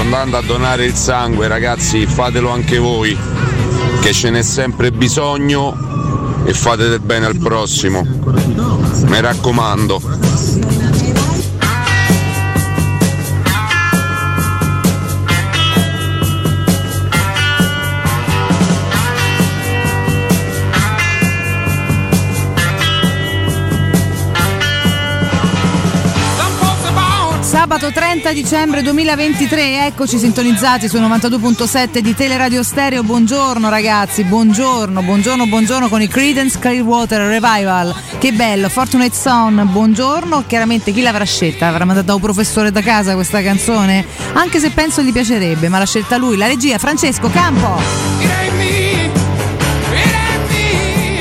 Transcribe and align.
Sto 0.00 0.08
andando 0.08 0.38
a 0.38 0.40
donare 0.40 0.86
il 0.86 0.94
sangue, 0.94 1.46
ragazzi, 1.46 2.06
fatelo 2.06 2.50
anche 2.50 2.78
voi, 2.78 3.16
che 4.00 4.12
ce 4.12 4.30
n'è 4.30 4.42
sempre 4.42 4.92
bisogno 4.92 6.42
e 6.44 6.54
fate 6.54 6.88
del 6.88 7.00
bene 7.00 7.26
al 7.26 7.36
prossimo. 7.36 8.02
Mi 8.02 9.20
raccomando. 9.20 10.89
Sabato 27.50 27.90
30 27.90 28.32
dicembre 28.32 28.80
2023, 28.80 29.86
eccoci 29.86 30.18
sintonizzati 30.18 30.86
su 30.88 30.98
92.7 30.98 31.98
di 31.98 32.14
Teleradio 32.14 32.62
Stereo. 32.62 33.02
Buongiorno 33.02 33.68
ragazzi, 33.68 34.22
buongiorno, 34.22 35.02
buongiorno, 35.02 35.46
buongiorno 35.48 35.88
con 35.88 36.00
i 36.00 36.06
Credence 36.06 36.60
Clearwater 36.60 37.22
Revival. 37.22 37.92
Che 38.20 38.32
bello, 38.32 38.68
Fortunate 38.68 39.12
Son, 39.12 39.68
buongiorno. 39.68 40.44
Chiaramente 40.46 40.92
chi 40.92 41.02
l'avrà 41.02 41.24
scelta? 41.24 41.66
Avrà 41.66 41.84
mandato 41.84 42.14
un 42.14 42.20
professore 42.20 42.70
da 42.70 42.82
casa 42.82 43.14
questa 43.14 43.42
canzone? 43.42 44.06
Anche 44.34 44.60
se 44.60 44.70
penso 44.70 45.02
gli 45.02 45.10
piacerebbe, 45.10 45.68
ma 45.68 45.78
l'ha 45.78 45.86
scelta 45.86 46.18
lui. 46.18 46.36
La 46.36 46.46
regia, 46.46 46.78
Francesco 46.78 47.30
Campo. 47.30 48.19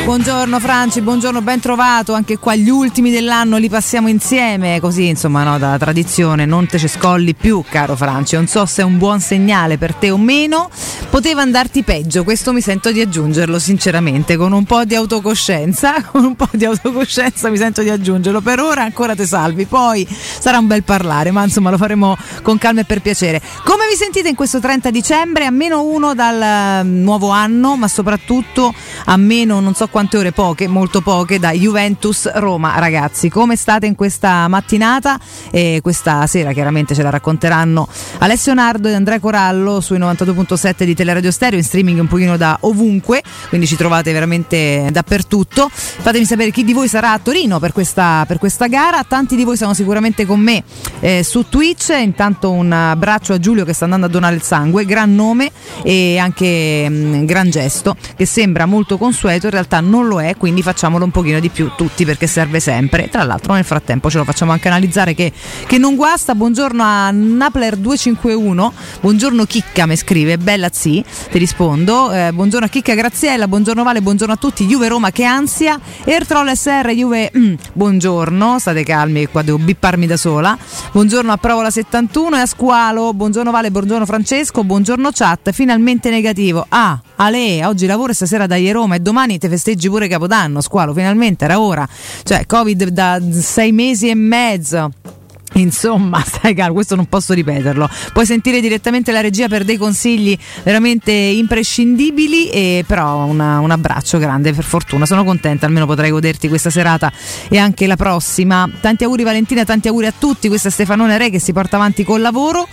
Buongiorno 0.10 0.60
Franci, 0.60 1.02
buongiorno, 1.02 1.40
ben 1.44 1.60
trovato. 1.60 2.14
Anche 2.14 2.40
qua 2.40 2.56
gli 2.56 2.68
ultimi 2.68 3.12
dell'anno 3.12 3.58
li 3.58 3.70
passiamo 3.70 4.08
insieme, 4.08 4.80
così 4.80 5.06
insomma, 5.06 5.44
no, 5.44 5.60
da 5.60 5.78
tradizione, 5.78 6.46
non 6.48 6.66
te 6.66 6.80
ce 6.80 6.88
scolli 6.88 7.36
più, 7.36 7.64
caro 7.70 7.96
Franci. 7.96 8.34
Non 8.34 8.48
so 8.48 8.66
se 8.66 8.82
è 8.82 8.86
un 8.86 8.98
buon 8.98 9.20
segnale 9.20 9.78
per 9.78 9.94
te 9.94 10.10
o 10.10 10.18
meno. 10.18 10.72
Poteva 11.12 11.44
andarti 11.44 11.84
peggio, 11.84 12.24
questo 12.24 12.54
mi 12.54 12.62
sento 12.62 12.92
di 12.92 13.02
aggiungerlo 13.02 13.60
sinceramente, 13.60 14.36
con 14.36 14.52
un 14.52 14.64
po' 14.64 14.84
di 14.84 14.96
autocoscienza, 14.96 16.02
con 16.10 16.26
un 16.26 16.36
po' 16.36 16.50
di 16.54 16.66
autocoscienza 16.66 17.50
mi 17.52 17.58
sento 17.58 17.84
di 17.84 17.92
aggiungerlo. 17.92 18.42
Per 18.42 18.60
ora 18.60 18.82
ancora 18.82 19.14
te 19.14 19.28
salvi, 19.28 19.68
poi 19.68 20.08
sarà 20.10 20.58
un 20.58 20.66
bel 20.66 20.82
parlare, 20.82 21.30
ma 21.30 21.44
insomma 21.44 21.70
lo 21.70 21.78
faremo 21.78 22.18
con 22.42 22.58
calma 22.58 22.82
e 22.82 22.84
per 22.84 23.04
piacere. 23.04 23.40
Come 23.64 23.88
vi 23.88 23.96
sentite 23.96 24.28
in 24.28 24.36
questo 24.36 24.60
30 24.60 24.90
dicembre? 24.90 25.46
A 25.46 25.52
meno 25.52 25.84
uno 25.84 26.16
dal 26.16 26.42
eh, 26.42 26.84
nuovo 26.84 27.30
anno, 27.30 27.76
ma 27.76 27.88
soprattutto 27.88 28.74
a 29.06 29.16
meno 29.16 29.60
non 29.60 29.76
so 29.76 29.88
quante 30.00 30.18
ore, 30.18 30.32
poche, 30.32 30.70
molto 30.70 31.02
poche, 31.02 31.40
da 31.40 31.52
Juventus 31.52 32.32
Roma. 32.36 32.80
Ragazzi, 32.80 33.28
come 33.28 33.58
state 33.58 33.86
in 33.86 33.96
questa 33.96 34.48
mattinata? 34.48 35.20
E 35.52 35.82
questa 35.84 36.26
sera 36.26 36.54
chiaramente 36.54 36.96
ce 36.96 37.04
la 37.04 37.10
racconteranno 37.10 37.86
Alessio 38.20 38.54
Nardo 38.54 38.88
e 38.88 38.94
Andrea 38.94 39.20
Corallo 39.20 39.82
sui 39.82 40.00
92.7 40.00 40.86
di 40.86 40.96
Teleradio 40.96 41.32
Stereo, 41.32 41.60
in 41.60 41.66
streaming 41.66 42.00
un 42.00 42.08
pochino 42.08 42.38
da 42.38 42.58
ovunque, 42.62 43.22
quindi 43.50 43.68
ci 43.68 43.76
trovate 43.76 44.14
veramente 44.14 44.88
dappertutto. 44.90 45.70
Fatemi 45.70 46.24
sapere 46.24 46.52
chi 46.52 46.64
di 46.64 46.72
voi 46.72 46.88
sarà 46.88 47.12
a 47.12 47.20
Torino 47.20 47.60
per 47.60 47.74
questa, 47.74 48.24
per 48.26 48.38
questa 48.38 48.68
gara. 48.68 49.04
Tanti 49.04 49.36
di 49.36 49.44
voi 49.44 49.58
sono 49.58 49.74
sicuramente 49.74 50.26
con 50.26 50.40
me 50.40 50.64
eh, 51.02 51.24
su 51.26 51.50
Twitch. 51.50 51.90
Intanto 51.90 52.52
un 52.52 52.72
abbraccio 52.72 53.34
a 53.34 53.38
Giulio 53.38 53.66
che 53.66 53.74
sta 53.74 53.84
andando 53.84 54.06
a 54.06 54.10
donare 54.10 54.36
il 54.36 54.44
sangue, 54.44 54.86
gran 54.86 55.14
nome 55.14 55.52
e 55.84 56.18
anche 56.18 56.88
mh, 56.88 57.26
gran 57.26 57.50
gesto 57.50 57.98
che 58.16 58.26
sembra 58.26 58.66
molto 58.66 58.98
consueto, 58.98 59.48
in 59.48 59.52
realtà 59.52 59.82
non 59.82 59.89
lo 59.90 60.22
è, 60.22 60.36
quindi 60.38 60.62
facciamolo 60.62 61.04
un 61.04 61.12
pochino 61.12 61.40
di 61.40 61.50
più 61.50 61.72
tutti 61.76 62.06
perché 62.06 62.28
serve 62.28 62.60
sempre. 62.60 63.10
Tra 63.10 63.24
l'altro 63.24 63.54
nel 63.54 63.64
frattempo 63.64 64.10
ce 64.10 64.18
lo 64.18 64.24
facciamo 64.24 64.52
anche 64.52 64.68
analizzare 64.68 65.14
che, 65.14 65.32
che 65.66 65.78
non 65.78 65.96
guasta. 65.96 66.36
Buongiorno 66.36 66.84
a 66.84 67.12
Napler251, 67.12 68.70
buongiorno 69.02 69.46
Chicca 69.46 69.86
mi 69.86 69.96
scrive, 69.96 70.38
bella 70.38 70.70
zi, 70.72 71.04
ti 71.32 71.38
rispondo. 71.38 72.12
Eh, 72.12 72.32
buongiorno 72.32 72.66
a 72.66 72.70
Chicca 72.70 72.94
Graziella, 72.94 73.48
buongiorno 73.48 73.84
Vale, 73.84 74.02
buongiorno 74.02 74.34
a 74.34 74.38
tutti. 74.38 74.66
Juve 74.66 74.88
Roma 74.88 75.12
che 75.12 75.24
ansia, 75.24 75.80
Ertrol 76.04 76.56
SR 76.56 76.90
Juve, 76.92 77.32
mm, 77.38 77.54
buongiorno, 77.74 78.60
state 78.60 78.84
calmi 78.84 79.26
qua 79.28 79.42
devo 79.42 79.58
bipparmi 79.58 80.06
da 80.06 80.18
sola. 80.18 80.58
Buongiorno 80.92 81.32
a 81.32 81.38
Provola 81.38 81.70
71 81.70 82.38
e 82.38 82.42
a 82.42 82.46
Squalo, 82.46 83.14
buongiorno 83.14 83.52
Vale, 83.52 83.72
buongiorno 83.72 84.06
Francesco, 84.06 84.64
buongiorno 84.64 85.10
chat, 85.12 85.52
finalmente 85.52 86.10
negativo. 86.10 86.66
Ah, 86.70 87.00
Ale, 87.22 87.66
oggi 87.66 87.86
lavoro 87.86 88.14
e 88.14 88.16
stasera 88.16 88.48
dai 88.48 88.72
Roma 88.72 88.96
e 88.96 89.02
domani 89.02 89.38
ti 89.38 89.50
festeggi 89.50 89.90
pure 89.90 90.08
Capodanno, 90.08 90.62
squalo, 90.62 90.94
finalmente 90.94 91.44
era 91.44 91.60
ora. 91.60 91.86
Cioè, 92.24 92.46
Covid 92.46 92.88
da 92.88 93.20
sei 93.32 93.74
mesi 93.74 94.08
e 94.08 94.16
mezzo. 94.16 94.90
Insomma, 95.54 96.22
stai 96.26 96.54
calmo, 96.54 96.74
questo 96.74 96.96
non 96.96 97.06
posso 97.06 97.34
ripeterlo. 97.34 97.90
Puoi 98.14 98.26
sentire 98.26 98.62
direttamente 98.62 99.12
la 99.12 99.22
regia 99.22 99.48
per 99.48 99.64
dei 99.64 99.78
consigli 99.78 100.38
veramente 100.64 101.12
imprescindibili, 101.12 102.50
e 102.50 102.84
però 102.86 103.26
una, 103.26 103.60
un 103.60 103.72
abbraccio 103.72 104.18
grande 104.18 104.54
per 104.54 104.64
fortuna. 104.64 105.06
Sono 105.06 105.24
contenta, 105.24 105.66
almeno 105.66 105.86
potrai 105.86 106.12
goderti 106.12 106.48
questa 106.48 106.70
serata 106.70 107.12
e 107.50 107.58
anche 107.58 107.88
la 107.88 107.96
prossima. 107.96 108.70
Tanti 108.80 109.04
auguri 109.04 109.24
Valentina, 109.24 109.66
tanti 109.66 109.88
auguri 109.88 110.06
a 110.06 110.14
tutti. 110.18 110.48
Questa 110.48 110.70
è 110.70 110.72
Stefanone 110.72 111.18
Re 111.18 111.30
che 111.30 111.40
si 111.40 111.54
porta 111.54 111.78
avanti 111.78 112.04
col 112.04 112.22
lavoro. 112.22 112.68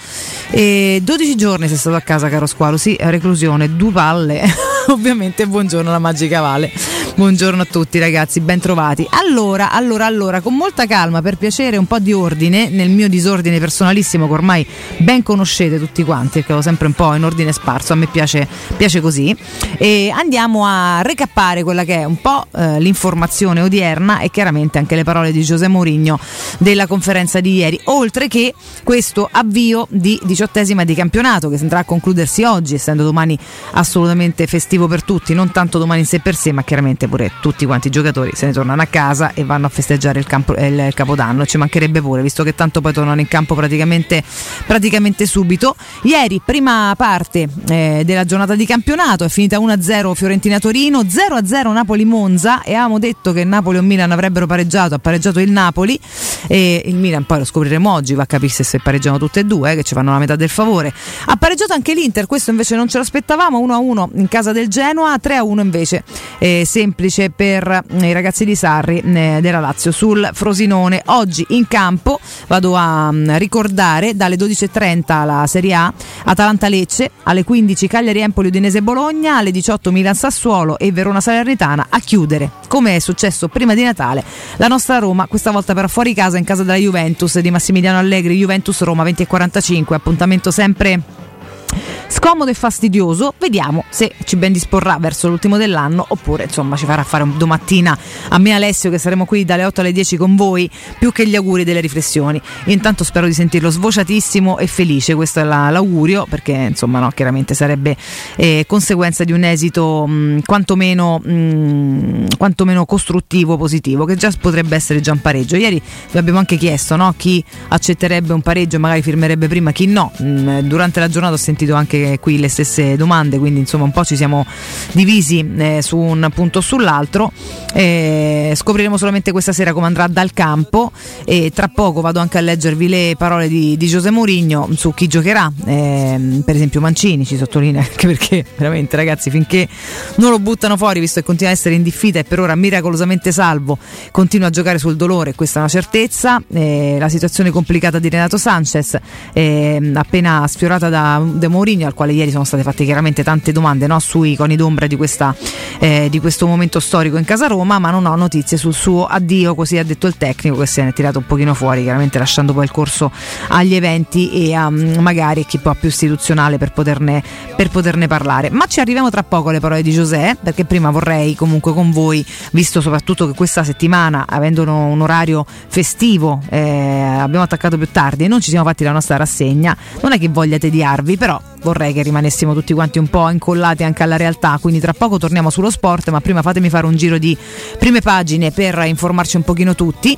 E 0.51 1.01
12 1.03 1.37
giorni 1.37 1.69
sei 1.69 1.77
stato 1.77 1.97
a 1.97 2.01
casa, 2.01 2.29
caro 2.29 2.47
squalo. 2.47 2.77
Sì, 2.77 2.97
reclusione, 3.01 3.75
due 3.75 3.93
palle. 3.93 4.43
Ovviamente 4.89 5.47
buongiorno 5.47 5.89
alla 5.89 5.99
Magica 5.99 6.41
Vale. 6.41 6.71
Buongiorno 7.17 7.63
a 7.63 7.65
tutti 7.65 7.99
ragazzi, 7.99 8.41
ben 8.41 8.61
trovati. 8.61 9.07
Allora, 9.09 9.71
allora, 9.71 10.05
allora, 10.05 10.43
con 10.43 10.55
molta 10.55 10.85
calma, 10.85 11.23
per 11.23 11.39
piacere, 11.39 11.79
un 11.79 11.87
po' 11.87 11.99
di 11.99 12.13
ordine 12.13 12.69
nel 12.69 12.91
mio 12.91 13.09
disordine 13.09 13.59
personalissimo 13.59 14.27
che 14.27 14.33
ormai 14.35 14.67
ben 14.99 15.23
conoscete 15.23 15.79
tutti 15.79 16.05
quanti, 16.05 16.41
perché 16.41 16.53
ho 16.53 16.61
sempre 16.61 16.89
un 16.89 16.93
po' 16.93 17.15
in 17.15 17.25
ordine 17.25 17.53
sparso, 17.53 17.95
a 17.95 17.97
me 17.97 18.07
piace, 18.07 18.47
piace 18.77 19.01
così. 19.01 19.35
E 19.79 20.13
andiamo 20.15 20.67
a 20.67 21.01
recappare 21.01 21.63
quella 21.63 21.85
che 21.85 21.95
è 21.95 22.05
un 22.05 22.21
po' 22.21 22.49
eh, 22.55 22.79
l'informazione 22.81 23.63
odierna 23.63 24.19
e 24.19 24.31
chiaramente 24.31 24.77
anche 24.77 24.95
le 24.95 25.03
parole 25.03 25.33
di 25.33 25.43
Giuseppe 25.43 25.73
Mourinho 25.73 26.21
della 26.59 26.87
conferenza 26.87 27.41
di 27.41 27.55
ieri, 27.55 27.81
oltre 27.85 28.29
che 28.29 28.53
questo 28.85 29.27
avvio 29.33 29.87
di 29.89 30.21
diciottesima 30.23 30.85
di 30.85 30.95
campionato 30.95 31.49
che 31.49 31.57
andrà 31.63 31.79
a 31.79 31.85
concludersi 31.85 32.45
oggi, 32.45 32.75
essendo 32.75 33.05
domani 33.05 33.39
assolutamente 33.71 34.47
festivo 34.47 34.87
per 34.87 35.03
tutti, 35.03 35.33
non 35.33 35.51
tanto 35.51 35.79
domani 35.79 36.01
in 36.01 36.07
sé 36.07 36.21
per 36.21 36.35
sé, 36.35 36.53
ma 36.53 36.63
chiaramente 36.63 37.05
pure 37.09 37.33
tutti 37.41 37.65
quanti 37.67 37.89
i 37.89 37.91
giocatori 37.91 38.33
se 38.35 38.47
ne 38.47 38.53
tornano 38.53 38.83
a 38.83 38.87
casa 38.87 39.33
e 39.35 39.45
vanno 39.45 39.67
a 39.67 39.69
festeggiare 39.69 40.19
il, 40.19 40.27
campo, 40.27 40.55
il 40.55 40.91
Capodanno, 40.95 41.45
ci 41.47 41.59
mancherebbe 41.59 42.01
pure, 42.01 42.23
visto 42.23 42.43
che 42.43 42.55
tanto 42.55 42.81
poi 42.81 42.93
tornano 42.93 43.21
in 43.21 43.29
campo 43.29 43.55
praticamente, 43.55 44.23
praticamente 44.67 45.27
subito. 45.27 45.77
Ieri, 46.03 46.41
prima 46.45 46.95
parte 46.97 47.49
eh, 47.69 48.03
della 48.05 48.25
giornata 48.25 48.55
di 48.55 48.67
campionato, 48.67 49.25
è 49.25 49.29
finita 49.29 49.59
1-0 49.59 50.15
Fiorentina-Torino, 50.15 51.03
0-0 51.03 51.73
Napoli-Monza 51.73 52.63
e 52.63 52.73
avevamo 52.73 52.99
detto 52.99 53.33
che 53.33 53.45
Napoli 53.45 53.79
o 53.79 53.83
Milan 53.83 54.13
avrebbero 54.13 54.47
pareggiato, 54.47 54.95
ha 54.95 54.99
pareggiato 54.99 55.41
il 55.41 55.51
Napoli 55.51 55.99
e 56.47 56.83
il 56.85 56.97
Milan 56.97 57.25
poi 57.25 57.39
lo 57.39 57.45
scopriremo 57.45 57.93
oggi, 57.93 58.15
va 58.15 58.23
a 58.23 58.27
capire 58.27 58.53
se 58.53 58.81
pareggiano 58.81 59.19
tutte 59.19 59.41
e 59.41 59.45
due, 59.45 59.73
eh, 59.73 59.77
che 59.77 59.83
ci 59.83 59.95
fanno 59.95 60.13
la 60.13 60.19
metà 60.19 60.37
del 60.37 60.49
favore. 60.49 60.93
Ha 61.27 61.37
pareggiato 61.37 61.73
anche 61.73 61.95
l'Inter, 61.95 62.27
questo 62.27 62.51
invece 62.51 62.77
non 62.77 62.89
ce 62.89 62.99
l'aspettavamo, 62.99 63.59
1-1 63.61 64.09
in 64.15 64.29
casa 64.29 64.53
del 64.53 64.69
Genoa, 64.69 65.15
3-1 65.17 65.61
invece 65.61 66.05
eh, 66.39 66.63
semplice 66.97 67.29
per 67.29 67.83
eh, 68.01 68.09
i 68.09 68.13
ragazzi 68.13 68.47
di 68.47 68.55
Sarri 68.55 69.01
eh, 69.01 69.39
della 69.43 69.61
Lazio 69.61 69.93
sul 69.93 70.31
Frosinone. 70.33 71.03
Oggi 71.07 71.45
in 71.51 71.69
campo 71.69 72.19
vado 72.47 72.75
a 72.75 73.13
mm, 73.13 73.37
ricordare 73.37 74.17
dalle 74.17 74.37
12.30 74.37 75.27
la 75.27 75.47
Serie 75.47 75.75
A 75.75 75.93
Atalanta-Lecce, 76.25 77.11
alle 77.25 77.45
15 77.45 77.87
Cagliari-Empoli 77.87 78.49
Udinese-Bologna, 78.49 79.37
alle 79.37 79.51
18 79.51 79.93
Milan-Sassuolo 79.93 80.79
e 80.79 80.91
Verona-Salernitana 80.91 81.89
a 81.91 82.01
chiudere, 82.01 82.51
come 82.67 82.97
è 82.97 82.99
successo 82.99 83.49
prima 83.49 83.75
di 83.75 83.83
Natale, 83.83 84.25
la 84.57 84.69
nostra 84.69 84.99
Roma, 84.99 85.27
questa 85.27 85.51
volta 85.51 85.75
però 85.75 85.89
fuori 85.89 86.15
casa 86.15 86.39
in 86.39 86.45
casa 86.45 86.63
della 86.63 86.77
Juventus 86.77 87.39
di 87.39 87.51
Massimiliano 87.51 87.99
Allegri, 87.99 88.39
Juventus-Roma 88.39 89.05
20.45, 89.05 89.93
appuntamento 89.93 90.51
sempre 90.51 91.25
scomodo 92.09 92.51
e 92.51 92.55
fastidioso. 92.55 93.35
Vediamo 93.39 93.85
se 93.89 94.13
ci 94.25 94.37
ben 94.37 94.53
disporrà 94.53 94.97
verso 95.01 95.29
l'ultimo 95.29 95.57
dell'anno 95.57 96.05
oppure 96.09 96.45
insomma 96.45 96.77
ci 96.77 96.85
farà 96.85 97.03
fare 97.03 97.25
domattina 97.37 97.97
a 98.29 98.39
me 98.39 98.53
Alessio 98.53 98.91
che 98.91 98.99
saremo 98.99 99.25
qui 99.25 99.45
dalle 99.45 99.65
8 99.65 99.81
alle 99.81 99.93
10 99.93 100.17
con 100.17 100.37
voi 100.37 100.71
più 100.99 101.13
che 101.13 101.27
gli 101.27 101.37
auguri 101.37 101.65
delle 101.65 101.81
riflessioni. 101.81 102.41
Io 102.65 102.73
intanto 102.73 103.05
spero 103.05 103.27
di 103.27 103.33
sentirlo 103.33 103.71
svociatissimo 103.71 104.59
e 104.59 104.67
felice, 104.67 105.15
questo 105.15 105.41
è 105.41 105.43
la, 105.43 105.71
l'augurio 105.71 106.27
perché 106.29 106.53
insomma 106.53 107.01
no, 107.01 107.11
chiaramente 107.11 107.55
sarebbe 107.55 107.97
eh, 108.37 108.65
conseguenza 108.67 109.25
di 109.25 109.33
un 109.33 109.45
esito 109.45 110.07
mh, 110.07 110.43
quantomeno, 110.45 111.19
mh, 111.19 112.37
quantomeno 112.37 112.85
costruttivo, 112.85 113.57
positivo, 113.57 114.05
che 114.05 114.17
già 114.17 114.31
potrebbe 114.39 114.77
essere 114.77 115.01
già 115.01 115.13
un 115.13 115.21
pareggio. 115.21 115.57
Ieri 115.57 115.81
vi 116.11 116.19
abbiamo 116.19 116.39
anche 116.39 116.57
chiesto 116.57 116.97
no, 116.97 117.15
chi 117.17 117.43
accetterebbe 117.69 118.33
un 118.33 118.43
pareggio, 118.43 118.79
magari 118.79 119.03
firmerebbe 119.03 119.49
prima, 119.49 119.73
chi 119.73 119.87
no. 119.87 120.13
Mh, 120.17 120.61
durante 120.61 121.01
la 121.01 121.09
giornata 121.09 121.35
ho 121.35 121.39
sentito 121.39 121.66
anche 121.75 122.19
qui 122.21 122.39
le 122.39 122.49
stesse 122.49 122.97
domande, 122.97 123.39
quindi 123.39 123.61
insomma 123.61 123.85
un 123.85 123.93
po' 123.93 124.05
ci 124.05 124.17
siamo 124.17 124.47
divisi 124.93 125.47
eh, 125.57 125.81
su 125.83 125.97
un 125.97 126.29
punto 126.35 126.59
o 126.59 126.61
sull'altro. 126.63 127.33
Eh, 127.73 128.53
scopriremo 128.55 128.97
solamente 128.97 129.33
questa 129.33 129.53
sera 129.53 129.73
come 129.73 129.87
andrà 129.87 130.07
dal 130.07 130.33
campo 130.33 130.93
e 131.25 131.51
tra 131.55 131.69
poco 131.69 132.01
vado 132.01 132.21
anche 132.21 132.39
a 132.39 132.41
leggervi 132.41 132.89
le 132.89 133.15
parole 133.19 133.49
di, 133.49 133.77
di 133.77 133.87
Giuseppe 133.87 134.15
Mourinho 134.15 134.69
su 134.77 134.95
chi 134.95 135.07
giocherà, 135.07 135.53
eh, 135.67 136.43
per 136.45 136.55
esempio 136.55 136.81
Mancini 136.81 137.25
ci 137.25 137.37
sottolinea 137.37 137.83
anche 137.83 138.07
perché 138.07 138.45
veramente 138.57 138.97
ragazzi 138.97 139.31
finché 139.31 139.69
non 140.17 140.31
lo 140.31 140.39
buttano 140.39 140.77
fuori 140.77 141.01
visto 141.01 141.21
che 141.21 141.27
continua 141.27 141.53
a 141.53 141.55
essere 141.55 141.75
in 141.75 141.83
diffida 141.83 142.21
e 142.21 142.25
per 142.25 142.41
ora 142.41 142.55
miracolosamente 142.55 143.33
salvo, 143.33 143.79
continua 144.11 144.49
a 144.49 144.51
giocare 144.51 144.79
sul 144.79 144.97
dolore, 144.97 145.35
questa 145.35 145.59
è 145.59 145.63
una 145.63 145.71
certezza, 145.71 146.43
eh, 146.53 146.97
la 146.99 147.09
situazione 147.09 147.51
complicata 147.51 147.99
di 147.99 148.09
Renato 148.09 148.39
Sanchez 148.39 148.99
eh, 149.33 149.93
appena 149.95 150.47
sfiorata 150.49 150.89
da 150.89 151.23
De 151.25 151.49
Mourinho 151.57 151.87
al 151.87 151.95
quale 151.95 152.13
ieri 152.13 152.31
sono 152.31 152.45
state 152.45 152.63
fatte 152.63 152.85
chiaramente 152.85 153.25
tante 153.25 153.51
domande 153.51 153.87
no, 153.87 153.99
sui 153.99 154.37
coni 154.37 154.57
d'ombra 154.57 154.87
di, 154.87 154.97
questa, 154.97 155.35
eh, 155.79 156.09
di 156.11 156.21
questo 156.21 156.47
momento 156.47 156.81
storico 156.81 157.17
in 157.17 157.25
casa 157.25 157.47
Roma, 157.47 157.79
ma 157.79 157.91
non 157.91 158.05
ho 158.05 158.15
notizie 158.15 158.59
sul 158.59 158.75
suo 158.75 159.07
addio, 159.07 159.55
così 159.55 159.79
ha 159.79 159.85
detto 159.85 160.07
il 160.07 160.17
tecnico 160.17 160.59
che 160.59 160.67
se 160.67 160.83
ne 160.83 160.91
è 160.91 160.93
tirato 160.93 161.19
un 161.19 161.27
pochino 161.27 161.55
fuori, 161.55 161.83
chiaramente 161.83 162.19
lasciando 162.19 162.53
poi 162.53 162.65
il 162.65 162.71
corso 162.71 163.11
agli 163.49 163.75
eventi 163.75 164.31
e 164.33 164.55
a 164.55 164.67
um, 164.67 164.97
magari 164.99 165.47
chi 165.47 165.59
può 165.59 165.75
più 165.75 165.89
istituzionale 165.89 166.59
per 166.59 166.73
poterne, 166.73 167.23
per 167.57 167.71
poterne 167.71 168.07
parlare. 168.07 168.51
Ma 168.51 168.67
ci 168.67 168.81
arriviamo 168.81 169.09
tra 169.11 169.23
poco 169.23 169.49
alle 169.49 169.61
parole 169.61 169.83
di 169.83 169.93
Giuseppe, 169.93 170.39
perché 170.43 170.65
prima 170.65 170.91
vorrei 170.91 171.35
comunque 171.35 171.73
con 171.73 171.91
voi, 171.91 172.25
visto 172.53 172.81
soprattutto 172.81 173.27
che 173.27 173.35
questa 173.35 173.65
settimana, 173.65 174.27
avendo 174.29 174.63
un 174.63 175.01
orario 175.01 175.47
festivo, 175.69 176.41
eh, 176.51 176.59
abbiamo 176.59 177.45
attaccato 177.45 177.77
più 177.79 177.89
tardi 177.91 178.25
e 178.25 178.29
non 178.29 178.41
ci 178.41 178.51
siamo 178.51 178.67
fatti 178.67 178.85
la 178.85 178.93
nostra 178.93 179.17
rassegna, 179.17 179.77
non 180.03 180.13
è 180.13 180.19
che 180.19 180.29
voglia 180.29 180.59
tediarvi, 180.59 181.17
però 181.17 181.36
vorrei 181.63 181.93
che 181.93 182.03
rimanessimo 182.03 182.55
tutti 182.55 182.73
quanti 182.73 182.99
un 182.99 183.09
po' 183.09 183.29
incollati 183.31 183.85
anche 183.85 184.03
alla 184.03 184.17
realtà, 184.17 184.59
quindi 184.61 184.81
tra 184.81 184.93
poco 184.93 185.19
torniamo 185.19 185.51
sullo 185.51 185.71
sport, 185.71 186.11
ma 186.11 186.21
prima 186.21 186.43
fatemi 186.43 186.69
fare 186.69 186.87
un 186.87 186.97
giro 186.97 187.19
di 187.19 187.37
prime 187.79 188.01
pagine 188.01 188.51
per 188.51 188.83
informarci 188.85 189.37
un 189.37 189.43
pochino 189.43 189.75
tutti. 189.75 190.17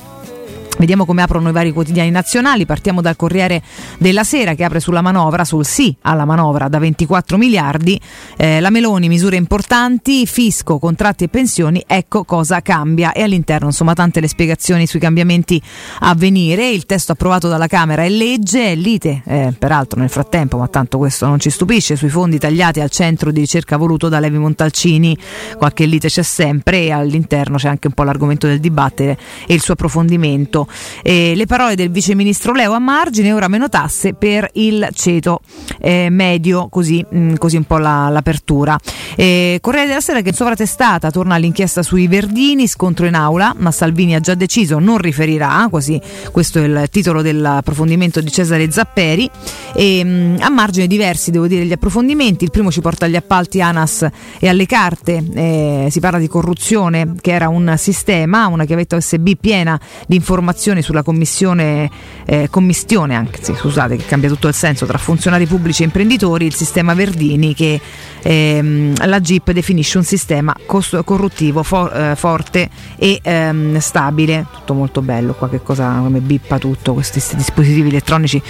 Vediamo 0.78 1.04
come 1.04 1.22
aprono 1.22 1.48
i 1.48 1.52
vari 1.52 1.72
quotidiani 1.72 2.10
nazionali. 2.10 2.64
Partiamo 2.64 3.00
dal 3.00 3.16
Corriere 3.16 3.60
della 3.98 4.22
Sera 4.22 4.54
che 4.54 4.62
apre 4.62 4.78
sulla 4.78 5.02
manovra, 5.02 5.44
sul 5.44 5.66
sì 5.66 5.94
alla 6.02 6.24
manovra 6.24 6.68
da 6.68 6.78
24 6.78 7.36
miliardi. 7.36 8.00
Eh, 8.36 8.60
la 8.60 8.70
Meloni, 8.70 9.08
misure 9.08 9.34
importanti, 9.34 10.24
fisco, 10.24 10.78
contratti 10.78 11.24
e 11.24 11.28
pensioni, 11.28 11.82
ecco 11.84 12.22
cosa 12.22 12.60
cambia. 12.60 13.12
E 13.12 13.22
all'interno, 13.22 13.66
insomma, 13.66 13.92
tante 13.92 14.20
le 14.20 14.28
spiegazioni 14.28 14.86
sui 14.86 15.00
cambiamenti 15.00 15.60
a 16.00 16.14
venire. 16.14 16.70
Il 16.70 16.86
testo 16.86 17.10
approvato 17.10 17.48
dalla 17.48 17.66
Camera 17.66 18.04
è 18.04 18.08
legge, 18.08 18.76
lite, 18.76 19.22
eh, 19.26 19.52
peraltro 19.58 19.98
nel 19.98 20.10
frattempo, 20.10 20.58
ma 20.58 20.68
tanto 20.68 20.96
questo 20.96 21.26
non 21.26 21.40
ci 21.40 21.50
stupisce, 21.50 21.96
sui 21.96 22.08
fondi 22.08 22.38
tagliati 22.38 22.78
al 22.78 22.90
centro 22.90 23.32
di 23.32 23.40
ricerca 23.40 23.76
voluto 23.76 24.08
da 24.08 24.20
Levi 24.20 24.38
Montalcini. 24.38 25.18
Qualche 25.56 25.86
lite 25.86 26.06
c'è 26.06 26.22
sempre 26.22 26.82
e 26.82 26.92
all'interno 26.92 27.56
c'è 27.56 27.66
anche 27.66 27.88
un 27.88 27.94
po' 27.94 28.04
l'argomento 28.04 28.46
del 28.46 28.60
dibattere 28.60 29.18
e 29.44 29.54
il 29.54 29.60
suo 29.60 29.72
approfondimento. 29.72 30.66
Eh, 31.02 31.32
le 31.34 31.46
parole 31.46 31.74
del 31.74 31.90
vice 31.90 32.14
ministro 32.14 32.52
Leo 32.52 32.72
a 32.72 32.78
margine, 32.78 33.32
ora 33.32 33.48
meno 33.48 33.68
tasse 33.68 34.14
per 34.14 34.48
il 34.54 34.88
ceto 34.92 35.40
eh, 35.80 36.08
medio, 36.10 36.68
così, 36.68 37.04
mh, 37.08 37.34
così, 37.34 37.56
un 37.56 37.64
po' 37.64 37.78
la, 37.78 38.08
l'apertura. 38.08 38.78
Eh, 39.16 39.58
Corriere 39.60 39.88
della 39.88 40.00
Sera 40.00 40.20
che 40.20 40.28
in 40.28 40.34
sovratestata 40.34 41.10
torna 41.10 41.34
all'inchiesta 41.34 41.82
sui 41.82 42.06
Verdini, 42.06 42.66
scontro 42.66 43.06
in 43.06 43.14
aula, 43.14 43.54
ma 43.56 43.70
Salvini 43.70 44.14
ha 44.14 44.20
già 44.20 44.34
deciso, 44.34 44.78
non 44.78 44.98
riferirà, 44.98 45.66
quasi 45.70 46.00
questo 46.32 46.58
è 46.58 46.64
il 46.64 46.88
titolo 46.90 47.22
dell'approfondimento 47.22 48.20
di 48.20 48.30
Cesare 48.30 48.70
Zapperi. 48.70 49.30
E, 49.74 50.04
mh, 50.04 50.36
a 50.40 50.50
margine 50.50 50.86
diversi, 50.86 51.30
devo 51.30 51.46
dire, 51.46 51.64
gli 51.64 51.72
approfondimenti. 51.72 52.44
Il 52.44 52.50
primo 52.50 52.70
ci 52.70 52.80
porta 52.80 53.06
agli 53.06 53.16
appalti 53.16 53.60
ANAS 53.60 54.06
e 54.38 54.48
alle 54.48 54.66
carte, 54.66 55.24
eh, 55.34 55.88
si 55.90 56.00
parla 56.00 56.18
di 56.18 56.28
corruzione 56.28 57.14
che 57.20 57.32
era 57.32 57.48
un 57.48 57.74
sistema, 57.76 58.46
una 58.46 58.64
chiavetta 58.64 58.96
USB 58.96 59.30
piena 59.40 59.78
di 60.06 60.16
informazioni 60.16 60.57
informazioni 60.58 60.82
sulla 60.82 61.02
commissione, 61.02 61.88
eh, 62.26 62.48
commistione, 62.50 63.14
anzi 63.14 63.54
scusate 63.54 63.96
che 63.96 64.04
cambia 64.04 64.28
tutto 64.28 64.48
il 64.48 64.54
senso, 64.54 64.86
tra 64.86 64.98
funzionari 64.98 65.46
pubblici 65.46 65.82
e 65.82 65.84
imprenditori, 65.86 66.46
il 66.46 66.54
sistema 66.54 66.94
Verdini 66.94 67.54
che 67.54 67.80
ehm, 68.20 69.06
la 69.06 69.20
GIP 69.20 69.52
definisce 69.52 69.98
un 69.98 70.04
sistema 70.04 70.54
cost- 70.66 71.02
corruttivo 71.04 71.62
for- 71.62 71.94
eh, 71.94 72.16
forte 72.16 72.68
e 72.96 73.20
ehm, 73.22 73.78
stabile, 73.78 74.46
tutto 74.52 74.74
molto 74.74 75.00
bello, 75.00 75.34
qua 75.34 75.48
che 75.48 75.62
cosa 75.62 76.00
come 76.02 76.18
bippa 76.18 76.58
tutto, 76.58 76.94
questi 76.94 77.22
dispositivi 77.36 77.88
elettronici 77.88 78.42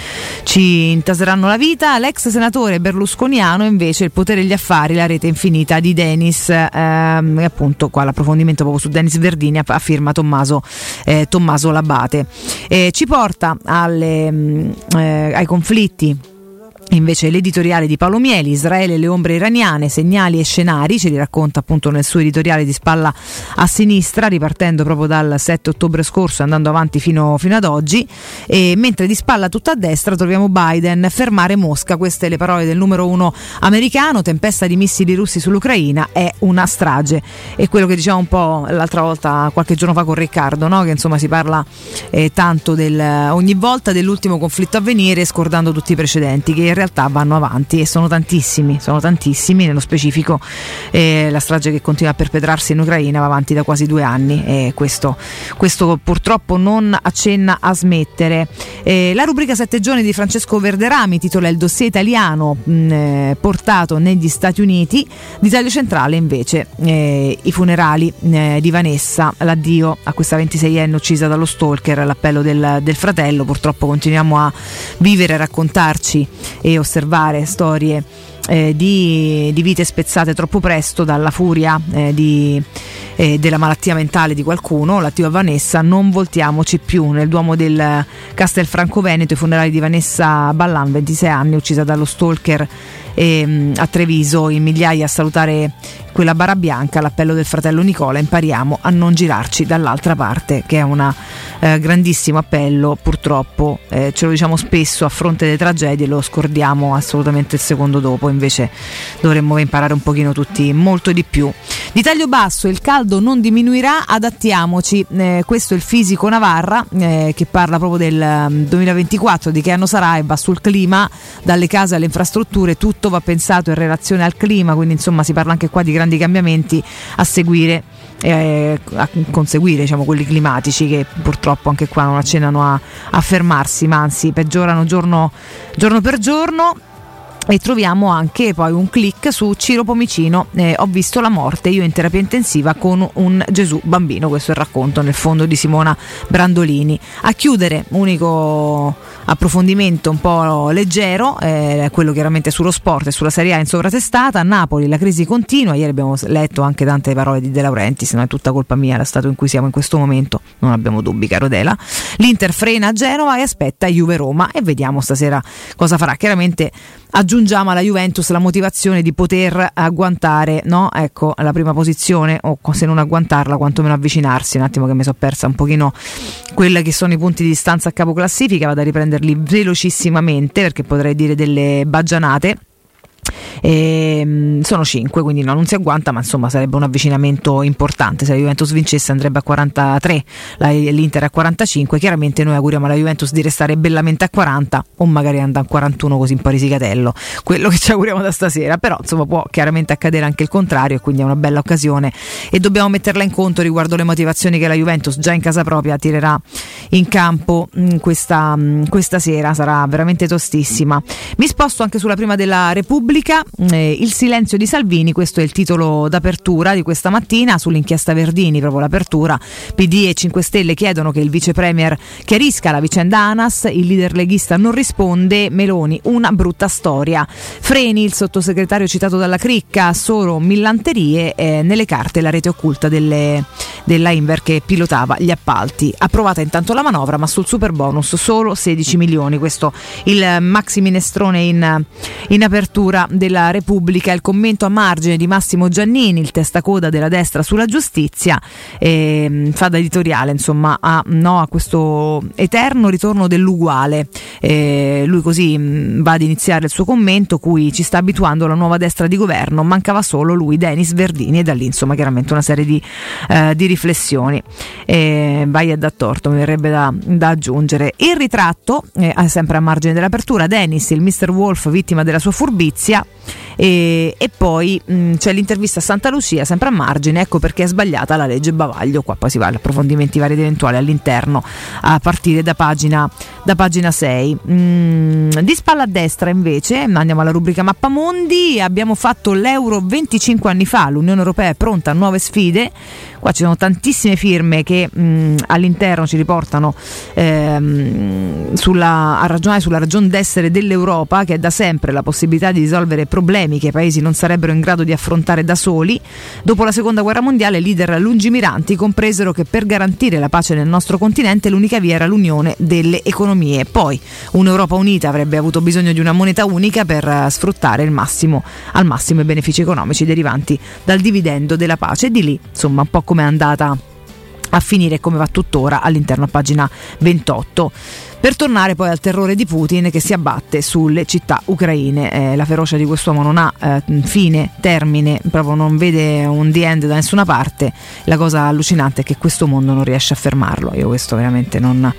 ci 0.43 0.89
intaseranno 0.89 1.47
la 1.47 1.57
vita, 1.57 1.99
l'ex 1.99 2.27
senatore 2.29 2.79
berlusconiano 2.79 3.63
invece 3.65 4.05
il 4.05 4.11
potere 4.11 4.41
degli 4.41 4.53
affari, 4.53 4.95
la 4.95 5.05
rete 5.05 5.27
infinita 5.27 5.79
di 5.79 5.93
Denis, 5.93 6.49
ehm, 6.49 7.37
e 7.39 7.43
appunto 7.43 7.89
qua 7.89 8.03
l'approfondimento 8.03 8.63
proprio 8.63 8.81
su 8.81 8.89
Denis 8.89 9.17
Verdini 9.19 9.59
a, 9.63 9.79
firma 9.79 10.11
Tommaso, 10.11 10.61
eh, 11.05 11.27
Tommaso 11.29 11.69
Labate. 11.89 12.27
Eh, 12.67 12.91
ci 12.91 13.05
porta 13.07 13.57
alle, 13.65 14.31
mm, 14.31 14.71
eh, 14.95 15.33
ai 15.33 15.45
conflitti 15.45 16.28
Invece 16.91 17.29
l'editoriale 17.29 17.85
di 17.85 17.97
Paolo 17.97 18.17
Mieli, 18.17 18.49
Israele 18.49 18.95
e 18.95 18.97
le 18.97 19.07
ombre 19.07 19.35
iraniane, 19.35 19.89
segnali 19.89 20.39
e 20.39 20.43
scenari, 20.43 20.97
ce 20.97 21.09
li 21.09 21.17
racconta 21.17 21.59
appunto 21.59 21.91
nel 21.91 22.03
suo 22.03 22.19
editoriale 22.19 22.65
di 22.65 22.73
spalla 22.73 23.13
a 23.55 23.67
sinistra, 23.67 24.25
ripartendo 24.25 24.83
proprio 24.83 25.05
dal 25.05 25.35
7 25.37 25.69
ottobre 25.69 26.01
scorso 26.01 26.41
e 26.41 26.45
andando 26.45 26.69
avanti 26.69 26.99
fino, 26.99 27.37
fino, 27.37 27.55
ad 27.55 27.63
oggi, 27.63 28.07
e 28.47 28.73
mentre 28.75 29.05
di 29.05 29.13
spalla 29.13 29.49
tutta 29.49 29.73
a 29.73 29.75
destra 29.75 30.15
troviamo 30.15 30.49
Biden, 30.49 31.05
fermare 31.11 31.55
Mosca, 31.55 31.95
queste 31.95 32.27
le 32.27 32.37
parole 32.37 32.65
del 32.65 32.77
numero 32.77 33.07
uno 33.07 33.33
americano, 33.59 34.23
tempesta 34.23 34.65
di 34.65 34.75
missili 34.75 35.13
russi 35.13 35.39
sull'Ucraina 35.39 36.09
è 36.11 36.31
una 36.39 36.65
strage. 36.65 37.21
E 37.55 37.69
quello 37.69 37.85
che 37.85 37.95
diciamo 37.95 38.17
un 38.17 38.27
po' 38.27 38.65
l'altra 38.67 39.01
volta, 39.01 39.51
qualche 39.53 39.75
giorno 39.75 39.93
fa 39.93 40.03
con 40.03 40.15
Riccardo, 40.15 40.67
no? 40.67 40.81
che 40.81 40.89
insomma 40.89 41.19
si 41.19 41.27
parla 41.27 41.63
eh, 42.09 42.31
tanto 42.33 42.73
del, 42.73 42.99
ogni 42.99 43.53
volta 43.53 43.91
dell'ultimo 43.91 44.39
conflitto 44.39 44.77
a 44.77 44.81
venire 44.81 45.23
scordando 45.23 45.71
tutti 45.71 45.91
i 45.91 45.95
precedenti, 45.95 46.51
che 46.53 46.73
realtà 46.79 47.07
vanno 47.09 47.35
avanti 47.35 47.79
e 47.79 47.85
sono 47.85 48.07
tantissimi, 48.07 48.79
sono 48.79 48.99
tantissimi, 48.99 49.65
nello 49.65 49.79
specifico 49.79 50.39
eh, 50.91 51.27
la 51.29 51.39
strage 51.39 51.71
che 51.71 51.81
continua 51.81 52.11
a 52.11 52.15
perpetrarsi 52.15 52.71
in 52.71 52.79
Ucraina 52.79 53.19
va 53.19 53.25
avanti 53.25 53.53
da 53.53 53.63
quasi 53.63 53.85
due 53.85 54.03
anni 54.03 54.43
e 54.45 54.71
questo, 54.73 55.17
questo 55.57 55.99
purtroppo 56.01 56.57
non 56.57 56.97
accenna 56.99 57.57
a 57.59 57.73
smettere. 57.73 58.47
Eh, 58.83 59.11
la 59.13 59.23
rubrica 59.23 59.55
Sette 59.55 59.79
giorni 59.79 60.01
di 60.01 60.13
Francesco 60.13 60.59
Verderami 60.59 61.19
titola 61.19 61.47
il 61.49 61.57
dossier 61.57 61.89
italiano 61.89 62.55
mh, 62.63 62.91
eh, 62.91 63.37
portato 63.39 63.97
negli 63.97 64.27
Stati 64.29 64.61
Uniti, 64.61 65.07
di 65.39 65.49
taglio 65.49 65.69
centrale 65.69 66.15
invece 66.15 66.67
eh, 66.77 67.37
i 67.41 67.51
funerali 67.51 68.11
eh, 68.21 68.59
di 68.61 68.71
Vanessa, 68.71 69.33
l'addio 69.39 69.97
a 70.03 70.13
questa 70.13 70.37
26enne 70.37 70.93
uccisa 70.93 71.27
dallo 71.27 71.45
stalker, 71.45 72.05
l'appello 72.05 72.41
del, 72.41 72.79
del 72.81 72.95
fratello, 72.95 73.43
purtroppo 73.43 73.87
continuiamo 73.87 74.37
a 74.37 74.51
vivere 74.97 75.33
e 75.33 75.37
raccontarci 75.37 76.27
e 76.73 76.79
osservare 76.79 77.45
storie 77.45 78.03
eh, 78.47 78.73
di, 78.75 79.51
di, 79.53 79.61
vite 79.61 79.83
spezzate 79.83 80.33
troppo 80.33 80.59
presto 80.59 81.03
dalla 81.03 81.29
furia 81.29 81.79
eh, 81.91 82.13
di, 82.13 82.61
eh, 83.15 83.37
della 83.37 83.57
malattia 83.57 83.93
mentale 83.93 84.33
di 84.33 84.43
qualcuno, 84.43 84.99
l'attiva 84.99 85.29
Vanessa, 85.29 85.81
non 85.81 86.09
voltiamoci 86.09 86.79
più. 86.79 87.09
Nel 87.11 87.27
Duomo 87.27 87.55
del 87.55 88.05
Castelfranco 88.33 89.01
Veneto 89.01 89.33
i 89.33 89.37
funerali 89.37 89.69
di 89.69 89.79
Vanessa 89.79 90.51
Ballan, 90.53 90.91
26 90.91 91.29
anni, 91.29 91.55
uccisa 91.55 91.83
dallo 91.83 92.05
stalker 92.05 92.67
ehm, 93.19 93.73
a 93.75 93.87
Treviso, 93.87 94.47
in 94.49 94.63
migliaia 94.63 95.03
a 95.03 95.09
salutare 95.09 95.73
quella 96.11 96.35
bara 96.35 96.55
bianca, 96.55 97.01
l'appello 97.01 97.33
del 97.33 97.45
fratello 97.45 97.81
Nicola, 97.81 98.19
impariamo 98.19 98.79
a 98.81 98.89
non 98.89 99.13
girarci 99.13 99.65
dall'altra 99.65 100.15
parte, 100.15 100.63
che 100.65 100.77
è 100.77 100.81
un 100.81 101.13
eh, 101.59 101.79
grandissimo 101.79 102.37
appello, 102.39 102.97
purtroppo 103.01 103.79
eh, 103.89 104.11
ce 104.13 104.25
lo 104.25 104.31
diciamo 104.31 104.55
spesso 104.55 105.05
a 105.05 105.09
fronte 105.09 105.45
delle 105.45 105.57
tragedie, 105.57 106.07
lo 106.07 106.21
scordiamo 106.21 106.95
assolutamente 106.95 107.55
il 107.55 107.61
secondo 107.61 107.99
dopo, 107.99 108.29
invece 108.29 108.69
dovremmo 109.21 109.57
imparare 109.57 109.93
un 109.93 110.01
pochino 110.01 110.31
tutti 110.31 110.73
molto 110.73 111.11
di 111.11 111.23
più. 111.23 111.51
Di 111.91 112.01
taglio 112.01 112.27
basso 112.27 112.67
il 112.67 112.81
caldo 112.81 113.19
non 113.19 113.41
diminuirà, 113.41 114.05
adattiamoci, 114.05 115.05
eh, 115.11 115.43
questo 115.45 115.73
è 115.73 115.77
il 115.77 115.83
fisico 115.83 116.27
Navarra 116.29 116.85
eh, 116.97 117.33
che 117.35 117.45
parla 117.45 117.77
proprio 117.77 118.09
del 118.09 118.65
2024, 118.67 119.49
mm, 119.49 119.53
di 119.53 119.61
che 119.61 119.71
anno 119.71 119.85
sarà 119.85 120.17
e 120.17 120.23
va 120.23 120.35
sul 120.35 120.61
clima, 120.61 121.09
dalle 121.43 121.67
case 121.67 121.95
alle 121.95 122.05
infrastrutture, 122.05 122.77
tutto 122.77 123.08
va 123.09 123.19
pensato 123.21 123.69
in 123.69 123.75
relazione 123.75 124.23
al 124.23 124.35
clima, 124.35 124.73
quindi 124.75 124.93
insomma 124.93 125.23
si 125.23 125.33
parla 125.33 125.51
anche 125.51 125.69
qua 125.69 125.81
di 125.83 125.91
grandi 125.91 126.09
grandi 126.09 126.17
cambiamenti 126.17 126.83
a 127.17 127.23
seguire. 127.23 127.83
Eh, 128.21 128.77
a 128.95 129.07
conseguire 129.31 129.83
diciamo, 129.83 130.03
quelli 130.03 130.25
climatici 130.25 130.89
che 130.89 131.05
purtroppo 131.21 131.69
anche 131.69 131.87
qua 131.87 132.03
non 132.03 132.17
accennano 132.17 132.61
a, 132.61 132.77
a 133.11 133.21
fermarsi 133.21 133.87
ma 133.87 133.95
anzi 133.95 134.33
peggiorano 134.33 134.83
giorno, 134.83 135.31
giorno 135.73 136.01
per 136.01 136.17
giorno 136.17 136.75
e 137.47 137.57
troviamo 137.59 138.07
anche 138.07 138.53
poi 138.53 138.71
un 138.71 138.89
click 138.89 139.31
su 139.33 139.53
Ciro 139.55 139.83
Pomicino 139.83 140.47
eh, 140.53 140.75
ho 140.77 140.85
visto 140.85 141.19
la 141.19 141.29
morte 141.29 141.69
io 141.69 141.83
in 141.83 141.91
terapia 141.91 142.19
intensiva 142.19 142.73
con 142.75 143.07
un 143.13 143.43
Gesù 143.49 143.79
bambino 143.83 144.29
questo 144.29 144.51
è 144.51 144.53
il 144.53 144.59
racconto 144.59 145.01
nel 145.01 145.13
fondo 145.13 145.45
di 145.45 145.55
Simona 145.55 145.95
Brandolini. 146.27 146.99
A 147.21 147.33
chiudere 147.33 147.85
unico 147.89 148.95
approfondimento 149.25 150.09
un 150.09 150.19
po' 150.19 150.69
leggero 150.69 151.37
eh, 151.39 151.89
quello 151.91 152.13
chiaramente 152.13 152.49
sullo 152.49 152.71
sport 152.71 153.07
e 153.07 153.11
sulla 153.11 153.29
Serie 153.29 153.53
A 153.53 153.59
in 153.59 153.65
sovratestata. 153.65 154.39
A 154.39 154.43
Napoli 154.43 154.87
la 154.87 154.97
crisi 154.97 155.25
continua 155.25 155.75
ieri 155.75 155.89
abbiamo 155.89 156.15
letto 156.23 156.61
anche 156.61 156.85
tante 156.85 157.13
parole 157.13 157.41
di 157.41 157.51
De 157.51 157.61
Laurenti 157.61 158.05
se 158.05 158.15
non 158.15 158.25
è 158.25 158.27
tutta 158.27 158.51
colpa 158.51 158.75
mia 158.75 158.97
lo 158.97 159.03
stato 159.03 159.27
in 159.27 159.35
cui 159.35 159.47
siamo 159.47 159.65
in 159.65 159.71
questo 159.71 159.97
momento 159.97 160.41
non 160.59 160.71
abbiamo 160.71 161.01
dubbi 161.01 161.27
caro 161.27 161.47
Dela 161.47 161.77
l'Inter 162.17 162.53
frena 162.53 162.87
a 162.87 162.93
Genova 162.93 163.37
e 163.37 163.41
aspetta 163.41 163.87
Juve 163.87 164.17
Roma 164.17 164.51
e 164.51 164.61
vediamo 164.61 165.01
stasera 165.01 165.41
cosa 165.75 165.97
farà. 165.97 166.15
Chiaramente 166.15 166.71
aggiungiamo 167.29 167.69
alla 167.69 167.81
Juventus 167.81 168.27
la 168.31 168.39
motivazione 168.39 169.03
di 169.03 169.13
poter 169.13 169.69
agguantare 169.75 170.63
no? 170.65 170.89
ecco, 170.91 171.35
la 171.37 171.53
prima 171.53 171.73
posizione 171.73 172.39
o 172.41 172.57
se 172.71 172.87
non 172.87 172.97
agguantarla 172.97 173.55
quantomeno 173.55 173.93
avvicinarsi. 173.93 174.57
Un 174.57 174.63
attimo 174.63 174.87
che 174.87 174.95
mi 174.95 175.03
sono 175.03 175.15
persa 175.19 175.45
un 175.45 175.53
pochino 175.53 175.93
quelli 176.55 176.81
che 176.81 176.91
sono 176.91 177.13
i 177.13 177.19
punti 177.19 177.43
di 177.43 177.49
distanza 177.49 177.89
a 177.89 177.91
capo 177.91 178.13
classifica 178.13 178.65
vado 178.65 178.81
a 178.81 178.83
riprenderli 178.83 179.37
velocissimamente 179.39 180.61
perché 180.63 180.81
potrei 180.81 181.13
dire 181.13 181.35
delle 181.35 181.83
baggianate. 181.85 182.49
e, 182.49 182.68
ehm, 183.61 184.61
sono 184.61 184.83
5, 184.83 185.21
quindi 185.21 185.43
no, 185.43 185.53
non 185.53 185.65
si 185.65 185.75
agguanta, 185.75 186.11
ma 186.11 186.19
insomma 186.19 186.49
sarebbe 186.49 186.75
un 186.75 186.83
avvicinamento 186.83 187.61
importante. 187.61 188.25
Se 188.25 188.31
la 188.31 188.37
Juventus 188.37 188.71
vincesse 188.71 189.11
andrebbe 189.11 189.39
a 189.39 189.43
43, 189.43 190.23
la, 190.57 190.69
l'Inter 190.69 191.23
a 191.23 191.29
45. 191.29 191.99
Chiaramente 191.99 192.43
noi 192.43 192.55
auguriamo 192.55 192.85
alla 192.85 192.95
Juventus 192.95 193.31
di 193.31 193.41
restare 193.41 193.77
bellamente 193.77 194.25
a 194.25 194.29
40 194.29 194.85
o 194.97 195.05
magari 195.05 195.39
andare 195.39 195.65
a 195.65 195.69
41 195.69 196.17
così 196.17 196.33
un 196.33 196.39
po' 196.39 196.49
risicatello. 196.49 197.13
Quello 197.43 197.69
che 197.69 197.77
ci 197.77 197.91
auguriamo 197.91 198.21
da 198.21 198.31
stasera, 198.31 198.77
però 198.77 198.97
insomma 198.99 199.25
può 199.25 199.43
chiaramente 199.49 199.93
accadere 199.93 200.25
anche 200.25 200.43
il 200.43 200.49
contrario 200.49 200.99
quindi 200.99 201.21
è 201.21 201.25
una 201.25 201.35
bella 201.35 201.59
occasione 201.59 202.11
e 202.51 202.59
dobbiamo 202.59 202.89
metterla 202.89 203.23
in 203.23 203.31
conto 203.31 203.61
riguardo 203.61 203.95
le 203.95 204.03
motivazioni 204.03 204.59
che 204.59 204.67
la 204.67 204.73
Juventus 204.73 205.17
già 205.19 205.33
in 205.33 205.41
casa 205.41 205.63
propria 205.63 205.97
tirerà 205.97 206.39
in 206.89 207.07
campo 207.07 207.67
mm, 207.77 207.97
questa, 207.97 208.55
mm, 208.55 208.85
questa 208.85 209.19
sera. 209.19 209.53
Sarà 209.53 209.85
veramente 209.87 210.27
tostissima. 210.27 211.01
Mi 211.37 211.47
sposto 211.47 211.83
anche 211.83 211.99
sulla 211.99 212.15
prima 212.15 212.35
della 212.35 212.71
Repubblica 212.73 213.43
eh, 213.71 213.91
il 213.99 214.13
silenzio 214.13 214.57
di 214.57 214.65
Salvini, 214.65 215.11
questo 215.11 215.39
è 215.39 215.43
il 215.43 215.51
titolo 215.51 216.07
d'apertura 216.07 216.73
di 216.73 216.81
questa 216.81 217.09
mattina 217.09 217.57
sull'inchiesta 217.57 218.13
Verdini, 218.13 218.59
proprio 218.59 218.81
l'apertura. 218.81 219.39
PD 219.75 220.05
e 220.07 220.13
5 220.13 220.41
Stelle 220.41 220.73
chiedono 220.73 221.11
che 221.11 221.19
il 221.19 221.29
vice 221.29 221.51
premier 221.51 221.97
chiarisca 222.23 222.71
la 222.71 222.79
vicenda 222.79 223.19
ANAS, 223.19 223.69
il 223.71 223.87
leader 223.87 224.13
leghista 224.13 224.57
non 224.57 224.71
risponde, 224.71 225.49
Meloni 225.49 225.99
una 226.03 226.31
brutta 226.31 226.67
storia. 226.67 227.27
Freni, 227.27 228.03
il 228.03 228.13
sottosegretario 228.13 228.87
citato 228.87 229.17
dalla 229.17 229.37
Cricca, 229.37 229.93
solo 229.93 230.39
millanterie, 230.39 231.35
eh, 231.35 231.61
nelle 231.63 231.85
carte 231.85 232.21
la 232.21 232.29
rete 232.29 232.49
occulta 232.49 232.87
delle, 232.87 233.43
della 233.83 234.11
Inver 234.11 234.43
che 234.43 234.61
pilotava 234.65 235.17
gli 235.19 235.31
appalti. 235.31 235.93
Approvata 235.97 236.41
intanto 236.41 236.73
la 236.73 236.83
manovra, 236.83 237.17
ma 237.17 237.27
sul 237.27 237.45
super 237.45 237.71
bonus 237.71 238.15
solo 238.15 238.55
16 238.55 238.97
milioni. 238.97 239.37
Questo 239.37 239.73
il 240.05 240.37
maxi 240.39 240.81
minestrone 240.81 241.41
in, 241.41 241.83
in 242.29 242.43
apertura 242.43 243.07
della 243.09 243.38
della 243.39 243.51
Repubblica 243.51 244.11
il 244.11 244.21
commento 244.21 244.65
a 244.65 244.69
margine 244.69 245.17
di 245.17 245.25
Massimo 245.25 245.69
Giannini, 245.69 246.19
il 246.19 246.31
testacoda 246.31 246.89
della 246.89 247.07
destra 247.07 247.41
sulla 247.41 247.65
giustizia, 247.65 248.39
eh, 248.77 249.49
fa 249.53 249.69
da 249.69 249.77
editoriale 249.77 250.31
insomma 250.31 250.77
a, 250.79 251.01
no, 251.07 251.39
a, 251.39 251.47
questo 251.47 252.21
eterno 252.35 252.89
ritorno 252.89 253.27
dell'uguale. 253.27 254.07
Eh, 254.41 255.03
lui 255.05 255.21
così 255.21 255.57
mh, 255.57 255.61
mm, 255.61 256.01
va 256.01 256.13
ad 256.13 256.21
iniziare 256.21 256.65
il 256.65 256.71
suo 256.71 256.85
commento, 256.85 257.39
cui 257.39 257.71
ci 257.71 257.83
sta 257.83 257.97
abituando 257.97 258.45
la 258.45 258.55
nuova 258.55 258.77
destra 258.77 259.07
di 259.07 259.15
governo, 259.15 259.63
mancava 259.63 260.01
solo 260.01 260.33
lui, 260.33 260.57
Denis 260.57 260.93
Verdini, 260.93 261.39
e 261.39 261.43
da 261.43 261.53
lì 261.53 261.65
insomma 261.65 261.95
chiaramente 261.95 262.33
una 262.33 262.41
serie 262.41 262.65
di, 262.65 262.81
eh, 263.29 263.55
di 263.55 263.65
riflessioni. 263.65 264.41
Eh, 264.85 265.45
vai 265.47 265.71
a 265.71 265.77
da 265.77 265.91
torto, 265.91 266.29
mi 266.29 266.37
verrebbe 266.37 266.69
da, 266.69 266.93
da 266.93 267.29
aggiungere. 267.29 267.93
Il 267.97 268.15
ritratto, 268.17 268.83
eh, 268.95 269.13
sempre 269.27 269.57
a 269.57 269.59
margine 269.61 269.93
dell'apertura, 269.93 270.47
Denis, 270.47 270.89
il 270.89 271.01
Mr. 271.01 271.29
Wolf, 271.31 271.69
vittima 271.69 272.03
della 272.03 272.19
sua 272.19 272.31
furbizia, 272.31 273.05
E, 273.55 274.15
e 274.17 274.29
poi 274.35 274.81
mh, 274.83 275.15
c'è 275.15 275.33
l'intervista 275.33 275.79
a 275.79 275.81
Santa 275.81 276.09
Lucia, 276.09 276.45
sempre 276.45 276.69
a 276.69 276.71
margine, 276.71 277.21
ecco 277.21 277.39
perché 277.39 277.63
è 277.63 277.67
sbagliata 277.67 278.15
la 278.15 278.25
legge 278.25 278.53
Bavaglio, 278.53 279.01
qua 279.01 279.15
poi 279.15 279.29
si 279.29 279.37
va 279.37 279.47
agli 279.47 279.55
approfondimenti 279.55 280.17
vari 280.17 280.33
ed 280.33 280.39
eventuali 280.39 280.77
all'interno 280.77 281.43
a 281.81 281.99
partire 281.99 282.41
da 282.41 282.53
pagina, 282.53 283.09
da 283.43 283.55
pagina 283.55 283.91
6. 283.91 284.37
Mm, 284.49 285.29
di 285.29 285.55
spalla 285.55 285.83
a 285.83 285.87
destra 285.87 286.29
invece, 286.29 286.77
andiamo 286.77 287.21
alla 287.21 287.31
rubrica 287.31 287.63
Mappamondi, 287.63 288.59
abbiamo 288.61 288.95
fatto 288.95 289.33
l'Euro 289.33 289.81
25 289.83 290.49
anni 290.49 290.65
fa, 290.65 290.89
l'Unione 290.89 291.19
Europea 291.19 291.49
è 291.49 291.55
pronta 291.55 291.91
a 291.91 291.93
nuove 291.93 292.17
sfide, 292.17 292.71
qua 293.19 293.31
ci 293.31 293.43
sono 293.43 293.57
tantissime 293.57 294.15
firme 294.15 294.63
che 294.63 294.89
mh, 294.91 295.35
all'interno 295.47 296.07
ci 296.07 296.17
riportano 296.17 296.73
ehm, 297.13 298.53
sulla, 298.53 299.19
a 299.19 299.25
ragionare 299.27 299.61
sulla 299.61 299.77
ragione 299.77 300.07
d'essere 300.07 300.49
dell'Europa 300.49 301.25
che 301.25 301.35
è 301.35 301.37
da 301.37 301.49
sempre 301.49 301.91
la 301.91 302.03
possibilità 302.03 302.51
di 302.51 302.61
risolvere 302.61 303.05
problemi 303.05 303.18
che 303.59 303.67
i 303.67 303.71
paesi 303.71 304.01
non 304.01 304.13
sarebbero 304.13 304.51
in 304.51 304.59
grado 304.59 304.83
di 304.83 304.91
affrontare 304.91 305.43
da 305.43 305.55
soli. 305.55 305.99
Dopo 306.43 306.63
la 306.63 306.71
seconda 306.71 307.01
guerra 307.01 307.21
mondiale 307.21 307.59
leader 307.59 307.99
lungimiranti 307.99 308.75
compresero 308.75 309.31
che 309.31 309.45
per 309.45 309.65
garantire 309.65 310.19
la 310.19 310.29
pace 310.29 310.55
nel 310.55 310.67
nostro 310.67 310.97
continente 310.97 311.49
l'unica 311.49 311.79
via 311.79 311.95
era 311.95 312.05
l'unione 312.05 312.55
delle 312.57 313.03
economie. 313.03 313.65
Poi 313.65 313.99
un'Europa 314.31 314.75
unita 314.75 315.09
avrebbe 315.09 315.37
avuto 315.37 315.61
bisogno 315.61 315.93
di 315.93 315.99
una 315.99 316.11
moneta 316.11 316.45
unica 316.45 316.85
per 316.85 317.07
eh, 317.07 317.29
sfruttare 317.29 317.87
massimo, 317.89 318.43
al 318.73 318.85
massimo 318.85 319.21
i 319.21 319.25
benefici 319.25 319.61
economici 319.61 320.05
derivanti 320.05 320.57
dal 320.83 320.99
dividendo 320.99 321.55
della 321.55 321.77
pace 321.77 322.07
e 322.07 322.11
di 322.11 322.23
lì 322.23 322.39
insomma 322.49 322.81
un 322.81 322.89
po' 322.89 323.01
come 323.01 323.23
è 323.23 323.25
andata 323.25 323.77
a 324.51 324.59
finire 324.59 324.99
come 324.99 325.17
va 325.17 325.27
tuttora 325.27 325.81
all'interno 325.81 326.25
a 326.25 326.27
pagina 326.27 326.69
28 326.99 327.71
per 328.19 328.35
tornare 328.35 328.75
poi 328.75 328.89
al 328.89 328.99
terrore 328.99 329.33
di 329.33 329.45
Putin 329.45 329.89
che 329.89 329.99
si 330.01 330.11
abbatte 330.11 330.61
sulle 330.61 331.05
città 331.05 331.41
ucraine. 331.45 332.11
Eh, 332.11 332.35
la 332.35 332.45
ferocia 332.45 332.75
di 332.75 332.83
quest'uomo 332.83 333.23
non 333.23 333.37
ha 333.37 333.51
eh, 333.59 334.01
fine, 334.03 334.51
termine, 334.59 335.19
proprio 335.29 335.55
non 335.55 335.77
vede 335.77 336.25
un 336.25 336.51
the 336.51 336.65
end 336.65 336.85
da 336.85 336.95
nessuna 336.95 337.23
parte. 337.23 337.71
La 338.05 338.17
cosa 338.17 338.43
allucinante 338.43 339.01
è 339.01 339.03
che 339.03 339.17
questo 339.17 339.47
mondo 339.47 339.73
non 339.73 339.83
riesce 339.83 340.13
a 340.13 340.17
fermarlo. 340.17 340.73
Io 340.75 340.87
questo 340.87 341.15
veramente 341.15 341.59
non, 341.59 341.79
non 341.79 341.93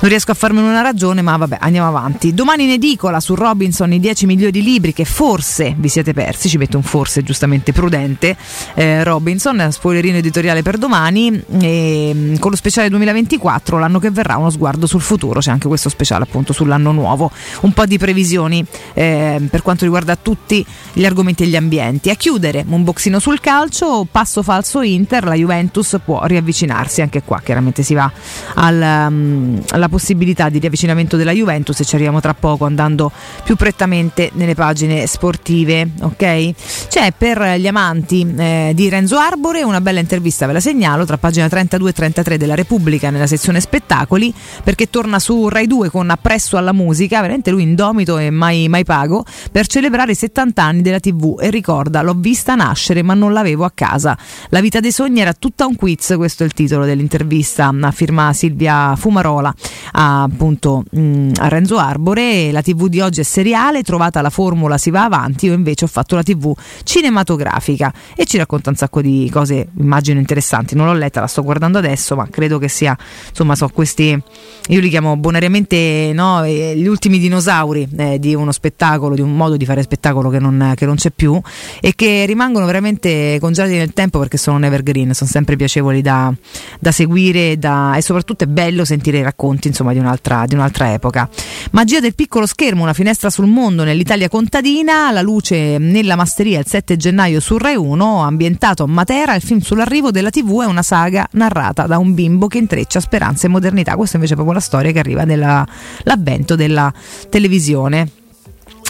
riesco 0.00 0.30
a 0.30 0.34
farmene 0.34 0.68
una 0.68 0.80
ragione, 0.80 1.20
ma 1.20 1.36
vabbè, 1.36 1.58
andiamo 1.60 1.88
avanti. 1.88 2.32
Domani 2.32 2.64
in 2.64 2.70
edicola 2.70 3.20
su 3.20 3.34
Robinson 3.34 3.92
i 3.92 4.00
10 4.00 4.26
milioni 4.26 4.50
di 4.50 4.62
libri 4.62 4.92
che 4.92 5.04
forse 5.04 5.74
vi 5.76 5.88
siete 5.88 6.12
persi, 6.12 6.48
ci 6.48 6.56
metto 6.56 6.76
un 6.76 6.82
forse 6.82 7.22
giustamente 7.22 7.72
prudente. 7.72 8.36
Eh, 8.74 9.04
Robinson, 9.04 9.68
spoilerino 9.70 10.16
editoriale 10.16 10.62
per 10.62 10.78
domani, 10.78 11.42
e, 11.60 12.36
con 12.38 12.50
lo 12.50 12.56
speciale 12.56 12.88
2024, 12.88 13.78
l'anno 13.78 13.98
che 13.98 14.10
verrà, 14.10 14.36
uno 14.36 14.50
sguardo 14.50 14.86
sul 14.86 15.00
futuro 15.00 15.33
futuro, 15.34 15.40
c'è 15.40 15.50
anche 15.50 15.68
questo 15.68 15.88
speciale 15.88 16.24
appunto 16.24 16.52
sull'anno 16.52 16.92
nuovo, 16.92 17.30
un 17.62 17.72
po' 17.72 17.86
di 17.86 17.98
previsioni 17.98 18.64
eh, 18.94 19.40
per 19.50 19.62
quanto 19.62 19.84
riguarda 19.84 20.16
tutti 20.16 20.64
gli 20.92 21.04
argomenti 21.04 21.42
e 21.42 21.46
gli 21.46 21.56
ambienti. 21.56 22.10
A 22.10 22.14
chiudere, 22.14 22.64
un 22.68 22.84
boxino 22.84 23.18
sul 23.18 23.40
calcio, 23.40 24.06
passo 24.10 24.42
falso 24.42 24.82
Inter, 24.82 25.24
la 25.24 25.34
Juventus 25.34 25.98
può 26.04 26.24
riavvicinarsi, 26.24 27.02
anche 27.02 27.22
qua 27.22 27.40
chiaramente 27.42 27.82
si 27.82 27.94
va 27.94 28.10
al, 28.54 29.06
um, 29.08 29.62
alla 29.70 29.88
possibilità 29.88 30.48
di 30.48 30.58
riavvicinamento 30.58 31.16
della 31.16 31.32
Juventus 31.32 31.80
e 31.80 31.84
ci 31.84 31.94
arriviamo 31.94 32.20
tra 32.20 32.34
poco 32.34 32.64
andando 32.64 33.10
più 33.42 33.56
prettamente 33.56 34.30
nelle 34.34 34.54
pagine 34.54 35.06
sportive, 35.06 35.88
ok? 36.00 36.52
C'è 36.88 37.12
per 37.16 37.56
gli 37.58 37.66
amanti 37.66 38.34
eh, 38.36 38.72
di 38.74 38.88
Renzo 38.88 39.18
Arbore 39.18 39.62
una 39.62 39.80
bella 39.80 40.00
intervista, 40.00 40.46
ve 40.46 40.52
la 40.52 40.60
segnalo, 40.60 41.04
tra 41.04 41.18
pagina 41.18 41.48
32 41.48 41.90
e 41.90 41.92
33 41.92 42.38
della 42.38 42.54
Repubblica 42.54 43.10
nella 43.10 43.26
sezione 43.26 43.60
spettacoli, 43.60 44.32
perché 44.62 44.88
torna 44.90 45.18
su 45.24 45.48
Rai 45.48 45.66
2 45.66 45.88
con 45.88 46.10
Appresso 46.10 46.58
alla 46.58 46.74
musica, 46.74 47.22
veramente 47.22 47.50
lui 47.50 47.62
indomito 47.62 48.18
e 48.18 48.28
mai, 48.28 48.68
mai 48.68 48.84
pago, 48.84 49.24
per 49.50 49.66
celebrare 49.66 50.12
i 50.12 50.14
70 50.14 50.62
anni 50.62 50.82
della 50.82 51.00
TV 51.00 51.38
e 51.40 51.48
ricorda 51.48 52.02
l'ho 52.02 52.12
vista 52.14 52.54
nascere 52.54 53.00
ma 53.00 53.14
non 53.14 53.32
l'avevo 53.32 53.64
a 53.64 53.72
casa. 53.74 54.18
La 54.50 54.60
vita 54.60 54.80
dei 54.80 54.92
sogni 54.92 55.20
era 55.20 55.32
tutta 55.32 55.64
un 55.64 55.76
quiz, 55.76 56.12
questo 56.18 56.42
è 56.42 56.46
il 56.46 56.52
titolo 56.52 56.84
dell'intervista 56.84 57.72
a 57.80 57.90
firma 57.90 58.34
Silvia 58.34 58.94
Fumarola 58.96 59.54
a, 59.92 60.24
appunto 60.24 60.84
mh, 60.90 61.00
mm, 61.00 61.30
a 61.36 61.48
Renzo 61.48 61.78
Arbore. 61.78 62.52
La 62.52 62.60
TV 62.60 62.88
di 62.88 63.00
oggi 63.00 63.20
è 63.20 63.24
seriale, 63.24 63.82
trovata 63.82 64.20
la 64.20 64.28
formula 64.28 64.76
si 64.76 64.90
va 64.90 65.04
avanti, 65.04 65.46
io 65.46 65.54
invece 65.54 65.86
ho 65.86 65.88
fatto 65.88 66.16
la 66.16 66.22
TV 66.22 66.54
cinematografica 66.82 67.90
e 68.14 68.26
ci 68.26 68.36
racconta 68.36 68.68
un 68.68 68.76
sacco 68.76 69.00
di 69.00 69.30
cose 69.32 69.68
immagino 69.78 70.18
interessanti. 70.18 70.74
Non 70.74 70.84
l'ho 70.84 70.92
letta, 70.92 71.20
la 71.20 71.28
sto 71.28 71.42
guardando 71.42 71.78
adesso, 71.78 72.14
ma 72.14 72.28
credo 72.28 72.58
che 72.58 72.68
sia, 72.68 72.94
insomma, 73.30 73.54
so 73.54 73.70
questi 73.70 74.22
io 74.68 74.80
li 74.80 74.88
chiamo 74.88 75.13
bonariamente 75.16 76.10
no, 76.14 76.46
gli 76.46 76.86
ultimi 76.86 77.18
dinosauri 77.18 77.88
eh, 77.96 78.18
di 78.18 78.34
uno 78.34 78.52
spettacolo, 78.52 79.14
di 79.14 79.20
un 79.20 79.34
modo 79.34 79.56
di 79.56 79.64
fare 79.64 79.82
spettacolo 79.82 80.30
che 80.30 80.38
non, 80.38 80.72
che 80.76 80.86
non, 80.86 80.96
c'è 80.96 81.10
più 81.10 81.40
e 81.80 81.94
che 81.94 82.24
rimangono 82.26 82.66
veramente 82.66 83.38
congelati 83.40 83.76
nel 83.76 83.92
tempo 83.92 84.18
perché 84.18 84.36
sono 84.36 84.56
un 84.56 84.64
evergreen, 84.64 85.14
sono 85.14 85.30
sempre 85.30 85.56
piacevoli 85.56 86.02
da, 86.02 86.32
da 86.78 86.92
seguire 86.92 87.58
da, 87.58 87.94
e 87.96 88.02
soprattutto 88.02 88.44
è 88.44 88.46
bello 88.46 88.84
sentire 88.84 89.18
i 89.18 89.22
racconti 89.22 89.68
insomma, 89.68 89.92
di, 89.92 89.98
un'altra, 89.98 90.44
di 90.46 90.54
un'altra 90.54 90.92
epoca. 90.92 91.28
Magia 91.72 92.00
del 92.00 92.14
piccolo 92.14 92.46
schermo, 92.46 92.82
una 92.82 92.92
finestra 92.92 93.30
sul 93.30 93.46
mondo 93.46 93.84
nell'Italia 93.84 94.28
contadina, 94.28 95.10
la 95.10 95.22
luce 95.22 95.78
nella 95.78 96.16
masteria 96.16 96.58
il 96.58 96.66
7 96.66 96.96
gennaio 96.96 97.40
su 97.40 97.58
Rai 97.58 97.76
1, 97.76 98.22
ambientato 98.22 98.84
a 98.84 98.86
Matera, 98.86 99.34
il 99.34 99.42
film 99.42 99.60
sull'arrivo 99.60 100.10
della 100.10 100.30
TV 100.30 100.62
è 100.62 100.66
una 100.66 100.82
saga 100.82 101.26
narrata 101.32 101.86
da 101.86 101.98
un 101.98 102.14
bimbo 102.14 102.46
che 102.46 102.58
intreccia 102.58 103.00
speranza 103.00 103.46
e 103.46 103.50
modernità. 103.50 103.96
Questa 103.96 104.16
invece 104.16 104.32
è 104.32 104.36
proprio 104.36 104.56
la 104.58 104.64
storia 104.64 104.92
che 104.92 105.02
arriva 105.04 105.24
dall'avvento 105.24 106.56
della 106.56 106.92
televisione. 107.28 108.08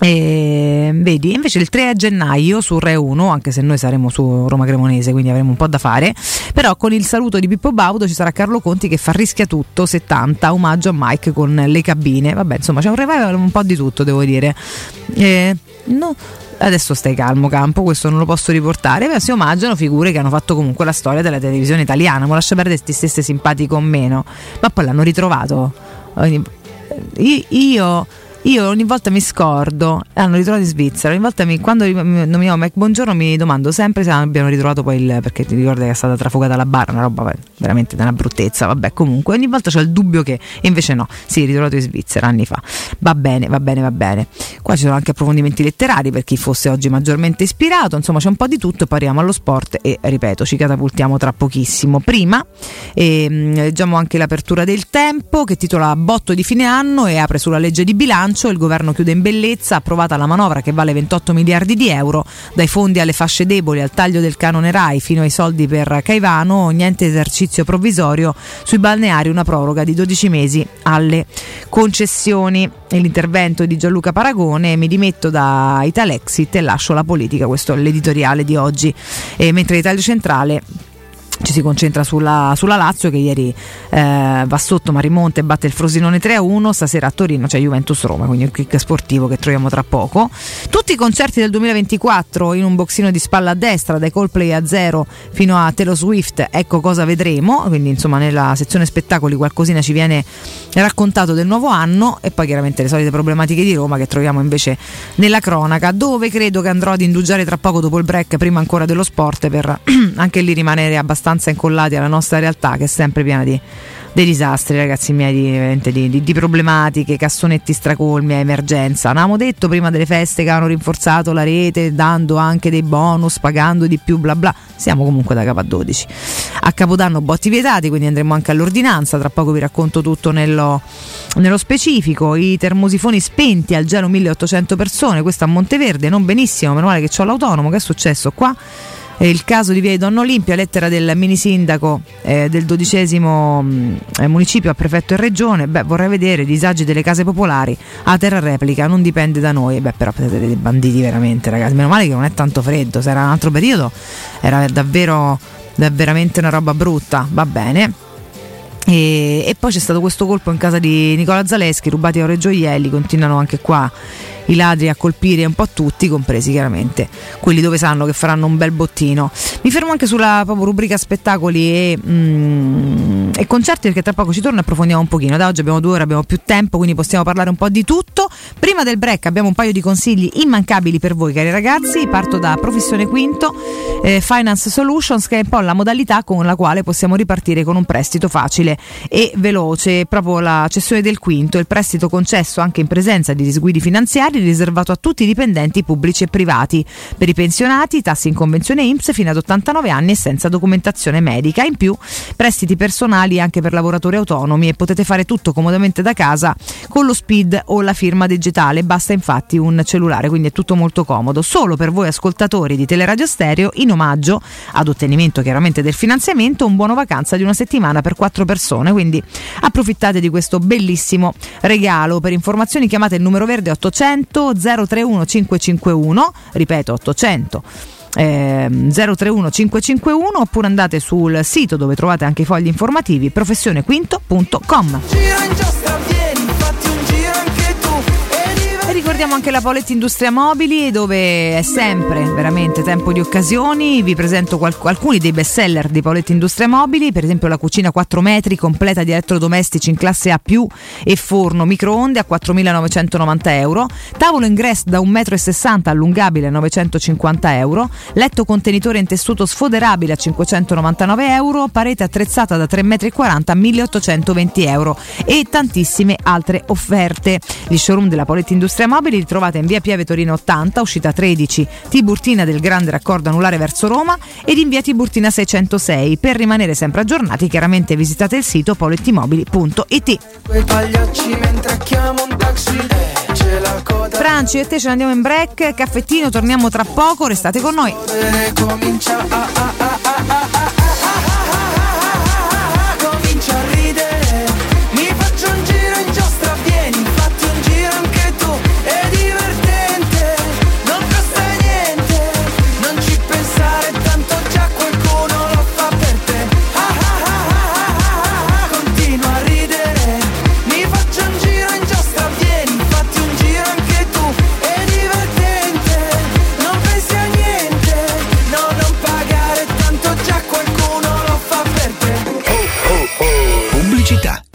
E, 0.01 0.91
vedi, 0.93 1.35
invece 1.35 1.61
il 1.61 1.69
3 1.69 1.95
gennaio 1.95 2.61
su 2.61 2.79
Re 2.79 2.97
1, 2.97 3.29
anche 3.29 3.53
se 3.53 3.63
noi 3.63 3.79
saremo 3.79 4.09
su 4.09 4.49
Roma 4.49 4.67
Cremonese, 4.67 5.13
quindi 5.13 5.31
avremo 5.31 5.51
un 5.51 5.57
po' 5.57 5.69
da 5.69 5.79
fare, 5.79 6.13
però 6.53 6.77
con 6.77 6.93
il 6.93 7.07
saluto 7.07 7.39
di 7.39 7.47
Pippo 7.47 7.73
Baudo 7.73 8.07
ci 8.09 8.13
sarà 8.13 8.33
Carlo 8.33 8.61
Conti 8.61 8.89
che 8.89 8.97
fa 8.97 9.13
rischia 9.13 9.47
tutto 9.47 9.87
70, 9.87 10.53
omaggio 10.53 10.89
a 10.91 10.95
Mike 10.95 11.33
con 11.33 11.55
le 11.67 11.81
cabine. 11.81 12.35
Vabbè, 12.35 12.57
insomma, 12.57 12.81
c'è 12.81 12.89
un 12.89 12.97
revival 12.97 13.35
un 13.35 13.51
po' 13.51 13.63
di 13.63 13.77
tutto, 13.77 14.03
devo 14.05 14.25
dire. 14.25 14.55
E, 15.15 15.57
no, 15.85 16.15
adesso 16.59 16.93
stai 16.93 17.15
calmo 17.15 17.49
campo, 17.49 17.83
questo 17.83 18.11
non 18.11 18.19
lo 18.19 18.25
posso 18.25 18.53
riportare, 18.53 19.07
ma 19.07 19.21
si 19.21 19.31
omaggiano 19.31 19.77
figure 19.77 20.13
che 20.13 20.19
hanno 20.19 20.29
fatto 20.29 20.55
comunque 20.55 20.85
la 20.85 20.93
storia 20.93 21.23
della 21.23 21.39
televisione 21.39 21.83
italiana, 21.83 22.27
ma 22.27 22.35
lascia 22.35 22.55
perdere 22.57 22.79
ti 22.79 22.93
stesse 22.93 23.23
simpatico 23.23 23.77
o 23.77 23.81
meno, 23.81 24.25
ma 24.61 24.71
poi 24.71 24.85
l'hanno 24.85 25.03
ritrovato. 25.03 25.73
Io 26.15 28.07
io 28.45 28.69
ogni 28.69 28.85
volta 28.85 29.09
mi 29.09 29.21
scordo, 29.21 30.03
hanno 30.13 30.37
ritrovato 30.37 30.63
in 30.63 30.69
Svizzera, 30.69 31.15
ogni 31.15 31.23
volta 31.23 31.47
mi, 31.47 31.59
quando 31.61 31.87
nominiamo 31.87 32.57
Mac 32.59 32.73
Buongiorno 32.75 33.15
mi 33.15 33.39
domando 33.39 33.73
sempre 33.73 34.03
se 34.03 34.11
abbiano 34.11 34.49
ritrovato 34.49 34.83
poi 34.83 35.03
il, 35.03 35.19
perché 35.23 35.47
ti 35.47 35.55
ricordi 35.55 35.85
che 35.85 35.91
è 35.91 35.95
stata 35.95 36.15
trafugata 36.15 36.55
la 36.55 36.67
barra, 36.67 36.93
una 36.93 37.03
roba 37.03 37.33
veramente 37.57 37.95
una 37.95 38.13
bruttezza, 38.13 38.67
vabbè 38.67 38.93
comunque 38.93 39.35
ogni 39.35 39.47
volta 39.47 39.71
c'è 39.71 39.81
il 39.81 39.91
dubbio 39.91 40.23
che 40.23 40.39
invece 40.63 40.93
no, 40.93 41.07
sì, 41.25 41.47
ritrovato 41.47 41.77
in 41.77 41.81
Svizzera 41.81 42.27
anni 42.27 42.45
fa, 42.45 42.61
va 42.99 43.15
bene, 43.15 43.47
va 43.47 43.61
bene, 43.61 43.81
va 43.81 43.91
bene. 43.91 44.27
Qua 44.61 44.77
ci 44.77 44.83
sono 44.83 44.95
anche 44.95 45.13
approfondimenti 45.13 45.63
letterari 45.63 46.11
per 46.11 46.25
chi 46.25 46.37
fosse 46.37 46.69
oggi 46.69 46.91
maggiormente 46.91 47.45
ispirato, 47.45 47.97
insomma 47.97 48.19
c'è 48.19 48.29
un 48.29 48.37
po' 48.37 48.47
di 48.47 48.59
tutto, 48.59 48.85
poi 48.85 48.99
arriviamo 48.99 49.21
allo 49.21 49.33
sport 49.33 49.79
e 49.81 49.99
ripeto, 49.99 50.45
ci 50.45 50.57
catapultiamo 50.57 51.17
tra 51.17 51.33
pochissimo. 51.33 52.01
Prima 52.01 52.45
ehm, 52.93 53.55
leggiamo 53.55 53.97
anche 53.97 54.19
l'apertura 54.19 54.65
del 54.65 54.91
tempo 54.91 55.45
che 55.45 55.57
titola 55.57 55.97
Botto 55.97 56.35
di 56.35 56.45
fine 56.45 56.67
anno 56.67 57.07
e 57.07 57.17
apre 57.17 57.39
sulla 57.39 57.59
legge 57.59 57.85
di 57.85 57.95
bilancio 57.95 58.33
bilancio, 58.35 58.49
il 58.49 58.59
governo 58.59 58.93
chiude 58.93 59.13
in 59.13 59.23
bellezza, 59.23 59.77
approvata 59.77 60.17
la 60.17 60.27
manovra 60.27 60.61
che 60.61 60.73
vale 60.73 60.93
28 60.93 61.33
miliardi 61.33 61.75
di 61.75 61.89
euro, 61.89 62.25
dai 62.55 62.67
fondi 62.67 62.99
alle 62.99 63.13
fasce 63.13 63.47
deboli 63.47 63.81
al 63.81 63.91
taglio 63.91 64.21
del 64.21 64.37
canone 64.37 64.73
RAI 64.73 65.01
fino 65.01 65.23
ai 65.23 65.31
soldi 65.31 65.69
per 65.69 66.01
Caivano, 66.03 66.69
niente 66.71 67.07
esercizio 67.07 67.65
provvisorio, 67.65 68.35
sui 68.65 68.79
balneari 68.79 69.29
una 69.29 69.45
proroga 69.45 69.85
di 69.85 69.95
12 69.95 70.29
mesi 70.29 70.67
alle 70.83 71.27
concessioni. 71.69 72.69
L'intervento 72.95 73.67
di 73.67 73.77
Gianluca 73.77 74.13
Paragone, 74.13 74.77
mi 74.77 74.87
dimetto 74.87 75.29
da 75.29 75.83
Italexit 75.85 76.55
e 76.55 76.61
lascio 76.61 76.93
la 76.93 77.03
politica, 77.03 77.47
questo 77.47 77.73
è 77.73 77.77
l'editoriale 77.77 78.45
di 78.45 78.55
oggi, 78.55 78.95
e 79.37 79.51
mentre 79.51 79.77
l'Italia 79.77 80.01
Centrale 80.01 80.63
ci 81.43 81.53
si 81.53 81.63
concentra 81.63 82.05
sulla, 82.05 82.55
sulla 82.57 82.77
Lazio 82.77 83.11
che 83.11 83.17
ieri 83.17 83.55
eh, 83.91 84.45
va 84.47 84.59
sotto 84.59 84.93
ma 84.93 85.01
rimonta 85.01 85.41
e 85.41 85.45
batte 85.45 85.67
il 85.67 85.73
Frosinone 85.73 86.19
3-1 86.19 86.71
stasera 86.71 87.09
a 87.09 87.11
Torino 87.11 87.47
c'è 87.47 87.59
Juventus-Roma 87.59 88.27
quindi 88.27 88.45
un 88.45 88.51
kick 88.51 88.79
sportivo 88.79 89.27
che 89.27 89.37
troviamo 89.37 89.69
tra 89.69 89.83
poco. 89.83 90.31
Tutti 90.71 90.93
i 90.93 90.97
concerti 90.97 91.41
del 91.41 91.51
2024 91.51 92.55
in 92.55 92.65
un 92.65 92.75
boxino 92.77 93.11
di 93.11 93.19
spalla 93.19 93.51
a 93.51 93.55
destra 93.55 93.99
dai 93.99 94.11
Coldplay 94.11 94.53
a 94.53 94.65
zero 94.67 95.07
fino 95.33 95.59
a 95.59 95.71
Telo 95.73 95.95
Swift 95.95 96.47
ecco 96.51 96.81
cosa 96.81 97.05
vedremo. 97.05 97.63
Quindi 97.63 97.91
insomma 97.91 98.19
nella 98.19 98.55
sezione 98.57 98.87
spettacoli 98.87 99.35
qualcosina 99.35 99.81
ci 99.81 99.93
viene 99.93 100.25
raccontato 100.75 101.33
del 101.33 101.47
nuovo 101.47 101.69
anno 101.69 102.19
e 102.21 102.31
poi 102.31 102.47
chiaramente 102.47 102.83
le 102.83 102.89
solite 102.89 103.11
problematiche 103.11 103.63
di 103.63 103.75
Roma 103.75 103.97
che 103.97 104.07
troviamo 104.07 104.41
invece 104.41 104.77
nella 105.17 105.41
cronaca 105.41 105.93
dove 105.93 106.31
credo 106.31 106.61
che 106.61 106.69
andrò 106.69 106.93
ad 106.93 107.01
indugiare 107.01 107.45
tra 107.45 107.57
poco 107.59 107.81
dopo 107.81 107.99
il 107.99 108.05
break 108.05 108.37
prima 108.37 108.61
ancora 108.61 108.85
dello 108.85 109.03
sport 109.03 109.49
per 109.49 109.81
anche 110.17 110.41
lì 110.41 110.53
rimanere 110.53 110.97
abbastanza 110.97 111.24
abbastanza 111.25 111.49
incollati 111.49 111.97
alla 111.97 112.07
nostra 112.07 112.39
realtà 112.39 112.77
che 112.77 112.85
è 112.85 112.87
sempre 112.87 113.25
piena 113.25 113.45
di 113.45 113.59
dei 114.15 114.27
disastri, 114.27 114.77
ragazzi 114.77 115.13
miei, 115.13 115.81
di, 115.81 116.09
di, 116.09 116.23
di, 116.23 116.33
problematiche, 116.33 117.17
cassonetti 117.17 117.73
stracolmi 117.73 118.33
emergenza. 118.35 119.11
Avevamo 119.11 119.37
detto 119.37 119.67
prima 119.67 119.91
delle 119.91 120.07
feste 120.07 120.45
che 120.45 120.51
hanno 120.51 120.69
rinforzato 120.69 121.33
la 121.33 121.43
rete 121.43 121.93
dando 121.97 122.37
anche 122.37 122.71
dei 122.71 122.85
bonus, 122.85 123.41
pagando 123.41 123.89
di 123.89 123.99
più, 123.99 124.19
bla 124.19 124.37
bla. 124.37 124.55
Siamo 124.77 125.03
comunque 125.03 125.35
da 125.35 125.43
capo 125.43 125.59
a 125.59 125.63
12. 125.65 126.07
A 126.61 126.71
Capodanno 126.71 127.21
botti 127.23 127.49
vietati, 127.49 127.89
quindi 127.89 128.07
andremo 128.07 128.35
anche 128.35 128.53
all'ordinanza. 128.53 129.19
Tra 129.19 129.31
poco 129.31 129.51
vi 129.51 129.59
racconto 129.59 130.01
tutto 130.01 130.31
nello, 130.31 130.81
nello 131.35 131.59
specifico. 131.59 132.37
I 132.37 132.57
termosifoni 132.57 133.19
spenti 133.19 133.75
al 133.75 133.85
gelo 133.85 134.07
1800 134.07 134.77
persone, 134.77 135.23
questo 135.23 135.43
a 135.43 135.49
Monteverde, 135.49 136.09
non 136.09 136.25
benissimo, 136.25 136.73
meno 136.73 136.87
male 136.87 137.01
che 137.05 137.11
ho 137.21 137.25
l'autonomo. 137.25 137.69
Che 137.69 137.77
è 137.77 137.81
successo 137.81 138.31
qua? 138.31 138.55
Il 139.19 139.45
caso 139.45 139.73
di 139.73 139.81
Via 139.81 139.91
di 139.91 139.99
Don 139.99 140.17
Olimpia, 140.17 140.55
lettera 140.55 140.89
del 140.89 141.13
mini 141.15 141.37
sindaco 141.37 142.01
eh, 142.23 142.49
del 142.49 142.65
dodicesimo 142.65 143.63
mh, 143.63 143.99
eh, 144.21 144.27
municipio 144.27 144.71
a 144.71 144.75
prefetto 144.75 145.15
e 145.15 145.17
regione, 145.17 145.67
beh 145.67 145.83
vorrei 145.85 146.09
vedere 146.09 146.43
i 146.43 146.47
disagi 146.47 146.85
delle 146.85 147.03
case 147.03 147.25
popolari. 147.25 147.77
A 148.05 148.19
terra 148.19 148.41
replica, 148.41 148.87
non 148.87 149.03
dipende 149.03 149.41
da 149.41 149.53
noi, 149.53 149.81
beh 149.81 149.95
però 149.97 150.13
siete 150.15 150.39
dei 150.39 150.57
banditi 150.57 151.01
veramente 151.01 151.51
ragazzi, 151.51 151.75
meno 151.75 151.89
male 151.89 152.07
che 152.07 152.13
non 152.13 152.25
è 152.25 152.33
tanto 152.33 152.63
freddo, 152.63 153.01
se 153.01 153.11
era 153.11 153.25
un 153.25 153.31
altro 153.31 153.51
periodo 153.51 153.91
era 154.41 154.67
davvero, 154.67 155.39
veramente 155.77 156.41
una 156.41 156.51
roba 156.51 156.75
brutta, 156.75 157.27
va 157.31 157.47
bene. 157.47 157.93
E, 158.87 159.45
e, 159.47 159.57
poi 159.59 159.73
c'è 159.73 159.79
stato 159.79 160.01
questo 160.01 160.27
colpo 160.27 160.51
in 160.51 160.59
casa 160.59 160.79
di 160.79 161.17
Nicola 161.17 161.47
Zaleschi, 161.47 161.91
rubati 161.91 162.21
oro 162.21 162.33
e 162.33 162.39
gioielli, 162.39 162.91
continuano 162.91 163.39
anche 163.39 163.59
qua 163.61 163.91
i 164.47 164.55
ladri 164.57 164.89
a 164.89 164.95
colpire 164.95 165.45
un 165.45 165.55
po' 165.55 165.69
tutti, 165.73 166.09
compresi 166.09 166.51
chiaramente 166.51 167.09
quelli 167.41 167.61
dove 167.61 167.79
sanno 167.79 168.05
che 168.05 168.13
faranno 168.13 168.47
un 168.47 168.57
bel 168.57 168.73
bottino. 168.73 169.31
Mi 169.63 169.71
fermo 169.71 169.91
anche 169.91 170.07
sulla 170.07 170.45
rubrica 170.47 170.97
spettacoli 170.97 171.71
e, 171.71 171.99
mm, 172.07 173.14
e 173.37 173.47
concerti 173.47 173.89
perché 173.89 174.03
tra 174.03 174.13
poco 174.13 174.33
ci 174.33 174.41
torno 174.41 174.59
e 174.59 174.61
approfondiamo 174.61 175.01
un 175.01 175.09
pochino. 175.09 175.37
Da 175.37 175.49
oggi 175.49 175.61
abbiamo 175.61 175.81
due 175.81 175.93
ore, 175.93 176.03
abbiamo 176.05 176.23
più 176.23 176.39
tempo, 176.45 176.77
quindi 176.77 176.95
possiamo 176.95 177.25
parlare 177.25 177.51
un 177.51 177.57
po' 177.57 177.69
di 177.69 177.85
tutto. 177.85 178.29
Prima 178.59 178.85
del 178.85 178.97
break 178.97 179.27
abbiamo 179.27 179.49
un 179.49 179.55
paio 179.55 179.73
di 179.73 179.81
consigli 179.81 180.31
immancabili 180.35 180.99
per 180.99 181.15
voi 181.15 181.33
cari 181.33 181.51
ragazzi. 181.51 182.07
Parto 182.07 182.39
da 182.39 182.57
Professione 182.61 183.07
Quinto, 183.07 183.55
eh, 184.03 184.21
Finance 184.21 184.71
Solutions, 184.71 185.27
che 185.27 185.37
è 185.37 185.43
un 185.43 185.49
po' 185.49 185.61
la 185.61 185.75
modalità 185.75 186.23
con 186.23 186.45
la 186.45 186.55
quale 186.55 186.83
possiamo 186.83 187.17
ripartire 187.17 187.65
con 187.65 187.77
un 187.77 187.85
prestito 187.85 188.29
facile 188.29 188.79
e 189.09 189.33
veloce. 189.37 190.07
Proprio 190.07 190.39
la 190.39 190.67
cessione 190.69 191.03
del 191.03 191.19
quinto, 191.19 191.59
il 191.59 191.67
prestito 191.67 192.09
concesso 192.09 192.61
anche 192.61 192.81
in 192.81 192.87
presenza 192.87 193.33
di 193.35 193.43
disguidi 193.43 193.81
finanziari 193.81 194.39
riservato 194.39 194.93
a 194.93 194.97
tutti 194.97 195.25
i 195.25 195.27
dipendenti 195.27 195.83
pubblici 195.83 196.25
e 196.25 196.29
privati. 196.29 196.85
Per 197.17 197.29
i 197.29 197.35
pensionati, 197.35 198.01
tassi 198.01 198.29
in 198.29 198.35
convenzione 198.35 198.85
IMSS 198.85 199.13
fino 199.13 199.31
ad 199.31 199.37
89 199.37 199.91
anni 199.91 200.13
e 200.13 200.17
senza 200.17 200.49
documentazione 200.49 201.21
medica. 201.21 201.65
In 201.65 201.77
più, 201.77 201.97
prestiti 202.37 202.77
personali 202.77 203.24
anche 203.41 203.61
per 203.61 203.73
lavoratori 203.73 204.17
autonomi 204.17 204.69
e 204.69 204.75
potete 204.75 205.05
fare 205.05 205.25
tutto 205.25 205.53
comodamente 205.53 206.03
da 206.03 206.13
casa 206.13 206.55
con 206.89 207.07
lo 207.07 207.15
SPID 207.15 207.63
o 207.67 207.81
la 207.81 207.93
firma 207.93 208.27
digitale. 208.27 208.85
Basta 208.85 209.13
infatti 209.13 209.59
un 209.59 209.83
cellulare, 209.85 210.29
quindi 210.29 210.49
è 210.49 210.53
tutto 210.53 210.77
molto 210.77 211.05
comodo. 211.05 211.43
Solo 211.43 211.77
per 211.77 211.91
voi 211.91 212.09
ascoltatori 212.09 212.77
di 212.77 212.87
Teleradio 212.87 213.27
Stereo, 213.27 213.71
in 213.75 213.91
omaggio 213.91 214.41
ad 214.73 214.89
ottenimento 214.89 215.43
chiaramente 215.43 215.83
del 215.83 215.95
finanziamento, 215.95 216.67
un 216.67 216.77
buono 216.77 216.95
vacanza 216.95 217.37
di 217.37 217.43
una 217.43 217.55
settimana 217.55 218.01
per 218.01 218.15
quattro 218.15 218.45
persone. 218.45 218.93
Quindi 218.93 219.23
approfittate 219.61 220.21
di 220.21 220.29
questo 220.29 220.59
bellissimo 220.59 221.35
regalo. 221.63 222.21
Per 222.21 222.33
informazioni 222.33 222.87
chiamate 222.87 223.17
il 223.17 223.23
numero 223.23 223.47
verde 223.47 223.71
800 223.71 223.93
800 223.95 224.55
031 224.87 225.25
551, 225.25 226.33
ripeto 226.53 226.93
800 226.93 227.94
eh, 228.15 228.69
031 228.93 229.51
551 229.51 230.39
oppure 230.39 230.67
andate 230.67 231.01
sul 231.01 231.41
sito 231.45 231.77
dove 231.77 231.95
trovate 231.95 232.25
anche 232.25 232.43
i 232.43 232.45
fogli 232.45 232.67
informativi 232.67 233.31
professionequinto.com. 233.31 235.01
ricordiamo 238.95 239.35
anche 239.35 239.51
la 239.51 239.61
Poletti 239.61 239.93
Industria 239.93 240.31
Mobili 240.31 240.93
dove 240.93 241.59
è 241.59 241.63
sempre 241.63 242.23
veramente 242.31 242.85
tempo 242.85 243.13
di 243.13 243.19
occasioni. 243.19 244.03
Vi 244.03 244.15
presento 244.15 244.57
qual- 244.57 244.77
alcuni 244.83 245.19
dei 245.19 245.33
best 245.33 245.51
seller 245.51 245.89
di 245.89 246.01
Poletti 246.01 246.31
Industria 246.31 246.69
Mobili, 246.69 247.11
per 247.11 247.25
esempio 247.25 247.49
la 247.49 247.59
cucina 247.59 247.91
4 247.91 248.21
metri 248.21 248.55
completa 248.55 249.03
di 249.03 249.11
elettrodomestici 249.11 249.91
in 249.91 249.97
classe 249.97 250.31
A 250.31 250.41
e 251.03 251.17
forno 251.17 251.65
microonde 251.65 252.21
a 252.21 252.27
4.990 252.29 253.39
euro, 253.59 253.89
tavolo 254.17 254.47
ingresso 254.47 254.85
da 254.87 255.01
1,60 255.01 255.79
m 255.79 255.81
allungabile 255.87 256.47
a 256.47 256.51
950 256.51 257.57
euro, 257.57 257.91
letto 258.13 258.45
contenitore 258.45 259.01
in 259.01 259.07
tessuto 259.07 259.45
sfoderabile 259.45 260.13
a 260.13 260.17
599 260.17 261.35
euro, 261.35 261.67
parete 261.67 262.05
attrezzata 262.05 262.57
da 262.57 262.67
3,40 262.67 262.85
m 262.85 262.93
a 262.93 263.55
1.820 263.55 264.51
euro 264.69 264.97
e 265.25 265.45
tantissime 265.51 266.17
altre 266.23 266.63
offerte. 266.69 267.41
Gli 267.67 267.77
showroom 267.77 268.09
della 268.09 268.25
Poletti 268.25 268.53
Industria 268.53 268.83
Mobili 268.87 269.17
li 269.19 269.25
trovate 269.25 269.59
in 269.59 269.67
via 269.67 269.81
Pieve 269.81 270.05
Torino 270.05 270.33
80, 270.35 270.81
uscita 270.81 271.13
13, 271.13 271.67
Tiburtina 271.89 272.45
del 272.45 272.61
Grande 272.61 272.91
Raccordo 272.91 273.29
Anulare 273.29 273.57
verso 273.57 273.89
Roma 273.89 274.19
ed 274.45 274.59
in 274.59 274.69
via 274.69 274.83
Tiburtina 274.83 275.31
606. 275.31 276.19
Per 276.19 276.37
rimanere 276.37 276.75
sempre 276.75 277.03
aggiornati 277.03 277.49
chiaramente 277.49 277.97
visitate 277.97 278.37
il 278.37 278.45
sito 278.45 278.75
polettimobili.it. 278.75 280.19
Franci 284.11 284.59
e 284.59 284.67
te 284.67 284.79
ce 284.79 284.87
ne 284.87 284.93
andiamo 284.93 285.13
in 285.13 285.23
break, 285.23 285.75
caffettino, 285.75 286.31
torniamo 286.31 286.69
tra 286.71 286.85
poco, 286.85 287.27
restate 287.27 287.61
con 287.61 287.75
noi. 287.75 287.95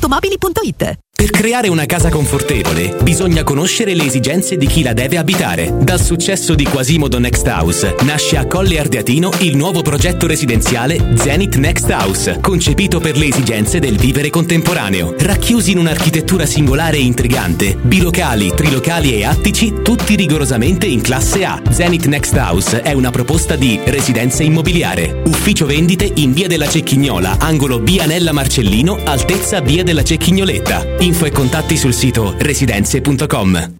automobili.it 0.00 0.98
per 1.20 1.28
creare 1.28 1.68
una 1.68 1.84
casa 1.84 2.08
confortevole 2.08 2.96
bisogna 3.02 3.44
conoscere 3.44 3.94
le 3.94 4.06
esigenze 4.06 4.56
di 4.56 4.66
chi 4.66 4.82
la 4.82 4.94
deve 4.94 5.18
abitare. 5.18 5.70
Dal 5.70 6.00
successo 6.00 6.54
di 6.54 6.64
Quasimodo 6.64 7.18
Next 7.18 7.46
House 7.46 7.94
nasce 8.04 8.38
a 8.38 8.46
Colle 8.46 8.78
Ardeatino 8.78 9.30
il 9.40 9.54
nuovo 9.54 9.82
progetto 9.82 10.26
residenziale 10.26 11.12
Zenith 11.16 11.56
Next 11.56 11.90
House, 11.90 12.38
concepito 12.40 13.00
per 13.00 13.18
le 13.18 13.26
esigenze 13.26 13.80
del 13.80 13.98
vivere 13.98 14.30
contemporaneo. 14.30 15.14
Racchiusi 15.18 15.72
in 15.72 15.78
un'architettura 15.80 16.46
singolare 16.46 16.96
e 16.96 17.02
intrigante, 17.02 17.76
bilocali, 17.76 18.54
trilocali 18.56 19.12
e 19.12 19.26
attici, 19.26 19.74
tutti 19.82 20.16
rigorosamente 20.16 20.86
in 20.86 21.02
classe 21.02 21.44
A. 21.44 21.60
Zenith 21.68 22.06
Next 22.06 22.34
House 22.34 22.80
è 22.80 22.92
una 22.92 23.10
proposta 23.10 23.56
di 23.56 23.78
residenza 23.84 24.42
immobiliare. 24.42 25.20
Ufficio 25.26 25.66
vendite 25.66 26.10
in 26.14 26.32
via 26.32 26.46
della 26.46 26.66
Cecchignola, 26.66 27.36
angolo 27.40 27.78
Bianella 27.78 28.32
Marcellino, 28.32 29.00
altezza 29.04 29.60
via 29.60 29.82
della 29.82 30.02
Cecchignoletta 30.02 31.08
info 31.10 31.26
e 31.26 31.32
contatti 31.32 31.76
sul 31.76 31.92
sito 31.92 32.34
residenze.com. 32.38 33.79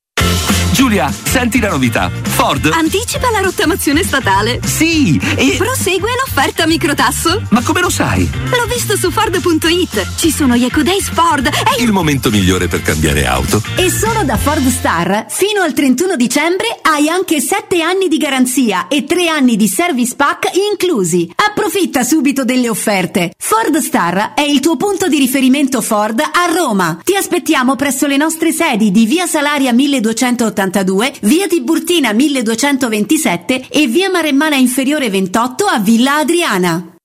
Giulia, 0.81 1.13
senti 1.13 1.59
la 1.59 1.69
novità. 1.69 2.09
Ford. 2.23 2.71
Anticipa 2.73 3.29
la 3.29 3.41
rottamazione 3.41 4.03
statale. 4.03 4.59
Sì, 4.65 5.15
e... 5.35 5.53
Prosegue 5.55 6.09
l'offerta 6.25 6.65
microtasso. 6.65 7.39
Ma 7.49 7.61
come 7.61 7.81
lo 7.81 7.91
sai? 7.91 8.27
L'ho 8.49 8.65
visto 8.65 8.97
su 8.97 9.11
Ford.it. 9.11 10.15
Ci 10.15 10.31
sono 10.31 10.55
gli 10.55 10.63
Eco 10.63 10.81
Days 10.81 11.11
Ford. 11.11 11.45
E... 11.45 11.83
Il 11.83 11.91
momento 11.91 12.31
migliore 12.31 12.67
per 12.67 12.81
cambiare 12.81 13.27
auto. 13.27 13.61
E 13.75 13.91
solo 13.91 14.23
da 14.23 14.37
Ford 14.37 14.67
Star, 14.69 15.27
fino 15.29 15.61
al 15.61 15.73
31 15.73 16.15
dicembre, 16.15 16.79
hai 16.81 17.09
anche 17.09 17.41
7 17.41 17.83
anni 17.83 18.07
di 18.07 18.17
garanzia 18.17 18.87
e 18.87 19.03
3 19.03 19.27
anni 19.27 19.57
di 19.57 19.67
service 19.67 20.15
pack 20.15 20.49
inclusi. 20.71 21.31
Approfitta 21.35 22.01
subito 22.01 22.43
delle 22.43 22.69
offerte. 22.69 23.33
Ford 23.37 23.77
Star 23.77 24.33
è 24.33 24.41
il 24.41 24.59
tuo 24.59 24.77
punto 24.77 25.07
di 25.07 25.19
riferimento 25.19 25.79
Ford 25.79 26.19
a 26.19 26.51
Roma. 26.51 26.97
Ti 27.03 27.15
aspettiamo 27.15 27.75
presso 27.75 28.07
le 28.07 28.17
nostre 28.17 28.51
sedi 28.51 28.89
di 28.89 29.05
Via 29.05 29.27
Salaria 29.27 29.71
1282, 30.71 31.19
Via 31.21 31.47
Tiburtina 31.47 32.13
1227 32.13 33.67
e 33.69 33.87
Via 33.87 34.09
Maremmana 34.09 34.55
Inferiore 34.55 35.09
28 35.09 35.65
a 35.65 35.79
Villa 35.79 36.17
Adriana. 36.17 36.90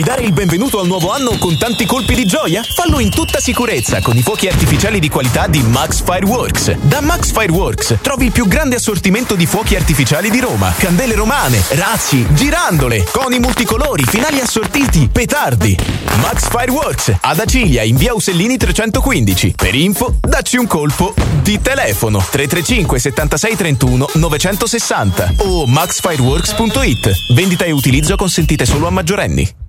Vuoi 0.00 0.14
dare 0.16 0.26
il 0.26 0.32
benvenuto 0.32 0.80
al 0.80 0.86
nuovo 0.86 1.12
anno 1.12 1.36
con 1.36 1.58
tanti 1.58 1.84
colpi 1.84 2.14
di 2.14 2.24
gioia? 2.24 2.62
Fallo 2.62 3.00
in 3.00 3.10
tutta 3.10 3.38
sicurezza 3.38 4.00
con 4.00 4.16
i 4.16 4.22
fuochi 4.22 4.46
artificiali 4.48 4.98
di 4.98 5.10
qualità 5.10 5.46
di 5.46 5.60
Max 5.60 6.02
Fireworks. 6.02 6.74
Da 6.78 7.02
Max 7.02 7.32
Fireworks 7.32 7.98
trovi 8.00 8.24
il 8.24 8.32
più 8.32 8.48
grande 8.48 8.76
assortimento 8.76 9.34
di 9.34 9.44
fuochi 9.44 9.76
artificiali 9.76 10.30
di 10.30 10.40
Roma, 10.40 10.72
candele 10.74 11.14
romane, 11.14 11.62
razzi, 11.70 12.26
girandole, 12.32 13.04
coni 13.10 13.38
multicolori, 13.40 14.04
finali 14.04 14.40
assortiti, 14.40 15.06
petardi. 15.12 15.76
Max 16.22 16.48
Fireworks 16.48 17.12
ad 17.20 17.38
Acilia 17.38 17.82
in 17.82 17.96
via 17.96 18.14
Usellini 18.14 18.56
315. 18.56 19.52
Per 19.54 19.74
info, 19.74 20.16
dacci 20.18 20.56
un 20.56 20.66
colpo 20.66 21.12
di 21.42 21.60
telefono 21.60 22.20
335 22.20 22.98
76 22.98 23.56
31 23.56 24.08
960 24.14 25.32
o 25.38 25.66
maxfireworks.it. 25.66 27.34
Vendita 27.34 27.66
e 27.66 27.70
utilizzo 27.70 28.16
consentite 28.16 28.64
solo 28.64 28.86
a 28.86 28.90
maggiorenni. 28.90 29.59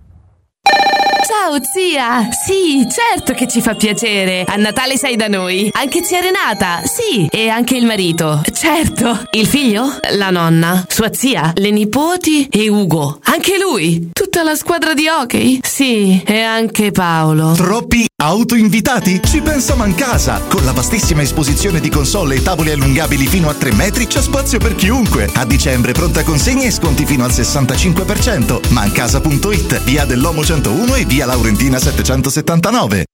Ciao 1.24 1.58
zia! 1.62 2.30
Sì, 2.32 2.88
certo 2.90 3.34
che 3.34 3.48
ci 3.48 3.62
fa 3.62 3.76
piacere. 3.76 4.44
A 4.48 4.56
Natale 4.56 4.98
sei 4.98 5.16
da 5.16 5.28
noi. 5.28 5.70
Anche 5.74 6.04
zia 6.04 6.20
Renata, 6.20 6.82
sì. 6.84 7.28
E 7.30 7.48
anche 7.48 7.76
il 7.78 7.86
marito. 7.86 8.42
Certo. 8.52 9.28
Il 9.32 9.46
figlio? 9.46 9.98
La 10.14 10.32
nonna. 10.32 10.84
Sua 10.88 11.14
zia? 11.14 11.52
Le 11.56 11.70
nipoti? 11.70 12.48
E 12.48 12.68
Ugo. 12.70 13.20
Anche 13.24 13.58
lui. 13.60 14.10
Tutta 14.12 14.42
la 14.44 14.56
squadra 14.56 14.94
di 14.94 15.08
hockey? 15.08 15.60
Sì. 15.62 16.22
E 16.26 16.42
anche 16.42 16.92
Paolo. 16.92 17.54
Troppi 17.54 18.08
autoinvitati? 18.22 19.22
Ci 19.24 19.42
pensa 19.42 19.76
Mancasa! 19.76 20.42
Con 20.48 20.64
la 20.64 20.72
vastissima 20.72 21.22
esposizione 21.22 21.80
di 21.80 21.90
console 21.90 22.36
e 22.36 22.44
tavoli 22.44 22.72
allungabili 22.72 23.28
fino 23.28 23.50
a 23.50 23.54
3 23.54 23.74
metri 23.74 24.08
c'è 24.08 24.22
spazio 24.22 24.58
per 24.60 24.76
chiunque. 24.76 25.30
A 25.34 25.46
dicembre 25.46 25.92
pronta 25.92 26.24
consegna 26.24 26.66
e 26.66 26.72
sconti 26.72 27.06
fino 27.06 27.24
al 27.24 27.32
65%. 27.32 28.72
Mancasa.it, 28.72 29.84
via 29.84 30.06
dell'Omo 30.06 30.44
101 30.44 30.96
e 30.96 31.06
via 31.12 31.26
Laurentina 31.26 31.78
779. 31.78 33.11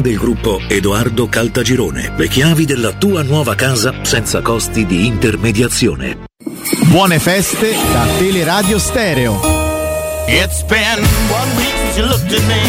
del 0.00 0.16
gruppo 0.16 0.60
Edoardo 0.68 1.28
Caltagirone. 1.28 2.14
Le 2.16 2.28
chiavi 2.28 2.64
della 2.64 2.92
tua 2.92 3.22
nuova 3.22 3.54
casa 3.54 3.92
senza 4.02 4.40
costi 4.40 4.86
di 4.86 5.06
intermediazione. 5.06 6.24
Buone 6.86 7.18
feste 7.18 7.74
da 7.92 8.06
Teleradio 8.18 8.78
Stereo. 8.78 9.40
It's 10.26 10.62
been 10.62 11.00
one 11.30 11.50
week 11.56 11.74
since 11.82 11.98
you 11.98 12.06
looked 12.06 12.32
at 12.32 12.42
me. 12.46 12.60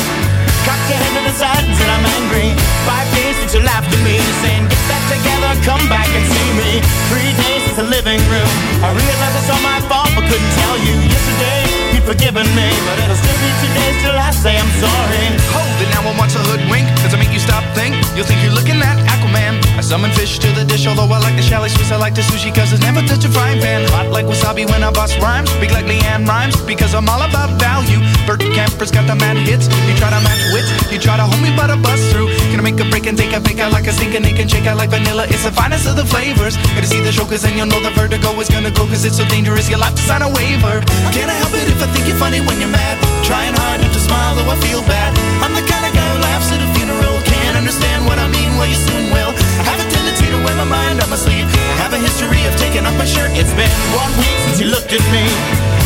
Cocked 0.66 0.90
your 0.90 0.98
head 0.98 1.14
to 1.14 1.22
the 1.24 1.34
side 1.38 1.64
and 1.64 1.76
said 1.76 1.90
I'm 1.90 2.06
angry. 2.06 2.50
Five 2.86 3.08
days 3.14 3.36
since 3.38 3.54
you 3.54 3.64
laughed 3.64 3.94
at 3.94 4.02
me, 4.04 4.18
saying 4.42 4.68
get 4.68 4.84
that 4.90 5.04
together, 5.14 5.52
come 5.64 5.88
back 5.88 6.10
and 6.10 6.26
see 6.26 6.50
me. 6.58 6.82
Three 7.10 7.32
days 7.44 7.62
since 7.64 7.78
the 7.78 7.88
living 7.88 8.22
room. 8.30 8.54
I 8.82 8.92
realized 8.92 9.36
it's 9.40 9.50
all 9.50 9.62
my 9.62 9.80
fault, 9.88 10.10
but 10.16 10.26
couldn't 10.26 10.54
tell 10.58 10.78
you. 10.80 10.96
Yesterday 11.06 11.65
forgiven 12.06 12.46
me, 12.54 12.70
but 12.86 13.02
it'll 13.02 13.18
still 13.18 13.40
be 13.42 13.50
two 13.60 13.72
days 13.74 13.98
till 14.06 14.14
I 14.14 14.30
say 14.30 14.54
I'm 14.54 14.70
sorry. 14.78 15.26
Hold 15.58 15.82
it 15.82 15.90
now 15.90 16.06
and 16.06 16.18
watch 16.22 16.38
a 16.38 16.44
hoodwink. 16.46 16.86
Does 17.02 17.14
it 17.14 17.20
make 17.20 17.34
you 17.34 17.42
stop 17.42 17.66
think? 17.74 17.98
You'll 18.14 18.30
think 18.30 18.46
you're 18.46 18.54
looking 18.54 18.78
at 18.78 18.96
Aquaman. 19.10 19.58
I 19.76 19.82
summon 19.82 20.14
fish 20.14 20.38
to 20.40 20.50
the 20.54 20.64
dish, 20.64 20.86
although 20.86 21.10
I 21.10 21.20
like 21.20 21.36
the 21.36 21.42
chalet 21.42 21.70
Swiss, 21.70 21.92
I 21.92 21.98
like 21.98 22.14
the 22.14 22.22
sushi, 22.22 22.54
cause 22.54 22.72
it's 22.72 22.86
never 22.86 23.02
touch 23.02 23.26
a 23.26 23.30
frying 23.34 23.60
pan. 23.60 23.90
Hot 23.92 24.14
like 24.14 24.30
wasabi 24.30 24.70
when 24.70 24.86
I 24.86 24.92
bust 24.94 25.18
rhymes. 25.20 25.52
Big 25.58 25.72
like 25.72 25.86
Leanne 25.90 26.24
rhymes, 26.30 26.56
because 26.62 26.94
I'm 26.94 27.10
all 27.10 27.26
about 27.26 27.50
value. 27.60 28.00
Bert 28.30 28.40
Kemper's 28.54 28.94
got 28.94 29.10
the 29.10 29.18
mad 29.18 29.38
hits. 29.42 29.66
You 29.90 29.98
try 29.98 30.14
to 30.14 30.22
match 30.22 30.42
wits, 30.54 30.70
you 30.94 31.02
try 31.02 31.18
to 31.18 31.26
hold 31.26 31.42
me, 31.42 31.52
but 31.58 31.74
I 31.74 31.76
bust 31.82 32.06
through. 32.14 32.30
Can 32.54 32.62
I 32.62 32.64
make 32.64 32.80
a 32.80 32.86
break 32.86 33.10
and 33.10 33.18
take 33.18 33.34
a 33.34 33.42
fake 33.42 33.60
out 33.60 33.74
like 33.74 33.90
a 33.90 33.94
naked 33.98 34.40
and 34.40 34.50
shake 34.50 34.70
out 34.70 34.78
like 34.78 34.94
vanilla? 34.94 35.26
It's 35.28 35.44
the 35.44 35.52
finest 35.52 35.90
of 35.90 35.98
the 35.98 36.06
flavors. 36.06 36.56
Gotta 36.78 36.86
see 36.86 37.02
the 37.02 37.12
show, 37.12 37.26
cause 37.26 37.42
then 37.42 37.58
you'll 37.58 37.68
know 37.68 37.82
the 37.82 37.92
vertigo 37.98 38.30
is 38.40 38.50
gonna 38.50 38.72
go, 38.72 38.86
cause 38.86 39.04
it's 39.06 39.18
so 39.18 39.26
dangerous, 39.26 39.70
you'll 39.70 39.82
have 39.82 39.96
to 39.96 40.04
sign 40.06 40.22
a 40.22 40.30
waiver. 40.30 40.86
Can't 41.12 41.30
I 41.34 41.38
help 41.42 41.54
it 41.58 41.68
if 41.68 41.82
I 41.82 41.95
think 41.96 42.12
you're 42.12 42.20
funny 42.20 42.44
when 42.44 42.60
you're 42.60 42.72
mad? 42.72 43.00
Trying 43.24 43.56
hard 43.56 43.80
not 43.80 43.92
to 43.96 44.02
smile, 44.04 44.36
though 44.36 44.52
I 44.52 44.60
feel 44.60 44.84
bad. 44.84 45.16
I'm 45.40 45.56
the 45.56 45.64
kind 45.64 45.88
of 45.88 45.96
guy 45.96 46.08
who 46.12 46.20
laughs 46.20 46.52
at 46.52 46.60
a 46.60 46.68
funeral. 46.76 47.16
Can't 47.24 47.56
understand 47.56 48.04
what 48.04 48.20
I 48.20 48.28
mean, 48.28 48.52
well, 48.60 48.68
you 48.68 48.76
soon 48.76 49.16
will. 49.16 49.32
I 49.32 49.64
have 49.72 49.80
a 49.80 49.88
tendency 49.88 50.28
to 50.28 50.40
wear 50.44 50.56
my 50.60 50.68
mind 50.68 51.00
on 51.00 51.08
my 51.08 51.16
sleeve. 51.16 51.48
I 51.48 51.88
have 51.88 51.96
a 51.96 52.02
history 52.04 52.44
of 52.44 52.54
taking 52.60 52.84
off 52.84 52.94
my 53.00 53.08
shirt. 53.08 53.32
It's 53.40 53.56
been 53.56 53.72
one 53.96 54.12
week 54.20 54.36
since 54.44 54.60
you 54.60 54.68
looked 54.68 54.92
at 54.92 55.04
me. 55.16 55.24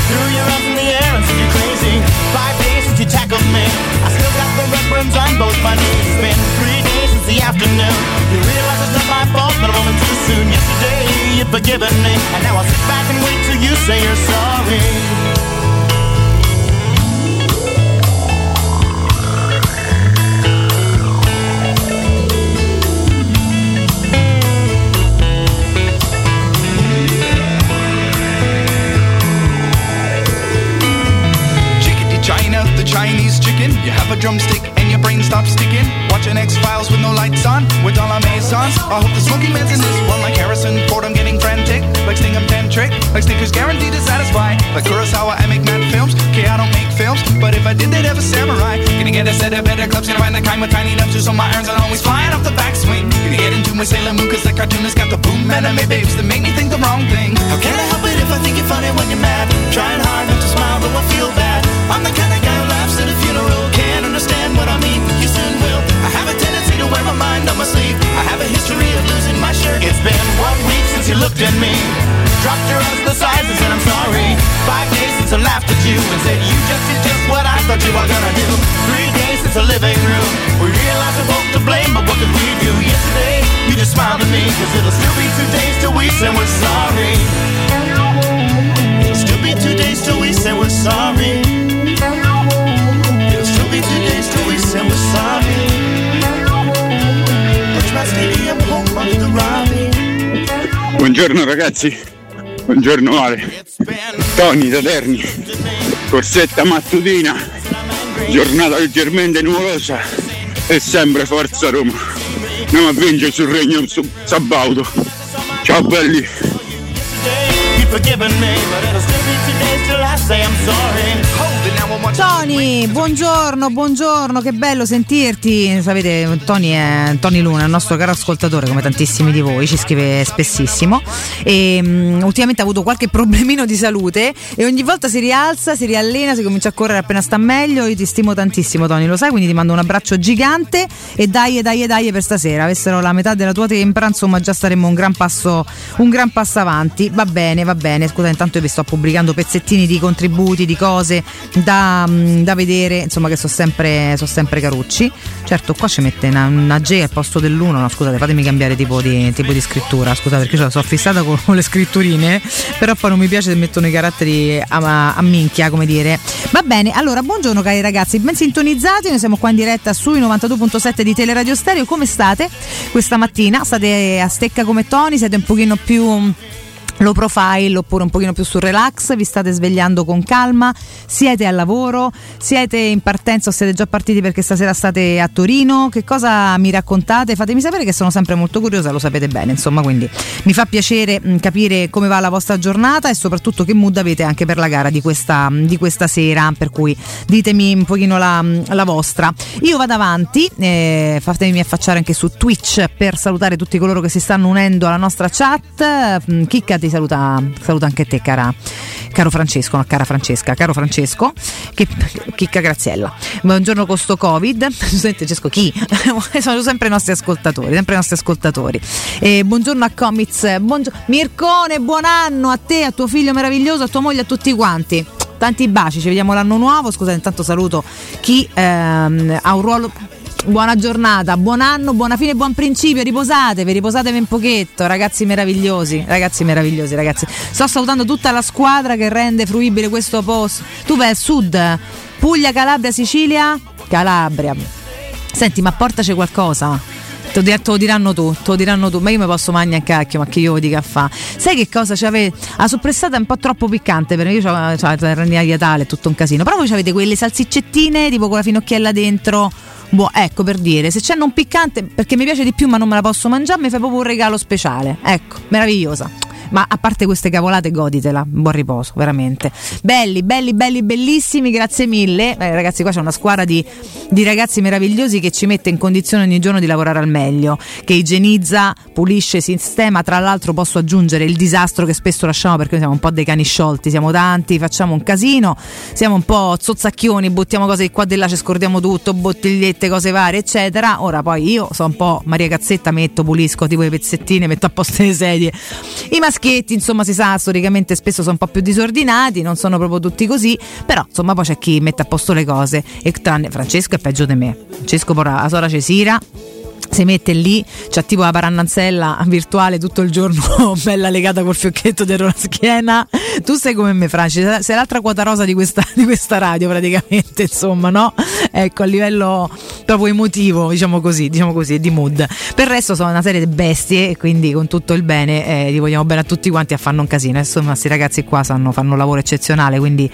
Threw 0.10 0.26
your 0.34 0.46
arms 0.50 0.66
in 0.66 0.76
the 0.82 0.90
air 0.98 1.12
and 1.14 1.22
said 1.22 1.38
you're 1.38 1.54
crazy. 1.54 1.96
Five 2.34 2.58
days 2.66 2.84
since 2.90 2.98
you 2.98 3.08
tackled 3.08 3.46
me. 3.54 3.66
I 4.02 4.10
still 4.10 4.34
got 4.34 4.50
the 4.58 4.66
red 4.74 4.86
burns 4.90 5.14
on 5.14 5.38
both 5.38 5.58
my 5.62 5.78
knees. 5.78 6.06
It's 6.10 6.22
been 6.26 6.40
three 6.58 6.82
days 6.82 7.10
since 7.14 7.28
the 7.30 7.40
afternoon. 7.46 7.98
You 8.34 8.42
realize 8.42 8.82
it's 8.82 8.96
not 8.98 9.08
my 9.14 9.24
fault, 9.30 9.54
but 9.62 9.70
I'm 9.70 9.78
only 9.78 9.94
too 9.94 10.18
soon. 10.26 10.46
Yesterday 10.50 11.06
you'd 11.38 11.54
forgiven 11.54 11.94
me, 12.02 12.18
and 12.34 12.42
now 12.42 12.58
I'll 12.58 12.66
sit 12.66 12.84
back 12.90 13.06
and 13.14 13.22
wait 13.22 13.38
till 13.46 13.62
you 13.62 13.74
say 13.86 14.02
you're 14.02 14.24
sorry. 14.26 14.99
Drumstick 34.20 34.62
and 34.76 34.92
your 34.92 35.00
brain 35.00 35.24
stops 35.24 35.56
sticking. 35.56 35.88
Watching 36.12 36.36
X 36.36 36.60
Files 36.60 36.92
with 36.92 37.00
no 37.00 37.16
lights 37.16 37.48
on, 37.48 37.64
with 37.88 37.98
all 37.98 38.12
our 38.12 38.20
maisons. 38.22 38.76
I 38.92 39.00
hope 39.00 39.16
the 39.16 39.24
smoking 39.24 39.56
man's 39.56 39.72
in 39.72 39.80
this 39.80 40.00
one, 40.12 40.20
like 40.20 40.36
Harrison 40.36 40.76
Ford. 40.92 41.08
I'm 41.08 41.16
getting 41.16 41.40
frantic, 41.40 41.82
like 42.04 42.20
Sting, 42.20 42.36
I'm 42.36 42.46
tantric, 42.52 42.92
like 43.16 43.24
Snickers 43.24 43.52
guaranteed 43.52 43.96
to 43.96 44.02
satisfy. 44.04 44.60
Like 44.76 44.84
Kurosawa, 44.84 45.40
I 45.40 45.48
make 45.48 45.64
mad 45.64 45.82
films. 45.90 46.14
Okay, 46.36 46.46
I 46.46 46.60
don't 46.60 46.72
make 46.76 46.92
films, 47.00 47.24
but 47.40 47.56
if 47.56 47.66
I 47.66 47.74
did, 47.74 47.90
they'd 47.90 48.06
have 48.06 48.20
a 48.20 48.22
samurai. 48.22 48.84
Gonna 49.00 49.16
get 49.16 49.28
a 49.28 49.34
set 49.34 49.56
of 49.56 49.64
better 49.64 49.88
clubs, 49.88 50.08
gonna 50.12 50.20
find 50.20 50.36
the 50.36 50.44
kind 50.44 50.60
with 50.60 50.72
tiny 50.72 50.94
nubs, 51.00 51.16
so 51.16 51.32
my 51.32 51.48
irons 51.56 51.72
are 51.72 51.80
always 51.80 52.04
flying 52.04 52.36
off 52.36 52.44
the 52.44 52.54
backswing. 52.60 53.08
Gonna 53.24 53.40
get 53.40 53.54
into 53.56 53.74
my 53.74 53.88
Sailor 53.88 54.14
Moon, 54.14 54.28
cause 54.28 54.44
the 54.44 54.52
cartoonist 54.52 55.00
got 55.00 55.10
the 55.10 55.18
boom 55.18 55.50
anime 55.50 55.88
babes 55.88 56.14
that 56.20 56.28
make 56.28 56.44
me 56.44 56.52
think 56.52 56.70
the 56.70 56.82
wrong 56.84 57.08
thing. 57.08 57.40
How 57.48 57.58
can 57.64 57.74
I 57.74 57.86
help 57.88 58.04
it 58.04 58.20
if 58.20 58.30
I 58.30 58.38
think 58.44 58.60
you're 58.60 58.68
funny 58.68 58.92
when 59.00 59.08
you're 59.08 59.24
mad? 59.24 59.48
Trying 59.72 60.09
looked 71.40 71.56
at 71.56 71.62
me. 71.62 71.72
Dropped 72.44 72.68
your 72.68 72.80
to 72.84 73.04
the 73.08 73.16
sides 73.16 73.48
and 73.48 73.72
I'm 73.72 73.80
sorry. 73.80 74.36
Five 74.68 74.92
days 74.92 75.12
since 75.20 75.32
I 75.32 75.40
laughed 75.40 75.72
at 75.72 75.80
you 75.88 75.96
and 75.96 76.20
said 76.28 76.36
you 76.36 76.58
just 76.68 76.84
did 76.88 77.00
just 77.00 77.24
what 77.32 77.48
I 77.48 77.56
thought 77.64 77.80
you 77.80 77.92
were 77.96 78.08
gonna 78.08 78.34
do. 78.36 78.48
Three 78.92 79.08
days 79.16 79.40
since 79.40 79.56
the 79.56 79.64
living 79.64 79.96
room. 80.04 80.30
We 80.60 80.68
realized 80.68 81.16
we're 81.20 81.32
both 81.32 81.48
to 81.56 81.62
blame, 81.64 81.96
but 81.96 82.04
what 82.08 82.20
could 82.20 82.32
we 82.36 82.48
do? 82.60 82.72
Yesterday, 82.84 83.40
you 83.72 83.76
just 83.80 83.96
smiled 83.96 84.20
at 84.20 84.30
me, 84.32 84.44
cause 84.44 84.72
it'll 84.76 84.92
still 84.92 85.16
be 85.16 85.28
two 85.40 85.50
days 85.56 85.76
till 85.80 85.96
we 85.96 86.12
say 86.20 86.28
we're 86.28 86.54
sorry. 86.60 87.16
It'll 89.00 89.16
still 89.16 89.40
be 89.40 89.56
two 89.56 89.76
days 89.80 90.04
till 90.04 90.20
we 90.20 90.36
say 90.36 90.52
we're 90.52 90.68
sorry. 90.68 91.40
It'll 93.32 93.48
still 93.48 93.70
be 93.72 93.80
two 93.80 94.02
days 94.12 94.28
till 94.28 94.44
we 94.44 94.60
say 94.60 94.84
we're 94.84 95.04
sorry. 95.16 95.59
Buongiorno 101.00 101.46
ragazzi, 101.46 101.98
buongiorno 102.66 103.22
Ale, 103.22 103.64
Tony 104.36 104.68
da 104.68 104.82
Terni, 104.82 105.24
corsetta 106.10 106.66
mattutina, 106.66 107.36
giornata 108.30 108.78
leggermente 108.78 109.42
nuvolosa 109.42 109.98
e 110.68 110.78
sempre 110.82 111.26
forza 111.26 111.70
Roma. 111.70 111.94
Andiamo 112.66 112.90
a 112.90 112.92
vincere 112.92 113.32
sul 113.32 113.48
Regno 113.48 113.88
su 113.88 114.02
Sabaudo. 114.26 114.86
Ciao 115.64 115.82
belli! 115.84 116.28
Forgiven 117.90 118.38
me, 118.40 118.54
but 118.70 118.84
it'll 118.84 119.00
still 119.00 119.24
be 119.24 119.36
two 119.46 119.58
till 119.88 120.04
I 120.04 120.18
say 120.18 120.44
I'm 120.44 120.54
sorry. 120.66 121.79
Tony, 122.20 122.88
buongiorno, 122.88 123.70
buongiorno, 123.70 124.42
che 124.42 124.52
bello 124.52 124.86
sentirti. 124.86 125.82
Sapete, 125.82 126.40
Tony 126.46 126.70
è 126.72 127.18
Tony 127.20 127.42
Luna, 127.42 127.66
il 127.66 127.70
nostro 127.70 127.96
caro 127.98 128.12
ascoltatore, 128.12 128.68
come 128.68 128.82
tantissimi 128.82 129.32
di 129.32 129.42
voi, 129.42 129.68
ci 129.68 129.78
scrive 129.78 130.24
spessissimo. 130.24 131.02
E 131.44 131.80
um, 131.84 132.22
ultimamente 132.24 132.62
ha 132.62 132.64
avuto 132.64 132.84
qualche 132.84 133.10
problemino 133.10 133.66
di 133.66 133.76
salute 133.76 134.34
e 134.56 134.66
ogni 134.66 134.84
volta 134.84 135.08
si 135.08 135.20
rialza, 135.20 135.76
si 135.76 135.86
riallena, 135.86 136.36
si 136.36 136.42
comincia 136.44 136.70
a 136.70 136.72
correre 136.72 137.00
appena 137.00 137.22
sta 137.22 137.38
meglio. 137.38 137.86
Io 137.86 137.96
ti 137.96 138.06
stimo 138.06 138.34
tantissimo, 138.34 138.88
Tony, 138.88 139.06
lo 139.06 139.18
sai, 139.18 139.30
quindi 139.30 139.48
ti 139.48 139.54
mando 139.54 139.74
un 139.74 139.80
abbraccio 139.80 140.18
gigante 140.18 140.88
e 141.16 141.28
dai, 141.28 141.62
dai, 141.62 141.86
dai 141.86 142.12
per 142.12 142.24
stasera. 142.24 142.64
Avessero 142.64 143.02
la 143.02 143.14
metà 143.14 143.36
della 143.36 143.54
tua 143.54 143.68
tempra, 143.68 144.08
insomma, 144.08 144.40
già 144.40 144.54
staremmo 144.54 144.88
un 144.88 144.94
gran 144.94 145.14
passo, 145.14 145.66
un 145.98 146.10
gran 146.10 146.32
passo 146.32 146.60
avanti. 146.60 147.10
Va 147.14 147.26
bene, 147.26 147.64
va 147.64 147.76
bene. 147.76 148.08
Scusa, 148.08 148.28
intanto 148.28 148.58
io 148.58 148.64
vi 148.64 148.70
sto 148.70 148.84
pubblicando 148.84 149.34
pezzettini 149.34 149.86
di 149.86 150.00
contributi, 150.00 150.66
di 150.66 150.76
cose 150.76 151.24
da, 151.64 151.89
mm, 152.08 152.44
da 152.44 152.56
vedere, 152.56 152.98
insomma, 153.00 153.28
che 153.28 153.36
sono 153.36 153.52
sempre, 153.52 154.16
so 154.18 154.26
sempre 154.26 154.60
carucci. 154.60 155.12
Certo, 155.44 155.74
qua 155.74 155.88
ci 155.88 156.02
mette 156.02 156.28
una, 156.28 156.46
una 156.46 156.80
J 156.80 157.02
al 157.02 157.10
posto 157.10 157.40
dell'1. 157.40 157.72
No, 157.72 157.90
scusate, 157.90 158.18
fatemi 158.18 158.44
cambiare 158.44 158.76
tipo 158.76 159.02
di, 159.02 159.32
tipo 159.34 159.52
di 159.52 159.62
scrittura. 159.62 160.14
Scusate, 160.14 160.44
perché 160.44 160.62
io 160.62 160.70
sono 160.70 160.84
fissata 160.84 161.24
con, 161.24 161.38
con 161.44 161.56
le 161.56 161.62
scritturine, 161.62 162.42
però 162.78 162.96
poi 162.96 163.10
non 163.12 163.20
mi 163.20 163.28
piace 163.28 163.52
se 163.52 163.56
mettono 163.56 163.88
i 163.88 163.92
caratteri 163.92 164.62
a, 164.68 165.16
a 165.16 165.22
minchia, 165.22 165.70
come 165.70 165.86
dire. 165.86 166.20
Va 166.52 166.62
bene, 166.62 166.92
allora, 166.92 167.22
buongiorno 167.22 167.62
cari 167.62 167.82
ragazzi, 167.82 168.20
ben 168.20 168.36
sintonizzati. 168.36 169.10
Noi 169.10 169.20
siamo 169.20 169.38
qua 169.38 169.50
in 169.50 169.56
diretta 169.56 169.94
sui 169.94 170.20
92.7 170.20 171.02
di 171.02 171.14
Teleradio 171.14 171.56
Stereo. 171.56 171.86
Come 171.86 172.06
state 172.06 172.50
questa 172.92 173.18
mattina? 173.18 173.64
State 173.64 174.20
a 174.20 174.28
stecca 174.28 174.64
come 174.64 174.88
Tony? 174.88 175.18
Siete 175.18 175.36
un 175.36 175.44
pochino 175.44 175.76
più 175.76 176.34
low 177.00 177.14
profile 177.14 177.78
oppure 177.78 178.04
un 178.04 178.10
pochino 178.10 178.34
più 178.34 178.44
sul 178.44 178.62
relax, 178.62 179.16
vi 179.16 179.24
state 179.24 179.52
svegliando 179.52 180.06
con 180.06 180.24
calma, 180.24 180.74
siete 181.06 181.46
al 181.46 181.56
lavoro, 181.56 182.12
siete 182.38 182.78
in 182.78 183.02
partenza 183.02 183.50
o 183.50 183.52
siete 183.54 183.74
già 183.74 183.86
partiti 183.86 184.22
perché 184.22 184.42
stasera 184.42 184.74
state 184.74 185.20
a 185.20 185.28
Torino, 185.28 185.90
che 185.92 186.04
cosa 186.04 186.58
mi 186.58 186.72
raccontate? 186.72 187.36
Fatemi 187.36 187.62
sapere 187.62 187.84
che 187.84 187.94
sono 187.94 188.10
sempre 188.10 188.36
molto 188.36 188.60
curiosa, 188.60 188.92
lo 188.92 189.00
sapete 189.00 189.28
bene, 189.28 189.52
insomma, 189.52 189.82
quindi 189.82 190.10
mi 190.44 190.54
fa 190.54 190.66
piacere 190.66 191.20
mh, 191.22 191.38
capire 191.40 191.90
come 191.90 192.08
va 192.08 192.20
la 192.20 192.30
vostra 192.30 192.58
giornata 192.58 193.10
e 193.10 193.16
soprattutto 193.16 193.64
che 193.64 193.74
mood 193.74 193.98
avete 193.98 194.24
anche 194.24 194.46
per 194.46 194.58
la 194.58 194.68
gara 194.68 194.90
di 194.90 195.02
questa, 195.02 195.50
di 195.52 195.78
questa 195.78 196.08
sera, 196.08 196.52
per 196.58 196.70
cui 196.70 196.96
ditemi 197.28 197.74
un 197.74 197.86
pochino 197.86 198.18
la, 198.18 198.44
la 198.68 198.84
vostra. 198.84 199.34
Io 199.62 199.78
vado 199.78 199.94
avanti, 199.94 200.50
eh, 200.58 201.20
fatemi 201.22 201.60
affacciare 201.60 201.98
anche 201.98 202.14
su 202.14 202.32
Twitch 202.38 202.86
per 202.98 203.18
salutare 203.18 203.56
tutti 203.56 203.78
coloro 203.78 204.02
che 204.02 204.10
si 204.10 204.20
stanno 204.20 204.48
unendo 204.48 204.88
alla 204.88 204.98
nostra 204.98 205.30
chat. 205.30 206.22
Mm, 206.32 206.44
Chicca 206.44 206.78
saluta, 206.90 207.42
saluta 207.62 207.86
anche 207.86 208.06
te, 208.06 208.22
cara, 208.22 208.54
caro 209.12 209.30
Francesco, 209.30 209.78
no, 209.78 209.86
cara 209.88 210.04
Francesca, 210.04 210.54
caro 210.54 210.74
Francesco, 210.74 211.34
Chicca 212.36 212.60
Graziella. 212.60 213.14
Buongiorno 213.42 213.86
con 213.86 213.98
sto 213.98 214.18
Covid. 214.18 214.68
Senti, 214.70 215.18
Francesco, 215.18 215.50
chi? 215.50 215.74
Sono 216.40 216.62
sempre 216.62 216.88
i 216.88 216.92
nostri 216.92 217.12
ascoltatori, 217.12 217.74
sempre 217.74 217.94
i 217.94 217.98
nostri 217.98 218.16
ascoltatori. 218.16 218.80
E 219.20 219.44
buongiorno 219.44 219.86
a 219.86 219.92
Comics, 219.94 220.60
buongiorno. 220.60 221.00
Mircone, 221.08 221.80
buon 221.80 222.06
anno 222.06 222.50
a 222.50 222.58
te, 222.58 222.84
a 222.84 222.92
tuo 222.92 223.08
figlio 223.08 223.34
meraviglioso, 223.34 223.84
a 223.84 223.88
tua 223.88 224.02
moglie, 224.02 224.22
a 224.22 224.26
tutti 224.26 224.54
quanti. 224.54 225.06
Tanti 225.38 225.68
baci, 225.70 226.02
ci 226.02 226.08
vediamo 226.08 226.34
l'anno 226.34 226.58
nuovo. 226.58 226.92
Scusate, 226.92 227.16
intanto 227.16 227.44
saluto 227.44 227.84
chi 228.20 228.48
ehm, 228.54 229.40
ha 229.42 229.56
un 229.56 229.62
ruolo 229.62 229.92
Buona 230.46 230.76
giornata, 230.76 231.36
buon 231.38 231.60
anno, 231.62 231.94
buona 231.94 232.16
fine, 232.16 232.34
buon 232.34 232.54
principio, 232.54 233.04
riposatevi, 233.04 233.72
riposatevi 233.74 234.18
un 234.18 234.26
pochetto, 234.26 234.88
ragazzi 234.88 235.26
meravigliosi, 235.26 236.04
ragazzi 236.08 236.44
meravigliosi, 236.44 236.96
ragazzi. 236.96 237.28
Sto 237.28 237.68
salutando 237.68 238.06
tutta 238.06 238.32
la 238.32 238.42
squadra 238.42 238.96
che 238.96 239.10
rende 239.10 239.46
fruibile 239.46 239.90
questo 239.90 240.22
posto. 240.22 240.64
Tu 240.86 240.96
vai 240.96 241.10
al 241.10 241.18
sud, 241.18 241.80
Puglia, 242.20 242.52
Calabria, 242.52 242.92
Sicilia, 242.92 243.60
Calabria. 243.90 244.56
Senti, 245.32 245.62
ma 245.62 245.72
portaci 245.72 246.14
qualcosa. 246.14 246.99
Te 247.42 247.58
te 247.58 247.72
lo 247.72 247.78
diranno 247.78 248.14
tu, 248.14 248.32
te 248.34 248.40
lo 248.46 248.56
diranno 248.56 248.90
tu, 248.90 249.00
ma 249.00 249.10
io 249.10 249.20
mi 249.20 249.26
posso 249.26 249.52
mangiare 249.52 249.78
a 249.82 249.82
cacchio, 249.82 250.20
ma 250.20 250.26
che 250.26 250.40
io 250.40 250.60
dica 250.60 250.82
fa. 250.82 251.10
Sai 251.12 251.56
che 251.56 251.70
cosa 251.70 251.96
c'avete? 251.96 252.38
La 252.58 252.68
soppressata 252.68 253.16
è 253.16 253.20
un 253.20 253.26
po' 253.26 253.38
troppo 253.38 253.68
piccante, 253.68 254.16
perché 254.16 254.34
io 254.34 254.50
ho 254.50 254.52
la 254.52 254.76
tagliatale, 254.78 255.84
è 255.84 255.86
tutto 255.86 256.10
un 256.10 256.16
casino. 256.16 256.44
Però 256.44 256.58
voi 256.58 256.70
avete 256.72 256.92
quelle 256.92 257.16
salsiccettine 257.16 258.10
tipo 258.10 258.28
con 258.28 258.38
la 258.38 258.44
finocchiella 258.44 258.92
dentro. 258.92 259.52
Boh, 259.92 260.10
ecco 260.14 260.44
per 260.44 260.58
dire, 260.58 260.92
se 260.92 261.00
c'è 261.00 261.16
non 261.16 261.32
piccante, 261.32 261.84
perché 261.84 262.16
mi 262.16 262.24
piace 262.24 262.44
di 262.44 262.54
più 262.54 262.68
ma 262.68 262.78
non 262.78 262.88
me 262.88 262.96
la 262.96 263.02
posso 263.02 263.28
mangiare, 263.30 263.62
mi 263.62 263.70
fai 263.70 263.80
proprio 263.80 264.02
un 264.02 264.06
regalo 264.06 264.38
speciale. 264.38 264.98
Ecco, 265.02 265.38
meravigliosa. 265.48 266.29
Ma 266.50 266.66
a 266.68 266.78
parte 266.78 267.06
queste 267.06 267.30
cavolate, 267.30 267.72
goditela. 267.72 268.24
Buon 268.28 268.54
riposo, 268.54 268.94
veramente. 268.96 269.52
Belli, 269.84 270.24
belli, 270.24 270.54
belli, 270.54 270.84
bellissimi, 270.84 271.52
grazie 271.52 271.86
mille. 271.86 272.36
Eh, 272.38 272.52
ragazzi, 272.52 272.82
qua 272.82 272.92
c'è 272.92 273.00
una 273.00 273.12
squadra 273.12 273.46
di, 273.46 273.64
di 274.10 274.24
ragazzi 274.24 274.62
meravigliosi 274.62 275.20
che 275.20 275.32
ci 275.32 275.46
mette 275.46 275.70
in 275.70 275.78
condizione 275.78 276.24
ogni 276.24 276.40
giorno 276.40 276.60
di 276.60 276.66
lavorare 276.66 277.00
al 277.00 277.08
meglio, 277.08 277.58
che 277.84 277.94
igienizza, 277.94 278.74
pulisce, 278.94 279.42
sistema. 279.42 280.02
Tra 280.04 280.20
l'altro 280.20 280.54
posso 280.54 280.80
aggiungere 280.80 281.24
il 281.24 281.36
disastro 281.36 281.86
che 281.86 281.94
spesso 281.94 282.26
lasciamo 282.26 282.58
perché 282.58 282.72
noi 282.72 282.80
siamo 282.80 282.94
un 282.94 283.00
po' 283.00 283.12
dei 283.12 283.26
cani 283.26 283.44
sciolti, 283.44 283.90
siamo 283.90 284.12
tanti, 284.12 284.58
facciamo 284.58 284.94
un 284.94 285.04
casino, 285.04 285.56
siamo 285.94 286.16
un 286.16 286.24
po' 286.24 286.56
zozzacchioni, 286.60 287.30
buttiamo 287.30 287.66
cose 287.66 287.84
di 287.84 287.92
qua 287.92 288.04
e 288.04 288.08
di 288.08 288.16
là, 288.16 288.28
ci 288.28 288.36
scordiamo 288.36 288.80
tutto, 288.80 289.14
bottigliette, 289.14 289.90
cose 289.90 290.12
varie, 290.12 290.40
eccetera. 290.40 291.04
Ora 291.04 291.22
poi 291.22 291.50
io 291.50 291.68
sono 291.72 291.90
un 291.90 291.96
po' 291.96 292.22
Maria 292.26 292.48
Cazzetta, 292.48 292.92
metto, 292.92 293.24
pulisco 293.24 293.68
tipo 293.68 293.84
i 293.84 293.90
pezzettini, 293.90 294.48
metto 294.48 294.66
a 294.66 294.70
posto 294.70 295.04
le 295.04 295.14
sedie. 295.14 295.52
I 296.12 296.20
maschietti, 296.40 296.74
insomma, 296.74 297.04
si 297.04 297.14
sa, 297.14 297.38
storicamente 297.38 297.96
spesso 297.96 298.22
sono 298.22 298.32
un 298.32 298.38
po' 298.38 298.48
più 298.48 298.62
disordinati, 298.62 299.42
non 299.42 299.58
sono 299.58 299.78
proprio 299.78 300.00
tutti 300.00 300.26
così, 300.26 300.58
però 300.86 301.04
insomma 301.06 301.34
poi 301.34 301.44
c'è 301.44 301.58
chi 301.58 301.80
mette 301.82 302.04
a 302.04 302.06
posto 302.06 302.32
le 302.32 302.46
cose 302.46 302.82
e 303.04 303.12
tranne 303.12 303.50
Francesco 303.50 303.96
è 303.96 304.00
peggio 304.00 304.26
di 304.26 304.36
me. 304.36 304.56
Francesco 304.70 305.14
porrà 305.14 305.42
la 305.42 305.50
sora 305.50 305.68
Cesira 305.68 306.18
si 307.00 307.06
mette 307.06 307.32
lì, 307.32 307.64
c'ha 307.90 308.04
tipo 308.04 308.24
la 308.24 308.32
parannanzella 308.32 309.24
virtuale 309.26 309.80
tutto 309.80 310.02
il 310.02 310.12
giorno, 310.12 310.76
bella 310.84 311.10
legata 311.10 311.44
col 311.44 311.56
fiocchetto 311.56 312.04
dietro 312.04 312.26
la 312.26 312.36
schiena. 312.36 313.08
Tu 313.42 313.54
sei 313.56 313.74
come 313.74 313.94
me, 313.94 314.10
Franci, 314.10 314.46
sei 314.60 314.76
l'altra 314.76 315.00
quota 315.00 315.24
rosa 315.24 315.46
di 315.46 315.54
questa, 315.54 315.82
di 315.96 316.04
questa 316.04 316.38
radio 316.40 316.68
praticamente, 316.68 317.44
insomma, 317.44 317.90
no? 317.90 318.14
Ecco, 318.52 318.84
a 318.84 318.86
livello 318.86 319.50
proprio 319.86 320.08
emotivo, 320.08 320.72
diciamo 320.72 321.00
così, 321.00 321.30
diciamo 321.30 321.54
così, 321.54 321.80
di 321.80 321.90
mood. 321.90 322.28
Per 322.54 322.66
il 322.66 322.72
resto 322.72 322.96
sono 322.96 323.10
una 323.10 323.22
serie 323.22 323.40
di 323.40 323.48
bestie, 323.48 324.18
quindi 324.18 324.52
con 324.52 324.68
tutto 324.68 324.94
il 324.94 325.04
bene 325.04 325.68
eh, 325.68 325.72
li 325.72 325.80
vogliamo 325.80 326.04
bene 326.04 326.22
a 326.22 326.24
tutti 326.26 326.50
quanti 326.50 326.74
a 326.74 326.78
fanno 326.78 327.00
un 327.00 327.08
casino. 327.08 327.38
Insomma, 327.38 327.70
questi 327.70 327.88
ragazzi 327.88 328.26
qua 328.26 328.44
sanno, 328.44 328.74
fanno 328.74 328.92
un 328.92 328.98
lavoro 328.98 329.20
eccezionale, 329.22 329.80
quindi 329.80 330.12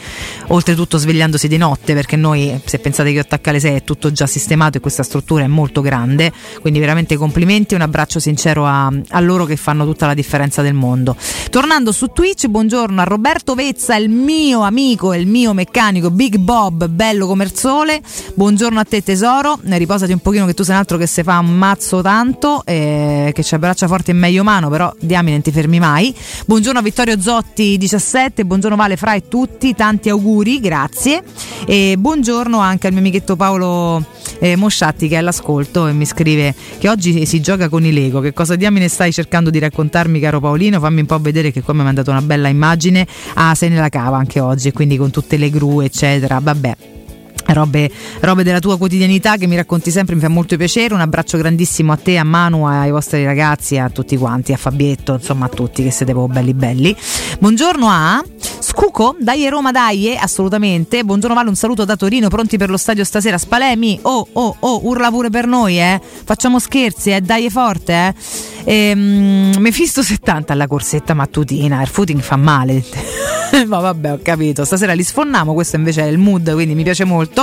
oltretutto 0.47 0.99
svegliandosi 0.99 1.47
di 1.47 1.57
notte, 1.57 1.95
perché 1.95 2.15
noi, 2.15 2.61
se 2.63 2.77
pensate 2.77 3.09
che 3.09 3.15
io 3.15 3.21
attacco 3.21 3.49
alle 3.49 3.59
6 3.59 3.75
è 3.75 3.83
tutto 3.83 4.11
già 4.11 4.27
sistemato 4.27 4.77
e 4.77 4.81
questa 4.81 5.01
struttura 5.01 5.43
è 5.43 5.47
molto 5.47 5.81
grande, 5.81 6.31
quindi 6.61 6.74
veramente 6.80 7.17
complimenti 7.17 7.73
e 7.73 7.78
un 7.78 7.84
abbraccio 7.84 8.19
sincero 8.19 8.65
a, 8.65 8.91
a, 9.09 9.19
loro 9.19 9.45
che 9.45 9.55
fanno 9.55 9.86
tutta 9.86 10.05
la 10.05 10.13
differenza 10.13 10.61
del 10.61 10.73
mondo. 10.73 11.15
Tornando 11.49 11.91
su 11.91 12.07
Twitch, 12.07 12.47
buongiorno 12.47 13.01
a 13.01 13.03
Roberto 13.03 13.55
Vezza, 13.55 13.95
il 13.95 14.09
mio 14.09 14.61
amico 14.61 15.13
e 15.13 15.19
il 15.19 15.28
mio 15.28 15.53
meccanico 15.53 16.11
Big 16.11 16.38
Bob, 16.38 16.88
bello 16.88 17.28
come 17.28 17.43
il 17.43 17.55
sole. 17.55 18.01
Buongiorno 18.34 18.80
a 18.80 18.84
te 18.84 19.01
tesoro, 19.01 19.59
riposati 19.63 20.11
un 20.11 20.19
pochino 20.19 20.45
che 20.45 20.53
tu 20.53 20.63
sei 20.63 20.73
un 20.73 20.80
altro 20.80 20.97
che 20.97 21.07
se 21.07 21.23
fa 21.23 21.39
un 21.39 21.55
mazzo 21.55 22.01
tanto, 22.01 22.63
eh, 22.65 23.32
che 23.34 23.41
c'è 23.41 23.57
braccia 23.57 23.88
forti 23.88 24.11
e 24.11 24.13
meglio 24.13 24.43
mano, 24.43 24.69
però 24.69 24.93
diamine 24.99 25.34
non 25.34 25.41
ti 25.41 25.51
fermi 25.51 25.80
mai. 25.80 26.13
Buongiorno 26.45 26.80
a 26.80 26.82
Vittorio 26.82 27.19
Zotti 27.19 27.78
17, 27.78 28.45
buongiorno 28.45 28.76
Vale 28.76 28.97
Fra 28.97 29.13
e 29.13 29.28
tutti, 29.28 29.73
tanti 29.76 30.09
auguri, 30.09 30.59
grazie. 30.59 31.23
E 31.65 31.95
buongiorno 31.97 32.59
anche 32.59 32.88
al 32.88 32.93
mio 32.93 33.01
amichetto 33.01 33.36
Paolo 33.36 34.03
eh, 34.39 34.55
Mosciatti 34.55 35.07
che 35.07 35.15
è 35.15 35.17
all'ascolto 35.19 35.88
e 35.88 35.93
mi 35.93 36.05
scrive 36.05 36.53
che 36.78 36.89
oggi 36.89 37.26
si 37.26 37.41
gioca 37.41 37.70
con 37.70 37.86
i 37.86 37.93
Lego. 37.93 38.20
Che 38.20 38.34
cosa 38.34 38.55
diamine 38.55 38.88
stai 38.88 39.11
cercando 39.11 39.49
di 39.49 39.59
raccontarmi, 39.59 40.20
caro 40.20 40.39
Paolino? 40.39 40.80
Fammi 40.80 41.01
un 41.01 41.07
po' 41.07 41.20
vedere 41.20 41.51
che 41.51 41.61
qua 41.61 41.74
mi 41.74 41.82
ha 41.82 41.84
mandato 41.84 42.11
una 42.11 42.22
bella 42.22 42.47
immagine. 42.47 43.07
Ah, 43.36 43.55
sei 43.55 43.70
nella 43.70 43.89
cava 43.89 44.18
anche 44.18 44.39
oggi, 44.39 44.72
quindi 44.72 44.97
con 44.97 45.11
tutte 45.11 45.38
le 45.38 45.49
gru, 45.49 45.82
eccetera. 45.82 46.39
Vabbè. 46.39 46.94
Robe, 47.47 47.89
robe, 48.21 48.43
della 48.43 48.59
tua 48.59 48.77
quotidianità 48.77 49.37
che 49.37 49.47
mi 49.47 49.55
racconti 49.55 49.91
sempre, 49.91 50.15
mi 50.15 50.21
fa 50.21 50.29
molto 50.29 50.57
piacere. 50.57 50.93
Un 50.93 51.01
abbraccio 51.01 51.37
grandissimo 51.37 51.91
a 51.91 51.97
te, 51.97 52.17
a 52.17 52.23
Manu, 52.23 52.65
ai 52.65 52.91
vostri 52.91 53.23
ragazzi, 53.23 53.77
a 53.77 53.89
tutti 53.89 54.17
quanti, 54.17 54.53
a 54.53 54.57
Fabietto, 54.57 55.13
insomma 55.13 55.45
a 55.45 55.49
tutti 55.49 55.83
che 55.83 55.91
siete 55.91 56.11
proprio 56.11 56.33
belli 56.33 56.53
belli. 56.53 56.95
Buongiorno 57.39 57.87
a 57.89 58.23
Scuco, 58.59 59.15
dai 59.19 59.47
Roma, 59.47 59.71
dai, 59.71 60.17
assolutamente. 60.17 61.03
Buongiorno 61.03 61.35
Vale, 61.35 61.49
un 61.49 61.55
saluto 61.55 61.85
da 61.85 61.95
Torino, 61.95 62.29
pronti 62.29 62.57
per 62.57 62.69
lo 62.69 62.77
stadio 62.77 63.03
stasera. 63.03 63.37
Spalemi, 63.37 63.99
oh 64.01 64.27
oh 64.33 64.55
oh, 64.59 64.79
urla 64.87 65.09
pure 65.09 65.29
per 65.29 65.45
noi, 65.45 65.79
eh. 65.79 66.01
Facciamo 66.01 66.59
scherzi, 66.59 67.11
eh, 67.11 67.21
dai 67.21 67.49
forte, 67.49 67.93
eh. 67.93 68.13
Ehm, 68.65 69.55
Mefisto 69.59 70.01
70 70.01 70.53
alla 70.53 70.67
corsetta 70.67 71.13
mattutina, 71.13 71.81
il 71.81 71.87
footing 71.87 72.19
fa 72.19 72.35
male. 72.35 72.83
Ma 73.67 73.79
vabbè, 73.79 74.13
ho 74.13 74.19
capito. 74.21 74.65
Stasera 74.65 74.93
li 74.93 75.03
sfonniamo, 75.03 75.53
questo 75.53 75.75
invece 75.75 76.03
è 76.03 76.07
il 76.07 76.17
mood, 76.17 76.51
quindi 76.53 76.75
mi 76.75 76.83
piace 76.83 77.05
molto. 77.05 77.34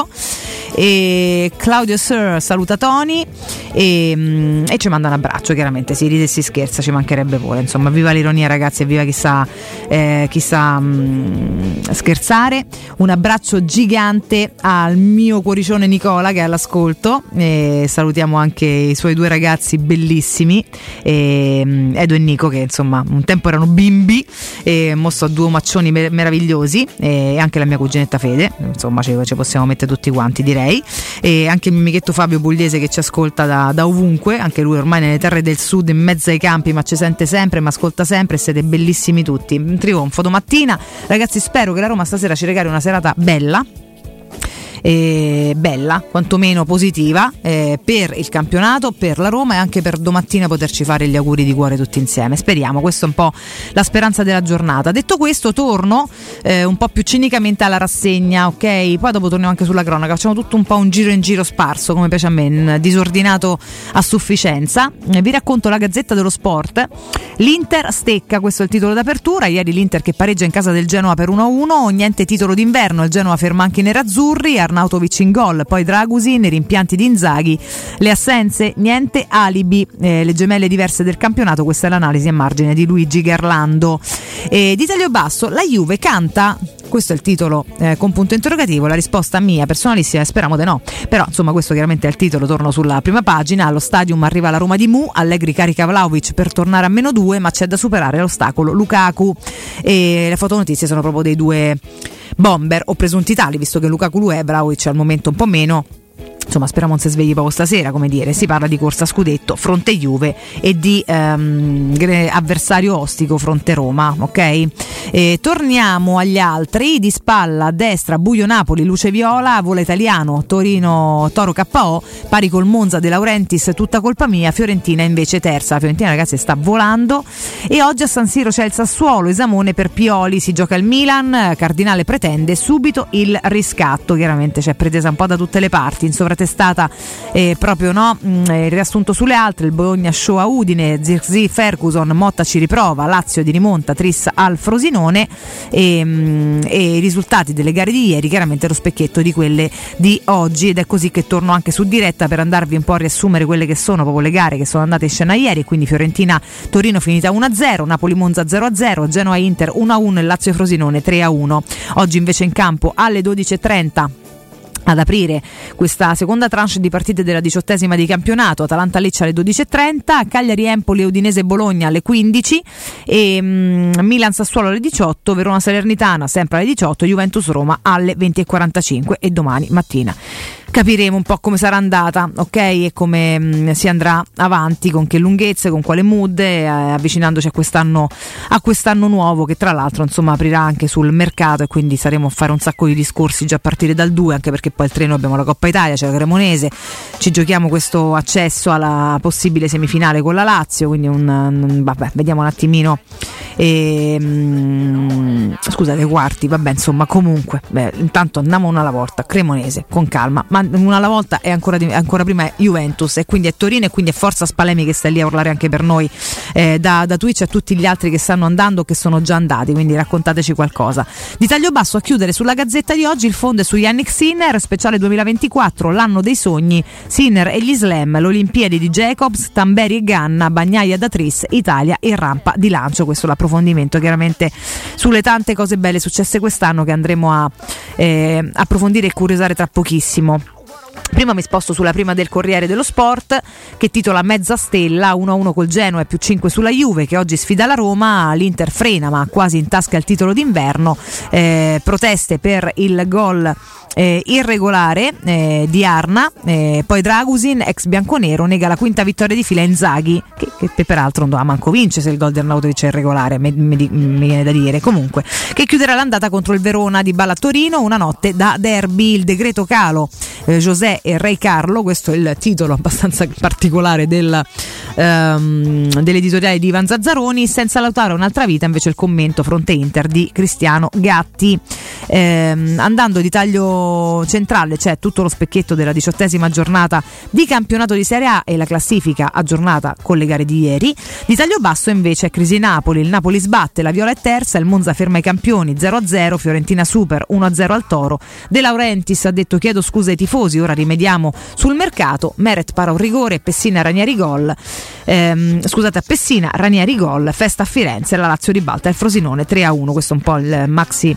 E 0.74 1.53
Claudio 1.57 1.97
Sir 1.99 2.40
saluta 2.40 2.78
Tony 2.78 3.26
e, 3.72 4.64
e, 4.68 4.78
ci 4.78 4.88
manda 4.88 5.09
un 5.09 5.14
abbraccio, 5.14 5.55
chiaramente 5.55 5.95
si 5.95 6.07
ride 6.07 6.24
e 6.24 6.26
si 6.26 6.43
scherza, 6.43 6.82
ci 6.82 6.90
mancherebbe 6.90 7.38
pure. 7.38 7.61
Insomma, 7.61 7.90
viva 7.90 8.11
l'ironia 8.11 8.47
ragazzi 8.47 8.82
e 8.82 8.86
viva 8.86 9.05
chi 9.05 9.12
sa, 9.12 9.47
eh, 9.88 10.26
chi 10.30 10.40
sa 10.40 10.78
mh, 10.78 11.90
scherzare. 11.90 12.66
Un 12.99 13.11
abbraccio 13.11 13.64
gigante 13.64 14.53
al 14.61 14.97
mio 14.97 15.40
cuoricione 15.40 15.86
Nicola 15.86 16.32
che 16.32 16.38
è 16.38 16.43
all'ascolto. 16.43 17.22
E 17.34 17.86
salutiamo 17.88 18.36
anche 18.36 18.66
i 18.66 18.95
suoi 18.95 19.14
due 19.14 19.28
ragazzi 19.28 19.78
bellissimi, 19.78 20.64
e, 21.03 21.90
Edo 21.95 22.14
e 22.14 22.18
Nico, 22.18 22.49
che 22.49 22.59
insomma 22.59 23.03
un 23.09 23.24
tempo 23.24 23.49
erano 23.49 23.66
bimbi 23.66 24.24
e 24.62 24.95
mosso 24.95 25.24
a 25.24 25.28
due 25.28 25.49
maccioni 25.49 25.90
meravigliosi 25.90 26.86
e 26.99 27.38
anche 27.38 27.59
la 27.59 27.64
mia 27.64 27.76
cuginetta 27.76 28.18
Fede, 28.18 28.53
insomma 28.72 29.03
ci, 29.03 29.16
ci 29.24 29.34
possiamo 29.34 29.66
mettere 29.66 29.82
tutti 29.87 30.11
quanti 30.11 30.43
direi. 30.43 30.83
E 31.20 31.47
anche 31.49 31.68
il 31.68 31.74
mio 31.74 31.83
amichetto 31.83 32.12
Fabio 32.12 32.41
Pugliese 32.41 32.78
che 32.78 32.89
ci 32.89 32.99
ascolta 32.99 33.47
da, 33.47 33.72
da, 33.74 33.87
ovunque, 33.87 34.39
anche 34.39 34.62
lui 34.62 34.76
ormai 34.76 35.01
nelle 35.01 35.18
terre 35.18 35.43
del 35.43 35.59
sud 35.59 35.89
in 35.89 35.99
mezzo 35.99 36.30
ai 36.30 36.39
campi 36.39 36.72
ma 36.72 36.83
ci 36.83 36.97
sente 36.97 37.26
sempre, 37.26 37.61
mi 37.61 37.68
ascolta 37.68 38.05
sempre 38.05 38.37
siete 38.37 38.62
bellissimi 38.62 39.22
tutti. 39.22 39.57
Un 39.57 39.78
trionfo 39.78 40.22
domattina, 40.22 40.78
ragazzi 41.07 41.41
spero 41.41 41.72
che 41.72 41.80
la 41.80 41.87
Roma 41.87 42.05
stasera 42.05 42.35
ci 42.35 42.47
regali 42.47 42.68
una 42.68 42.80
serata 42.80 43.12
bella 43.16 43.64
eh, 44.83 45.55
bella, 45.57 46.01
quantomeno 46.01 46.64
positiva 46.64 47.33
eh, 47.41 47.78
per 47.83 48.14
il 48.16 48.28
campionato, 48.28 48.93
per 48.93 49.18
la 49.18 49.28
Roma 49.28 49.55
e 49.55 49.57
anche 49.59 49.80
per 49.80 49.97
domattina 49.97 50.49
poterci 50.49 50.85
fare 50.85 51.09
gli 51.09 51.16
auguri 51.16 51.45
di 51.45 51.55
cuore 51.55 51.76
tutti 51.76 51.99
insieme. 51.99 52.37
Speriamo, 52.37 52.80
questa 52.80 53.07
è 53.07 53.09
un 53.09 53.14
po' 53.14 53.33
la 53.72 53.83
speranza 53.83 54.22
della 54.24 54.43
giornata. 54.43 54.91
Detto 54.91 55.16
questo, 55.16 55.53
torno 55.53 56.09
eh, 56.43 56.64
un 56.64 56.76
po' 56.76 56.89
più 56.89 57.03
cinicamente 57.03 57.64
alla 57.64 57.78
rassegna, 57.78 58.49
ok? 58.49 58.99
Poi 58.99 59.12
dopo 59.12 59.28
torniamo 59.28 59.51
anche 59.51 59.64
sulla 59.64 59.85
cronaca, 59.85 60.14
facciamo 60.14 60.35
tutto 60.35 60.57
un 60.57 60.64
po' 60.64 60.76
un 60.76 60.91
giro 60.91 61.11
in 61.11 61.20
giro 61.20 61.45
sparso, 61.45 61.95
come 61.95 62.09
piace 62.09 62.26
a 62.26 62.30
me, 62.30 62.80
disordinato 62.80 63.59
a 63.93 64.03
sufficienza. 64.03 64.93
Vi 64.93 65.30
racconto 65.30 65.68
la 65.68 65.78
Gazzetta 65.78 66.14
dello 66.14 66.30
Sport. 66.30 66.89
L'Inter 67.37 67.93
stecca, 67.93 68.41
questo 68.41 68.62
è 68.62 68.64
il 68.64 68.70
titolo 68.70 68.95
d'apertura. 68.95 69.47
Ieri 69.47 69.72
l'Inter 69.72 70.03
che 70.03 70.12
pareggia 70.12 70.45
in 70.45 70.51
casa 70.51 70.72
del 70.72 70.87
Genoa 70.87 71.14
per 71.14 71.30
1-1, 71.30 71.93
niente 71.93 72.24
titolo 72.24 72.55
d'inverno, 72.55 73.05
il 73.05 73.11
Genoa 73.11 73.37
ferma 73.37 73.62
anche 73.62 73.80
i 73.80 73.83
nerazzurri, 73.83 74.59
Arnautovic 74.73 75.20
in 75.20 75.31
gol, 75.31 75.64
poi 75.68 75.85
Dragusi 75.85 76.39
nei 76.39 76.51
rimpianti 76.51 76.97
di 76.97 77.05
Inzaghi, 77.05 77.59
le 77.99 78.11
assenze, 78.11 78.73
niente 78.77 79.27
alibi, 79.29 79.87
eh, 80.01 80.25
le 80.25 80.33
gemelle 80.33 80.66
diverse 80.66 81.05
del 81.05 81.18
campionato, 81.18 81.62
questa 81.62 81.87
è 81.87 81.91
l'analisi 81.91 82.29
a 82.29 82.33
margine 82.33 82.75
di 82.75 82.87
Luigi 82.87 83.20
Garlando. 83.20 84.01
E 84.49 84.75
di 84.77 84.87
taglio 84.87 85.11
basso, 85.11 85.49
la 85.49 85.62
Juve 85.62 85.99
canta 85.99 86.59
questo 86.93 87.14
è 87.14 87.16
il 87.16 87.23
titolo 87.23 87.64
eh, 87.79 87.97
con 87.97 88.12
punto 88.12 88.35
interrogativo, 88.35 88.87
la 88.87 88.95
risposta 88.95 89.41
mia 89.41 89.64
personalissima, 89.64 90.25
speriamo 90.25 90.59
di 90.59 90.64
no. 90.64 90.83
Però 91.09 91.25
insomma 91.27 91.51
questo 91.53 91.73
chiaramente 91.73 92.07
è 92.07 92.11
il 92.11 92.16
titolo, 92.16 92.45
torno 92.45 92.70
sulla 92.70 93.01
prima 93.01 93.23
pagina, 93.23 93.64
allo 93.64 93.79
stadium 93.79 94.23
arriva 94.25 94.51
la 94.51 94.59
Roma 94.59 94.77
di 94.77 94.87
Mu, 94.89 95.09
Allegri 95.11 95.55
carica 95.55 95.87
Vlaovic 95.87 96.35
per 96.35 96.53
tornare 96.53 96.85
a 96.85 96.91
meno 96.91 97.11
due, 97.11 97.39
ma 97.39 97.51
c'è 97.51 97.66
da 97.66 97.79
superare 97.79 98.18
l'ostacolo 98.18 98.73
Lukaku 98.73 99.35
e 99.81 100.27
le 100.29 100.37
fotonotizie 100.37 100.87
sono 100.87 101.01
proprio 101.01 101.23
dei 101.23 101.35
due 101.35 101.79
bomber 102.37 102.83
o 102.85 102.95
presunti 102.95 103.35
tali, 103.35 103.57
visto 103.57 103.79
che 103.79 103.87
Lukaku 103.87 104.18
lo 104.18 104.33
è, 104.33 104.45
Vlaovic 104.62 104.86
al 104.86 104.94
momento 104.94 105.30
un 105.30 105.36
po' 105.36 105.46
meno 105.46 105.84
insomma 106.45 106.66
speriamo 106.66 106.95
non 106.95 107.03
si 107.03 107.09
svegli 107.09 107.32
proprio 107.32 107.53
stasera 107.53 107.90
come 107.90 108.09
dire. 108.09 108.32
Si 108.32 108.47
parla 108.47 108.66
di 108.66 108.78
corsa 108.78 109.07
scudetto 109.07 109.57
fronte 109.57 109.97
Juve 109.97 110.34
e 110.61 110.78
di 110.78 111.03
ehm, 111.07 111.95
avversario 112.30 112.99
ostico 112.99 113.38
fronte 113.38 113.74
Roma 113.74 114.14
ok? 114.18 114.68
E 115.11 115.38
torniamo 115.40 116.18
agli 116.18 116.38
altri. 116.38 116.99
Di 116.99 117.11
spalla 117.11 117.66
a 117.66 117.70
destra 117.70 118.18
Buio 118.18 118.47
Napoli 118.47 118.84
Luce 118.84 119.11
Viola 119.11 119.61
vola 119.62 119.80
italiano 119.80 120.45
Torino 120.47 121.30
Toro 121.32 121.53
KO 121.53 122.03
pari 122.28 122.49
col 122.49 122.64
Monza 122.64 122.99
De 122.99 123.09
Laurentiis 123.09 123.70
tutta 123.74 124.01
colpa 124.01 124.26
mia. 124.26 124.51
Fiorentina 124.51 125.03
invece 125.03 125.40
terza. 125.40 125.74
La 125.74 125.80
Fiorentina 125.80 126.11
ragazzi 126.11 126.36
sta 126.36 126.57
volando. 126.59 127.24
E 127.68 127.82
oggi 127.82 128.03
a 128.03 128.07
San 128.07 128.26
Siro 128.26 128.51
c'è 128.51 128.64
il 128.64 128.72
Sassuolo, 128.72 129.28
Esamone 129.28 129.74
per 129.74 129.90
Pioli, 129.90 130.40
si 130.40 130.53
gioca 130.53 130.74
il 130.74 130.84
Milan, 130.84 131.55
Cardinale 131.57 132.05
pretende 132.05 132.55
subito 132.55 133.07
il 133.11 133.38
riscatto, 133.45 134.14
chiaramente 134.14 134.61
c'è 134.61 134.74
pretesa 134.74 135.09
un 135.09 135.14
po' 135.14 135.26
da 135.26 135.36
tutte 135.36 135.61
le 135.61 135.68
parti, 135.68 136.07
in 136.07 136.12
sovratestata 136.33 136.91
eh, 137.33 137.57
proprio 137.59 137.93
no, 137.93 138.16
mh, 138.18 138.45
il 138.51 138.70
riassunto 138.70 139.12
sulle 139.12 139.35
altre, 139.35 139.66
il 139.66 139.72
Bologna 139.72 140.11
show 140.12 140.37
a 140.37 140.47
Udine, 140.47 141.01
Zirzi 141.03 141.49
Ferguson, 141.49 142.09
Motta 142.09 142.45
ci 142.45 142.59
riprova, 142.59 143.07
Lazio 143.07 143.43
di 143.43 143.51
rimonta, 143.51 143.95
Tris 143.95 144.28
al 144.33 144.57
Frosinone 144.59 145.28
e, 145.70 146.05
mh, 146.05 146.61
e 146.66 146.97
i 146.97 147.01
risultati 147.01 147.53
delle 147.53 147.72
gare 147.72 147.93
di 147.93 148.09
ieri 148.09 148.28
chiaramente 148.28 148.68
lo 148.68 148.74
specchietto 148.74 149.22
di 149.22 149.33
quelle 149.33 149.70
di 149.97 150.20
oggi 150.26 150.68
ed 150.70 150.78
è 150.78 150.87
così 150.87 151.11
che 151.11 151.26
torno 151.26 151.53
anche 151.53 151.70
su 151.70 151.85
diretta 151.85 152.28
per 152.28 152.41
andarvi 152.41 152.76
un 152.76 152.83
po' 152.83 152.95
a 152.95 152.99
riassumere 152.99 153.45
quelle 153.45 153.66
che 153.66 153.76
sono 153.76 154.03
proprio 154.03 154.22
le 154.22 154.30
gare 154.30 154.57
che 154.57 154.66
sono 154.66 154.83
andate 154.83 155.05
in 155.05 155.11
scena 155.11 155.35
ieri, 155.35 155.64
quindi 155.64 155.87
Fiorentina 155.87 156.41
Torino 156.70 157.01
finita 157.01 157.30
1-0, 157.30 157.87
Napoli 157.87 158.14
Monza 158.14 158.43
0-0, 158.43 159.09
Genoa 159.09 159.37
Inter 159.37 159.72
1-1 159.74 160.18
e 160.18 160.22
Lazio 160.22 160.53
Frosinone 160.53 161.03
3-1. 161.03 161.59
Oggi 161.95 162.18
invece 162.18 162.45
in 162.45 162.53
campo 162.53 162.93
alle 162.95 163.20
12.30 163.20 164.22
ad 164.85 164.99
aprire 164.99 165.43
questa 165.74 166.14
seconda 166.14 166.49
tranche 166.49 166.80
di 166.80 166.89
partite 166.89 167.22
della 167.22 167.41
diciottesima 167.41 167.97
di 167.97 168.07
campionato. 168.07 168.62
Atalanta 168.62 168.99
Lecce 168.99 169.24
alle 169.24 169.33
12.30 169.33 170.28
Cagliari 170.28 170.66
Empoli 170.66 171.05
Udinese 171.05 171.45
Bologna 171.45 171.89
alle 171.89 172.03
15 172.03 172.62
e 173.05 173.41
mm, 173.41 173.93
Milan 174.01 174.33
Sassuolo 174.33 174.68
alle 174.68 174.80
18 174.80 175.35
Verona 175.35 175.61
Salernitana 175.61 176.26
sempre 176.26 176.59
alle 176.59 176.66
18 176.66 177.07
Juventus 177.07 177.49
Roma 177.49 177.78
alle 177.83 178.14
20.45 178.14 179.14
e 179.18 179.30
domani 179.30 179.66
mattina 179.70 180.14
capiremo 180.73 181.14
un 181.14 181.23
po' 181.23 181.37
come 181.37 181.59
sarà 181.59 181.77
andata, 181.77 182.31
ok? 182.35 182.57
E 182.57 182.91
come 182.95 183.39
mh, 183.39 183.73
si 183.73 183.89
andrà 183.89 184.25
avanti, 184.37 184.91
con 184.91 185.07
che 185.07 185.18
lunghezze, 185.18 185.68
con 185.68 185.83
quale 185.83 186.03
mood, 186.03 186.39
eh, 186.41 186.64
avvicinandoci 186.66 187.47
a 187.47 187.51
quest'anno, 187.51 188.09
a 188.49 188.61
quest'anno 188.61 189.07
nuovo 189.07 189.45
che 189.45 189.57
tra 189.57 189.73
l'altro 189.73 190.03
insomma 190.03 190.33
aprirà 190.33 190.61
anche 190.61 190.89
sul 190.89 191.12
mercato 191.12 191.62
e 191.62 191.66
quindi 191.66 191.97
saremo 191.97 192.27
a 192.27 192.31
fare 192.31 192.53
un 192.53 192.59
sacco 192.59 192.87
di 192.87 192.95
discorsi 192.95 193.47
già 193.47 193.57
a 193.57 193.59
partire 193.59 193.95
dal 193.95 194.12
2, 194.12 194.35
anche 194.35 194.51
perché 194.51 194.70
poi 194.70 194.87
il 194.87 194.93
treno 194.93 195.14
abbiamo 195.14 195.37
la 195.37 195.45
Coppa 195.45 195.68
Italia, 195.68 195.95
c'è 195.95 196.07
la 196.07 196.16
Cremonese, 196.16 196.70
ci 197.18 197.31
giochiamo 197.31 197.68
questo 197.68 198.14
accesso 198.14 198.73
alla 198.73 199.18
possibile 199.20 199.68
semifinale 199.68 200.23
con 200.23 200.35
la 200.35 200.43
Lazio, 200.43 200.89
quindi 200.89 201.07
un, 201.07 201.29
un 201.29 201.85
vabbè, 201.85 202.12
vediamo 202.14 202.41
un 202.41 202.47
attimino. 202.47 202.99
E, 203.57 204.18
mh, 204.18 205.59
scusate, 205.61 206.03
quarti, 206.07 206.49
vabbè, 206.49 206.70
insomma, 206.70 207.05
comunque, 207.05 207.61
beh, 207.68 207.93
intanto 207.97 208.39
andiamo 208.39 208.68
una 208.68 208.81
alla 208.81 208.91
volta, 208.91 209.25
Cremonese, 209.25 209.85
con 209.91 210.09
calma, 210.09 210.43
ma 210.49 210.61
una 210.72 210.96
alla 210.96 211.08
volta 211.08 211.40
è 211.40 211.50
ancora, 211.50 211.76
di, 211.76 211.84
ancora 211.92 212.24
prima 212.24 212.44
è 212.44 212.52
Juventus 212.56 213.18
e 213.18 213.24
quindi 213.24 213.48
è 213.48 213.54
Torino 213.56 213.86
e 213.86 213.90
quindi 213.90 214.10
è 214.10 214.14
Forza 214.14 214.46
Spalemi 214.46 214.84
che 214.84 214.92
sta 214.92 215.08
lì 215.08 215.20
a 215.20 215.26
urlare 215.26 215.48
anche 215.48 215.68
per 215.68 215.82
noi 215.82 216.08
eh, 216.52 216.78
da, 216.78 217.04
da 217.06 217.16
Twitch 217.16 217.42
a 217.42 217.46
tutti 217.46 217.76
gli 217.76 217.86
altri 217.86 218.10
che 218.10 218.18
stanno 218.18 218.44
andando 218.44 218.82
o 218.82 218.84
che 218.84 218.94
sono 218.94 219.20
già 219.22 219.36
andati, 219.36 219.72
quindi 219.72 219.94
raccontateci 219.94 220.52
qualcosa. 220.54 221.06
Di 221.38 221.46
taglio 221.46 221.70
basso 221.70 221.96
a 221.96 222.00
chiudere 222.00 222.32
sulla 222.32 222.54
gazzetta 222.54 222.94
di 222.94 223.04
oggi 223.04 223.26
il 223.26 223.32
fondo 223.32 223.62
è 223.62 223.64
su 223.64 223.76
Yannick 223.76 224.10
Sinner, 224.10 224.60
speciale 224.60 224.98
2024, 224.98 225.90
l'anno 225.90 226.20
dei 226.20 226.36
sogni, 226.36 226.82
Sinner 227.06 227.48
e 227.48 227.62
gli 227.62 227.74
slam, 227.74 228.18
l'Olimpiadi 228.20 228.78
di 228.78 228.88
Jacobs, 228.88 229.50
Tamberi 229.52 229.96
e 229.96 230.04
Ganna, 230.04 230.50
Bagnaia 230.50 230.96
da 230.98 231.08
Tris, 231.08 231.44
Italia 231.50 231.96
e 232.00 232.14
rampa 232.16 232.54
di 232.56 232.68
lancio, 232.68 233.04
questo 233.04 233.26
l'approfondimento 233.26 233.98
chiaramente 233.98 234.50
sulle 234.94 235.22
tante 235.22 235.54
cose 235.54 235.78
belle 235.78 236.00
successe 236.00 236.38
quest'anno 236.38 236.84
che 236.84 236.92
andremo 236.92 237.32
a 237.32 237.50
eh, 237.96 238.50
approfondire 238.52 239.06
e 239.08 239.12
curiosare 239.12 239.54
tra 239.54 239.66
pochissimo. 239.66 240.51
Prima 241.12 241.34
mi 241.34 241.42
sposto 241.42 241.74
sulla 241.74 241.92
prima 241.92 242.14
del 242.14 242.30
Corriere 242.30 242.66
dello 242.66 242.82
Sport 242.82 243.38
che 243.76 243.90
titola 243.90 244.22
Mezza 244.22 244.56
Stella 244.56 245.12
1-1 245.12 245.52
col 245.52 245.66
Genoa 245.66 246.00
e 246.00 246.04
più 246.06 246.16
5 246.16 246.48
sulla 246.48 246.70
Juve 246.70 247.06
che 247.06 247.18
oggi 247.18 247.36
sfida 247.36 247.66
la 247.66 247.74
Roma, 247.74 248.32
l'Inter 248.32 248.70
frena 248.70 249.10
ma 249.10 249.26
quasi 249.30 249.58
in 249.58 249.68
tasca 249.68 249.98
il 249.98 250.04
titolo 250.04 250.32
d'inverno, 250.32 250.96
eh, 251.30 251.80
proteste 251.84 252.38
per 252.38 252.72
il 252.76 253.04
gol 253.08 253.54
eh, 253.94 254.22
irregolare 254.24 255.12
eh, 255.24 255.66
di 255.68 255.84
Arna, 255.84 256.30
eh, 256.44 256.84
poi 256.86 257.00
Dragusin, 257.00 257.62
ex 257.62 257.86
bianconero, 257.86 258.46
nega 258.46 258.68
la 258.68 258.76
quinta 258.76 259.04
vittoria 259.04 259.36
di 259.36 259.44
fila 259.44 259.60
a 259.60 259.64
Inzaghi, 259.64 260.22
che, 260.36 260.48
che 260.74 260.84
però 260.84 261.02
non 261.02 261.10
doveva 261.28 261.42
manco 261.42 261.70
vince 261.70 262.00
se 262.00 262.10
il 262.10 262.16
gol 262.16 262.32
di 262.32 262.38
Arnautovic 262.38 262.82
è 262.82 262.86
irregolare, 262.86 263.38
mi, 263.38 263.52
mi, 263.52 263.76
viene 263.76 264.42
da 264.42 264.52
dire. 264.52 264.80
Comunque, 264.80 265.24
che 265.52 265.66
chiuderà 265.66 265.94
l'andata 265.94 266.30
contro 266.30 266.54
il 266.54 266.60
Verona 266.60 267.02
di 267.02 267.12
Balla 267.12 267.34
Torino, 267.34 267.80
una 267.80 267.96
notte 267.96 268.34
da 268.34 268.56
derby, 268.58 269.14
il 269.14 269.24
decreto 269.24 269.64
calo. 269.64 270.08
Eh, 270.44 270.58
José 270.58 271.00
e 271.03 271.18
Re 271.18 271.36
Carlo, 271.36 271.82
questo 271.82 272.12
è 272.12 272.16
il 272.16 272.36
titolo 272.38 272.74
abbastanza 272.74 273.26
particolare 273.40 274.07
del, 274.07 274.40
ehm, 274.94 276.00
dell'editoriale 276.00 276.59
di 276.59 276.68
Ivan 276.68 276.86
Zazzaroni, 276.86 277.46
senza 277.46 277.80
lautare 277.80 278.12
un'altra 278.12 278.46
vita 278.46 278.66
invece 278.66 278.88
il 278.88 278.94
commento 278.94 279.42
fronte 279.42 279.72
Inter 279.72 280.07
di 280.07 280.30
Cristiano 280.32 280.88
Gatti. 280.94 281.59
Ehm, 282.07 282.76
andando 282.78 283.20
di 283.20 283.28
taglio 283.28 284.24
centrale 284.26 284.76
c'è 284.76 284.98
tutto 284.98 285.22
lo 285.22 285.28
specchietto 285.28 285.74
della 285.74 285.92
diciottesima 285.92 286.48
giornata 286.48 287.03
di 287.30 287.46
campionato 287.46 287.94
di 287.94 288.05
Serie 288.05 288.26
A 288.26 288.42
e 288.44 288.57
la 288.57 288.64
classifica 288.64 289.30
aggiornata 289.32 289.94
con 290.00 290.18
le 290.18 290.26
gare 290.26 290.44
di 290.44 290.61
ieri. 290.61 290.94
Di 291.26 291.34
taglio 291.34 291.59
basso 291.59 291.90
invece 291.90 292.26
è 292.26 292.30
Crisi 292.30 292.59
Napoli, 292.59 293.00
il 293.00 293.09
Napoli 293.09 293.38
sbatte, 293.38 293.82
la 293.82 293.90
Viola 293.90 294.12
è 294.12 294.16
terza, 294.20 294.59
il 294.59 294.64
Monza 294.64 294.92
ferma 294.92 295.18
i 295.18 295.22
campioni 295.22 295.74
0-0, 295.74 296.36
Fiorentina 296.36 296.84
Super 296.84 297.26
1-0 297.30 297.70
al 297.72 297.86
Toro. 297.86 298.18
De 298.48 298.61
Laurentiis 298.61 299.24
ha 299.24 299.30
detto 299.30 299.59
chiedo 299.59 299.80
scusa 299.80 300.11
ai 300.11 300.16
tifosi, 300.16 300.59
ora 300.59 300.74
rimediamo 300.93 301.32
sul 301.55 301.74
mercato, 301.74 302.34
Meret 302.36 302.72
para 302.72 302.90
un 302.90 302.99
rigore, 302.99 303.40
Pessina 303.40 303.82
Ranieri 303.82 304.16
gol. 304.16 304.55
Ehm, 305.05 305.66
scusate, 305.66 305.99
a 305.99 306.03
Pessina 306.07 306.51
Ranieri 306.53 306.97
gol, 306.97 307.30
festa 307.32 307.62
a 307.62 307.66
Firenze, 307.66 308.16
la 308.16 308.26
Lazio 308.26 308.53
ribalta 308.53 308.88
il 308.88 308.95
Frosinone 308.95 309.47
3-1, 309.47 309.93
questo 309.93 310.14
è 310.14 310.16
un 310.16 310.22
po' 310.22 310.36
il 310.38 310.64
maxi 310.68 311.16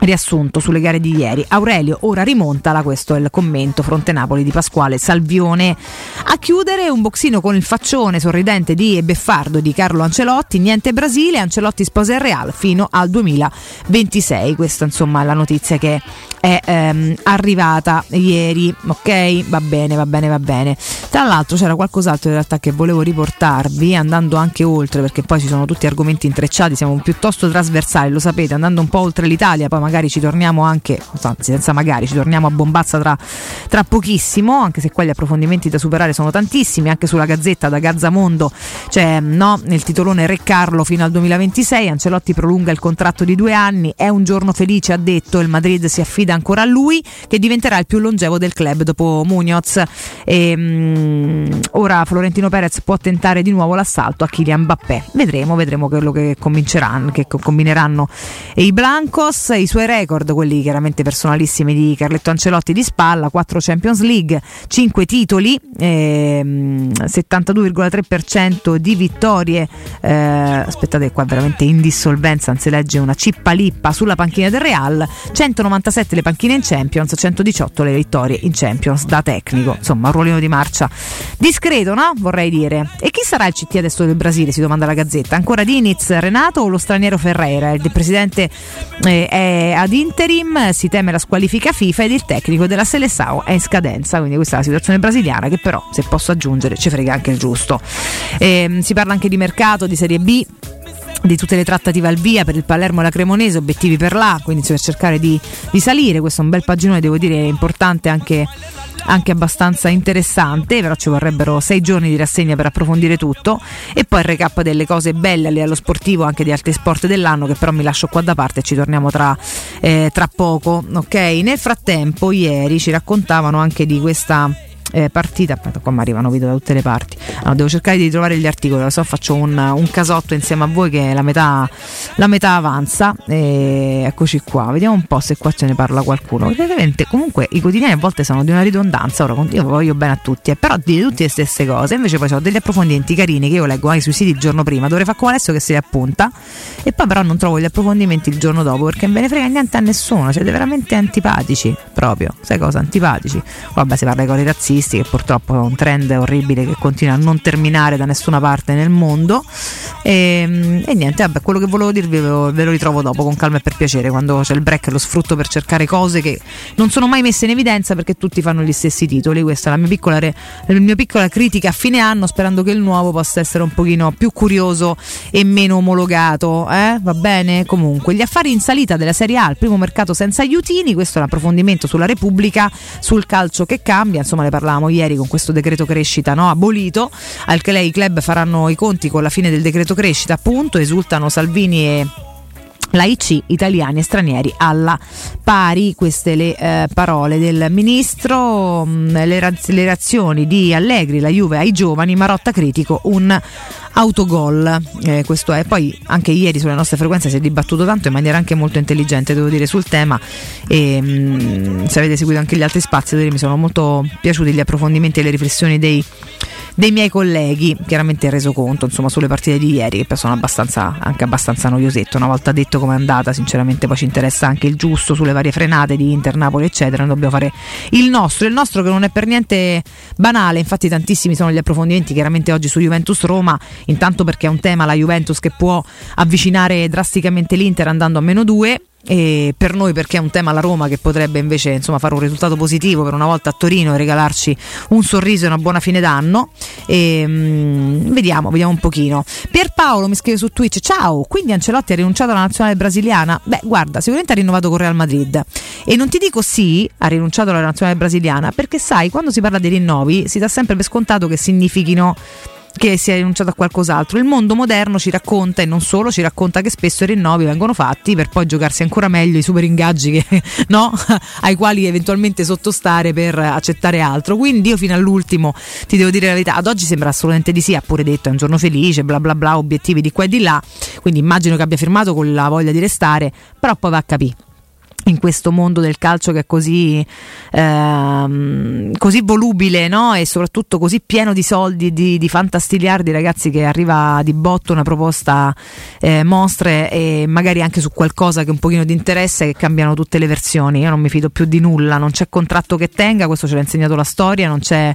riassunto 0.00 0.60
sulle 0.60 0.80
gare 0.80 1.00
di 1.00 1.16
ieri. 1.16 1.44
Aurelio 1.48 1.98
ora 2.02 2.22
rimontala, 2.22 2.82
questo 2.82 3.14
è 3.14 3.18
il 3.18 3.28
commento 3.30 3.82
fronte 3.82 4.12
Napoli 4.12 4.44
di 4.44 4.50
Pasquale 4.50 4.98
Salvione. 4.98 5.76
A 6.24 6.36
chiudere 6.38 6.88
un 6.88 7.00
boxino 7.02 7.40
con 7.40 7.54
il 7.54 7.62
faccione 7.62 8.20
sorridente 8.20 8.74
di 8.74 8.96
e 8.96 9.02
beffardo 9.02 9.60
di 9.60 9.72
Carlo 9.72 10.02
Ancelotti, 10.02 10.58
niente 10.58 10.92
Brasile, 10.92 11.38
Ancelotti 11.38 11.84
sposa 11.84 12.14
il 12.14 12.20
Real 12.20 12.52
fino 12.52 12.88
al 12.90 13.08
2026. 13.10 14.54
Questa 14.54 14.84
insomma 14.84 15.22
è 15.22 15.24
la 15.24 15.34
notizia 15.34 15.78
che 15.78 16.00
è 16.46 16.60
ehm, 16.64 17.14
arrivata 17.24 18.04
ieri, 18.10 18.72
ok? 18.86 19.48
Va 19.48 19.60
bene, 19.60 19.96
va 19.96 20.06
bene, 20.06 20.28
va 20.28 20.38
bene. 20.38 20.76
Tra 21.10 21.24
l'altro 21.24 21.56
c'era 21.56 21.74
qualcos'altro 21.74 22.28
in 22.28 22.34
realtà 22.34 22.60
che 22.60 22.70
volevo 22.70 23.00
riportarvi, 23.00 23.96
andando 23.96 24.36
anche 24.36 24.62
oltre, 24.62 25.00
perché 25.00 25.22
poi 25.22 25.40
ci 25.40 25.48
sono 25.48 25.64
tutti 25.64 25.86
argomenti 25.86 26.26
intrecciati, 26.26 26.76
siamo 26.76 27.00
piuttosto 27.02 27.48
trasversali, 27.50 28.12
lo 28.12 28.20
sapete, 28.20 28.54
andando 28.54 28.80
un 28.80 28.88
po' 28.88 29.00
oltre 29.00 29.26
l'Italia, 29.26 29.68
poi 29.68 29.80
magari 29.80 29.95
ci 30.08 30.20
torniamo 30.20 30.62
anche, 30.62 31.00
anzi 31.22 31.52
senza 31.52 31.72
magari, 31.72 32.06
ci 32.06 32.14
torniamo 32.14 32.46
a 32.46 32.50
Bombazza 32.50 32.98
tra, 32.98 33.16
tra 33.68 33.84
pochissimo, 33.84 34.60
anche 34.60 34.80
se 34.80 34.90
qua 34.90 35.04
gli 35.04 35.10
approfondimenti 35.10 35.68
da 35.68 35.78
superare 35.78 36.12
sono 36.12 36.30
tantissimi, 36.30 36.90
anche 36.90 37.06
sulla 37.06 37.24
Gazzetta 37.24 37.68
da 37.68 37.78
Gazzamondo 37.78 38.50
c'è 38.88 39.20
no, 39.20 39.60
nel 39.64 39.82
titolone 39.82 40.26
Re 40.26 40.38
Carlo 40.42 40.84
fino 40.84 41.04
al 41.04 41.10
2026, 41.10 41.88
Ancelotti 41.88 42.34
prolunga 42.34 42.70
il 42.70 42.78
contratto 42.78 43.24
di 43.24 43.34
due 43.34 43.52
anni, 43.52 43.92
è 43.96 44.08
un 44.08 44.24
giorno 44.24 44.52
felice, 44.52 44.92
ha 44.92 44.96
detto, 44.96 45.40
il 45.40 45.48
Madrid 45.48 45.86
si 45.86 46.00
affida 46.00 46.34
ancora 46.34 46.62
a 46.62 46.64
lui, 46.64 47.02
che 47.28 47.38
diventerà 47.38 47.78
il 47.78 47.86
più 47.86 47.98
longevo 47.98 48.38
del 48.38 48.52
club 48.52 48.82
dopo 48.82 49.22
Munoz. 49.24 49.82
E, 50.24 50.54
um, 50.56 51.60
ora 51.72 52.04
Florentino 52.04 52.48
Perez 52.48 52.80
può 52.80 52.96
tentare 52.96 53.42
di 53.42 53.50
nuovo 53.50 53.74
l'assalto 53.74 54.24
a 54.24 54.28
Kylian 54.28 54.62
Mbappé. 54.62 55.04
Vedremo, 55.12 55.54
vedremo 55.54 55.88
quello 55.88 56.12
che, 56.12 56.36
che 56.36 57.26
combineranno 57.28 58.08
i 58.56 58.72
Blancos, 58.72 59.52
i 59.54 59.66
suoi 59.66 59.75
record, 59.84 60.32
quelli 60.32 60.62
chiaramente 60.62 61.02
personalissimi 61.02 61.74
di 61.74 61.94
Carletto 61.96 62.30
Ancelotti 62.30 62.72
di 62.72 62.82
spalla, 62.82 63.28
4 63.28 63.58
Champions 63.60 64.00
League, 64.00 64.40
5 64.68 65.04
titoli, 65.04 65.60
ehm, 65.76 66.92
72,3% 66.92 68.76
di 68.76 68.94
vittorie. 68.94 69.68
Eh, 70.00 70.12
aspettate 70.12 71.12
qua 71.12 71.24
veramente 71.24 71.64
in 71.64 71.80
dissolvenza, 71.80 72.50
anzi 72.50 72.70
legge 72.70 72.98
una 72.98 73.14
cippa 73.14 73.52
lippa 73.52 73.92
sulla 73.92 74.14
panchina 74.14 74.48
del 74.48 74.60
Real, 74.60 75.06
197 75.32 76.14
le 76.14 76.22
panchine 76.22 76.54
in 76.54 76.60
Champions, 76.62 77.12
118 77.14 77.82
le 77.82 77.92
vittorie 77.92 78.38
in 78.42 78.52
Champions 78.54 79.04
da 79.04 79.20
tecnico, 79.20 79.74
insomma 79.76 80.06
un 80.06 80.12
ruolino 80.12 80.38
di 80.38 80.48
marcia 80.48 80.88
discreto, 81.36 81.94
no? 81.94 82.12
Vorrei 82.16 82.50
dire. 82.50 82.90
E 83.00 83.10
chi 83.10 83.20
sarà 83.24 83.46
il 83.46 83.52
CT 83.52 83.76
adesso 83.76 84.04
del 84.04 84.14
Brasile? 84.14 84.52
Si 84.52 84.60
domanda 84.60 84.86
la 84.86 84.94
Gazzetta. 84.94 85.36
Ancora 85.36 85.64
Diniz 85.64 86.08
Renato 86.18 86.60
o 86.60 86.68
lo 86.68 86.78
straniero 86.78 87.18
Ferreira? 87.18 87.72
Il 87.72 87.90
presidente 87.92 88.48
eh, 89.02 89.26
è 89.26 89.65
ad 89.74 89.92
interim, 89.92 90.70
si 90.70 90.88
teme 90.88 91.12
la 91.12 91.18
squalifica 91.18 91.72
FIFA 91.72 92.04
ed 92.04 92.10
il 92.12 92.24
tecnico 92.24 92.66
della 92.66 92.84
Seleção 92.84 93.42
è 93.44 93.52
in 93.52 93.60
scadenza, 93.60 94.18
quindi 94.18 94.36
questa 94.36 94.56
è 94.56 94.58
la 94.58 94.64
situazione 94.64 94.98
brasiliana 94.98 95.48
che 95.48 95.58
però, 95.58 95.82
se 95.92 96.04
posso 96.08 96.32
aggiungere, 96.32 96.76
ci 96.76 96.90
frega 96.90 97.12
anche 97.12 97.30
il 97.30 97.38
giusto. 97.38 97.80
Eh, 98.38 98.78
si 98.82 98.94
parla 98.94 99.12
anche 99.12 99.28
di 99.28 99.36
mercato, 99.36 99.86
di 99.86 99.96
Serie 99.96 100.18
B 100.18 100.44
di 101.22 101.36
tutte 101.36 101.56
le 101.56 101.64
trattative 101.64 102.08
al 102.08 102.16
via 102.16 102.44
per 102.44 102.56
il 102.56 102.64
Palermo 102.64 103.00
e 103.00 103.04
la 103.04 103.10
Cremonese, 103.10 103.58
obiettivi 103.58 103.96
per 103.96 104.14
là, 104.14 104.40
quindi 104.42 104.64
per 104.66 104.80
cercare 104.80 105.18
di, 105.18 105.38
di 105.70 105.80
salire. 105.80 106.20
Questo 106.20 106.40
è 106.40 106.44
un 106.44 106.50
bel 106.50 106.64
paginone, 106.64 107.00
devo 107.00 107.18
dire, 107.18 107.36
importante 107.36 108.08
anche, 108.08 108.46
anche 109.04 109.30
abbastanza 109.32 109.88
interessante, 109.88 110.80
però 110.80 110.94
ci 110.94 111.08
vorrebbero 111.08 111.60
sei 111.60 111.80
giorni 111.80 112.08
di 112.08 112.16
rassegna 112.16 112.56
per 112.56 112.66
approfondire 112.66 113.16
tutto. 113.16 113.60
E 113.94 114.04
poi 114.04 114.20
il 114.20 114.26
recap 114.26 114.62
delle 114.62 114.86
cose 114.86 115.12
belle 115.12 115.62
a 115.62 115.74
sportivo, 115.74 116.24
anche 116.24 116.44
di 116.44 116.52
altri 116.52 116.72
sport 116.72 117.06
dell'anno, 117.06 117.46
che 117.46 117.54
però 117.54 117.72
mi 117.72 117.82
lascio 117.82 118.06
qua 118.06 118.20
da 118.20 118.34
parte 118.34 118.60
e 118.60 118.62
ci 118.62 118.74
torniamo 118.74 119.10
tra, 119.10 119.36
eh, 119.80 120.10
tra 120.12 120.28
poco. 120.34 120.84
Ok, 120.94 121.14
nel 121.14 121.58
frattempo, 121.58 122.30
ieri 122.32 122.78
ci 122.78 122.90
raccontavano 122.90 123.58
anche 123.58 123.86
di 123.86 124.00
questa 124.00 124.50
eh, 124.92 125.10
partita. 125.10 125.54
Aspetta, 125.54 125.78
qua 125.80 125.92
mi 125.92 126.00
arrivano 126.00 126.30
video 126.30 126.48
da 126.48 126.54
tutte 126.54 126.74
le 126.74 126.82
parti. 126.82 127.16
Allora, 127.38 127.54
devo 127.54 127.68
cercare 127.68 127.96
di 127.96 128.10
trovare 128.10 128.38
gli 128.38 128.46
articoli, 128.46 128.82
lo 128.82 128.90
so, 128.90 129.02
faccio 129.04 129.34
un, 129.34 129.56
un 129.56 129.90
casotto 129.90 130.34
insieme 130.34 130.64
a 130.64 130.66
voi 130.66 130.90
che 130.90 131.12
la 131.12 131.22
metà, 131.22 131.68
la 132.16 132.26
metà 132.26 132.54
avanza. 132.54 133.14
E 133.26 134.02
eccoci 134.06 134.40
qua, 134.44 134.70
vediamo 134.70 134.94
un 134.94 135.02
po' 135.02 135.20
se 135.20 135.36
qua 135.36 135.50
ce 135.52 135.66
ne 135.66 135.74
parla 135.74 136.02
qualcuno. 136.02 136.46
Ovviamente, 136.46 137.06
comunque, 137.06 137.46
i 137.50 137.60
quotidiani 137.60 137.92
a 137.92 137.96
volte 137.96 138.24
sono 138.24 138.44
di 138.44 138.50
una 138.50 138.62
ridondanza. 138.62 139.24
Ora, 139.24 139.44
io 139.50 139.62
voglio 139.64 139.94
bene 139.94 140.12
a 140.12 140.18
tutti, 140.22 140.50
eh, 140.50 140.56
però 140.56 140.76
di 140.82 141.00
tutte 141.00 141.24
le 141.24 141.28
stesse 141.28 141.66
cose. 141.66 141.94
Invece, 141.94 142.18
poi 142.18 142.32
ho 142.32 142.40
degli 142.40 142.56
approfondimenti 142.56 143.14
carini 143.14 143.48
che 143.48 143.56
io 143.56 143.64
leggo 143.64 143.88
anche 143.88 144.00
sui 144.00 144.12
siti 144.12 144.30
il 144.30 144.38
giorno 144.38 144.62
prima. 144.62 144.88
Dovrei 144.88 145.04
fare 145.04 145.18
come 145.18 145.32
adesso 145.32 145.52
che 145.52 145.60
si 145.60 145.74
appunta. 145.74 146.30
E 146.82 146.92
poi, 146.92 147.06
però, 147.06 147.22
non 147.22 147.36
trovo 147.36 147.60
gli 147.60 147.64
approfondimenti 147.64 148.28
il 148.28 148.38
giorno 148.38 148.62
dopo 148.62 148.84
perché 148.84 149.06
me 149.06 149.20
ne 149.20 149.28
frega 149.28 149.46
niente 149.46 149.76
a 149.76 149.80
nessuno. 149.80 150.32
Siete 150.32 150.50
veramente 150.50 150.94
antipatici, 150.94 151.74
proprio. 151.92 152.34
Sai 152.40 152.58
cosa? 152.58 152.78
Antipatici. 152.78 153.42
Vabbè, 153.74 153.96
si 153.96 154.04
parla 154.04 154.22
di 154.22 154.28
cose 154.28 154.44
razzisti, 154.76 154.98
che 154.98 155.08
purtroppo 155.08 155.54
è 155.54 155.58
un 155.58 155.74
trend 155.74 156.10
orribile 156.10 156.64
che 156.64 156.74
continua 156.78 157.14
a 157.14 157.16
non 157.16 157.40
terminare 157.40 157.96
da 157.96 158.04
nessuna 158.04 158.40
parte 158.40 158.74
nel 158.74 158.90
mondo. 158.90 159.44
E, 160.02 160.82
e 160.86 160.94
niente, 160.94 161.22
vabbè, 161.24 161.40
quello 161.42 161.58
che 161.58 161.66
volevo 161.66 161.92
dirvi 161.92 162.18
ve 162.18 162.64
lo, 162.64 162.70
ritrovo 162.70 163.02
dopo 163.02 163.24
con 163.24 163.34
calma 163.36 163.56
e 163.56 163.60
per 163.60 163.76
piacere. 163.76 164.10
Quando 164.10 164.40
c'è 164.42 164.54
il 164.54 164.60
break 164.60 164.88
lo 164.88 164.98
sfrutto 164.98 165.36
per 165.36 165.48
cercare 165.48 165.86
cose 165.86 166.20
che 166.20 166.38
non 166.76 166.90
sono 166.90 167.08
mai 167.08 167.22
messe 167.22 167.46
in 167.46 167.52
evidenza 167.52 167.94
perché 167.94 168.14
tutti 168.14 168.42
fanno 168.42 168.62
gli 168.62 168.72
stessi 168.72 169.06
titoli. 169.06 169.42
Questa 169.42 169.68
è 169.68 169.72
la 169.72 169.78
mia 169.78 169.88
piccola, 169.88 170.18
re- 170.18 170.34
la 170.66 170.78
mia 170.78 170.94
piccola 170.94 171.28
critica 171.28 171.70
a 171.70 171.72
fine 171.72 171.98
anno, 171.98 172.26
sperando 172.26 172.62
che 172.62 172.70
il 172.70 172.80
nuovo 172.80 173.12
possa 173.12 173.40
essere 173.40 173.62
un 173.62 173.72
pochino 173.72 174.12
più 174.12 174.30
curioso 174.32 174.96
e 175.30 175.44
meno 175.44 175.76
omologato. 175.76 176.68
Eh? 176.70 176.98
Va 177.00 177.14
bene? 177.14 177.64
Comunque, 177.64 178.14
gli 178.14 178.22
affari 178.22 178.52
in 178.52 178.60
salita 178.60 178.96
della 178.96 179.12
Serie 179.12 179.38
A, 179.38 179.50
il 179.50 179.56
primo 179.56 179.76
mercato 179.76 180.14
senza 180.14 180.42
aiutini. 180.42 180.94
Questo 180.94 181.18
è 181.18 181.20
un 181.20 181.26
approfondimento 181.26 181.86
sulla 181.86 182.06
Repubblica, 182.06 182.70
sul 183.00 183.26
calcio 183.26 183.66
che 183.66 183.82
cambia. 183.82 184.20
Insomma, 184.20 184.42
ne 184.42 184.50
parlavamo 184.66 184.88
ieri 184.88 185.14
con 185.14 185.28
questo 185.28 185.52
decreto 185.52 185.86
crescita 185.86 186.34
no? 186.34 186.50
abolito. 186.50 187.10
Al 187.46 187.60
che 187.60 187.70
lei 187.70 187.88
i 187.88 187.92
club 187.92 188.20
faranno 188.20 188.68
i 188.68 188.74
conti 188.74 189.08
con 189.08 189.22
la 189.22 189.30
fine 189.30 189.48
del 189.48 189.62
decreto 189.62 189.94
crescita, 189.94 190.34
appunto. 190.34 190.78
Esultano 190.78 191.28
Salvini 191.28 191.86
e 191.86 192.06
la 192.90 193.04
IC 193.04 193.42
italiani 193.46 194.00
e 194.00 194.02
stranieri 194.02 194.54
alla 194.56 194.98
pari, 195.42 195.94
queste 195.94 196.34
le 196.34 196.56
eh, 196.56 196.88
parole 196.92 197.38
del 197.38 197.66
ministro, 197.70 198.84
mh, 198.84 199.24
le, 199.24 199.38
raz- 199.38 199.68
le 199.68 199.84
reazioni 199.84 200.46
di 200.46 200.72
Allegri, 200.74 201.20
la 201.20 201.28
Juve 201.28 201.58
ai 201.58 201.72
giovani, 201.72 202.14
Marotta 202.14 202.52
critico, 202.52 203.00
un 203.04 203.38
autogol, 203.92 204.78
eh, 205.04 205.24
questo 205.24 205.52
è, 205.52 205.64
poi 205.64 205.96
anche 206.06 206.30
ieri 206.30 206.58
sulle 206.58 206.74
nostre 206.74 206.96
frequenze 206.96 207.30
si 207.30 207.36
è 207.36 207.40
dibattuto 207.40 207.84
tanto 207.84 208.08
in 208.08 208.14
maniera 208.14 208.36
anche 208.36 208.54
molto 208.54 208.78
intelligente 208.78 209.34
devo 209.34 209.48
dire 209.48 209.66
sul 209.66 209.84
tema. 209.84 210.18
E 210.68 211.00
mh, 211.00 211.86
se 211.86 211.98
avete 211.98 212.16
seguito 212.16 212.38
anche 212.38 212.56
gli 212.56 212.62
altri 212.62 212.80
spazi 212.80 213.14
mi 213.16 213.38
sono 213.38 213.56
molto 213.56 214.06
piaciuti 214.20 214.52
gli 214.52 214.60
approfondimenti 214.60 215.20
e 215.20 215.22
le 215.22 215.30
riflessioni 215.30 215.78
dei 215.78 216.04
dei 216.78 216.90
miei 216.90 217.08
colleghi, 217.08 217.74
chiaramente 217.86 218.28
reso 218.28 218.52
conto 218.52 218.84
insomma 218.84 219.08
sulle 219.08 219.28
partite 219.28 219.58
di 219.58 219.72
ieri 219.72 220.06
che 220.06 220.14
sono 220.14 220.34
abbastanza, 220.34 220.98
anche 221.00 221.24
abbastanza 221.24 221.70
noiosette, 221.70 222.18
una 222.18 222.26
volta 222.26 222.52
detto 222.52 222.78
come 222.78 222.92
è 222.92 222.96
andata 222.98 223.32
sinceramente 223.32 223.86
poi 223.86 223.96
ci 223.96 224.04
interessa 224.04 224.46
anche 224.46 224.66
il 224.66 224.76
giusto 224.76 225.14
sulle 225.14 225.32
varie 225.32 225.52
frenate 225.52 225.96
di 225.96 226.12
Inter, 226.12 226.36
Napoli 226.36 226.66
eccetera, 226.66 227.04
noi 227.04 227.14
dobbiamo 227.14 227.34
fare 227.34 227.50
il 227.92 228.10
nostro, 228.10 228.46
il 228.46 228.52
nostro 228.52 228.82
che 228.82 228.90
non 228.90 229.04
è 229.04 229.08
per 229.08 229.26
niente 229.26 229.82
banale, 230.16 230.58
infatti 230.58 230.90
tantissimi 230.90 231.34
sono 231.34 231.50
gli 231.50 231.56
approfondimenti 231.56 232.12
chiaramente 232.12 232.52
oggi 232.52 232.68
su 232.68 232.78
Juventus 232.78 233.22
Roma, 233.22 233.58
intanto 233.86 234.24
perché 234.24 234.46
è 234.46 234.50
un 234.50 234.60
tema 234.60 234.84
la 234.84 234.92
Juventus 234.92 235.40
che 235.40 235.50
può 235.50 235.82
avvicinare 236.16 236.90
drasticamente 236.90 237.56
l'Inter 237.56 237.88
andando 237.88 238.18
a 238.18 238.22
meno 238.22 238.44
2 238.44 238.80
e 239.06 239.54
per 239.56 239.74
noi 239.74 239.92
perché 239.92 240.16
è 240.16 240.20
un 240.20 240.30
tema 240.30 240.52
la 240.52 240.60
Roma 240.60 240.88
che 240.88 240.98
potrebbe 240.98 241.38
invece 241.38 241.70
insomma, 241.70 241.98
fare 241.98 242.14
un 242.14 242.20
risultato 242.20 242.56
positivo 242.56 243.04
per 243.04 243.14
una 243.14 243.26
volta 243.26 243.50
a 243.50 243.54
Torino 243.56 243.94
e 243.94 243.96
regalarci 243.96 244.56
un 244.90 245.02
sorriso 245.02 245.44
e 245.44 245.48
una 245.48 245.58
buona 245.58 245.80
fine 245.80 246.00
d'anno. 246.00 246.50
E, 246.86 247.24
mm, 247.26 248.12
vediamo, 248.12 248.50
vediamo 248.50 248.72
un 248.72 248.78
pochino. 248.78 249.24
Pierpaolo 249.50 250.08
mi 250.08 250.14
scrive 250.14 250.36
su 250.36 250.48
Twitch 250.48 250.80
ciao 250.80 251.22
quindi 251.28 251.52
Ancelotti 251.52 251.92
ha 251.92 251.96
rinunciato 251.96 252.32
alla 252.32 252.40
nazionale 252.40 252.76
brasiliana? 252.76 253.40
Beh 253.42 253.60
guarda 253.62 254.00
sicuramente 254.00 254.32
ha 254.32 254.36
rinnovato 254.36 254.68
con 254.68 254.78
Real 254.78 254.94
Madrid. 254.94 255.42
E 255.84 255.96
non 255.96 256.08
ti 256.08 256.18
dico 256.18 256.42
sì 256.42 256.88
ha 256.98 257.06
rinunciato 257.06 257.50
alla 257.50 257.60
nazionale 257.60 257.96
brasiliana 257.96 258.52
perché 258.52 258.78
sai 258.78 259.10
quando 259.10 259.30
si 259.30 259.40
parla 259.40 259.58
di 259.58 259.68
rinnovi 259.68 260.28
si 260.28 260.38
dà 260.38 260.48
sempre 260.48 260.74
per 260.74 260.84
scontato 260.84 261.28
che 261.28 261.36
significhino 261.36 262.14
che 262.76 262.96
si 262.96 263.10
è 263.10 263.16
rinunciato 263.16 263.50
a 263.50 263.54
qualcos'altro. 263.54 264.18
Il 264.18 264.24
mondo 264.24 264.54
moderno 264.54 264.98
ci 264.98 265.10
racconta 265.10 265.62
e 265.62 265.64
non 265.64 265.80
solo, 265.80 266.10
ci 266.10 266.22
racconta 266.22 266.60
che 266.60 266.70
spesso 266.70 267.04
i 267.04 267.08
rinnovi 267.08 267.44
vengono 267.44 267.74
fatti 267.74 268.14
per 268.14 268.28
poi 268.28 268.46
giocarsi 268.46 268.82
ancora 268.82 269.08
meglio 269.08 269.38
i 269.38 269.42
super 269.42 269.64
ingaggi 269.64 270.10
che, 270.12 270.42
no? 270.68 270.92
ai 271.42 271.54
quali 271.54 271.86
eventualmente 271.86 272.44
sottostare 272.44 273.12
per 273.12 273.38
accettare 273.38 274.00
altro. 274.00 274.36
Quindi 274.36 274.70
io 274.70 274.76
fino 274.76 274.94
all'ultimo 274.94 275.54
ti 275.86 275.96
devo 275.96 276.10
dire 276.10 276.26
la 276.26 276.32
verità, 276.32 276.54
ad 276.54 276.66
oggi 276.66 276.84
sembra 276.84 277.08
assolutamente 277.08 277.52
di 277.52 277.60
sì, 277.60 277.74
ha 277.74 277.82
pure 277.84 278.02
detto 278.02 278.28
è 278.28 278.30
un 278.30 278.36
giorno 278.36 278.58
felice, 278.58 279.04
bla 279.04 279.20
bla 279.20 279.34
bla, 279.34 279.58
obiettivi 279.58 280.00
di 280.00 280.12
qua 280.12 280.24
e 280.24 280.28
di 280.28 280.40
là, 280.40 280.62
quindi 281.00 281.20
immagino 281.20 281.56
che 281.56 281.62
abbia 281.62 281.76
firmato 281.76 282.14
con 282.14 282.32
la 282.32 282.48
voglia 282.48 282.72
di 282.72 282.78
restare, 282.78 283.32
però 283.58 283.74
poi 283.76 283.90
va 283.90 283.98
a 283.98 284.02
capire 284.02 284.45
in 285.08 285.18
questo 285.18 285.52
mondo 285.52 285.80
del 285.80 285.98
calcio 285.98 286.32
che 286.32 286.40
è 286.40 286.46
così, 286.46 287.04
ehm, 287.52 288.96
così 288.98 289.20
volubile 289.22 289.88
no? 289.88 290.14
e 290.14 290.26
soprattutto 290.26 290.78
così 290.78 291.00
pieno 291.00 291.32
di 291.32 291.42
soldi, 291.42 291.92
di, 291.92 292.18
di 292.18 292.28
fantastiliardi 292.28 293.10
ragazzi 293.12 293.50
che 293.50 293.64
arriva 293.64 294.20
di 294.24 294.32
botto 294.32 294.72
una 294.72 294.82
proposta 294.82 295.54
eh, 296.00 296.24
mostre 296.24 296.90
e 296.90 297.24
magari 297.28 297.62
anche 297.62 297.80
su 297.80 297.90
qualcosa 297.90 298.42
che 298.44 298.50
un 298.50 298.58
pochino 298.58 298.84
di 298.84 298.92
interesse 298.92 299.46
che 299.46 299.54
cambiano 299.54 299.94
tutte 299.94 300.18
le 300.18 300.26
versioni 300.26 300.80
io 300.80 300.90
non 300.90 301.00
mi 301.00 301.08
fido 301.08 301.30
più 301.30 301.44
di 301.44 301.60
nulla 301.60 301.98
non 301.98 302.10
c'è 302.10 302.28
contratto 302.28 302.76
che 302.76 302.88
tenga 302.88 303.26
questo 303.26 303.46
ce 303.46 303.54
l'ha 303.54 303.60
insegnato 303.60 303.94
la 303.94 304.04
storia 304.04 304.48
non 304.48 304.58
c'è 304.58 304.92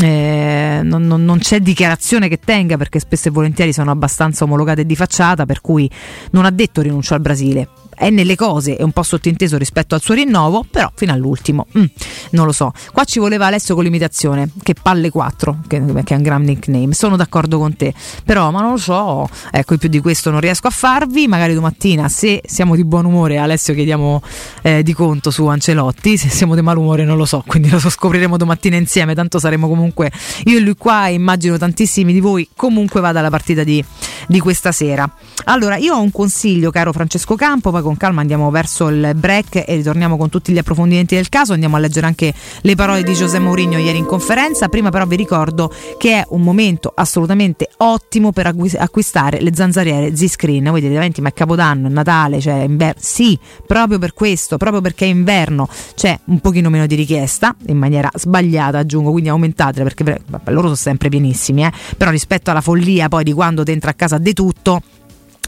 eh, 0.00 0.80
non, 0.82 1.06
non, 1.06 1.24
non, 1.24 1.38
c'è 1.38 1.60
dichiarazione 1.60 2.28
che 2.28 2.38
tenga 2.38 2.76
perché 2.76 2.98
spesso 2.98 3.28
e 3.28 3.30
volentieri 3.30 3.72
sono 3.72 3.90
abbastanza 3.90 4.44
omologate 4.44 4.84
di 4.84 4.96
facciata 4.96 5.46
per 5.46 5.60
cui 5.60 5.90
non 6.32 6.44
ha 6.44 6.50
detto 6.50 6.82
rinuncio 6.82 7.14
al 7.14 7.20
Brasile 7.20 7.68
è 7.98 8.10
nelle 8.10 8.36
cose, 8.36 8.76
è 8.76 8.82
un 8.82 8.92
po' 8.92 9.02
sottinteso 9.02 9.56
rispetto 9.56 9.94
al 9.94 10.00
suo 10.00 10.14
rinnovo, 10.14 10.64
però 10.70 10.90
fino 10.94 11.12
all'ultimo, 11.12 11.66
mm, 11.76 11.84
non 12.30 12.46
lo 12.46 12.52
so. 12.52 12.72
Qua 12.92 13.04
ci 13.04 13.18
voleva 13.18 13.46
Alessio 13.46 13.74
con 13.74 13.84
l'imitazione, 13.84 14.50
che 14.62 14.74
palle 14.80 15.10
4, 15.10 15.60
che, 15.66 15.82
che, 16.04 16.14
è 16.14 16.16
un 16.16 16.22
gran 16.22 16.42
nickname, 16.42 16.94
sono 16.94 17.16
d'accordo 17.16 17.58
con 17.58 17.76
te, 17.76 17.92
però 18.24 18.50
ma 18.50 18.60
non 18.60 18.72
lo 18.72 18.76
so, 18.78 19.28
ecco, 19.50 19.76
più 19.76 19.88
di 19.88 20.00
questo 20.00 20.30
non 20.30 20.40
riesco 20.40 20.68
a 20.68 20.70
farvi, 20.70 21.26
magari 21.26 21.54
domattina 21.54 22.08
se 22.08 22.40
siamo 22.44 22.76
di 22.76 22.84
buon 22.84 23.04
umore, 23.04 23.38
Alessio 23.38 23.74
chiediamo 23.74 24.22
eh, 24.62 24.82
di 24.82 24.92
conto 24.92 25.30
su 25.30 25.46
Ancelotti, 25.46 26.16
se 26.16 26.28
siamo 26.28 26.54
di 26.54 26.62
malumore 26.62 27.04
non 27.04 27.16
lo 27.16 27.24
so, 27.24 27.42
quindi 27.46 27.68
lo 27.68 27.78
so, 27.78 27.90
scopriremo 27.90 28.36
domattina 28.36 28.76
insieme, 28.76 29.14
tanto 29.14 29.38
saremo 29.38 29.68
comunque 29.68 30.10
io 30.44 30.58
e 30.58 30.60
lui 30.60 30.76
qua 30.76 31.08
immagino 31.08 31.56
tantissimi 31.58 32.12
di 32.12 32.20
voi 32.20 32.48
comunque 32.54 33.00
vada 33.00 33.18
alla 33.18 33.30
partita 33.30 33.64
di, 33.64 33.84
di 34.26 34.38
questa 34.40 34.72
sera. 34.72 35.10
Allora, 35.44 35.76
io 35.76 35.94
ho 35.94 36.00
un 36.00 36.10
consiglio, 36.10 36.70
caro 36.70 36.92
Francesco 36.92 37.34
Campo, 37.34 37.70
poi 37.70 37.82
con 37.88 37.96
calma 37.96 38.20
andiamo 38.20 38.50
verso 38.50 38.88
il 38.88 39.12
break 39.16 39.64
e 39.66 39.74
ritorniamo 39.76 40.18
con 40.18 40.28
tutti 40.28 40.52
gli 40.52 40.58
approfondimenti 40.58 41.14
del 41.14 41.30
caso. 41.30 41.54
Andiamo 41.54 41.76
a 41.76 41.78
leggere 41.78 42.06
anche 42.06 42.34
le 42.60 42.74
parole 42.74 43.02
di 43.02 43.14
Giuseppe 43.14 43.42
Mourinho 43.42 43.78
ieri 43.78 43.96
in 43.96 44.04
conferenza. 44.04 44.68
Prima 44.68 44.90
però 44.90 45.06
vi 45.06 45.16
ricordo 45.16 45.72
che 45.96 46.20
è 46.20 46.26
un 46.28 46.42
momento 46.42 46.92
assolutamente 46.94 47.68
ottimo 47.78 48.30
per 48.32 48.54
acquistare 48.78 49.40
le 49.40 49.54
zanzariere 49.54 50.14
Z-Screen. 50.14 50.64
Voi 50.64 50.82
dite 50.82 50.92
davanti, 50.92 51.22
ma 51.22 51.30
è 51.30 51.32
Capodanno, 51.32 51.88
è 51.88 51.90
Natale, 51.90 52.40
cioè 52.40 52.60
inverno. 52.60 53.00
Sì, 53.02 53.38
proprio 53.66 53.98
per 53.98 54.12
questo, 54.12 54.58
proprio 54.58 54.82
perché 54.82 55.06
è 55.06 55.08
inverno 55.08 55.68
c'è 55.94 56.18
un 56.26 56.40
pochino 56.40 56.68
meno 56.68 56.86
di 56.86 56.94
richiesta, 56.94 57.54
in 57.66 57.78
maniera 57.78 58.10
sbagliata 58.12 58.78
aggiungo, 58.78 59.10
quindi 59.10 59.30
aumentatele 59.30 59.84
perché 59.84 60.22
loro 60.44 60.62
sono 60.62 60.74
sempre 60.74 61.08
pienissimi, 61.08 61.64
eh? 61.64 61.72
però 61.96 62.10
rispetto 62.10 62.50
alla 62.50 62.60
follia 62.60 63.08
poi 63.08 63.24
di 63.24 63.32
quando 63.32 63.62
ti 63.62 63.72
entra 63.72 63.90
a 63.90 63.94
casa 63.94 64.18
di 64.18 64.32
tutto 64.32 64.82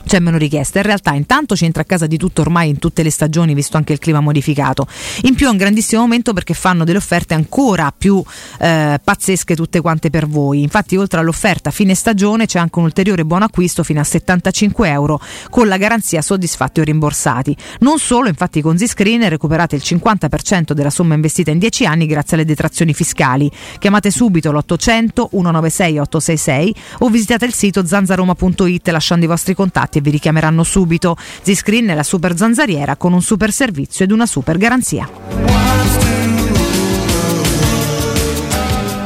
c'è 0.04 0.18
meno 0.18 0.36
richiesta. 0.38 0.78
In 0.78 0.84
realtà 0.84 1.12
intanto 1.12 1.56
ci 1.56 1.64
entra 1.64 1.82
a 1.82 1.84
casa 1.84 2.06
di 2.06 2.16
tutto 2.16 2.40
ormai 2.40 2.68
in 2.68 2.78
tutte 2.78 3.02
le 3.02 3.10
stagioni, 3.10 3.54
visto 3.54 3.76
anche 3.76 3.92
il 3.92 3.98
clima 3.98 4.20
modificato. 4.20 4.86
In 5.22 5.34
più 5.34 5.46
è 5.46 5.50
un 5.50 5.56
grandissimo 5.56 6.02
momento 6.02 6.32
perché 6.32 6.54
fanno 6.54 6.84
delle 6.84 6.98
offerte 6.98 7.34
ancora 7.34 7.92
più 7.96 8.22
eh, 8.58 9.00
pazzesche 9.02 9.54
tutte 9.54 9.80
quante 9.80 10.10
per 10.10 10.26
voi. 10.26 10.62
Infatti 10.62 10.96
oltre 10.96 11.20
all'offerta 11.20 11.70
fine 11.70 11.94
stagione 11.94 12.46
c'è 12.46 12.58
anche 12.58 12.78
un 12.78 12.84
ulteriore 12.84 13.24
buon 13.24 13.42
acquisto 13.42 13.82
fino 13.82 14.00
a 14.00 14.04
75 14.04 14.88
euro 14.88 15.20
con 15.50 15.68
la 15.68 15.76
garanzia 15.76 16.22
soddisfatti 16.22 16.80
o 16.80 16.84
rimborsati. 16.84 17.56
Non 17.80 17.98
solo, 17.98 18.28
infatti 18.28 18.60
con 18.60 18.78
Zscreen 18.78 19.28
recuperate 19.28 19.76
il 19.76 19.82
50% 19.84 20.72
della 20.72 20.90
somma 20.90 21.14
investita 21.14 21.50
in 21.50 21.58
10 21.58 21.86
anni 21.86 22.06
grazie 22.06 22.36
alle 22.36 22.46
detrazioni 22.46 22.94
fiscali. 22.94 23.50
Chiamate 23.78 24.10
subito 24.10 24.50
l'800 24.52 24.88
196 24.90 25.98
866 25.98 26.74
o 27.00 27.08
visitate 27.08 27.44
il 27.44 27.54
sito 27.54 27.84
zanzaroma.it 27.86 28.88
lasciando 28.88 29.24
i 29.24 29.28
vostri 29.28 29.54
contatti 29.54 29.89
contatti 29.90 29.98
e 29.98 30.00
vi 30.00 30.10
richiameranno 30.10 30.62
subito. 30.62 31.16
Z-Screen 31.42 31.88
è 31.88 31.94
la 31.94 32.04
super 32.04 32.36
zanzariera 32.36 32.96
con 32.96 33.12
un 33.12 33.20
super 33.20 33.52
servizio 33.52 34.04
ed 34.04 34.12
una 34.12 34.26
super 34.26 34.56
garanzia. 34.56 35.99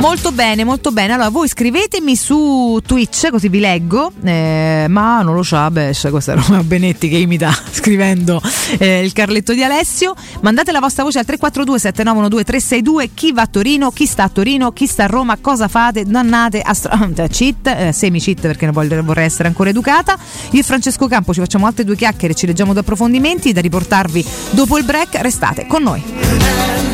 Molto 0.04 0.32
bene, 0.32 0.64
molto 0.64 0.92
bene. 0.92 1.14
Allora, 1.14 1.30
voi 1.30 1.48
scrivetemi 1.48 2.14
su 2.14 2.78
Twitch, 2.84 3.30
così 3.30 3.48
vi 3.48 3.58
leggo. 3.58 4.12
Eh, 4.22 4.84
ma 4.86 5.22
non 5.22 5.34
lo 5.34 5.42
so, 5.42 5.66
beh, 5.70 5.96
questa 6.10 6.34
è 6.34 6.36
Roma 6.36 6.60
Benetti 6.62 7.08
che 7.08 7.16
imita 7.16 7.50
scrivendo 7.72 8.38
eh, 8.78 9.02
il 9.02 9.14
Carletto 9.14 9.54
di 9.54 9.62
Alessio. 9.62 10.14
Mandate 10.42 10.72
la 10.72 10.80
vostra 10.80 11.04
voce 11.04 11.20
al 11.20 11.24
342 11.24 11.78
7912 11.78 12.44
362. 12.44 13.14
Chi 13.14 13.32
va 13.32 13.42
a 13.42 13.46
Torino, 13.46 13.90
chi 13.92 14.04
sta 14.04 14.24
a 14.24 14.28
Torino, 14.28 14.72
chi 14.72 14.86
sta 14.86 15.04
a 15.04 15.06
Roma, 15.06 15.38
cosa 15.40 15.68
fate? 15.68 16.04
Dannate, 16.04 16.60
astro- 16.60 16.92
cheat, 17.30 17.66
eh, 17.66 17.92
semi 17.92 18.20
cheat 18.20 18.42
perché 18.42 18.70
vorrei 18.70 19.24
essere 19.24 19.48
ancora 19.48 19.70
educata. 19.70 20.18
Io 20.50 20.60
e 20.60 20.62
Francesco 20.62 21.08
Campo 21.08 21.32
ci 21.32 21.40
facciamo 21.40 21.64
altre 21.64 21.82
due 21.82 21.96
chiacchiere, 21.96 22.34
ci 22.34 22.44
leggiamo 22.44 22.72
due 22.72 22.82
approfondimenti 22.82 23.54
da 23.54 23.62
riportarvi 23.62 24.22
dopo 24.50 24.76
il 24.76 24.84
break. 24.84 25.14
Restate 25.22 25.66
con 25.66 25.82
noi. 25.82 26.93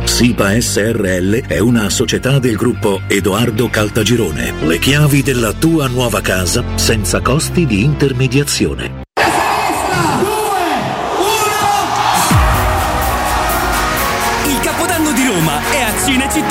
SIPA 0.03 0.59
SRL 0.59 1.47
è 1.47 1.59
una 1.59 1.89
società 1.89 2.39
del 2.39 2.55
gruppo 2.55 3.01
Edoardo 3.07 3.69
Caltagirone. 3.69 4.53
Le 4.61 4.79
chiavi 4.79 5.21
della 5.21 5.53
tua 5.53 5.87
nuova 5.87 6.21
casa 6.21 6.63
senza 6.75 7.21
costi 7.21 7.65
di 7.65 7.83
intermediazione. 7.83 9.03
Il 14.47 14.59
Capodanno 14.61 15.11
di 15.13 15.25
Roma 15.25 15.59
è 15.71 15.81
a 15.81 16.05
Cinecittà. 16.05 16.50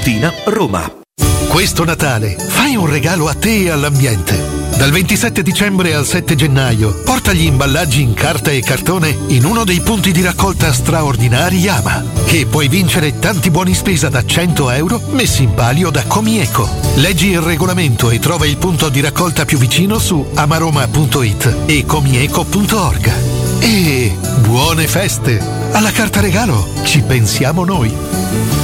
Tiburtina, 0.01 0.33
Roma. 0.45 0.91
Questo 1.47 1.83
Natale 1.83 2.35
fai 2.35 2.75
un 2.75 2.87
regalo 2.87 3.27
a 3.27 3.35
te 3.35 3.65
e 3.65 3.69
all'ambiente. 3.69 4.59
Dal 4.75 4.89
27 4.89 5.43
dicembre 5.43 5.93
al 5.93 6.07
7 6.07 6.33
gennaio 6.35 7.01
porta 7.03 7.33
gli 7.33 7.45
imballaggi 7.45 8.01
in 8.01 8.15
carta 8.15 8.49
e 8.49 8.61
cartone 8.61 9.15
in 9.27 9.45
uno 9.45 9.63
dei 9.63 9.79
punti 9.81 10.11
di 10.11 10.23
raccolta 10.23 10.73
straordinari 10.73 11.57
Yama 11.57 12.03
e 12.25 12.47
puoi 12.47 12.67
vincere 12.67 13.19
tanti 13.19 13.51
buoni 13.51 13.75
spesa 13.75 14.09
da 14.09 14.25
100 14.25 14.71
euro 14.71 15.01
messi 15.11 15.43
in 15.43 15.53
palio 15.53 15.91
da 15.91 16.03
Comieco. 16.05 16.67
Leggi 16.95 17.27
il 17.27 17.41
regolamento 17.41 18.09
e 18.09 18.17
trova 18.17 18.47
il 18.47 18.57
punto 18.57 18.89
di 18.89 19.01
raccolta 19.01 19.45
più 19.45 19.59
vicino 19.59 19.99
su 19.99 20.25
amaroma.it 20.33 21.57
e 21.67 21.85
comieco.org. 21.85 23.13
E 23.59 24.17
buone 24.39 24.87
feste! 24.87 25.39
Alla 25.73 25.91
carta 25.91 26.21
regalo 26.21 26.67
ci 26.83 27.01
pensiamo 27.01 27.63
noi! 27.63 28.60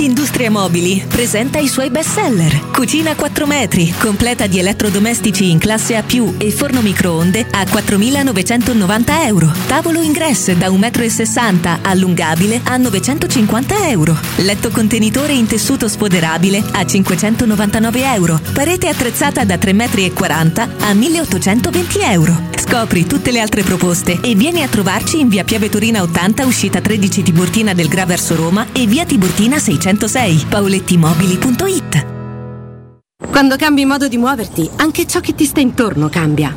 Industria 0.00 0.50
Mobili 0.50 1.04
presenta 1.06 1.58
i 1.58 1.68
suoi 1.68 1.90
best 1.90 2.14
seller. 2.14 2.70
Cucina 2.70 3.14
4 3.14 3.46
metri, 3.46 3.92
completa 3.98 4.46
di 4.46 4.58
elettrodomestici 4.58 5.50
in 5.50 5.58
classe 5.58 5.94
A+, 5.94 6.04
e 6.38 6.50
forno 6.50 6.80
microonde 6.80 7.46
a 7.50 7.64
4.990 7.64 9.26
euro. 9.26 9.52
Tavolo 9.66 10.00
ingresso 10.00 10.54
da 10.54 10.68
1,60 10.68 11.52
m 11.52 11.78
allungabile 11.82 12.62
a 12.64 12.78
950 12.78 13.88
euro. 13.88 14.18
Letto 14.36 14.70
contenitore 14.70 15.34
in 15.34 15.46
tessuto 15.46 15.86
sfoderabile 15.86 16.64
a 16.72 16.86
599 16.86 18.14
euro. 18.14 18.40
Parete 18.54 18.88
attrezzata 18.88 19.44
da 19.44 19.56
3,40 19.56 19.74
m 19.74 20.50
a 20.80 20.92
1.820 20.94 22.10
euro. 22.10 22.48
Scopri 22.56 23.04
tutte 23.04 23.32
le 23.32 23.40
altre 23.40 23.64
proposte 23.64 24.20
e 24.22 24.34
vieni 24.34 24.62
a 24.62 24.68
trovarci 24.68 25.18
in 25.18 25.28
via 25.28 25.44
Piave 25.44 25.68
Torina 25.68 26.02
80, 26.02 26.46
uscita 26.46 26.80
13 26.80 27.22
Tiburtina 27.22 27.74
del 27.74 27.88
Gra 27.88 28.06
verso 28.06 28.36
Roma 28.36 28.66
e 28.72 28.86
via 28.86 29.04
Tiburtina 29.04 29.58
606. 29.90 30.46
paolettimobili.it 30.48 32.06
Quando 33.28 33.56
cambi 33.56 33.84
modo 33.84 34.06
di 34.06 34.16
muoverti, 34.18 34.68
anche 34.76 35.06
ciò 35.06 35.20
che 35.20 35.34
ti 35.34 35.44
sta 35.44 35.60
intorno 35.60 36.08
cambia. 36.08 36.54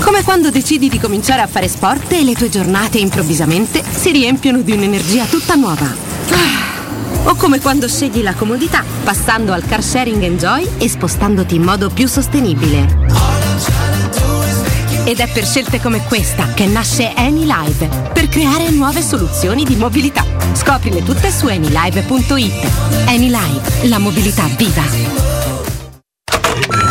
Come 0.00 0.22
quando 0.22 0.50
decidi 0.50 0.88
di 0.88 0.98
cominciare 0.98 1.40
a 1.40 1.46
fare 1.46 1.68
sport 1.68 2.12
e 2.12 2.24
le 2.24 2.34
tue 2.34 2.48
giornate 2.48 2.98
improvvisamente 2.98 3.82
si 3.82 4.10
riempiono 4.10 4.60
di 4.60 4.72
un'energia 4.72 5.24
tutta 5.26 5.54
nuova. 5.54 5.86
Ah. 6.30 7.30
O 7.30 7.34
come 7.36 7.60
quando 7.60 7.88
scegli 7.88 8.22
la 8.22 8.34
comodità, 8.34 8.82
passando 9.02 9.52
al 9.52 9.64
car 9.64 9.82
sharing 9.82 10.22
Enjoy 10.22 10.68
e 10.78 10.88
spostandoti 10.88 11.54
in 11.54 11.62
modo 11.62 11.88
più 11.90 12.06
sostenibile. 12.08 13.03
Ed 15.06 15.20
è 15.20 15.28
per 15.28 15.44
scelte 15.44 15.80
come 15.80 16.02
questa 16.04 16.54
che 16.54 16.64
nasce 16.66 17.12
AnyLive, 17.14 18.10
per 18.12 18.28
creare 18.28 18.70
nuove 18.70 19.02
soluzioni 19.02 19.64
di 19.64 19.76
mobilità. 19.76 20.24
Scoprile 20.54 21.02
tutte 21.02 21.30
su 21.30 21.46
anylive.it. 21.46 23.06
AnyLive, 23.06 23.88
la 23.88 23.98
mobilità 23.98 24.44
viva. 24.56 25.43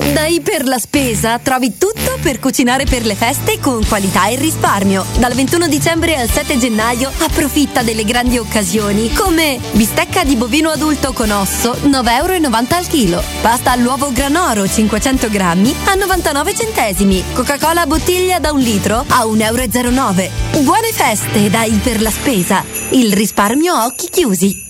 Da 0.00 0.26
Iper 0.26 0.66
la 0.66 0.78
Spesa 0.78 1.38
trovi 1.38 1.76
tutto 1.76 2.18
per 2.22 2.40
cucinare 2.40 2.84
per 2.84 3.04
le 3.04 3.14
feste 3.14 3.60
con 3.60 3.84
qualità 3.86 4.26
e 4.28 4.36
risparmio. 4.36 5.04
Dal 5.18 5.34
21 5.34 5.68
dicembre 5.68 6.16
al 6.16 6.28
7 6.28 6.58
gennaio 6.58 7.12
approfitta 7.18 7.82
delle 7.82 8.04
grandi 8.04 8.38
occasioni 8.38 9.12
come 9.12 9.60
bistecca 9.72 10.24
di 10.24 10.36
bovino 10.36 10.70
adulto 10.70 11.12
con 11.12 11.30
osso 11.30 11.76
9,90 11.82 12.16
euro 12.16 12.76
al 12.76 12.86
chilo, 12.88 13.22
pasta 13.42 13.72
all'uovo 13.72 14.10
granoro 14.10 14.66
500 14.66 15.28
grammi 15.28 15.74
a 15.84 15.94
99 15.94 16.54
centesimi, 16.54 17.22
Coca-Cola 17.34 17.86
bottiglia 17.86 18.40
da 18.40 18.52
un 18.52 18.60
litro 18.60 19.04
a 19.06 19.24
1,09 19.26 19.38
euro. 19.44 20.62
Buone 20.62 20.92
feste 20.92 21.50
da 21.50 21.62
Iper 21.62 22.00
la 22.00 22.10
Spesa. 22.10 22.64
Il 22.90 23.12
risparmio 23.12 23.74
a 23.74 23.84
occhi 23.84 24.08
chiusi. 24.10 24.69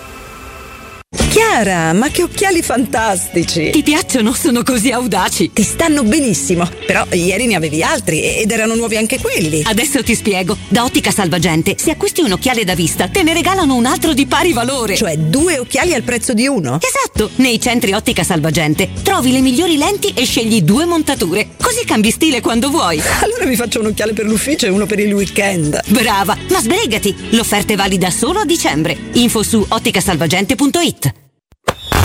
Chiara, 1.51 1.91
ma 1.91 2.07
che 2.07 2.23
occhiali 2.23 2.61
fantastici! 2.61 3.71
Ti 3.71 3.83
piacciono? 3.83 4.31
Sono 4.31 4.63
così 4.63 4.89
audaci. 4.89 5.51
Ti 5.51 5.63
stanno 5.63 6.01
benissimo, 6.01 6.65
però 6.85 7.05
ieri 7.11 7.45
ne 7.45 7.55
avevi 7.55 7.83
altri 7.83 8.37
ed 8.37 8.49
erano 8.51 8.73
nuovi 8.73 8.95
anche 8.95 9.19
quelli. 9.19 9.61
Adesso 9.65 10.01
ti 10.01 10.15
spiego. 10.15 10.55
Da 10.69 10.85
Ottica 10.85 11.11
Salvagente, 11.11 11.75
se 11.77 11.91
acquisti 11.91 12.21
un 12.21 12.31
occhiale 12.31 12.63
da 12.63 12.73
vista, 12.73 13.09
te 13.09 13.21
ne 13.21 13.33
regalano 13.33 13.75
un 13.75 13.85
altro 13.85 14.13
di 14.13 14.27
pari 14.27 14.53
valore. 14.53 14.95
Cioè 14.95 15.17
due 15.17 15.59
occhiali 15.59 15.93
al 15.93 16.03
prezzo 16.03 16.33
di 16.33 16.47
uno? 16.47 16.79
Esatto! 16.81 17.31
Nei 17.35 17.59
centri 17.59 17.91
Ottica 17.91 18.23
Salvagente 18.23 18.87
trovi 19.03 19.33
le 19.33 19.41
migliori 19.41 19.75
lenti 19.75 20.13
e 20.15 20.23
scegli 20.23 20.61
due 20.61 20.85
montature. 20.85 21.49
Così 21.61 21.83
cambi 21.83 22.11
stile 22.11 22.39
quando 22.39 22.69
vuoi. 22.69 23.01
Allora 23.23 23.45
mi 23.45 23.57
faccio 23.57 23.81
un 23.81 23.87
occhiale 23.87 24.13
per 24.13 24.23
l'ufficio 24.23 24.67
e 24.67 24.69
uno 24.69 24.85
per 24.85 24.99
il 24.99 25.13
weekend. 25.13 25.81
Brava! 25.87 26.37
Ma 26.49 26.61
sbrigati! 26.61 27.13
L'offerta 27.31 27.73
è 27.73 27.75
valida 27.75 28.09
solo 28.09 28.39
a 28.39 28.45
dicembre. 28.45 28.97
Info 29.11 29.43
su 29.43 29.65
otticasalvagente.it 29.67 31.20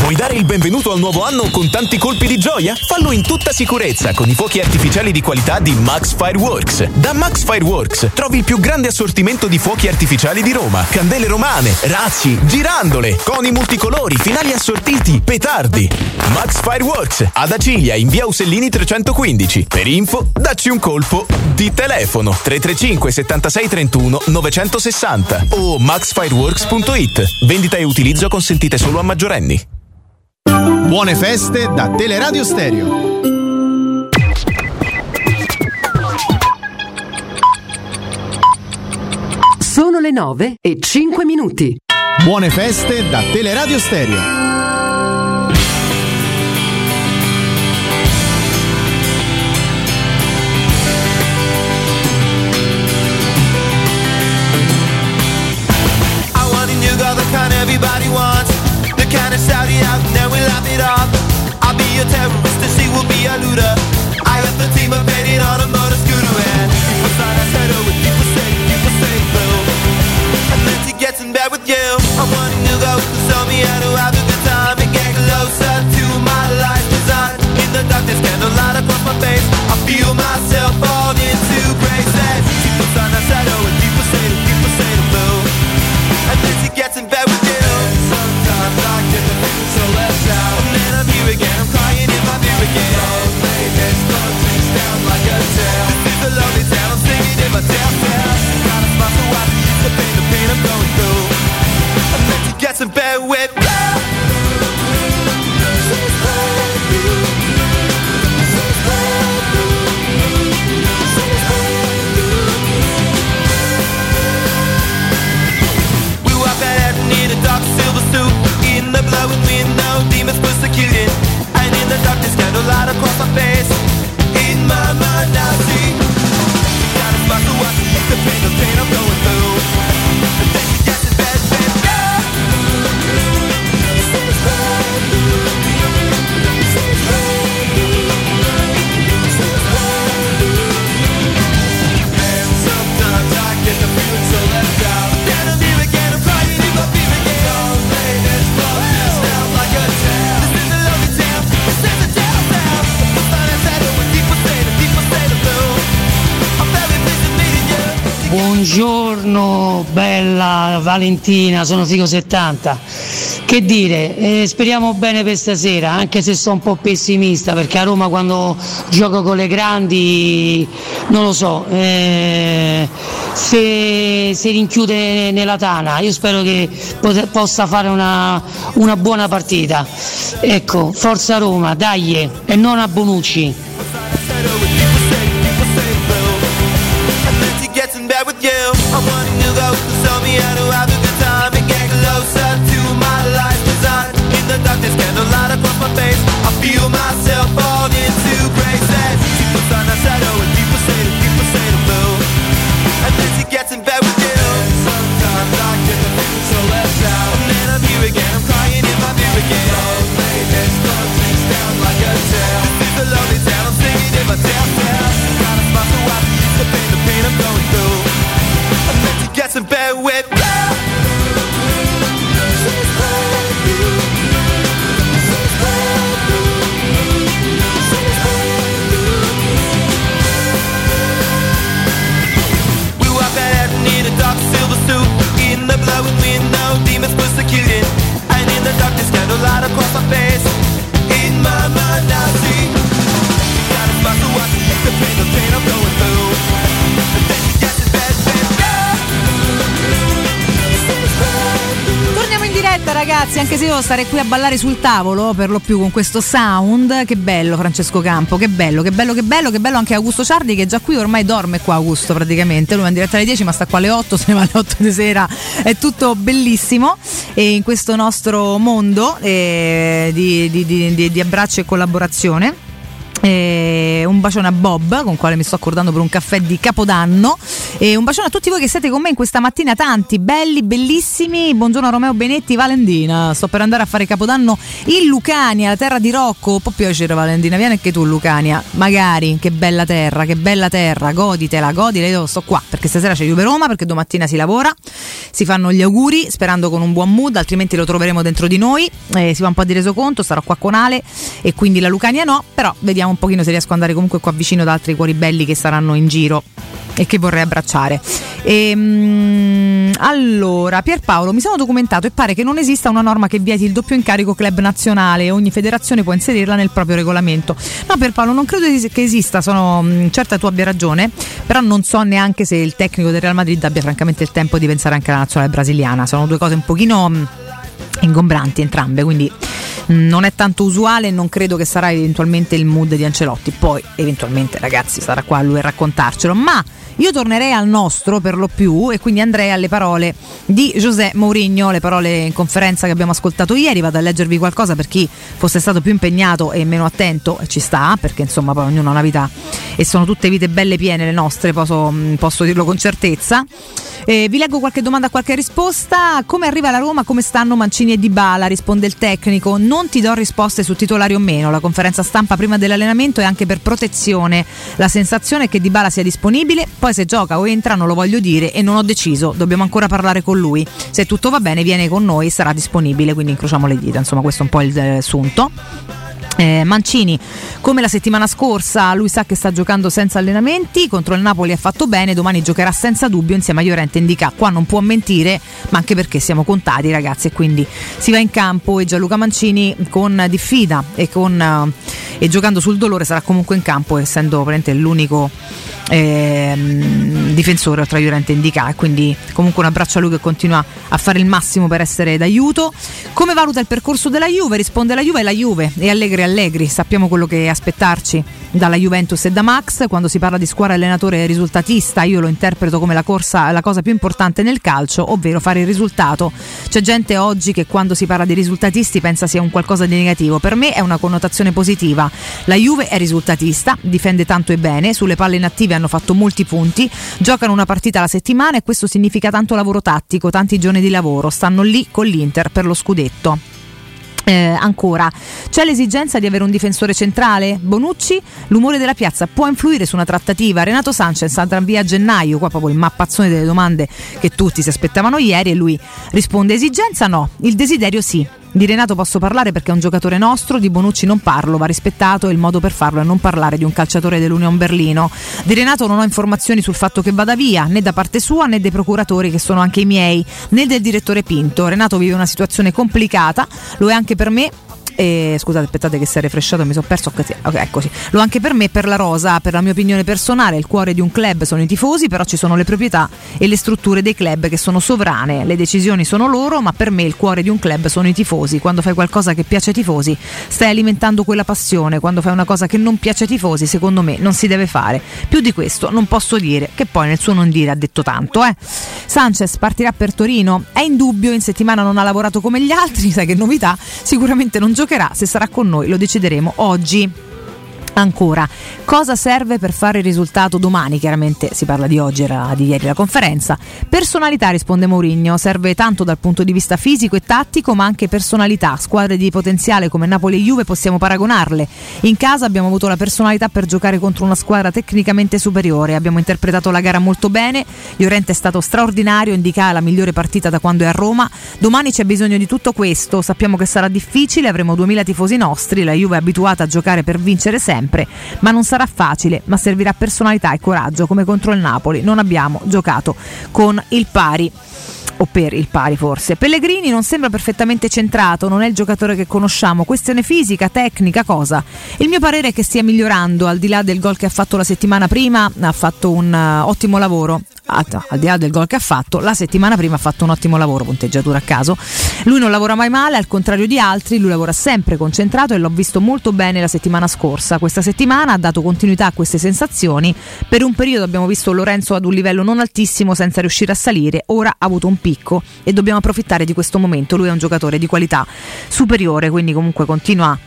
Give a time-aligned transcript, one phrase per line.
[0.07, 2.77] Vuoi dare il benvenuto al nuovo anno con tanti colpi di gioia?
[2.77, 6.85] Fallo in tutta sicurezza con i fuochi artificiali di qualità di Max Fireworks.
[6.91, 11.75] Da Max Fireworks trovi il più grande assortimento di fuochi artificiali di Roma, candele romane,
[11.87, 15.91] razzi, girandole, coni multicolori, finali assortiti, petardi.
[16.33, 19.67] Max Fireworks ad Acilia in via Usellini 315.
[19.69, 27.45] Per info, dacci un colpo di telefono 335 76 31 960 o maxfireworks.it.
[27.45, 29.75] Vendita e utilizzo consentite solo a maggiorenni.
[30.47, 33.21] Buone feste da Teleradio Stereo.
[39.59, 41.77] Sono le 9 e 5 minuti.
[42.25, 44.45] Buone feste da Teleradio Stereo.
[56.35, 58.51] I want a new girl, the kind everybody wants.
[58.97, 59.96] The kind of Saudi out,
[62.13, 63.73] terrorist and she will be a looter.
[64.25, 66.69] I left the team of painting on a motor scooter and
[67.05, 69.59] beside I said, oh, you for safe, you for safe, blue.
[70.53, 71.85] And then she gets in bed with you.
[72.19, 74.16] I'm wanting to go, so show me how to have
[119.29, 121.11] with me and now demons persecuting
[121.55, 123.71] And in the darkness got a light across my face.
[124.49, 125.91] In my mind I see.
[126.99, 127.79] Gotta smile to watch
[128.11, 129.16] the pain, the pain I'm going
[158.57, 162.79] Buongiorno, bella Valentina, sono Figo 70.
[163.45, 167.83] Che dire, eh, speriamo bene per stasera, anche se sono un po' pessimista, perché a
[167.83, 168.57] Roma quando
[168.89, 170.67] gioco con le grandi,
[171.09, 172.89] non lo so, eh,
[173.35, 176.67] se si rinchiude nella tana, io spero che
[176.99, 178.43] pot- possa fare una,
[178.77, 179.87] una buona partita.
[180.41, 183.55] Ecco, forza Roma, dai, e non a Bonucci.
[239.27, 240.56] Darkness, candlelight across my face
[252.87, 255.91] diretta ragazzi, anche se io stare qui a ballare sul tavolo, per lo più con
[255.91, 259.95] questo sound, che bello Francesco Campo, che bello, che bello, che bello, che bello anche
[259.95, 263.25] Augusto Ciardi che già qui ormai dorme qua Augusto praticamente, lui è in diretta alle
[263.25, 265.29] 10 ma sta qua alle 8, se ne va alle 8 di sera,
[265.63, 266.97] è tutto bellissimo.
[267.35, 272.66] E in questo nostro mondo eh, di- di- di- di abbraccio e collaborazione.
[273.27, 277.37] Eh, un bacione a Bob con quale mi sto accordando per un caffè di Capodanno.
[277.79, 279.75] E un bacione a tutti voi che siete con me in questa mattina.
[279.75, 281.53] Tanti belli bellissimi.
[281.53, 283.35] Buongiorno Romeo Benetti Valentina.
[283.35, 284.57] Sto per andare a fare Capodanno
[284.87, 286.61] in Lucania la terra di Rocco.
[286.61, 288.63] Può piacere Valentina vieni anche tu Lucania.
[288.73, 291.13] Magari che bella terra che bella terra.
[291.13, 294.73] Goditela goditela io sto qua perché stasera c'è Juve Roma perché domattina si lavora.
[295.33, 298.89] Si fanno gli auguri sperando con un buon mood altrimenti lo troveremo dentro di noi.
[299.17, 301.03] Eh, si va un po' di resoconto starò qua con Ale.
[301.43, 304.33] E quindi la Lucania no però vediamo un pochino se riesco ad andare comunque qua
[304.33, 306.43] vicino ad altri cuori belli che saranno in giro
[306.95, 308.01] e che vorrei abbracciare.
[308.43, 313.65] Ehm, allora, Pierpaolo, mi sono documentato e pare che non esista una norma che vieti
[313.65, 317.55] il doppio incarico club nazionale, ogni federazione può inserirla nel proprio regolamento.
[317.87, 321.11] No, Pierpaolo, non credo che esista, sono mh, certa tu abbia ragione,
[321.47, 324.67] però non so neanche se il tecnico del Real Madrid abbia francamente il tempo di
[324.67, 327.29] pensare anche alla nazionale brasiliana, sono due cose un pochino mh,
[328.01, 329.31] ingombranti entrambe, quindi
[329.87, 333.51] mh, non è tanto usuale non credo che sarà eventualmente il mood di Ancelotti.
[333.51, 336.35] Poi, eventualmente, ragazzi, sarà qua lui a raccontarcelo.
[336.35, 336.65] Ma
[336.99, 340.15] io tornerei al nostro per lo più e quindi andrei alle parole
[340.47, 343.81] di José Mourinho, le parole in conferenza che abbiamo ascoltato ieri.
[343.81, 347.97] Vado a leggervi qualcosa per chi fosse stato più impegnato e meno attento, ci sta,
[348.01, 349.29] perché insomma poi ognuno ha una vita
[349.77, 353.45] e sono tutte vite belle piene le nostre, posso, mh, posso dirlo con certezza.
[354.09, 356.23] Eh, vi leggo qualche domanda, qualche risposta.
[356.25, 357.03] Come arriva la Roma?
[357.03, 358.47] Come stanno Mancini e Dybala?
[358.47, 359.57] Risponde il tecnico.
[359.57, 361.51] Non ti do risposte su titolari o meno.
[361.51, 364.47] La conferenza stampa prima dell'allenamento è anche per protezione.
[364.77, 366.69] La sensazione è che Dybala sia disponibile.
[366.79, 369.35] Poi se gioca o entra non lo voglio dire e non ho deciso.
[369.37, 370.65] Dobbiamo ancora parlare con lui.
[370.91, 373.13] Se tutto va bene viene con noi, sarà disponibile.
[373.13, 373.99] Quindi incrociamo le dita.
[373.99, 375.51] Insomma, questo è un po' il eh, sunto.
[376.39, 377.19] Eh, Mancini,
[377.63, 380.87] come la settimana scorsa, lui sa che sta giocando senza allenamenti.
[380.87, 382.13] Contro il Napoli ha fatto bene.
[382.13, 384.31] Domani giocherà senza dubbio insieme a Llorente Indica.
[384.37, 387.29] Qua non può mentire, ma anche perché siamo contati, ragazzi.
[387.29, 387.67] E quindi
[387.97, 388.81] si va in campo.
[388.81, 391.73] E Gianluca Mancini con diffida e, con, eh,
[392.19, 395.31] e giocando sul dolore sarà comunque in campo, essendo l'unico
[395.89, 398.69] ehm, difensore tra Llorente e Indica.
[398.69, 402.19] E quindi comunque un abbraccio a lui che continua a fare il massimo per essere
[402.19, 402.73] d'aiuto.
[403.15, 404.59] Come valuta il percorso della Juve?
[404.59, 406.67] Risponde la Juve è la Juve e Allegri Allegri.
[406.67, 409.87] Sappiamo quello che aspettarci dalla Juventus e da Max.
[409.89, 413.83] Quando si parla di squadra allenatore risultatista, io lo interpreto come la, corsa, la cosa
[413.83, 416.33] più importante nel calcio, ovvero fare il risultato.
[416.69, 420.39] C'è gente oggi che quando si parla di risultatisti pensa sia un qualcosa di negativo.
[420.39, 422.11] Per me è una connotazione positiva.
[422.45, 426.91] La Juve è risultatista, difende tanto e bene, sulle palle inattive hanno fatto molti punti,
[427.19, 431.31] giocano una partita alla settimana e questo significa tanto lavoro tattico, tanti giorni di lavoro.
[431.31, 433.56] Stanno lì con l'Inter per lo scudetto.
[434.29, 435.09] Eh, ancora,
[435.51, 437.61] c'è l'esigenza di avere un difensore centrale?
[437.63, 438.21] Bonucci?
[438.49, 440.65] L'umore della piazza può influire su una trattativa?
[440.65, 443.87] Renato Sanchez andrà via a gennaio, qua proprio il mappazzone delle domande
[444.19, 445.79] che tutti si aspettavano ieri e lui
[446.11, 448.27] risponde esigenza no, il desiderio sì.
[448.57, 452.27] Di Renato posso parlare perché è un giocatore nostro, di Bonucci non parlo, va rispettato
[452.27, 455.11] e il modo per farlo è non parlare di un calciatore dell'Union Berlino.
[455.45, 458.59] Di Renato non ho informazioni sul fatto che vada via, né da parte sua né
[458.59, 461.69] dei procuratori che sono anche i miei, né del direttore Pinto.
[461.69, 463.47] Renato vive una situazione complicata,
[463.77, 464.51] lo è anche per me
[464.97, 467.13] e, scusate, aspettate che si è refresciato, mi sono perso.
[467.17, 467.89] Ok, ecco sì.
[468.11, 471.01] Lo anche per me, per la Rosa, per la mia opinione personale, il cuore di
[471.01, 474.49] un club sono i tifosi, però ci sono le proprietà e le strutture dei club
[474.49, 475.45] che sono sovrane.
[475.45, 478.59] Le decisioni sono loro, ma per me il cuore di un club sono i tifosi.
[478.59, 480.17] Quando fai qualcosa che piace ai tifosi,
[480.49, 482.01] stai alimentando quella passione.
[482.01, 485.01] Quando fai una cosa che non piace ai tifosi, secondo me non si deve fare.
[485.29, 488.45] Più di questo non posso dire, che poi nel suo non dire ha detto tanto,
[488.45, 488.55] eh.
[489.07, 490.65] Sanchez partirà per Torino.
[490.73, 494.73] È indubbio, in settimana non ha lavorato come gli altri, sai che novità, sicuramente non
[494.73, 497.11] giocherà, se sarà con noi lo decideremo oggi.
[497.99, 498.47] Ancora,
[498.85, 500.99] cosa serve per fare il risultato domani?
[500.99, 503.57] Chiaramente si parla di oggi, era di ieri la conferenza.
[503.89, 508.77] Personalità, risponde Mourinho, serve tanto dal punto di vista fisico e tattico, ma anche personalità.
[508.77, 511.67] Squadre di potenziale come Napoli e Juve possiamo paragonarle.
[512.03, 516.71] In casa abbiamo avuto la personalità per giocare contro una squadra tecnicamente superiore, abbiamo interpretato
[516.71, 517.65] la gara molto bene,
[517.97, 521.31] Llorente è stato straordinario, indica la migliore partita da quando è a Roma.
[521.59, 525.93] Domani c'è bisogno di tutto questo, sappiamo che sarà difficile, avremo 2000 tifosi nostri, la
[525.93, 527.85] Juve è abituata a giocare per vincere sempre
[528.41, 532.03] ma non sarà facile, ma servirà personalità e coraggio come contro il Napoli.
[532.03, 533.15] Non abbiamo giocato
[533.51, 534.51] con il pari
[535.19, 536.37] o per il pari forse.
[536.37, 539.85] Pellegrini non sembra perfettamente centrato, non è il giocatore che conosciamo.
[539.85, 541.63] Questione fisica, tecnica, cosa?
[541.99, 544.57] Il mio parere è che stia migliorando, al di là del gol che ha fatto
[544.57, 547.41] la settimana prima, ha fatto un uh, ottimo lavoro.
[547.69, 550.31] Ah, al di là del gol che ha fatto, la settimana prima ha fatto un
[550.31, 551.77] ottimo lavoro, punteggiatura a caso.
[552.25, 555.69] Lui non lavora mai male, al contrario di altri, lui lavora sempre concentrato e l'ho
[555.69, 557.59] visto molto bene la settimana scorsa.
[557.59, 560.15] Questa settimana ha dato continuità a queste sensazioni.
[560.49, 564.23] Per un periodo abbiamo visto Lorenzo ad un livello non altissimo senza riuscire a salire,
[564.27, 567.17] ora ha avuto un picco e dobbiamo approfittare di questo momento.
[567.17, 568.25] Lui è un giocatore di qualità
[568.69, 570.39] superiore, quindi comunque continua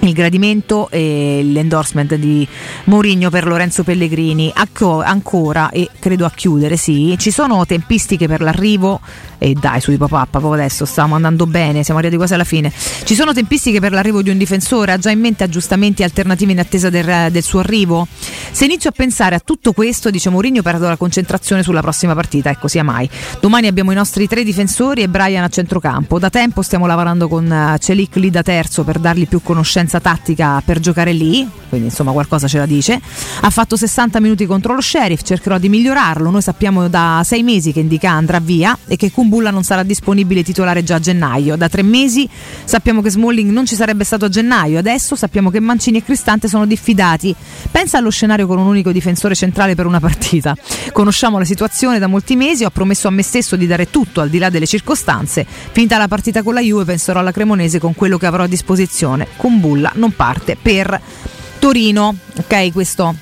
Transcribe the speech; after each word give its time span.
il 0.00 0.12
gradimento 0.12 0.88
e 0.90 1.40
l'endorsement 1.42 2.14
di 2.14 2.46
Mourinho 2.84 3.30
per 3.30 3.46
Lorenzo 3.46 3.82
Pellegrini. 3.82 4.50
Acco- 4.54 5.02
ancora 5.02 5.70
e 5.70 5.88
credo 5.98 6.24
a 6.24 6.30
chiudere 6.30 6.76
sì 6.76 7.16
ci 7.18 7.30
sono 7.30 7.64
tempistiche 7.66 8.28
per 8.28 8.40
l'arrivo 8.40 9.00
e 9.38 9.54
dai 9.54 9.80
su 9.80 9.96
pop 9.96 10.10
up 10.12 10.30
proprio 10.30 10.52
adesso 10.52 10.84
stiamo 10.84 11.14
andando 11.14 11.46
bene 11.46 11.82
siamo 11.82 11.98
arrivati 11.98 12.16
quasi 12.16 12.34
alla 12.34 12.44
fine. 12.44 12.72
Ci 12.72 13.14
sono 13.14 13.32
tempistiche 13.32 13.80
per 13.80 13.92
l'arrivo 13.92 14.22
di 14.22 14.30
un 14.30 14.38
difensore? 14.38 14.92
Ha 14.92 14.98
già 14.98 15.10
in 15.10 15.20
mente 15.20 15.44
aggiustamenti 15.44 16.02
alternativi 16.02 16.52
in 16.52 16.60
attesa 16.60 16.90
del, 16.90 17.30
del 17.30 17.42
suo 17.42 17.60
arrivo? 17.60 18.06
Se 18.50 18.64
inizio 18.64 18.90
a 18.90 18.92
pensare 18.92 19.34
a 19.34 19.40
tutto 19.40 19.72
questo 19.72 20.10
dice 20.10 20.30
Mourinho 20.30 20.62
perdo 20.62 20.88
la 20.88 20.96
concentrazione 20.96 21.62
sulla 21.62 21.80
prossima 21.80 22.14
partita 22.14 22.50
ecco 22.50 22.68
sia 22.68 22.84
mai. 22.84 23.08
Domani 23.40 23.66
abbiamo 23.66 23.92
i 23.92 23.94
nostri 23.94 24.26
tre 24.28 24.44
difensori 24.44 25.02
e 25.02 25.08
Brian 25.08 25.44
a 25.44 25.48
centrocampo. 25.48 26.18
Da 26.18 26.30
tempo 26.30 26.62
stiamo 26.62 26.86
lavorando 26.86 27.28
con 27.28 27.50
uh, 27.50 27.78
Celic 27.78 28.16
lì 28.16 28.30
da 28.30 28.42
terzo 28.42 28.84
per 28.84 28.98
dargli 28.98 29.26
più 29.26 29.42
conoscenza 29.42 29.87
tattica 29.88 30.62
per 30.64 30.78
giocare 30.78 31.12
lì, 31.12 31.48
quindi 31.68 31.88
insomma 31.88 32.12
qualcosa 32.12 32.46
ce 32.46 32.58
la 32.58 32.66
dice. 32.66 33.00
Ha 33.40 33.50
fatto 33.50 33.76
60 33.76 34.20
minuti 34.20 34.44
contro 34.44 34.74
lo 34.74 34.80
sheriff, 34.80 35.22
cercherò 35.22 35.58
di 35.58 35.68
migliorarlo. 35.68 36.30
Noi 36.30 36.42
sappiamo 36.42 36.88
da 36.88 37.22
sei 37.24 37.42
mesi 37.42 37.72
che 37.72 37.80
Indica 37.80 38.10
andrà 38.10 38.40
via 38.40 38.76
e 38.86 38.96
che 38.96 39.10
Kumbulla 39.10 39.50
non 39.50 39.62
sarà 39.62 39.82
disponibile 39.82 40.42
titolare 40.42 40.82
già 40.84 40.96
a 40.96 41.00
gennaio. 41.00 41.56
Da 41.56 41.68
tre 41.68 41.82
mesi 41.82 42.28
sappiamo 42.64 43.00
che 43.00 43.10
Smalling 43.10 43.50
non 43.50 43.64
ci 43.64 43.74
sarebbe 43.74 44.04
stato 44.04 44.26
a 44.26 44.28
gennaio, 44.28 44.78
adesso 44.78 45.16
sappiamo 45.16 45.50
che 45.50 45.60
Mancini 45.60 45.98
e 45.98 46.04
Cristante 46.04 46.48
sono 46.48 46.66
diffidati. 46.66 47.34
Pensa 47.70 47.98
allo 47.98 48.10
scenario 48.10 48.46
con 48.46 48.58
un 48.58 48.66
unico 48.66 48.92
difensore 48.92 49.34
centrale 49.34 49.74
per 49.74 49.86
una 49.86 50.00
partita. 50.00 50.54
Conosciamo 50.92 51.38
la 51.38 51.44
situazione 51.44 51.98
da 51.98 52.06
molti 52.06 52.36
mesi, 52.36 52.64
ho 52.64 52.70
promesso 52.70 53.08
a 53.08 53.10
me 53.10 53.22
stesso 53.22 53.56
di 53.56 53.66
dare 53.66 53.90
tutto 53.90 54.20
al 54.20 54.28
di 54.28 54.38
là 54.38 54.50
delle 54.50 54.66
circostanze. 54.66 55.46
Finita 55.72 55.96
la 55.96 56.08
partita 56.08 56.42
con 56.42 56.54
la 56.54 56.60
Juve 56.60 56.84
penserò 56.84 57.20
alla 57.20 57.32
Cremonese 57.32 57.78
con 57.78 57.94
quello 57.94 58.18
che 58.18 58.26
avrò 58.26 58.42
a 58.42 58.46
disposizione. 58.48 59.28
Kumbulla 59.36 59.77
non 59.94 60.12
parte 60.14 60.56
per 60.60 61.00
Torino. 61.58 62.16
Ok, 62.36 62.72
questo 62.72 63.14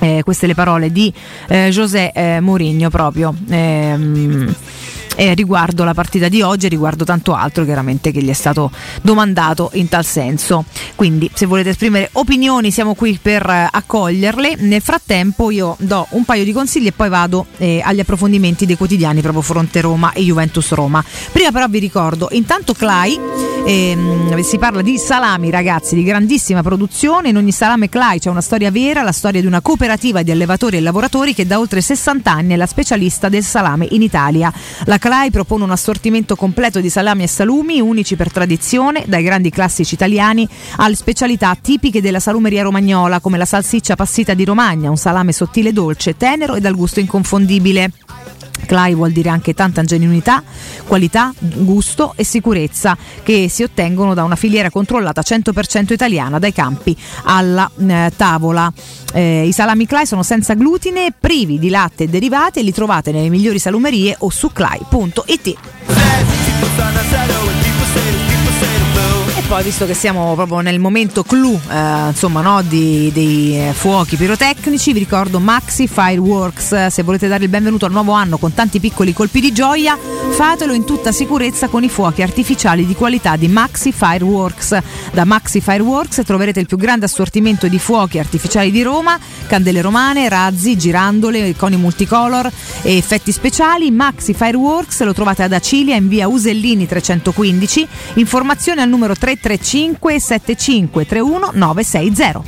eh, 0.00 0.22
queste 0.22 0.46
le 0.46 0.54
parole 0.54 0.92
di 0.92 1.12
eh, 1.48 1.68
José 1.70 2.12
eh, 2.12 2.40
Mourinho 2.40 2.88
proprio. 2.90 3.34
Ehm, 3.48 4.54
eh, 5.18 5.34
riguardo 5.34 5.82
la 5.82 5.94
partita 5.94 6.28
di 6.28 6.42
oggi 6.42 6.66
e 6.66 6.68
riguardo 6.68 7.02
tanto 7.02 7.34
altro 7.34 7.64
chiaramente 7.64 8.12
che 8.12 8.22
gli 8.22 8.28
è 8.28 8.34
stato 8.34 8.70
domandato 9.02 9.70
in 9.74 9.88
tal 9.88 10.04
senso. 10.04 10.64
Quindi 10.94 11.28
se 11.34 11.46
volete 11.46 11.70
esprimere 11.70 12.08
opinioni 12.12 12.70
siamo 12.70 12.94
qui 12.94 13.18
per 13.20 13.44
eh, 13.44 13.68
accoglierle. 13.68 14.56
Nel 14.60 14.80
frattempo 14.80 15.50
io 15.50 15.76
do 15.80 16.06
un 16.10 16.24
paio 16.24 16.44
di 16.44 16.52
consigli 16.52 16.86
e 16.86 16.92
poi 16.92 17.08
vado 17.08 17.46
eh, 17.56 17.80
agli 17.82 17.98
approfondimenti 17.98 18.64
dei 18.64 18.76
quotidiani 18.76 19.20
proprio 19.20 19.42
Fronte 19.42 19.80
Roma 19.80 20.12
e 20.12 20.22
Juventus 20.22 20.70
Roma. 20.70 21.04
Prima 21.32 21.50
però 21.50 21.66
vi 21.66 21.80
ricordo, 21.80 22.28
intanto 22.30 22.72
Clay 22.72 23.18
ehm, 23.66 24.40
si 24.40 24.58
parla 24.58 24.82
di 24.82 24.98
salami 24.98 25.50
ragazzi 25.50 25.96
di 25.96 26.04
grandissima 26.04 26.62
produzione, 26.62 27.30
in 27.30 27.36
ogni 27.36 27.52
salame 27.52 27.88
Clay 27.88 28.20
c'è 28.20 28.30
una 28.30 28.40
storia 28.40 28.70
vera, 28.70 29.02
la 29.02 29.12
storia 29.12 29.40
di 29.40 29.46
una 29.46 29.60
cooperativa 29.60 30.22
di 30.22 30.30
allevatori 30.30 30.76
e 30.76 30.80
lavoratori 30.80 31.34
che 31.34 31.46
da 31.46 31.58
oltre 31.58 31.80
60 31.80 32.30
anni 32.30 32.52
è 32.52 32.56
la 32.56 32.66
specialista 32.66 33.28
del 33.28 33.42
salame 33.42 33.88
in 33.90 34.02
Italia. 34.02 34.52
La 34.84 34.98
Clay 35.08 35.30
propone 35.30 35.64
un 35.64 35.70
assortimento 35.70 36.36
completo 36.36 36.82
di 36.82 36.90
salami 36.90 37.22
e 37.22 37.28
salumi, 37.28 37.80
unici 37.80 38.14
per 38.14 38.30
tradizione, 38.30 39.04
dai 39.06 39.22
grandi 39.22 39.48
classici 39.48 39.94
italiani 39.94 40.46
alle 40.76 40.96
specialità 40.96 41.56
tipiche 41.58 42.02
della 42.02 42.20
salumeria 42.20 42.62
romagnola, 42.62 43.18
come 43.18 43.38
la 43.38 43.46
salsiccia 43.46 43.96
passita 43.96 44.34
di 44.34 44.44
Romagna, 44.44 44.90
un 44.90 44.98
salame 44.98 45.32
sottile 45.32 45.70
e 45.70 45.72
dolce, 45.72 46.18
tenero 46.18 46.56
e 46.56 46.60
dal 46.60 46.74
gusto 46.74 47.00
inconfondibile. 47.00 47.90
Clay 48.66 48.94
vuol 48.94 49.12
dire 49.12 49.28
anche 49.28 49.54
tanta 49.54 49.82
genuinità, 49.82 50.42
qualità, 50.86 51.32
gusto 51.38 52.12
e 52.16 52.24
sicurezza 52.24 52.96
che 53.22 53.48
si 53.48 53.62
ottengono 53.62 54.14
da 54.14 54.24
una 54.24 54.36
filiera 54.36 54.70
controllata 54.70 55.22
100% 55.22 55.92
italiana 55.92 56.38
dai 56.38 56.52
campi 56.52 56.96
alla 57.24 57.70
eh, 57.78 58.12
tavola. 58.16 58.72
Eh, 59.12 59.46
I 59.46 59.52
salami 59.52 59.86
Clay 59.86 60.06
sono 60.06 60.22
senza 60.22 60.54
glutine, 60.54 61.14
privi 61.18 61.58
di 61.58 61.70
latte 61.70 62.04
e 62.04 62.08
derivati 62.08 62.60
e 62.60 62.62
li 62.62 62.72
trovate 62.72 63.12
nelle 63.12 63.28
migliori 63.28 63.58
salumerie 63.58 64.14
o 64.18 64.30
su 64.30 64.52
clay.it. 64.52 65.56
Poi, 69.48 69.62
visto 69.62 69.86
che 69.86 69.94
siamo 69.94 70.34
proprio 70.34 70.60
nel 70.60 70.78
momento 70.78 71.22
clou 71.22 71.58
eh, 71.70 72.08
insomma, 72.08 72.42
no, 72.42 72.60
di, 72.60 73.10
dei 73.14 73.68
eh, 73.68 73.72
fuochi 73.72 74.16
pirotecnici, 74.16 74.92
vi 74.92 74.98
ricordo 74.98 75.40
Maxi 75.40 75.88
Fireworks. 75.88 76.88
Se 76.88 77.02
volete 77.02 77.28
dare 77.28 77.44
il 77.44 77.48
benvenuto 77.48 77.86
al 77.86 77.92
nuovo 77.92 78.12
anno 78.12 78.36
con 78.36 78.52
tanti 78.52 78.78
piccoli 78.78 79.14
colpi 79.14 79.40
di 79.40 79.50
gioia, 79.50 79.96
fatelo 79.96 80.74
in 80.74 80.84
tutta 80.84 81.12
sicurezza 81.12 81.68
con 81.68 81.82
i 81.82 81.88
fuochi 81.88 82.20
artificiali 82.20 82.84
di 82.84 82.94
qualità 82.94 83.36
di 83.36 83.48
Maxi 83.48 83.90
Fireworks. 83.90 84.78
Da 85.12 85.24
Maxi 85.24 85.62
Fireworks 85.62 86.20
troverete 86.26 86.60
il 86.60 86.66
più 86.66 86.76
grande 86.76 87.06
assortimento 87.06 87.68
di 87.68 87.78
fuochi 87.78 88.18
artificiali 88.18 88.70
di 88.70 88.82
Roma, 88.82 89.18
candele 89.46 89.80
romane, 89.80 90.28
razzi, 90.28 90.76
girandole, 90.76 91.56
coni 91.56 91.76
multicolor 91.76 92.50
e 92.82 92.98
effetti 92.98 93.32
speciali. 93.32 93.90
Maxi 93.90 94.34
Fireworks 94.34 95.02
lo 95.04 95.14
trovate 95.14 95.42
ad 95.42 95.54
Acilia 95.54 95.96
in 95.96 96.06
via 96.06 96.28
Usellini 96.28 96.86
315. 96.86 97.88
Informazioni 98.14 98.82
al 98.82 98.90
numero 98.90 99.14
335 99.40 100.20
7531 100.20 101.50
960. 101.54 102.42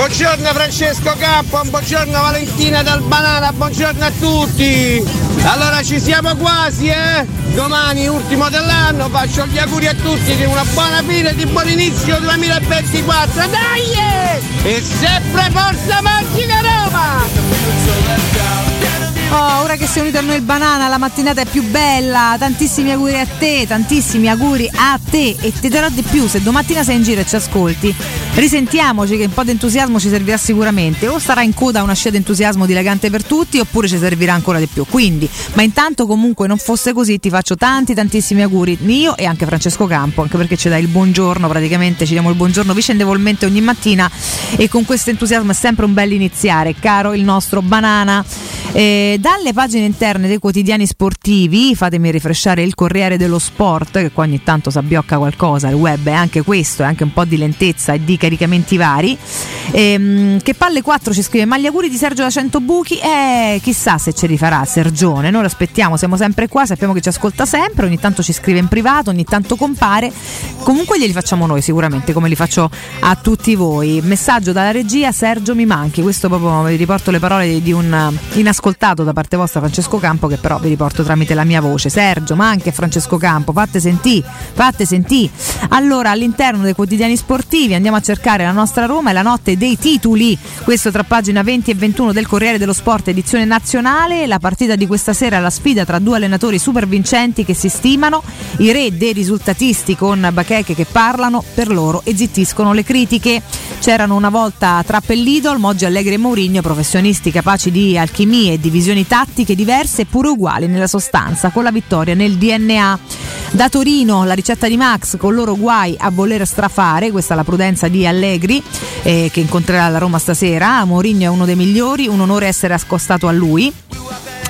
buongiorno 0.00 0.52
Francesco 0.52 1.14
Campo, 1.18 1.60
buongiorno 1.64 2.20
Valentina 2.20 2.82
dal 2.82 3.02
Banana, 3.02 3.52
buongiorno 3.52 4.04
a 4.04 4.10
tutti. 4.18 5.02
Allora 5.44 5.82
ci 5.82 6.00
siamo 6.00 6.34
quasi, 6.36 6.88
eh? 6.88 7.26
Domani, 7.54 8.06
ultimo 8.06 8.48
dell'anno, 8.48 9.08
faccio 9.08 9.46
gli 9.46 9.58
auguri 9.58 9.86
a 9.86 9.94
tutti 9.94 10.36
di 10.36 10.44
una 10.44 10.64
buona 10.72 11.02
fine, 11.06 11.34
di 11.34 11.46
buon 11.46 11.68
inizio 11.68 12.18
2024. 12.18 13.48
Dai! 13.48 14.40
E 14.62 14.82
sempre 14.82 15.50
forza 15.50 16.00
Macchina 16.02 16.60
Roma! 16.60 18.79
Oh, 19.32 19.62
ora 19.62 19.76
che 19.76 19.86
sei 19.86 20.02
unito 20.02 20.18
a 20.18 20.22
noi 20.22 20.34
il 20.34 20.42
banana, 20.42 20.88
la 20.88 20.98
mattinata 20.98 21.42
è 21.42 21.46
più 21.46 21.62
bella. 21.62 22.34
Tantissimi 22.36 22.90
auguri 22.90 23.16
a 23.16 23.26
te, 23.38 23.64
tantissimi 23.64 24.28
auguri 24.28 24.68
a 24.74 24.98
te. 25.08 25.36
E 25.40 25.52
ti 25.52 25.68
darò 25.68 25.88
di 25.88 26.02
più, 26.02 26.26
se 26.26 26.42
domattina 26.42 26.82
sei 26.82 26.96
in 26.96 27.04
giro 27.04 27.20
e 27.20 27.26
ci 27.26 27.36
ascolti, 27.36 27.94
risentiamoci 28.34 29.16
che 29.16 29.26
un 29.26 29.32
po' 29.32 29.44
di 29.44 29.52
entusiasmo 29.52 30.00
ci 30.00 30.08
servirà 30.08 30.36
sicuramente. 30.36 31.06
O 31.06 31.20
sarà 31.20 31.42
in 31.42 31.54
coda 31.54 31.84
una 31.84 31.94
scia 31.94 32.10
di 32.10 32.16
entusiasmo 32.16 32.66
dilagante 32.66 33.08
per 33.08 33.22
tutti, 33.22 33.60
oppure 33.60 33.86
ci 33.86 33.98
servirà 33.98 34.34
ancora 34.34 34.58
di 34.58 34.66
più. 34.66 34.84
Quindi, 34.84 35.30
ma 35.52 35.62
intanto 35.62 36.06
comunque 36.06 36.48
non 36.48 36.58
fosse 36.58 36.92
così, 36.92 37.20
ti 37.20 37.30
faccio 37.30 37.54
tanti 37.54 37.94
tantissimi 37.94 38.42
auguri, 38.42 38.78
io 38.86 39.16
e 39.16 39.26
anche 39.26 39.46
Francesco 39.46 39.86
Campo, 39.86 40.22
anche 40.22 40.36
perché 40.38 40.56
ci 40.56 40.68
dai 40.68 40.80
il 40.82 40.88
buongiorno, 40.88 41.46
praticamente 41.46 42.04
ci 42.04 42.14
diamo 42.14 42.30
il 42.30 42.36
buongiorno 42.36 42.74
vicendevolmente 42.74 43.46
ogni 43.46 43.60
mattina 43.60 44.10
e 44.56 44.68
con 44.68 44.84
questo 44.84 45.10
entusiasmo 45.10 45.52
è 45.52 45.54
sempre 45.54 45.84
un 45.84 45.94
bel 45.94 46.10
iniziare, 46.10 46.74
caro 46.74 47.14
il 47.14 47.22
nostro 47.22 47.62
banana. 47.62 48.24
Eh, 48.72 49.18
dalle 49.20 49.52
pagine 49.52 49.84
interne 49.84 50.28
dei 50.28 50.38
quotidiani 50.38 50.86
sportivi, 50.86 51.76
fatemi 51.76 52.10
rifresciare 52.10 52.62
il 52.62 52.74
Corriere 52.74 53.18
dello 53.18 53.38
Sport, 53.38 53.98
che 53.98 54.10
qua 54.10 54.24
ogni 54.24 54.42
tanto 54.42 54.70
s'abbiocca 54.70 55.18
qualcosa, 55.18 55.68
il 55.68 55.74
web 55.74 56.06
è 56.06 56.12
anche 56.12 56.40
questo, 56.42 56.82
è 56.82 56.86
anche 56.86 57.04
un 57.04 57.12
po' 57.12 57.26
di 57.26 57.36
lentezza 57.36 57.92
e 57.92 58.02
di 58.02 58.16
caricamenti 58.16 58.78
vari. 58.78 59.16
Ehm, 59.72 60.40
che 60.40 60.54
palle 60.54 60.80
4 60.80 61.12
ci 61.12 61.22
scrive: 61.22 61.44
Ma 61.44 61.58
gli 61.58 61.66
auguri 61.66 61.90
di 61.90 61.96
Sergio 61.96 62.22
da 62.22 62.30
100 62.30 62.60
buchi? 62.60 62.98
Eh, 62.98 63.60
chissà 63.62 63.98
se 63.98 64.14
ce 64.14 64.26
li 64.26 64.38
farà 64.38 64.64
Sergione. 64.64 65.30
Noi 65.30 65.42
lo 65.42 65.46
aspettiamo, 65.46 65.98
siamo 65.98 66.16
sempre 66.16 66.48
qua, 66.48 66.64
sappiamo 66.64 66.94
che 66.94 67.02
ci 67.02 67.10
ascolta 67.10 67.44
sempre, 67.44 67.84
ogni 67.84 67.98
tanto 67.98 68.22
ci 68.22 68.32
scrive 68.32 68.58
in 68.58 68.68
privato, 68.68 69.10
ogni 69.10 69.24
tanto 69.24 69.56
compare. 69.56 70.10
Comunque 70.62 70.98
glieli 70.98 71.12
facciamo 71.12 71.46
noi 71.46 71.60
sicuramente, 71.60 72.14
come 72.14 72.28
li 72.28 72.36
faccio 72.36 72.70
a 73.00 73.14
tutti 73.16 73.54
voi. 73.54 74.00
Messaggio 74.02 74.52
dalla 74.52 74.70
regia: 74.70 75.12
Sergio 75.12 75.54
mi 75.54 75.66
manchi. 75.66 76.00
Questo 76.00 76.28
proprio 76.28 76.62
vi 76.62 76.76
riporto 76.76 77.10
le 77.10 77.18
parole 77.18 77.60
di 77.60 77.72
un 77.72 78.16
inascoltato 78.32 79.04
da 79.10 79.12
parte 79.12 79.36
vostra 79.36 79.60
Francesco 79.60 79.98
Campo 79.98 80.28
che 80.28 80.36
però 80.36 80.58
vi 80.58 80.68
riporto 80.68 81.02
tramite 81.02 81.34
la 81.34 81.44
mia 81.44 81.60
voce. 81.60 81.88
Sergio, 81.88 82.36
ma 82.36 82.48
anche 82.48 82.72
Francesco 82.72 83.16
Campo, 83.16 83.52
fate 83.52 83.80
sentì, 83.80 84.22
fate 84.52 84.86
sentì. 84.86 85.28
Allora, 85.70 86.10
all'interno 86.10 86.62
dei 86.62 86.74
quotidiani 86.74 87.16
sportivi 87.16 87.74
andiamo 87.74 87.96
a 87.96 88.00
cercare 88.00 88.44
la 88.44 88.52
nostra 88.52 88.86
Roma 88.86 89.10
e 89.10 89.12
la 89.12 89.22
notte 89.22 89.56
dei 89.56 89.76
titoli. 89.76 90.38
Questo 90.62 90.90
tra 90.90 91.02
pagina 91.02 91.42
20 91.42 91.70
e 91.72 91.74
21 91.74 92.12
del 92.12 92.26
Corriere 92.26 92.58
dello 92.58 92.72
Sport 92.72 93.08
edizione 93.08 93.44
nazionale. 93.44 94.26
La 94.26 94.38
partita 94.38 94.76
di 94.76 94.86
questa 94.86 95.12
sera 95.12 95.38
è 95.38 95.40
la 95.40 95.50
sfida 95.50 95.84
tra 95.84 95.98
due 95.98 96.16
allenatori 96.16 96.58
super 96.58 96.86
vincenti 96.86 97.44
che 97.44 97.54
si 97.54 97.68
stimano, 97.68 98.22
i 98.58 98.70
re 98.72 98.96
dei 98.96 99.12
risultatisti 99.12 99.96
con 99.96 100.28
bacheche 100.32 100.74
che 100.74 100.86
parlano 100.90 101.42
per 101.54 101.68
loro 101.68 102.02
e 102.04 102.16
zittiscono 102.16 102.72
le 102.72 102.84
critiche. 102.84 103.42
C'erano 103.80 104.14
una 104.14 104.28
volta 104.28 104.82
Trappell 104.86 105.20
Lidl, 105.22 105.58
oggi 105.62 105.86
Allegri 105.86 106.14
e 106.14 106.18
Mourinho, 106.18 106.60
professionisti 106.60 107.30
capaci 107.30 107.70
di 107.70 107.96
alchimie 107.96 108.52
e 108.52 108.60
divisioni 108.60 108.99
tattiche 109.06 109.54
diverse 109.54 110.02
eppure 110.02 110.28
uguali 110.28 110.66
nella 110.66 110.86
sostanza, 110.86 111.50
con 111.50 111.62
la 111.62 111.70
vittoria 111.70 112.14
nel 112.14 112.36
DNA. 112.36 112.98
Da 113.52 113.68
Torino 113.68 114.24
la 114.24 114.34
ricetta 114.34 114.68
di 114.68 114.76
Max 114.76 115.16
con 115.16 115.34
loro 115.34 115.56
guai 115.56 115.96
a 115.98 116.10
voler 116.10 116.46
strafare, 116.46 117.10
questa 117.10 117.34
è 117.34 117.36
la 117.36 117.44
prudenza 117.44 117.88
di 117.88 118.06
Allegri 118.06 118.62
eh, 119.02 119.28
che 119.32 119.40
incontrerà 119.40 119.88
la 119.88 119.98
Roma 119.98 120.18
stasera. 120.18 120.84
Mourinho 120.84 121.24
è 121.24 121.26
uno 121.26 121.44
dei 121.44 121.56
migliori, 121.56 122.06
un 122.06 122.20
onore 122.20 122.46
essere 122.46 122.74
accostato 122.74 123.26
a 123.26 123.32
lui. 123.32 123.72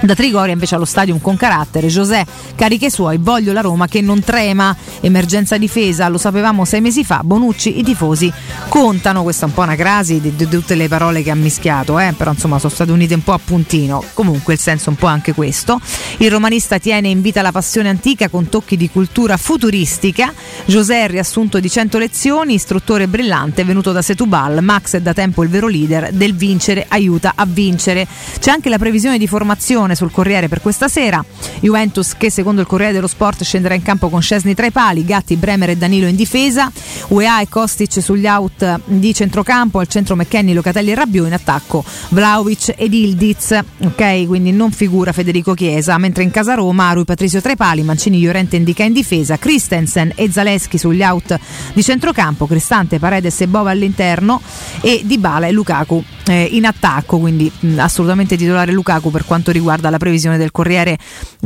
Da 0.02 0.14
Trigoria 0.14 0.54
invece 0.54 0.76
allo 0.76 0.86
stadium 0.86 1.20
con 1.20 1.36
carattere, 1.36 1.88
José 1.88 2.24
cariche 2.54 2.88
suoi, 2.88 3.18
voglio 3.18 3.52
la 3.52 3.60
Roma 3.60 3.86
che 3.86 4.00
non 4.00 4.20
trema, 4.20 4.74
emergenza 5.00 5.58
difesa, 5.58 6.08
lo 6.08 6.16
sapevamo 6.16 6.64
sei 6.64 6.80
mesi 6.80 7.04
fa, 7.04 7.20
Bonucci, 7.22 7.78
i 7.78 7.82
tifosi 7.82 8.32
contano, 8.68 9.22
questa 9.22 9.44
è 9.44 9.48
un 9.48 9.54
po' 9.54 9.60
una 9.60 9.76
crasi 9.76 10.18
di, 10.18 10.34
di 10.34 10.48
tutte 10.48 10.74
le 10.74 10.88
parole 10.88 11.22
che 11.22 11.30
ha 11.30 11.34
mischiato, 11.34 11.98
eh? 11.98 12.14
però 12.16 12.30
insomma 12.30 12.58
sono 12.58 12.72
state 12.72 12.90
unite 12.90 13.12
un 13.12 13.22
po' 13.22 13.34
a 13.34 13.40
puntino, 13.42 14.02
comunque 14.14 14.54
il 14.54 14.58
senso 14.58 14.86
è 14.86 14.88
un 14.90 14.96
po' 14.96 15.06
anche 15.06 15.34
questo. 15.34 15.78
Il 16.16 16.30
romanista 16.30 16.78
tiene 16.78 17.08
in 17.08 17.20
vita 17.20 17.42
la 17.42 17.52
passione 17.52 17.90
antica 17.90 18.30
con 18.30 18.48
tocchi 18.48 18.78
di 18.78 18.88
cultura 18.88 19.36
futuristica, 19.36 20.32
José 20.64 21.08
riassunto 21.08 21.60
di 21.60 21.68
100 21.68 21.98
lezioni, 21.98 22.54
istruttore 22.54 23.06
brillante 23.06 23.64
venuto 23.64 23.92
da 23.92 24.00
Setubal, 24.00 24.62
Max 24.62 24.96
è 24.96 25.00
da 25.02 25.12
tempo 25.12 25.42
il 25.42 25.50
vero 25.50 25.66
leader 25.66 26.10
del 26.12 26.34
vincere 26.34 26.86
aiuta 26.88 27.32
a 27.36 27.44
vincere. 27.46 28.06
C'è 28.38 28.50
anche 28.50 28.70
la 28.70 28.78
previsione 28.78 29.18
di 29.18 29.26
formazione 29.26 29.89
sul 29.94 30.10
Corriere 30.10 30.48
per 30.48 30.60
questa 30.60 30.88
sera. 30.88 31.24
Juventus 31.60 32.14
che 32.16 32.30
secondo 32.30 32.60
il 32.60 32.66
Corriere 32.66 32.92
dello 32.92 33.06
Sport 33.06 33.44
scenderà 33.44 33.74
in 33.74 33.82
campo 33.82 34.08
con 34.08 34.22
Scesni 34.22 34.54
tra 34.54 34.66
i 34.66 34.70
pali, 34.70 35.04
Gatti, 35.04 35.36
Bremer 35.36 35.70
e 35.70 35.76
Danilo 35.76 36.06
in 36.06 36.16
difesa, 36.16 36.70
UEA 37.08 37.40
e 37.40 37.48
Kostic 37.48 38.00
sugli 38.02 38.26
out 38.26 38.80
di 38.84 39.12
centrocampo, 39.14 39.78
al 39.78 39.88
centro 39.88 40.16
McKenny, 40.16 40.52
Locatelli 40.52 40.90
e 40.90 40.94
Rabiot 40.94 41.26
in 41.26 41.32
attacco, 41.32 41.84
Vlaovic 42.08 42.74
ed 42.76 42.92
Ildiz, 42.92 43.58
ok? 43.84 44.26
Quindi 44.26 44.52
non 44.52 44.70
figura 44.70 45.12
Federico 45.12 45.54
Chiesa, 45.54 45.98
mentre 45.98 46.22
in 46.22 46.30
casa 46.30 46.54
Roma 46.54 46.92
Rui 46.92 47.04
Patrizio 47.04 47.40
tra 47.40 47.52
i 47.52 47.56
pali, 47.56 47.82
Mancini, 47.82 48.20
Llorente 48.20 48.56
indica 48.56 48.82
in 48.84 48.92
difesa, 48.92 49.38
Christensen 49.38 50.12
e 50.14 50.30
Zaleschi 50.30 50.78
sugli 50.78 51.02
out 51.02 51.38
di 51.72 51.82
centrocampo, 51.82 52.46
Cristante, 52.46 52.98
Paredes 52.98 53.40
e 53.40 53.48
Bova 53.48 53.70
all'interno 53.70 54.40
e 54.80 55.02
Dybala 55.04 55.46
e 55.46 55.52
Lukaku 55.52 56.04
eh, 56.30 56.48
in 56.52 56.64
attacco, 56.64 57.18
quindi 57.18 57.50
mh, 57.58 57.78
assolutamente 57.78 58.36
titolare 58.36 58.70
Lukaku 58.70 59.10
per 59.10 59.24
quanto 59.24 59.50
riguarda 59.50 59.90
la 59.90 59.98
previsione 59.98 60.38
del 60.38 60.52
Corriere 60.52 60.96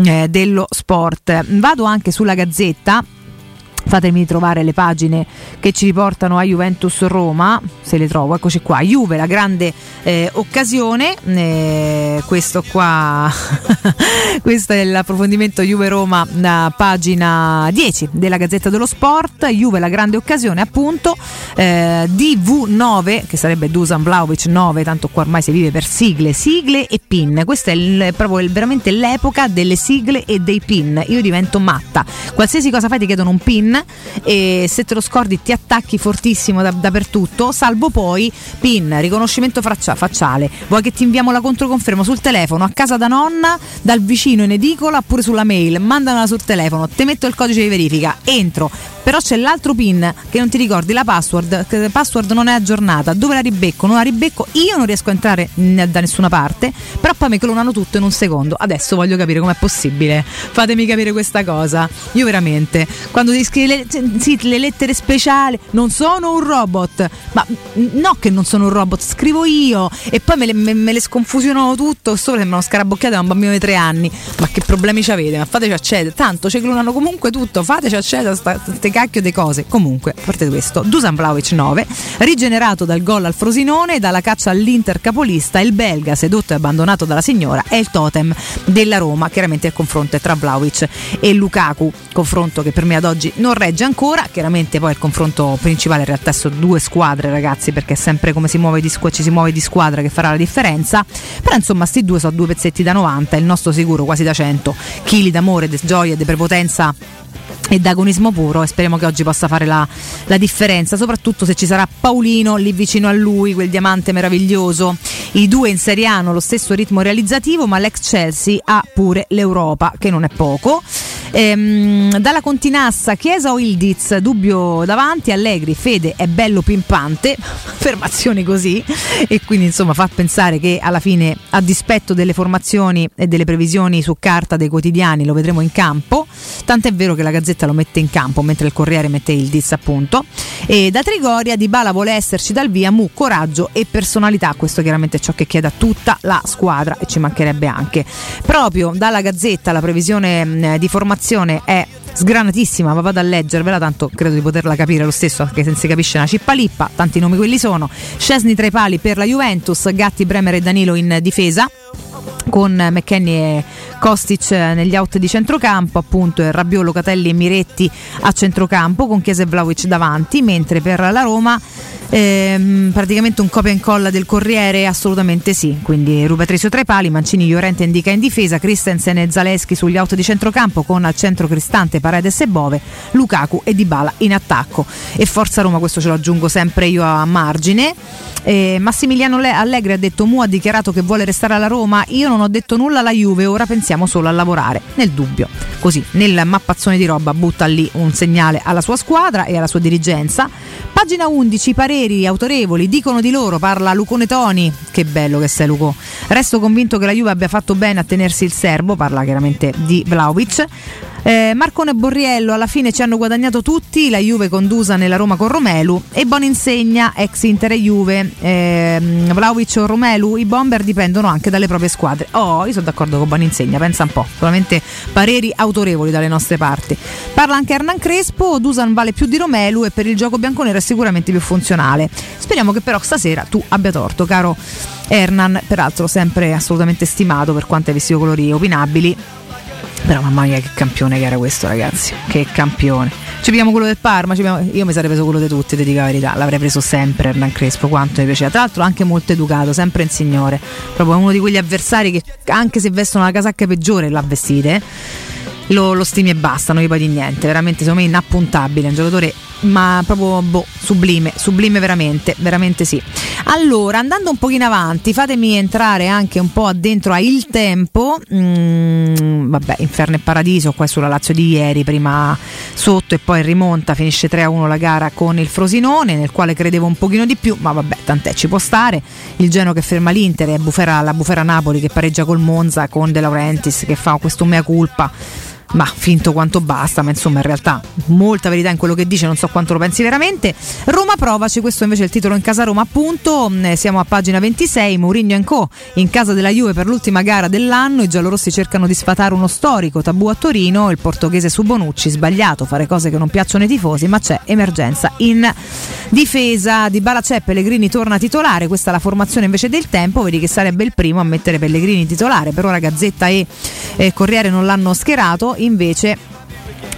eh, 0.05 0.29
dello 0.29 0.67
Sport. 0.69 1.59
Vado 1.59 1.85
anche 1.85 2.11
sulla 2.11 2.35
Gazzetta 2.35 3.03
fatemi 3.95 4.27
trovare 4.27 4.65
le 4.65 4.73
pagine 4.73 5.25
che 5.61 5.71
ci 5.71 5.85
riportano 5.85 6.37
a 6.37 6.43
Juventus 6.43 7.03
Roma 7.03 7.61
se 7.81 7.97
le 7.97 8.09
trovo, 8.09 8.35
eccoci 8.35 8.61
qua. 8.61 8.81
Juve 8.81 9.17
la 9.17 9.27
grande 9.27 9.73
eh, 10.03 10.29
occasione 10.33 11.15
eh, 11.25 12.21
questo 12.27 12.65
qua 12.67 13.31
questo 14.43 14.73
è 14.73 14.83
l'approfondimento 14.83 15.63
Juve 15.63 15.89
Roma 15.89 16.27
pagina 16.77 17.69
10 17.71 18.09
della 18.11 18.37
Gazzetta 18.37 18.69
dello 18.69 18.87
Sport. 18.87 19.47
Juve 19.47 19.79
la 19.79 19.89
grande 19.89 20.17
occasione 20.17 20.61
appunto 20.61 21.17
eh, 21.55 22.09
DV9 22.11 23.29
che 23.29 23.37
sarebbe 23.37 23.71
Dusan 23.71 24.03
Vlaovic 24.03 24.47
9 24.47 24.83
tanto 24.83 25.07
qua 25.07 25.23
ormai 25.23 25.41
si 25.41 25.53
vive 25.53 25.71
per 25.71 25.85
sigle 25.85 26.33
sigle 26.33 26.89
e 26.89 27.01
pin. 27.07 27.43
Questa 27.45 27.71
è 27.71 27.75
il, 27.75 28.13
proprio 28.17 28.41
il, 28.41 28.51
veramente 28.51 28.91
l'epoca 28.91 29.47
delle 29.47 29.77
sigle 29.77 30.25
e 30.25 30.41
dei 30.41 30.61
pin. 30.61 31.01
Io 31.07 31.21
divento 31.21 31.61
matta. 31.61 32.05
Qualsiasi 32.35 32.73
cosa 32.73 32.89
fai 32.89 32.99
ti 32.99 33.07
chiedono 33.07 33.31
un 33.31 33.39
pin 33.39 33.83
e 34.23 34.67
se 34.69 34.85
te 34.85 34.95
lo 34.95 35.01
scordi 35.01 35.41
ti 35.43 35.53
attacchi 35.53 35.99
fortissimo 35.99 36.63
da, 36.63 36.71
dappertutto, 36.71 37.53
salvo 37.53 37.91
poi 37.91 38.33
PIN, 38.61 39.01
riconoscimento 39.01 39.61
faccia, 39.63 39.95
facciale. 39.95 40.51
Vuoi 40.69 40.83
che 40.83 40.93
ti 40.93 41.03
inviamo 41.03 41.31
la 41.33 41.41
controconferma 41.41 42.05
sul 42.05 42.21
telefono, 42.21 42.65
a 42.65 42.71
casa 42.73 42.97
da 42.97 43.09
nonna, 43.09 43.59
dal 43.83 44.01
vicino 44.01 44.45
in 44.45 44.53
edicola 44.53 44.99
oppure 44.99 45.23
sulla 45.23 45.45
mail, 45.45 45.81
mandamela 45.81 46.27
sul 46.27 46.43
telefono, 46.45 46.89
ti 46.89 47.05
metto 47.05 47.27
il 47.27 47.35
codice 47.35 47.63
di 47.63 47.69
verifica, 47.69 48.17
entro. 48.25 48.94
Però 49.05 49.19
c'è 49.19 49.37
l'altro 49.37 49.75
PIN 49.75 50.13
che 50.31 50.39
non 50.39 50.49
ti 50.49 50.57
ricordi 50.57 50.95
la 50.95 51.05
password, 51.05 51.67
che 51.69 51.77
la 51.77 51.91
password 51.91 52.33
non 52.33 52.49
è 52.49 52.53
aggiornata, 52.53 53.13
dove 53.13 53.35
la 53.35 53.41
ribecco? 53.41 53.87
Non 53.87 53.97
la 53.97 54.03
ribecco, 54.03 54.47
io 54.53 54.77
non 54.77 54.87
riesco 54.87 55.11
a 55.11 55.13
entrare 55.13 55.51
da 55.55 56.01
nessuna 56.01 56.31
parte, 56.31 56.73
però 57.01 57.13
poi 57.15 57.29
mi 57.29 57.39
clonano 57.39 57.71
tutto 57.71 57.99
in 57.99 58.03
un 58.03 58.11
secondo. 58.11 58.57
Adesso 58.59 58.97
voglio 58.97 59.19
capire 59.19 59.41
com'è 59.41 59.57
possibile. 59.59 60.25
Fatemi 60.25 60.87
capire 60.87 61.13
questa 61.13 61.45
cosa. 61.45 61.89
Io 62.13 62.25
veramente, 62.25 62.87
quando 63.11 63.33
ti 63.33 63.45
scrivi 63.45 63.67
le, 63.67 63.87
sì, 64.19 64.39
le 64.49 64.59
lettere 64.59 64.95
speciali, 64.95 65.59
non 65.71 65.91
sono 65.91 66.33
un 66.33 66.43
robot, 66.43 67.11
ma 67.33 67.47
no 67.75 68.17
che 68.19 68.31
non 68.31 68.45
sono 68.45 68.65
un 68.65 68.71
robot, 68.71 69.03
scrivo 69.03 69.45
io 69.45 69.91
e 70.11 70.21
poi 70.21 70.37
me 70.39 70.47
le, 70.47 70.55
me, 70.55 70.73
me 70.73 70.93
le 70.93 71.01
sconfusionano 71.01 71.75
tutto, 71.77 72.17
solo 72.17 72.39
sembrano 72.39 72.63
scarabocchiate 72.63 73.15
da 73.15 73.21
un 73.21 73.27
bambino 73.27 73.53
di 73.53 73.59
tre 73.59 73.75
anni. 73.75 74.11
Ma 74.39 74.49
che 74.49 74.63
problemi 74.65 75.03
ci 75.03 75.13
avete? 75.13 75.37
Ma 75.37 75.45
fateci 75.45 75.73
accedere, 75.73 76.15
tanto 76.15 76.49
ci 76.49 76.61
clonano 76.61 76.93
comunque 76.93 77.31
tutto, 77.31 77.63
fateci 77.63 77.97
accedere 77.97 78.31
a 78.43 78.59
queste 78.59 78.91
cacchio 78.95 79.21
di 79.21 79.33
cose. 79.33 79.65
Comunque, 79.67 80.13
a 80.13 80.21
parte 80.25 80.47
questo, 80.47 80.83
Dusan 80.83 81.17
Vlaovic 81.17 81.51
9, 81.51 81.85
rigenerato 82.19 82.85
dal 82.85 83.03
gol 83.03 83.25
al 83.25 83.35
Frosinone, 83.35 83.99
dalla 83.99 84.21
caccia 84.21 84.51
all'Inter 84.51 85.01
capolista, 85.01 85.59
il 85.59 85.73
belga 85.73 86.15
sedotto 86.15 86.53
e 86.53 86.57
abbandonato 86.57 87.05
dalla 87.05 87.21
signora 87.21 87.65
è 87.67 87.75
il 87.75 87.91
totem 87.91 88.33
della 88.67 88.99
Roma, 88.99 89.29
chiaramente 89.31 89.67
il 89.67 89.73
confronto 89.73 90.15
è 90.15 90.21
tra 90.21 90.35
Vlaovic 90.35 90.89
e 91.19 91.33
Lukaku, 91.35 91.93
confronto 92.13 92.63
che 92.63 92.71
per 92.71 92.85
me 92.85 92.95
ad 92.95 93.03
oggi 93.03 93.33
non 93.37 93.55
regge 93.55 93.83
ancora, 93.83 94.29
chiaramente 94.31 94.79
poi 94.79 94.93
il 94.93 94.99
confronto 94.99 95.59
principale 95.61 96.03
in 96.03 96.07
realtà 96.07 96.31
sono 96.31 96.55
due 96.55 96.79
squadre 96.79 97.31
ragazzi, 97.31 97.73
perché 97.73 97.95
è 97.95 97.97
sempre 97.97 98.33
come 98.33 98.47
si 98.47 98.59
muove 98.59 98.81
di 98.81 98.89
squ- 98.89 99.13
ci 99.13 99.25
si 99.25 99.31
muove 99.31 99.51
di 99.51 99.61
squadra 99.61 100.03
che 100.03 100.09
farà 100.09 100.31
la 100.31 100.37
differenza, 100.37 101.05
però 101.43 101.57
insomma 101.57 101.85
sti 101.85 102.05
due 102.05 102.21
sono 102.21 102.37
due 102.37 102.47
pezzetti 102.47 102.85
da 102.85 102.93
90, 102.93 103.37
il 103.37 103.45
nostro 103.45 103.73
sicuro 103.73 104.05
quasi 104.05 104.23
da 104.23 104.33
100, 104.33 104.73
chili 105.03 105.33
d'amore, 105.33 105.69
di 105.69 105.81
gioia, 105.83 106.15
di 106.15 106.25
prepotenza 106.25 106.95
e 107.75 107.81
d'agonismo 107.81 108.31
puro 108.31 108.63
e 108.63 108.69
speriamo 108.69 108.97
che 108.97 109.07
oggi 109.07 109.25
possa 109.25 109.49
fare 109.49 109.67
la, 109.67 109.87
la, 110.27 110.39
differenza, 110.39 110.97
soprattutto 110.97 111.45
se 111.45 111.55
ci 111.55 111.67
sarà 111.67 111.89
Paolino 112.01 112.55
lì 112.57 112.73
vicino 112.73 113.09
a 113.09 113.13
lui, 113.13 113.53
quel 113.53 113.69
diamante 113.69 114.13
meraviglioso. 114.13 114.97
I 115.33 115.49
due 115.49 115.71
in 115.71 115.79
Serie 115.79 116.07
hanno 116.07 116.33
lo 116.33 116.39
stesso 116.39 116.75
ritmo 116.75 117.01
realizzativo, 117.01 117.67
ma 117.67 117.79
l'ex 117.79 118.09
Chelsea 118.09 118.61
ha 118.63 118.83
pure 118.95 119.27
l'Europa, 119.31 119.93
che 119.99 120.11
non 120.11 120.23
è 120.23 120.29
poco. 120.29 120.83
Ehm, 121.31 122.19
dalla 122.19 122.41
Continassa, 122.41 123.15
Chiesa 123.17 123.53
o 123.53 123.59
Ildiz, 123.59 124.17
dubbio 124.19 124.85
davanti, 124.85 125.33
Allegri, 125.33 125.75
Fede 125.75 126.15
è 126.17 126.27
bello 126.27 126.63
pimpante, 126.63 127.37
affermazioni 127.41 128.45
così, 128.45 128.83
e 129.27 129.41
quindi 129.45 129.67
insomma 129.67 129.95
fa 129.95 130.09
pensare 130.13 130.59
che 130.59 130.79
alla 130.81 131.01
fine, 131.01 131.37
a 131.51 131.61
dispetto 131.61 132.15
delle 132.15 132.33
formazioni 132.33 133.09
e 133.15 133.27
delle 133.27 133.45
previsioni 133.45 134.03
su 134.03 134.17
carta 134.19 134.57
dei 134.57 134.69
quotidiani, 134.69 135.25
lo 135.25 135.35
vedremo 135.35 135.61
in 135.61 135.73
campo, 135.73 136.27
tant'è 136.65 136.93
vero 136.93 137.15
che 137.15 137.23
la 137.23 137.31
Gazzetta 137.31 137.67
lo 137.67 137.73
mette 137.73 138.01
in 138.01 138.11
campo, 138.11 138.43
mentre 138.43 138.67
il 138.67 138.73
Corriere 138.73 139.09
mette 139.09 139.33
Ildiz 139.33 139.73
appunto. 139.73 140.25
E 140.67 140.91
da 140.91 141.03
Trigoria 141.03 141.57
Di 141.57 141.69
Bala 141.69 141.93
vuole 141.93 142.13
esserci 142.13 142.53
dal 142.53 142.71
via, 142.71 142.91
mu, 142.91 143.11
coraggio 143.13 143.71
e 143.73 143.87
personalità, 143.91 144.55
questo 144.57 144.83
chiaramente 144.83 145.17
è 145.17 145.21
ciò 145.21 145.33
che 145.35 145.47
chiede 145.47 145.67
a 145.67 145.73
tutta 145.77 146.17
la 146.23 146.41
squadra 146.45 146.97
e 146.99 147.07
ci 147.07 147.19
mancherebbe 147.19 147.67
anche. 147.67 148.05
Proprio 148.45 148.93
dalla 148.95 149.21
Gazzetta 149.21 149.73
la 149.73 149.81
previsione 149.81 150.77
di 150.79 150.89
formazione 150.89 151.23
è 151.65 151.87
sgranatissima, 152.13 152.93
ma 152.93 153.01
vado 153.01 153.19
a 153.19 153.23
leggervela, 153.23 153.79
tanto 153.79 154.11
credo 154.15 154.35
di 154.35 154.43
poterla 154.43 154.77
capire 154.77 155.05
lo 155.05 155.11
stesso, 155.11 155.43
anche 155.43 155.63
se 155.63 155.71
non 155.71 155.79
si 155.79 155.89
capisce 155.89 156.19
una 156.19 156.27
cippalippa, 156.27 156.91
tanti 156.95 157.19
nomi 157.19 157.37
quelli 157.37 157.59
sono. 157.59 157.89
Scesni 157.91 158.55
tra 158.55 158.67
i 158.67 158.71
pali 158.71 158.99
per 158.99 159.17
la 159.17 159.25
Juventus, 159.25 159.91
Gatti, 159.93 160.27
Bremer 160.27 160.55
e 160.55 160.61
Danilo 160.61 160.95
in 160.95 161.19
difesa 161.23 161.69
con 162.51 162.75
McKenny 162.75 163.33
e 163.33 163.65
Kostic 164.05 164.51
negli 164.51 164.95
out 164.97 165.17
di 165.17 165.27
centrocampo, 165.27 165.99
appunto 165.99 166.43
e 166.43 166.53
Rabiot, 166.53 166.85
Locatelli 166.85 167.31
e 167.31 167.33
Miretti 167.33 167.91
a 168.21 168.33
centrocampo 168.33 169.07
con 169.07 169.23
Chiesa 169.23 169.45
e 169.45 169.47
Vlaovic 169.47 169.87
davanti, 169.87 170.43
mentre 170.43 170.83
per 170.83 171.01
la 171.01 171.23
Roma 171.23 171.59
ehm, 172.11 172.91
praticamente 172.93 173.41
un 173.41 173.49
copia 173.49 173.71
e 173.71 173.75
incolla 173.75 174.11
del 174.11 174.27
Corriere 174.27 174.87
assolutamente 174.87 175.55
sì, 175.55 175.79
quindi 175.81 176.27
Rubetrisio 176.27 176.69
tra 176.69 176.81
i 176.81 176.85
pali, 176.85 177.09
Mancini, 177.09 177.49
Llorente 177.49 177.85
indica 177.85 178.11
in 178.11 178.21
difesa, 178.21 178.59
Christensen 178.59 179.17
e 179.17 179.31
Zaleschi 179.31 179.75
sugli 179.75 179.97
out 179.97 180.15
di 180.15 180.23
centrocampo 180.23 180.83
con 180.83 181.07
al 181.07 181.15
centro 181.17 181.49
Cristante, 181.49 182.01
Paredes 182.01 182.43
e 182.43 182.47
Bove, 182.47 182.83
Lukaku 183.13 183.63
e 183.65 183.75
Dybala 183.75 184.13
in 184.19 184.35
attacco. 184.35 184.85
E 185.17 185.25
Forza 185.25 185.63
Roma, 185.63 185.79
questo 185.79 186.03
ce 186.03 186.09
lo 186.09 186.15
aggiungo 186.15 186.49
sempre 186.49 186.89
io 186.89 187.03
a 187.03 187.25
margine. 187.25 187.95
Eh, 188.47 188.77
Massimiliano 188.79 189.39
Allegri 189.39 189.93
ha 189.93 189.97
detto 189.97 190.27
Mu 190.27 190.43
ha 190.43 190.47
dichiarato 190.47 190.93
che 190.93 191.01
vuole 191.01 191.25
restare 191.25 191.55
alla 191.55 191.67
Roma, 191.67 192.05
io 192.09 192.29
non 192.29 192.43
ho 192.43 192.49
detto 192.49 192.77
nulla 192.77 192.99
alla 192.99 193.13
Juve, 193.13 193.47
ora 193.47 193.65
pensiamo 193.65 193.94
solo 194.07 194.29
a 194.29 194.33
lavorare. 194.33 194.81
Nel 194.95 195.11
dubbio, 195.11 195.49
così 195.79 196.05
nel 196.13 196.43
mappazzone 196.45 196.97
di 196.97 197.07
roba 197.07 197.33
butta 197.35 197.67
lì 197.67 197.89
un 197.95 198.13
segnale 198.13 198.61
alla 198.63 198.81
sua 198.81 198.97
squadra 198.97 199.45
e 199.45 199.57
alla 199.57 199.67
sua 199.67 199.81
dirigenza. 199.81 200.49
Pagina 200.93 201.27
11, 201.27 201.75
pareri 201.75 202.27
autorevoli 202.27 202.89
dicono 202.89 203.21
di 203.21 203.31
loro, 203.31 203.59
parla 203.59 203.93
Lucone 203.95 204.27
Toni, 204.27 204.73
che 204.91 205.05
bello 205.05 205.39
che 205.39 205.49
sei 205.49 205.67
Luco. 205.67 205.95
Resto 206.29 206.61
convinto 206.61 206.99
che 206.99 207.07
la 207.07 207.13
Juve 207.13 207.31
abbia 207.31 207.49
fatto 207.49 207.75
bene 207.75 208.01
a 208.01 208.05
tenersi 208.05 208.45
il 208.45 208.53
serbo, 208.53 208.97
parla 208.97 209.25
chiaramente 209.25 209.73
di 209.77 210.05
Vlaovic. 210.07 210.67
Eh, 211.27 211.55
Marcone 211.55 211.93
e 211.93 211.95
Borriello 211.95 212.53
alla 212.53 212.67
fine 212.67 212.93
ci 212.93 213.01
hanno 213.01 213.17
guadagnato 213.17 213.63
tutti, 213.63 214.11
la 214.11 214.19
Juve 214.19 214.51
condusa 214.51 214.97
nella 214.97 215.17
Roma 215.17 215.37
con 215.37 215.49
Romelu 215.49 216.03
e 216.13 216.27
Boninsegna, 216.27 217.15
ex 217.17 217.45
Inter 217.45 217.73
e 217.73 217.81
Juve, 217.81 218.31
eh, 218.41 219.01
Vlaovic 219.33 219.73
o 219.79 219.87
Romelu, 219.87 220.37
i 220.37 220.45
bomber 220.45 220.83
dipendono 220.83 221.27
anche 221.27 221.49
dalle 221.49 221.67
proprie 221.67 221.89
squadre. 221.89 222.29
Oh, 222.33 222.67
io 222.67 222.73
sono 222.73 222.85
d'accordo 222.85 223.17
con 223.17 223.27
Boninsegna, 223.27 223.79
pensa 223.79 224.03
un 224.03 224.11
po', 224.11 224.27
solamente 224.37 224.83
pareri 225.15 225.51
autorevoli 225.57 226.11
dalle 226.11 226.29
nostre 226.29 226.59
parti. 226.59 226.95
Parla 227.33 227.55
anche 227.55 227.73
Hernan 227.73 227.99
Crespo, 227.99 228.59
Dusan 228.59 228.93
vale 228.93 229.15
più 229.15 229.25
di 229.25 229.39
Romelu 229.39 229.85
e 229.85 229.91
per 229.91 230.07
il 230.07 230.17
gioco 230.17 230.37
bianconero 230.37 230.77
è 230.77 230.83
sicuramente 230.83 231.31
più 231.31 231.41
funzionale. 231.41 232.11
Speriamo 232.37 232.71
che 232.71 232.83
però 232.83 232.99
stasera 233.01 233.47
tu 233.49 233.63
abbia 233.69 233.91
torto, 233.91 234.27
caro 234.27 234.55
Hernan, 235.09 235.63
peraltro 235.67 236.07
sempre 236.07 236.53
assolutamente 236.53 237.07
stimato 237.07 237.55
per 237.55 237.65
quanto 237.65 237.93
visto 237.93 238.19
colori 238.19 238.53
opinabili 238.53 239.17
però 240.07 240.21
mamma 240.21 240.43
mia 240.43 240.61
che 240.61 240.71
campione 240.75 241.19
che 241.19 241.25
era 241.25 241.37
questo 241.37 241.67
ragazzi, 241.67 242.15
che 242.29 242.47
campione. 242.51 243.11
Ci 243.43 243.51
pigliamo 243.51 243.71
quello 243.71 243.87
del 243.87 243.97
Parma, 243.99 244.35
pigliamo... 244.35 244.69
io 244.73 244.85
mi 244.85 244.93
sarei 244.93 245.09
preso 245.09 245.25
quello 245.25 245.41
di 245.41 245.49
tutti, 245.49 245.77
ti 245.77 245.85
dico 245.85 246.01
la 246.01 246.07
verità, 246.07 246.35
l'avrei 246.37 246.59
preso 246.59 246.81
sempre 246.81 247.31
Hernan 247.31 247.53
Crespo, 247.53 247.89
quanto 247.89 248.21
mi 248.21 248.27
piaceva. 248.27 248.51
Tra 248.51 248.61
l'altro 248.61 248.83
anche 248.83 249.05
molto 249.05 249.33
educato, 249.33 249.73
sempre 249.73 250.03
in 250.03 250.11
signore, 250.11 250.61
proprio 250.95 251.17
uno 251.17 251.31
di 251.33 251.39
quegli 251.39 251.57
avversari 251.57 252.11
che 252.11 252.23
anche 252.47 252.81
se 252.81 252.91
vestono 252.91 253.25
la 253.25 253.31
casacca 253.31 253.67
peggiore 253.67 254.09
l'ha 254.11 254.23
vestite, 254.27 254.83
lo, 255.69 255.93
lo 255.93 256.05
stimi 256.05 256.31
e 256.31 256.35
basta, 256.35 256.73
non 256.73 256.83
gli 256.83 256.89
poi 256.89 256.99
di 256.99 257.09
niente, 257.09 257.47
veramente 257.47 257.81
secondo 257.81 258.01
me 258.01 258.07
inappuntabile, 258.07 258.89
un 258.89 258.95
giocatore 258.95 259.33
ma 259.65 260.03
proprio 260.05 260.43
boh, 260.43 260.65
sublime, 260.79 261.33
sublime 261.35 261.79
veramente, 261.79 262.35
veramente 262.39 262.85
sì. 262.85 263.01
Allora, 263.45 263.99
andando 263.99 264.31
un 264.31 264.37
pochino 264.37 264.65
avanti, 264.65 265.13
fatemi 265.13 265.55
entrare 265.55 266.09
anche 266.09 266.39
un 266.39 266.53
po' 266.53 266.67
addentro 266.67 267.13
a 267.13 267.19
Il 267.19 267.47
Tempo, 267.47 268.19
mm, 268.33 269.51
vabbè, 269.51 269.77
Inferno 269.79 270.17
e 270.17 270.19
Paradiso, 270.19 270.73
qua 270.73 270.87
sulla 270.87 271.09
Lazio 271.09 271.35
di 271.35 271.49
ieri, 271.49 271.85
prima 271.85 272.37
sotto 272.75 273.15
e 273.15 273.19
poi 273.19 273.43
rimonta, 273.43 273.95
finisce 273.95 274.29
3-1 274.29 274.67
la 274.67 274.77
gara 274.77 275.11
con 275.13 275.39
il 275.39 275.49
Frosinone, 275.49 276.17
nel 276.17 276.31
quale 276.31 276.55
credevo 276.55 276.87
un 276.87 276.97
pochino 276.97 277.27
di 277.27 277.37
più, 277.37 277.57
ma 277.61 277.73
vabbè, 277.73 277.97
tant'è, 278.05 278.35
ci 278.35 278.49
può 278.49 278.59
stare. 278.59 279.03
Il 279.37 279.51
Geno 279.51 279.73
che 279.73 279.83
ferma 279.83 280.11
l'Inter 280.11 280.49
e 280.51 280.59
la 280.59 281.15
Bufera 281.15 281.43
Napoli 281.43 281.81
che 281.81 281.89
pareggia 281.89 282.25
col 282.25 282.39
Monza 282.39 282.89
con 282.89 283.13
De 283.13 283.21
Laurentiis 283.21 283.85
che 283.87 283.95
fa 283.95 284.19
questo 284.21 284.45
mea 284.45 284.63
culpa 284.63 285.11
ma 285.73 285.85
finto 285.85 286.33
quanto 286.33 286.61
basta, 286.61 287.03
ma 287.03 287.11
insomma 287.11 287.39
in 287.39 287.47
realtà 287.47 287.81
molta 288.07 288.49
verità 288.49 288.71
in 288.71 288.77
quello 288.77 288.95
che 288.95 289.07
dice, 289.07 289.27
non 289.27 289.37
so 289.37 289.49
quanto 289.49 289.73
lo 289.73 289.79
pensi 289.79 290.03
veramente. 290.03 290.55
Roma 290.85 291.15
provaci, 291.17 291.61
questo 291.61 291.85
invece 291.85 292.03
è 292.03 292.05
il 292.07 292.11
titolo 292.11 292.35
in 292.35 292.43
casa 292.43 292.65
Roma 292.65 292.83
appunto, 292.83 293.49
mm, 293.51 293.73
siamo 293.73 293.99
a 293.99 294.05
pagina 294.05 294.39
26, 294.39 294.99
Mourinho 294.99 295.43
Co 295.45 295.69
in 295.95 296.11
casa 296.11 296.33
della 296.33 296.51
Juve 296.51 296.73
per 296.73 296.87
l'ultima 296.87 297.23
gara 297.23 297.49
dell'anno, 297.49 298.03
i 298.03 298.09
giallorossi 298.09 298.51
cercano 298.51 298.87
di 298.87 298.95
sfatare 298.95 299.35
uno 299.35 299.49
storico 299.49 300.03
tabù 300.03 300.27
a 300.27 300.35
Torino, 300.35 300.91
il 300.91 300.99
portoghese 300.99 301.49
su 301.49 301.63
Bonucci, 301.63 302.11
sbagliato 302.11 302.65
fare 302.65 302.87
cose 302.87 303.11
che 303.11 303.19
non 303.19 303.29
piacciono 303.29 303.65
ai 303.65 303.71
tifosi, 303.71 304.07
ma 304.07 304.19
c'è 304.19 304.41
emergenza 304.45 305.13
in 305.19 305.53
difesa. 306.09 306.89
Di 306.89 307.01
Bala 307.01 307.21
c'è, 307.21 307.41
Pellegrini 307.41 307.89
torna 307.89 308.19
titolare, 308.19 308.69
questa 308.69 308.91
è 308.91 308.93
la 308.93 308.99
formazione 309.01 309.47
invece 309.47 309.69
del 309.69 309.89
tempo, 309.89 310.23
vedi 310.23 310.39
che 310.39 310.49
sarebbe 310.49 310.85
il 310.85 310.93
primo 310.95 311.21
a 311.21 311.25
mettere 311.25 311.59
Pellegrini 311.59 312.07
titolare, 312.07 312.53
per 312.53 312.65
ora 312.65 312.79
Gazzetta 312.79 313.29
e 313.29 313.47
eh, 313.97 314.13
Corriere 314.13 314.51
non 314.51 314.67
l'hanno 314.67 314.95
schierato, 314.95 315.54
invece 315.57 316.19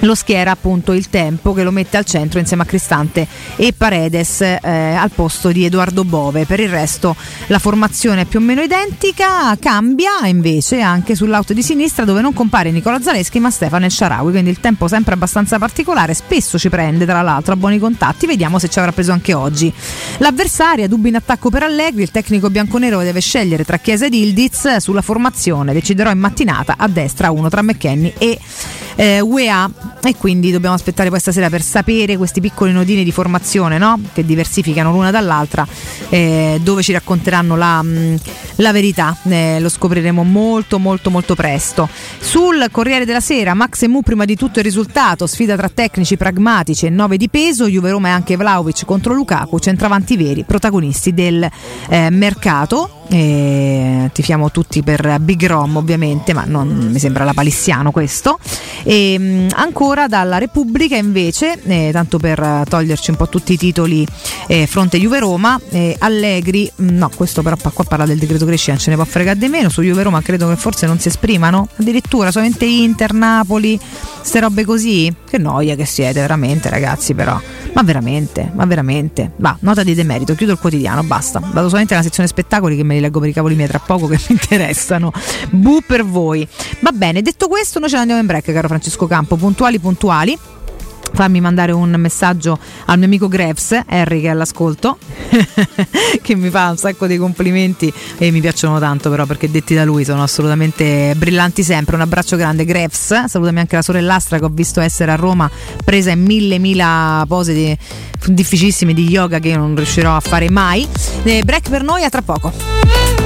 lo 0.00 0.14
schiera 0.14 0.50
appunto 0.50 0.92
il 0.92 1.08
tempo 1.08 1.52
che 1.52 1.62
lo 1.62 1.70
mette 1.70 1.96
al 1.96 2.04
centro 2.04 2.38
insieme 2.38 2.62
a 2.62 2.66
Cristante 2.66 3.26
e 3.56 3.72
Paredes 3.72 4.40
eh, 4.40 4.58
al 4.62 5.10
posto 5.10 5.50
di 5.50 5.64
Edoardo 5.64 6.04
Bove. 6.04 6.44
Per 6.44 6.60
il 6.60 6.68
resto 6.68 7.16
la 7.46 7.58
formazione 7.58 8.22
è 8.22 8.24
più 8.24 8.40
o 8.40 8.42
meno 8.42 8.60
identica, 8.60 9.56
cambia 9.58 10.26
invece 10.26 10.80
anche 10.80 11.14
sull'auto 11.14 11.52
di 11.52 11.62
sinistra 11.62 12.04
dove 12.04 12.20
non 12.20 12.32
compare 12.32 12.70
Nicola 12.70 13.00
Zaleschi 13.00 13.40
ma 13.40 13.50
Stefano 13.50 13.84
El 13.84 13.90
Sharawi, 13.90 14.30
quindi 14.30 14.50
il 14.50 14.60
tempo 14.60 14.88
sempre 14.88 15.14
abbastanza 15.14 15.58
particolare, 15.58 16.14
spesso 16.14 16.58
ci 16.58 16.68
prende 16.68 17.04
tra 17.06 17.22
l'altro 17.22 17.54
a 17.54 17.56
buoni 17.56 17.78
contatti, 17.78 18.26
vediamo 18.26 18.58
se 18.58 18.68
ci 18.68 18.78
avrà 18.78 18.92
preso 18.92 19.12
anche 19.12 19.34
oggi. 19.34 19.72
L'avversaria, 20.18 20.88
dubbi 20.88 21.08
in 21.08 21.16
attacco 21.16 21.50
per 21.50 21.62
Allegri, 21.62 22.02
il 22.02 22.10
tecnico 22.10 22.50
bianconero 22.50 23.02
deve 23.02 23.20
scegliere 23.20 23.64
tra 23.64 23.78
Chiesa 23.78 24.06
ed 24.06 24.14
Ildiz. 24.14 24.76
Sulla 24.76 25.02
formazione, 25.02 25.72
deciderò 25.72 26.10
in 26.10 26.18
mattinata 26.18 26.74
a 26.76 26.88
destra 26.88 27.30
uno 27.30 27.48
tra 27.48 27.62
McKenny 27.62 28.12
e 28.18 28.38
eh, 28.96 29.20
UEA 29.20 29.70
e 30.02 30.16
quindi 30.16 30.50
dobbiamo 30.50 30.74
aspettare 30.74 31.10
poi 31.10 31.20
stasera 31.20 31.48
per 31.48 31.62
sapere 31.62 32.16
questi 32.16 32.40
piccoli 32.40 32.72
nodini 32.72 33.04
di 33.04 33.12
formazione 33.12 33.78
no? 33.78 34.00
che 34.12 34.24
diversificano 34.24 34.92
l'una 34.92 35.10
dall'altra 35.10 35.66
eh, 36.08 36.60
dove 36.62 36.82
ci 36.82 36.92
racconteranno 36.92 37.56
la, 37.56 37.82
mh, 37.82 38.16
la 38.56 38.72
verità. 38.72 39.16
Eh, 39.24 39.58
lo 39.60 39.68
scopriremo 39.68 40.22
molto 40.22 40.78
molto 40.78 41.10
molto 41.10 41.34
presto. 41.34 41.88
Sul 42.18 42.68
Corriere 42.70 43.04
della 43.04 43.20
Sera 43.20 43.54
Max 43.54 43.82
e 43.82 43.88
Mu 43.88 44.02
prima 44.02 44.24
di 44.24 44.36
tutto 44.36 44.58
il 44.58 44.64
risultato. 44.64 45.26
Sfida 45.26 45.56
tra 45.56 45.68
tecnici 45.68 46.16
pragmatici 46.16 46.86
e 46.86 46.90
9 46.90 47.16
di 47.16 47.28
peso. 47.28 47.68
Juve 47.68 47.90
Roma 47.90 48.08
e 48.08 48.12
anche 48.12 48.36
Vlaovic 48.36 48.84
contro 48.84 49.14
Lukaku. 49.14 49.58
Centravanti 49.58 50.16
veri 50.16 50.44
protagonisti 50.44 51.12
del 51.12 51.48
eh, 51.88 52.10
mercato 52.10 52.95
eh, 53.08 54.10
tifiamo 54.12 54.50
tutti 54.50 54.82
per 54.82 55.18
Big 55.20 55.46
Rom 55.46 55.76
ovviamente 55.76 56.32
ma 56.32 56.44
non 56.44 56.68
mi 56.68 56.98
sembra 56.98 57.24
la 57.24 57.32
palissiano 57.32 57.90
questo. 57.90 58.38
E, 58.82 59.18
mh, 59.18 59.48
ancora 59.54 60.06
dalla 60.06 60.38
Repubblica 60.38 60.96
invece 60.96 61.58
eh, 61.64 61.90
tanto 61.92 62.18
per 62.18 62.64
toglierci 62.68 63.10
un 63.10 63.16
po' 63.16 63.28
tutti 63.28 63.54
i 63.54 63.56
titoli 63.56 64.06
eh, 64.46 64.66
fronte 64.66 64.98
Juve 64.98 65.18
Roma 65.18 65.58
eh, 65.70 65.96
Allegri 65.98 66.70
mh, 66.74 66.88
no 66.88 67.10
questo 67.14 67.42
però 67.42 67.56
qua 67.56 67.84
parla 67.84 68.06
del 68.06 68.18
decreto 68.18 68.44
crescita 68.44 68.72
non 68.72 68.80
ce 68.80 68.90
ne 68.90 68.96
può 68.96 69.04
fregare 69.04 69.38
di 69.38 69.48
meno 69.48 69.68
su 69.68 69.82
Juve 69.82 70.02
Roma 70.02 70.22
credo 70.22 70.48
che 70.48 70.56
forse 70.56 70.86
non 70.86 70.98
si 70.98 71.08
esprimano 71.08 71.68
addirittura 71.76 72.30
solamente 72.30 72.64
Inter, 72.64 73.12
Napoli 73.12 73.78
queste 74.26 74.40
robe 74.40 74.64
così? 74.64 75.14
Che 75.24 75.38
noia 75.38 75.76
che 75.76 75.84
siete 75.84 76.20
veramente 76.20 76.68
ragazzi 76.68 77.14
però. 77.14 77.40
Ma 77.74 77.82
veramente 77.82 78.50
ma 78.52 78.64
veramente. 78.64 79.30
Va 79.36 79.56
nota 79.60 79.84
di 79.84 79.94
demerito 79.94 80.34
chiudo 80.34 80.52
il 80.52 80.58
quotidiano 80.58 81.04
basta. 81.04 81.38
Vado 81.38 81.68
solamente 81.68 81.94
alla 81.94 82.02
sezione 82.02 82.28
spettacoli 82.28 82.74
che 82.74 82.82
li 82.96 83.02
leggo 83.02 83.20
per 83.20 83.28
i 83.28 83.32
cavoli 83.32 83.54
miei 83.54 83.68
tra 83.68 83.78
poco 83.78 84.06
che 84.06 84.16
mi 84.16 84.24
interessano. 84.28 85.12
Bu 85.50 85.80
per 85.86 86.04
voi. 86.04 86.46
Va 86.80 86.92
bene, 86.92 87.22
detto 87.22 87.48
questo, 87.48 87.78
noi 87.78 87.88
ce 87.88 87.94
ne 87.96 88.00
andiamo 88.00 88.20
in 88.20 88.26
break, 88.26 88.52
caro 88.52 88.68
Francesco 88.68 89.06
Campo. 89.06 89.36
Puntuali, 89.36 89.78
puntuali. 89.78 90.38
Fammi 91.16 91.40
mandare 91.40 91.72
un 91.72 91.94
messaggio 91.96 92.58
al 92.84 92.98
mio 92.98 93.06
amico 93.06 93.26
Greves, 93.26 93.80
Harry 93.86 94.20
che 94.20 94.26
è 94.26 94.30
all'ascolto, 94.30 94.98
che 96.20 96.34
mi 96.34 96.50
fa 96.50 96.68
un 96.68 96.76
sacco 96.76 97.06
di 97.06 97.16
complimenti 97.16 97.90
e 98.18 98.30
mi 98.30 98.42
piacciono 98.42 98.78
tanto 98.78 99.08
però 99.08 99.24
perché 99.24 99.50
detti 99.50 99.74
da 99.74 99.86
lui 99.86 100.04
sono 100.04 100.22
assolutamente 100.22 101.14
brillanti 101.16 101.62
sempre. 101.62 101.96
Un 101.96 102.02
abbraccio 102.02 102.36
grande 102.36 102.66
Greves, 102.66 103.24
salutami 103.28 103.60
anche 103.60 103.76
la 103.76 103.82
sorellastra 103.82 104.38
che 104.38 104.44
ho 104.44 104.50
visto 104.52 104.82
essere 104.82 105.10
a 105.10 105.16
Roma 105.16 105.50
presa 105.82 106.10
in 106.10 106.22
mille 106.22 106.58
mila 106.58 107.24
pose 107.26 107.54
di- 107.54 107.78
difficilissime 108.26 108.92
di 108.92 109.08
yoga 109.08 109.38
che 109.38 109.48
io 109.48 109.56
non 109.56 109.74
riuscirò 109.74 110.14
a 110.14 110.20
fare 110.20 110.50
mai. 110.50 110.86
Eh, 111.22 111.42
break 111.42 111.70
per 111.70 111.82
noi 111.82 112.04
a 112.04 112.10
tra 112.10 112.20
poco. 112.20 113.25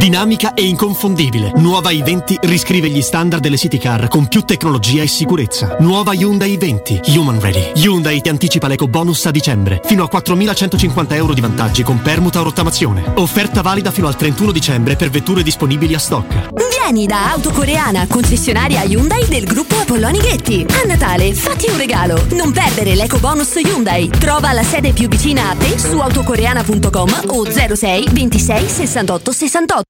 Dinamica 0.00 0.54
e 0.54 0.66
inconfondibile. 0.66 1.52
Nuova 1.56 1.90
i20 1.90 2.38
riscrive 2.46 2.88
gli 2.88 3.02
standard 3.02 3.42
delle 3.42 3.58
city 3.58 3.76
car 3.76 4.08
con 4.08 4.28
più 4.28 4.40
tecnologia 4.40 5.02
e 5.02 5.06
sicurezza. 5.06 5.76
Nuova 5.80 6.14
Hyundai 6.14 6.56
i20, 6.56 7.14
Human 7.18 7.38
Ready. 7.38 7.72
Hyundai 7.74 8.22
ti 8.22 8.30
anticipa 8.30 8.66
l'eco 8.66 8.88
bonus 8.88 9.26
a 9.26 9.30
dicembre. 9.30 9.82
Fino 9.84 10.02
a 10.02 10.08
4.150 10.10 11.12
euro 11.12 11.34
di 11.34 11.42
vantaggi 11.42 11.82
con 11.82 12.00
permuta 12.00 12.40
o 12.40 12.44
rottamazione. 12.44 13.12
Offerta 13.16 13.60
valida 13.60 13.90
fino 13.90 14.06
al 14.06 14.16
31 14.16 14.52
dicembre 14.52 14.96
per 14.96 15.10
vetture 15.10 15.42
disponibili 15.42 15.92
a 15.92 15.98
stock. 15.98 16.48
Vieni 16.70 17.06
da 17.06 17.32
Autocoreana, 17.32 18.06
concessionaria 18.08 18.82
Hyundai 18.84 19.26
del 19.28 19.44
gruppo 19.44 19.74
Apolloni 19.74 20.18
Ghetti. 20.18 20.64
A 20.82 20.86
Natale 20.86 21.34
fatti 21.34 21.68
un 21.68 21.76
regalo. 21.76 22.24
Non 22.30 22.52
perdere 22.52 22.94
l'eco 22.94 23.18
bonus 23.18 23.54
Hyundai. 23.56 24.08
Trova 24.08 24.52
la 24.52 24.62
sede 24.62 24.94
più 24.94 25.08
vicina 25.08 25.50
a 25.50 25.54
te 25.54 25.78
su 25.78 25.98
autocoreana.com 25.98 27.24
o 27.26 27.44
06 27.44 28.08
26 28.10 28.66
68 28.66 29.30
68. 29.30 29.89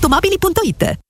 ValentinoAutomobili.it 0.00 1.09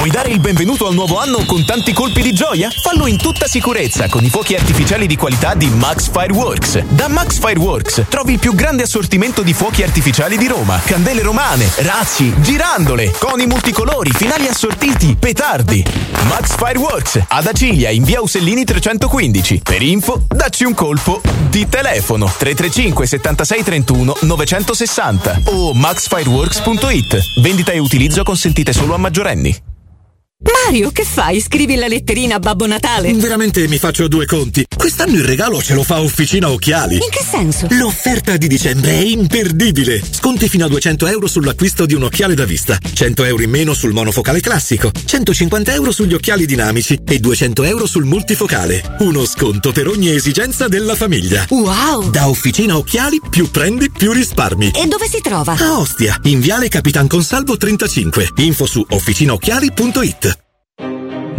Vuoi 0.00 0.12
dare 0.12 0.30
il 0.30 0.40
benvenuto 0.40 0.86
al 0.86 0.94
nuovo 0.94 1.18
anno 1.18 1.44
con 1.44 1.62
tanti 1.66 1.92
colpi 1.92 2.22
di 2.22 2.32
gioia? 2.32 2.70
Fallo 2.70 3.06
in 3.06 3.18
tutta 3.18 3.46
sicurezza 3.46 4.08
con 4.08 4.24
i 4.24 4.30
fuochi 4.30 4.54
artificiali 4.54 5.06
di 5.06 5.14
qualità 5.14 5.52
di 5.52 5.68
Max 5.68 6.08
Fireworks. 6.10 6.82
Da 6.84 7.06
Max 7.08 7.38
Fireworks 7.38 8.04
trovi 8.08 8.32
il 8.32 8.38
più 8.38 8.54
grande 8.54 8.84
assortimento 8.84 9.42
di 9.42 9.52
fuochi 9.52 9.82
artificiali 9.82 10.38
di 10.38 10.46
Roma, 10.46 10.80
candele 10.82 11.20
romane, 11.20 11.70
razzi, 11.80 12.32
girandole, 12.40 13.12
coni 13.18 13.44
multicolori, 13.44 14.10
finali 14.10 14.48
assortiti, 14.48 15.16
petardi. 15.16 15.84
Max 16.28 16.56
Fireworks 16.56 17.20
ad 17.28 17.46
Acilia 17.46 17.90
in 17.90 18.04
via 18.04 18.22
Usellini 18.22 18.64
315. 18.64 19.60
Per 19.62 19.82
info, 19.82 20.24
dacci 20.26 20.64
un 20.64 20.72
colpo 20.72 21.20
di 21.50 21.68
telefono 21.68 22.24
335 22.24 23.06
76 23.06 23.62
31 23.62 24.16
960 24.22 25.40
o 25.44 25.74
maxfireworks.it. 25.74 27.40
Vendita 27.42 27.72
e 27.72 27.78
utilizzo 27.78 28.22
consentite 28.22 28.72
solo 28.72 28.94
a 28.94 28.98
maggiorenni. 28.98 29.68
Mario, 30.70 30.90
che 30.90 31.04
fai? 31.04 31.40
Scrivi 31.40 31.74
la 31.74 31.86
letterina 31.86 32.36
a 32.36 32.38
Babbo 32.38 32.64
Natale? 32.66 33.12
Veramente 33.12 33.66
mi 33.68 33.76
faccio 33.76 34.08
due 34.08 34.24
conti. 34.24 34.64
Quest'anno 34.74 35.16
il 35.16 35.24
regalo 35.24 35.60
ce 35.60 35.74
lo 35.74 35.82
fa 35.82 36.00
Officina 36.00 36.48
Occhiali. 36.48 36.94
In 36.94 37.10
che 37.10 37.24
senso? 37.28 37.66
L'offerta 37.70 38.36
di 38.36 38.46
dicembre 38.46 38.92
è 38.92 39.02
imperdibile. 39.02 40.00
Sconti 40.08 40.48
fino 40.48 40.64
a 40.64 40.68
200 40.68 41.08
euro 41.08 41.26
sull'acquisto 41.26 41.84
di 41.84 41.94
un 41.94 42.04
occhiale 42.04 42.34
da 42.34 42.44
vista, 42.44 42.78
100 42.80 43.24
euro 43.24 43.42
in 43.42 43.50
meno 43.50 43.74
sul 43.74 43.92
monofocale 43.92 44.40
classico, 44.40 44.90
150 45.04 45.74
euro 45.74 45.90
sugli 45.90 46.14
occhiali 46.14 46.46
dinamici 46.46 46.98
e 47.04 47.18
200 47.18 47.64
euro 47.64 47.86
sul 47.86 48.04
multifocale. 48.04 48.96
Uno 49.00 49.26
sconto 49.26 49.72
per 49.72 49.88
ogni 49.88 50.14
esigenza 50.14 50.68
della 50.68 50.94
famiglia. 50.94 51.44
Wow! 51.50 52.10
Da 52.10 52.28
Officina 52.28 52.76
Occhiali 52.76 53.20
più 53.28 53.50
prendi 53.50 53.90
più 53.90 54.12
risparmi. 54.12 54.70
E 54.70 54.86
dove 54.86 55.06
si 55.08 55.20
trova? 55.20 55.56
A 55.58 55.78
Ostia, 55.78 56.18
in 56.24 56.40
Viale 56.40 56.68
Capitan 56.68 57.08
Consalvo 57.08 57.56
35. 57.56 58.30
Info 58.36 58.66
su 58.66 58.84
officinaocchiali.it. 58.88 60.29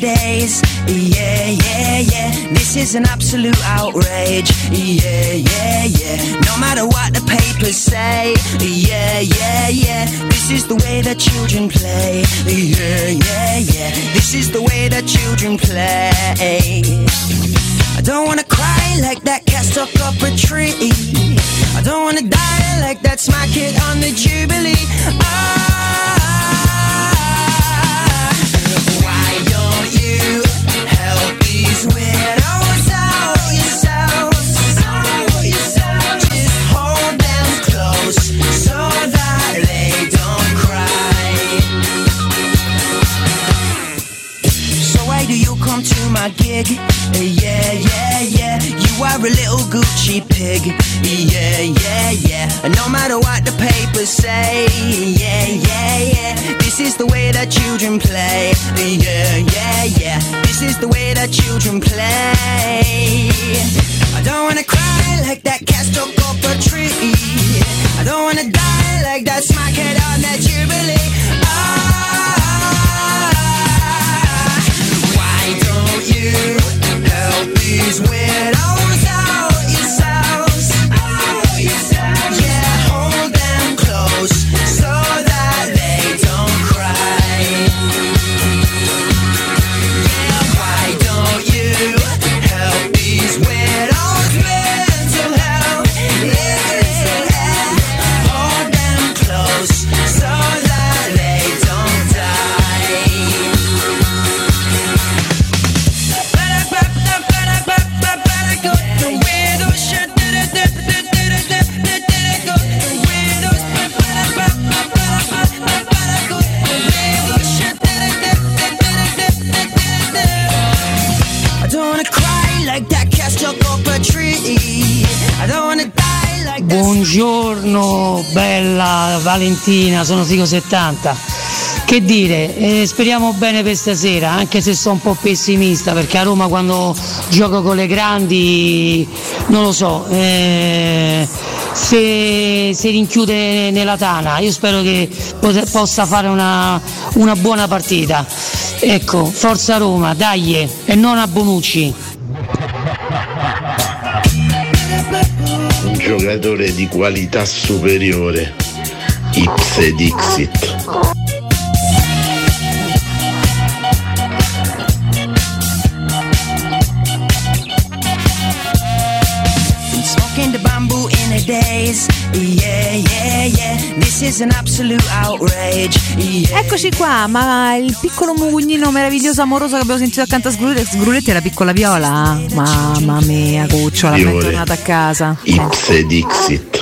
Daze. 0.00 0.62
Yeah, 0.88 1.46
yeah, 1.46 1.98
yeah. 2.00 2.30
This 2.56 2.76
is 2.76 2.94
an 2.94 3.04
absolute 3.06 3.60
outrage. 3.64 4.50
Yeah, 4.72 5.32
yeah, 5.32 5.84
yeah. 5.84 6.16
No 6.48 6.58
matter 6.58 6.86
what 6.86 7.12
the 7.12 7.20
papers 7.28 7.76
say. 7.76 8.34
Yeah, 8.60 9.20
yeah, 9.20 9.68
yeah. 9.68 10.06
This 10.30 10.50
is 10.50 10.66
the 10.66 10.76
way 10.76 11.02
that 11.02 11.18
children 11.18 11.68
play. 11.68 12.24
Yeah, 12.46 13.08
yeah, 13.26 13.58
yeah. 13.58 13.90
This 14.16 14.34
is 14.34 14.50
the 14.50 14.62
way 14.62 14.88
that 14.88 15.06
children 15.06 15.58
play. 15.58 16.10
I 17.96 18.02
don't 18.02 18.26
wanna 18.26 18.44
cry 18.44 18.96
like 19.02 19.22
that 19.24 19.44
cat 19.44 19.64
stuck 19.64 19.94
up 20.00 20.16
a 20.22 20.34
tree. 20.36 20.90
I 21.76 21.82
don't 21.84 22.02
wanna 22.02 22.22
die 22.22 22.80
like 22.80 23.02
that 23.02 23.20
smack 23.20 23.48
kid 23.50 23.74
on 23.88 24.00
the 24.00 24.10
Jubilee. 24.16 24.86
Ah, 25.22 25.79
my 46.20 46.28
gig? 46.36 46.66
Eh, 47.16 47.32
yeah, 47.40 47.72
yeah, 47.72 48.20
yeah. 48.20 48.56
You 48.84 48.92
are 49.08 49.16
a 49.16 49.30
little 49.40 49.64
Gucci 49.72 50.20
pig. 50.28 50.62
Eh, 50.68 51.24
yeah, 51.32 51.60
yeah, 51.80 52.10
yeah. 52.28 52.64
And 52.64 52.76
no 52.76 52.86
matter 52.90 53.18
what 53.18 53.40
the 53.48 53.54
papers 53.56 54.10
say, 54.10 54.66
yeah, 55.22 55.46
yeah, 55.68 55.96
yeah. 56.14 56.34
This 56.60 56.78
is 56.78 56.96
the 56.96 57.06
way 57.06 57.32
that 57.32 57.48
children 57.50 57.98
play. 57.98 58.52
Eh, 58.76 59.00
yeah, 59.06 59.36
yeah, 59.56 59.84
yeah. 60.02 60.18
This 60.44 60.60
is 60.60 60.78
the 60.78 60.88
way 60.88 61.14
that 61.14 61.30
children 61.32 61.80
play. 61.80 63.30
I 64.18 64.20
don't 64.22 64.44
wanna 64.44 64.64
cry 64.64 65.24
like 65.26 65.42
that 65.48 65.64
cat 65.64 65.86
stuck 65.86 66.12
up 66.28 66.36
a 66.50 66.52
tree. 66.60 66.92
I 67.98 68.02
don't 68.04 68.24
wanna 68.28 68.44
die 68.44 68.96
like 69.08 69.24
that 69.24 69.42
smackhead 69.48 69.96
on 70.08 70.16
that 70.26 70.38
jubilee. 70.44 71.08
Ah, 71.48 72.09
always 77.90 78.08
win. 78.08 78.59
Buongiorno, 126.70 128.24
bella 128.30 129.18
Valentina, 129.22 130.04
sono 130.04 130.22
Figo 130.22 130.46
70. 130.46 131.16
Che 131.84 132.04
dire, 132.04 132.56
eh, 132.56 132.86
speriamo 132.86 133.32
bene 133.32 133.64
per 133.64 133.74
stasera, 133.74 134.30
anche 134.30 134.60
se 134.60 134.74
sono 134.74 134.94
un 134.94 135.00
po' 135.00 135.16
pessimista, 135.20 135.92
perché 135.92 136.18
a 136.18 136.22
Roma 136.22 136.46
quando 136.46 136.94
gioco 137.28 137.62
con 137.62 137.74
le 137.74 137.88
grandi, 137.88 139.04
non 139.48 139.64
lo 139.64 139.72
so, 139.72 140.06
eh, 140.10 141.26
se 141.72 142.70
si 142.72 142.90
rinchiude 142.90 143.72
nella 143.72 143.96
tana, 143.96 144.38
io 144.38 144.52
spero 144.52 144.80
che 144.80 145.10
possa 145.72 146.06
fare 146.06 146.28
una, 146.28 146.80
una 147.14 147.34
buona 147.34 147.66
partita. 147.66 148.24
Ecco, 148.78 149.24
forza 149.24 149.76
Roma, 149.76 150.14
dai, 150.14 150.68
e 150.84 150.94
non 150.94 151.18
a 151.18 151.26
Bonucci. 151.26 151.92
Giocatore 156.30 156.72
di 156.72 156.86
qualità 156.86 157.44
superiore, 157.44 158.54
Ipse 159.32 159.94
Dixit. 159.94 160.78
bamboo 170.62 171.08
in 171.08 171.32
a 171.32 171.40
daze. 171.40 172.06
Yeah, 172.32 172.79
yeah, 172.92 173.44
yeah. 173.44 173.76
This 173.98 174.22
is 174.22 174.40
an 174.40 174.50
absolute 174.52 175.04
outrage. 175.24 175.98
Yeah. 176.16 176.58
Eccoci 176.60 176.90
qua, 176.96 177.26
ma 177.26 177.74
il 177.76 177.96
piccolo 178.00 178.34
mugugnino 178.34 178.90
meraviglioso 178.90 179.42
amoroso 179.42 179.76
che 179.76 179.82
abbiamo 179.82 179.98
sentito 180.00 180.22
accanto 180.22 180.48
a 180.48 180.50
Sgrulletti, 180.50 180.96
Sgrulletti 180.96 181.30
è 181.30 181.32
la 181.34 181.40
piccola 181.40 181.72
viola? 181.72 182.40
Mamma 182.54 183.20
mia, 183.22 183.66
cucciola, 183.66 184.16
ben 184.16 184.26
Fiore. 184.28 184.44
tornata 184.44 184.72
a 184.72 184.78
casa. 184.78 185.36
Ipse 185.42 186.04
Dixit. 186.04 186.79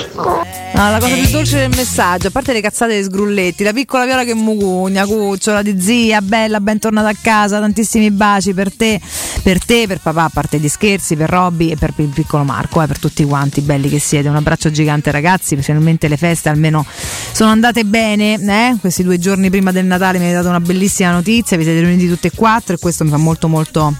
No, 0.79 0.91
la 0.91 0.99
cosa 0.99 1.13
più 1.13 1.29
dolce 1.29 1.57
del 1.57 1.69
messaggio, 1.69 2.27
a 2.27 2.31
parte 2.31 2.53
le 2.53 2.61
cazzate 2.61 2.93
dei 2.93 3.03
sgrulletti, 3.03 3.63
la 3.63 3.73
piccola 3.73 4.05
viola 4.05 4.23
che 4.23 4.33
mugugna, 4.33 5.05
cucciola 5.05 5.61
di 5.61 5.79
zia, 5.81 6.21
bella, 6.21 6.59
ben 6.61 6.79
tornata 6.79 7.09
a 7.09 7.15
casa, 7.19 7.59
tantissimi 7.59 8.11
baci 8.11 8.53
per 8.53 8.73
te, 8.73 8.99
per 9.43 9.63
te, 9.63 9.87
per 9.87 9.99
papà, 9.99 10.23
a 10.23 10.29
parte 10.29 10.57
gli 10.57 10.69
scherzi, 10.69 11.15
per 11.15 11.29
Robby 11.29 11.71
e 11.71 11.75
per 11.75 11.93
il 11.97 12.07
piccolo 12.07 12.43
Marco, 12.43 12.81
eh, 12.81 12.87
per 12.87 12.99
tutti 12.99 13.23
quanti 13.25 13.61
belli 13.61 13.89
che 13.89 13.99
siete. 13.99 14.29
Un 14.29 14.35
abbraccio 14.35 14.71
gigante 14.71 15.11
ragazzi, 15.11 15.57
finalmente 15.57 16.07
le 16.07 16.17
feste 16.17 16.49
almeno 16.49 16.85
sono 17.31 17.49
andate 17.49 17.83
bene, 17.83 18.35
eh? 18.35 18.77
questi 18.79 19.03
due 19.03 19.19
giorni 19.19 19.49
prima 19.49 19.71
del 19.71 19.85
Natale 19.85 20.17
mi 20.17 20.25
avete 20.25 20.37
dato 20.37 20.49
una 20.49 20.61
bellissima 20.61 21.11
notizia, 21.11 21.57
vi 21.57 21.63
siete 21.63 21.79
riuniti 21.79 22.07
tutti 22.07 22.27
e 22.27 22.31
quattro 22.33 22.75
e 22.75 22.77
questo 22.77 23.03
mi 23.03 23.09
fa 23.09 23.17
molto 23.17 23.47
molto 23.47 23.93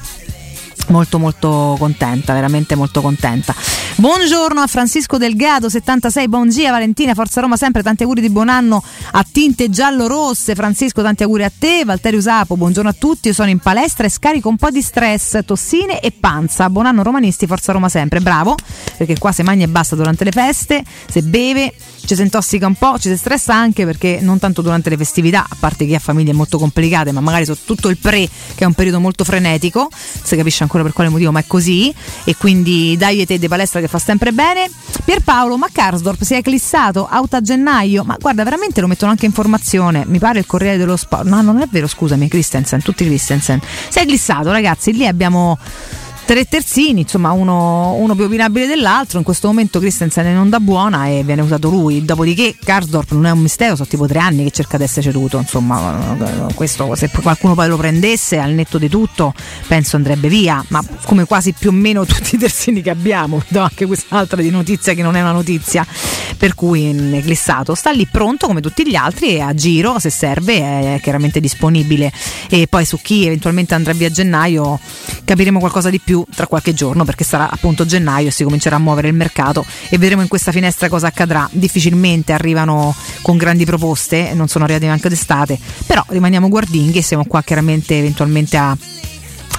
molto 0.87 1.19
molto 1.19 1.75
contenta, 1.77 2.33
veramente 2.33 2.75
molto 2.75 3.01
contenta. 3.01 3.53
Buongiorno 3.95 4.61
a 4.61 4.67
Francisco 4.67 5.17
Delgado 5.17 5.69
76, 5.69 6.29
buon 6.29 6.49
dia 6.49 6.71
Valentina, 6.71 7.13
Forza 7.13 7.41
Roma 7.41 7.57
sempre, 7.57 7.83
tanti 7.83 8.03
auguri 8.03 8.21
di 8.21 8.29
buon 8.29 8.47
anno 8.47 8.81
a 9.11 9.25
tinte 9.29 9.69
giallo-rosse, 9.69 10.55
Francisco 10.55 11.01
tanti 11.01 11.23
auguri 11.23 11.43
a 11.43 11.51
te, 11.55 11.83
Valterio 11.83 12.21
Sapo, 12.21 12.55
buongiorno 12.55 12.89
a 12.89 12.95
tutti, 12.97 13.27
io 13.27 13.33
sono 13.33 13.49
in 13.49 13.59
palestra 13.59 14.05
e 14.05 14.09
scarico 14.09 14.47
un 14.47 14.55
po' 14.55 14.69
di 14.69 14.81
stress, 14.81 15.39
tossine 15.43 15.99
e 15.99 16.11
panza, 16.11 16.69
buon 16.69 16.85
anno 16.85 17.03
romanisti, 17.03 17.45
Forza 17.45 17.73
Roma 17.73 17.89
sempre, 17.89 18.21
bravo, 18.21 18.55
perché 18.97 19.17
qua 19.17 19.31
se 19.33 19.43
mangia 19.43 19.65
e 19.65 19.67
basta 19.69 19.95
durante 19.95 20.23
le 20.23 20.31
feste, 20.31 20.83
se 21.09 21.21
beve 21.21 21.73
ci 22.05 22.15
si 22.15 22.21
intossica 22.21 22.67
un 22.67 22.75
po', 22.75 22.97
ci 22.99 23.09
si 23.09 23.17
stressa 23.17 23.53
anche 23.53 23.85
perché 23.85 24.19
non 24.21 24.39
tanto 24.39 24.61
durante 24.61 24.89
le 24.89 24.97
festività, 24.97 25.45
a 25.47 25.55
parte 25.59 25.85
chi 25.85 25.95
ha 25.95 25.99
famiglie 25.99 26.33
molto 26.33 26.57
complicate, 26.57 27.11
ma 27.11 27.19
magari 27.19 27.45
su 27.45 27.57
tutto 27.65 27.89
il 27.89 27.97
pre, 27.97 28.27
che 28.55 28.63
è 28.63 28.65
un 28.65 28.73
periodo 28.73 28.99
molto 28.99 29.23
frenetico, 29.23 29.89
si 29.91 30.35
capisce 30.35 30.63
ancora 30.63 30.83
per 30.83 30.93
quale 30.93 31.09
motivo, 31.09 31.31
ma 31.31 31.39
è 31.39 31.45
così. 31.47 31.93
E 32.23 32.35
quindi 32.35 32.95
dai 32.97 33.25
te 33.25 33.37
di 33.37 33.47
palestra 33.47 33.79
che 33.79 33.87
fa 33.87 33.99
sempre 33.99 34.31
bene. 34.31 34.69
Pierpaolo, 35.03 35.57
ma 35.57 35.67
Karsdorp 35.71 36.23
si 36.23 36.33
è 36.33 36.37
eclissato, 36.37 37.07
auto 37.07 37.35
a 37.35 37.41
gennaio, 37.41 38.03
ma 38.03 38.17
guarda, 38.19 38.43
veramente 38.43 38.81
lo 38.81 38.87
mettono 38.87 39.11
anche 39.11 39.25
in 39.25 39.31
formazione. 39.31 40.05
Mi 40.05 40.19
pare 40.19 40.39
il 40.39 40.45
Corriere 40.45 40.77
dello 40.77 40.97
Sport. 40.97 41.25
No, 41.25 41.41
non 41.41 41.61
è 41.61 41.67
vero, 41.69 41.87
scusami, 41.87 42.27
Christensen, 42.27 42.81
tutti 42.81 43.05
Christensen. 43.05 43.59
Si 43.89 43.99
è 43.99 44.01
eclissato, 44.01 44.51
ragazzi, 44.51 44.93
lì 44.93 45.07
abbiamo 45.07 45.57
tre 46.29 46.45
terzini, 46.45 47.01
insomma 47.01 47.31
uno, 47.31 47.93
uno 47.93 48.13
più 48.13 48.25
opinabile 48.25 48.67
dell'altro. 48.67 49.17
In 49.17 49.23
questo 49.23 49.47
momento 49.47 49.79
Christensen 49.79 50.31
non 50.31 50.47
da 50.47 50.59
buona 50.59 51.07
e 51.07 51.23
viene 51.23 51.41
usato 51.41 51.71
lui. 51.71 52.05
Dopodiché 52.05 52.55
Karsdorp 52.63 53.13
non 53.13 53.25
è 53.25 53.31
un 53.31 53.39
mistero, 53.39 53.75
sono 53.75 53.87
tipo 53.87 54.05
tre 54.05 54.19
anni 54.19 54.43
che 54.43 54.51
cerca 54.51 54.77
di 54.77 54.83
essere 54.83 55.01
ceduto. 55.01 55.39
Insomma, 55.39 56.15
questo 56.53 56.93
se 56.93 57.09
qualcuno 57.09 57.55
poi 57.55 57.67
lo 57.67 57.77
prendesse 57.77 58.37
al 58.37 58.51
netto 58.51 58.77
di 58.77 58.87
tutto, 58.89 59.33
penso 59.65 59.95
andrebbe 59.95 60.27
via. 60.27 60.63
Ma 60.67 60.83
come 61.03 61.25
quasi 61.25 61.51
più 61.57 61.69
o 61.69 61.73
meno 61.73 62.05
tutti 62.05 62.35
i 62.35 62.37
terzini 62.37 62.83
che 62.83 62.91
abbiamo, 62.91 63.41
do 63.49 63.61
anche 63.61 63.87
quest'altra 63.87 64.39
di 64.39 64.51
notizia 64.51 64.93
che 64.93 65.01
non 65.01 65.15
è 65.15 65.21
una 65.21 65.31
notizia. 65.31 65.83
Per 66.37 66.53
cui 66.53 66.85
è 66.85 67.15
eclissato, 67.15 67.73
sta 67.73 67.89
lì 67.89 68.05
pronto 68.05 68.45
come 68.45 68.61
tutti 68.61 68.87
gli 68.87 68.95
altri 68.95 69.29
e 69.29 69.41
a 69.41 69.53
giro 69.55 69.97
se 69.97 70.11
serve 70.11 70.59
è 70.95 70.99
chiaramente 71.01 71.39
disponibile. 71.39 72.13
E 72.49 72.67
poi 72.67 72.85
su 72.85 72.99
chi 73.01 73.25
eventualmente 73.25 73.73
andrà 73.73 73.93
via 73.93 74.07
a 74.07 74.11
gennaio 74.11 74.79
capiremo 75.25 75.57
qualcosa 75.57 75.89
di 75.89 75.99
più 75.99 76.18
tra 76.33 76.47
qualche 76.47 76.73
giorno 76.73 77.05
perché 77.05 77.23
sarà 77.23 77.49
appunto 77.49 77.85
gennaio 77.85 78.27
e 78.27 78.31
si 78.31 78.43
comincerà 78.43 78.75
a 78.75 78.79
muovere 78.79 79.07
il 79.07 79.13
mercato 79.13 79.65
e 79.89 79.97
vedremo 79.97 80.21
in 80.21 80.27
questa 80.27 80.51
finestra 80.51 80.89
cosa 80.89 81.07
accadrà. 81.07 81.47
Difficilmente 81.51 82.33
arrivano 82.33 82.95
con 83.21 83.37
grandi 83.37 83.65
proposte, 83.65 84.33
non 84.33 84.47
sono 84.47 84.63
arrivati 84.63 84.85
neanche 84.85 85.09
d'estate, 85.09 85.57
però 85.85 86.03
rimaniamo 86.07 86.49
guardinghi 86.49 86.99
e 86.99 87.01
siamo 87.01 87.25
qua 87.25 87.41
chiaramente 87.43 87.97
eventualmente 87.97 88.57
a 88.57 88.77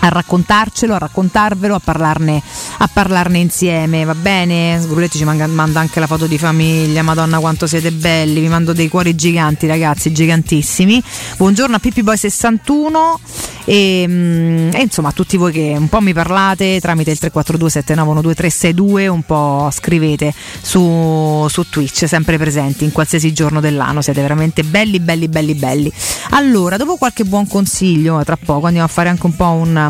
a 0.00 0.08
raccontarcelo, 0.08 0.94
a 0.94 0.98
raccontarvelo, 0.98 1.74
a 1.74 1.80
parlarne, 1.82 2.42
a 2.78 2.88
parlarne 2.92 3.38
insieme, 3.38 4.04
va 4.04 4.14
bene? 4.14 4.78
Sgrulletti 4.80 5.18
ci 5.18 5.24
manda, 5.24 5.46
manda 5.46 5.80
anche 5.80 6.00
la 6.00 6.06
foto 6.06 6.26
di 6.26 6.38
famiglia, 6.38 7.02
madonna 7.02 7.38
quanto 7.38 7.66
siete 7.66 7.92
belli, 7.92 8.40
vi 8.40 8.48
mando 8.48 8.72
dei 8.72 8.88
cuori 8.88 9.14
giganti 9.14 9.66
ragazzi, 9.66 10.12
gigantissimi. 10.12 11.02
Buongiorno 11.36 11.76
a 11.76 11.78
Pippi 11.78 12.02
Boy 12.02 12.16
61 12.16 13.20
e, 13.64 14.04
mm, 14.08 14.70
e 14.72 14.80
insomma 14.80 15.08
a 15.08 15.12
tutti 15.12 15.36
voi 15.36 15.52
che 15.52 15.74
un 15.76 15.88
po' 15.88 16.00
mi 16.00 16.12
parlate 16.12 16.80
tramite 16.80 17.10
il 17.10 17.18
342 17.18 19.06
un 19.06 19.22
po' 19.22 19.68
scrivete 19.70 20.32
su, 20.60 21.46
su 21.48 21.68
Twitch, 21.68 22.08
sempre 22.08 22.38
presenti 22.38 22.84
in 22.84 22.92
qualsiasi 22.92 23.32
giorno 23.32 23.60
dell'anno, 23.60 24.00
siete 24.00 24.22
veramente 24.22 24.62
belli, 24.62 24.98
belli, 24.98 25.28
belli, 25.28 25.54
belli. 25.54 25.92
Allora, 26.30 26.76
dopo 26.76 26.96
qualche 26.96 27.24
buon 27.24 27.46
consiglio, 27.46 28.22
tra 28.24 28.36
poco 28.42 28.66
andiamo 28.66 28.86
a 28.86 28.90
fare 28.90 29.08
anche 29.08 29.26
un 29.26 29.36
po' 29.36 29.50
un 29.50 29.89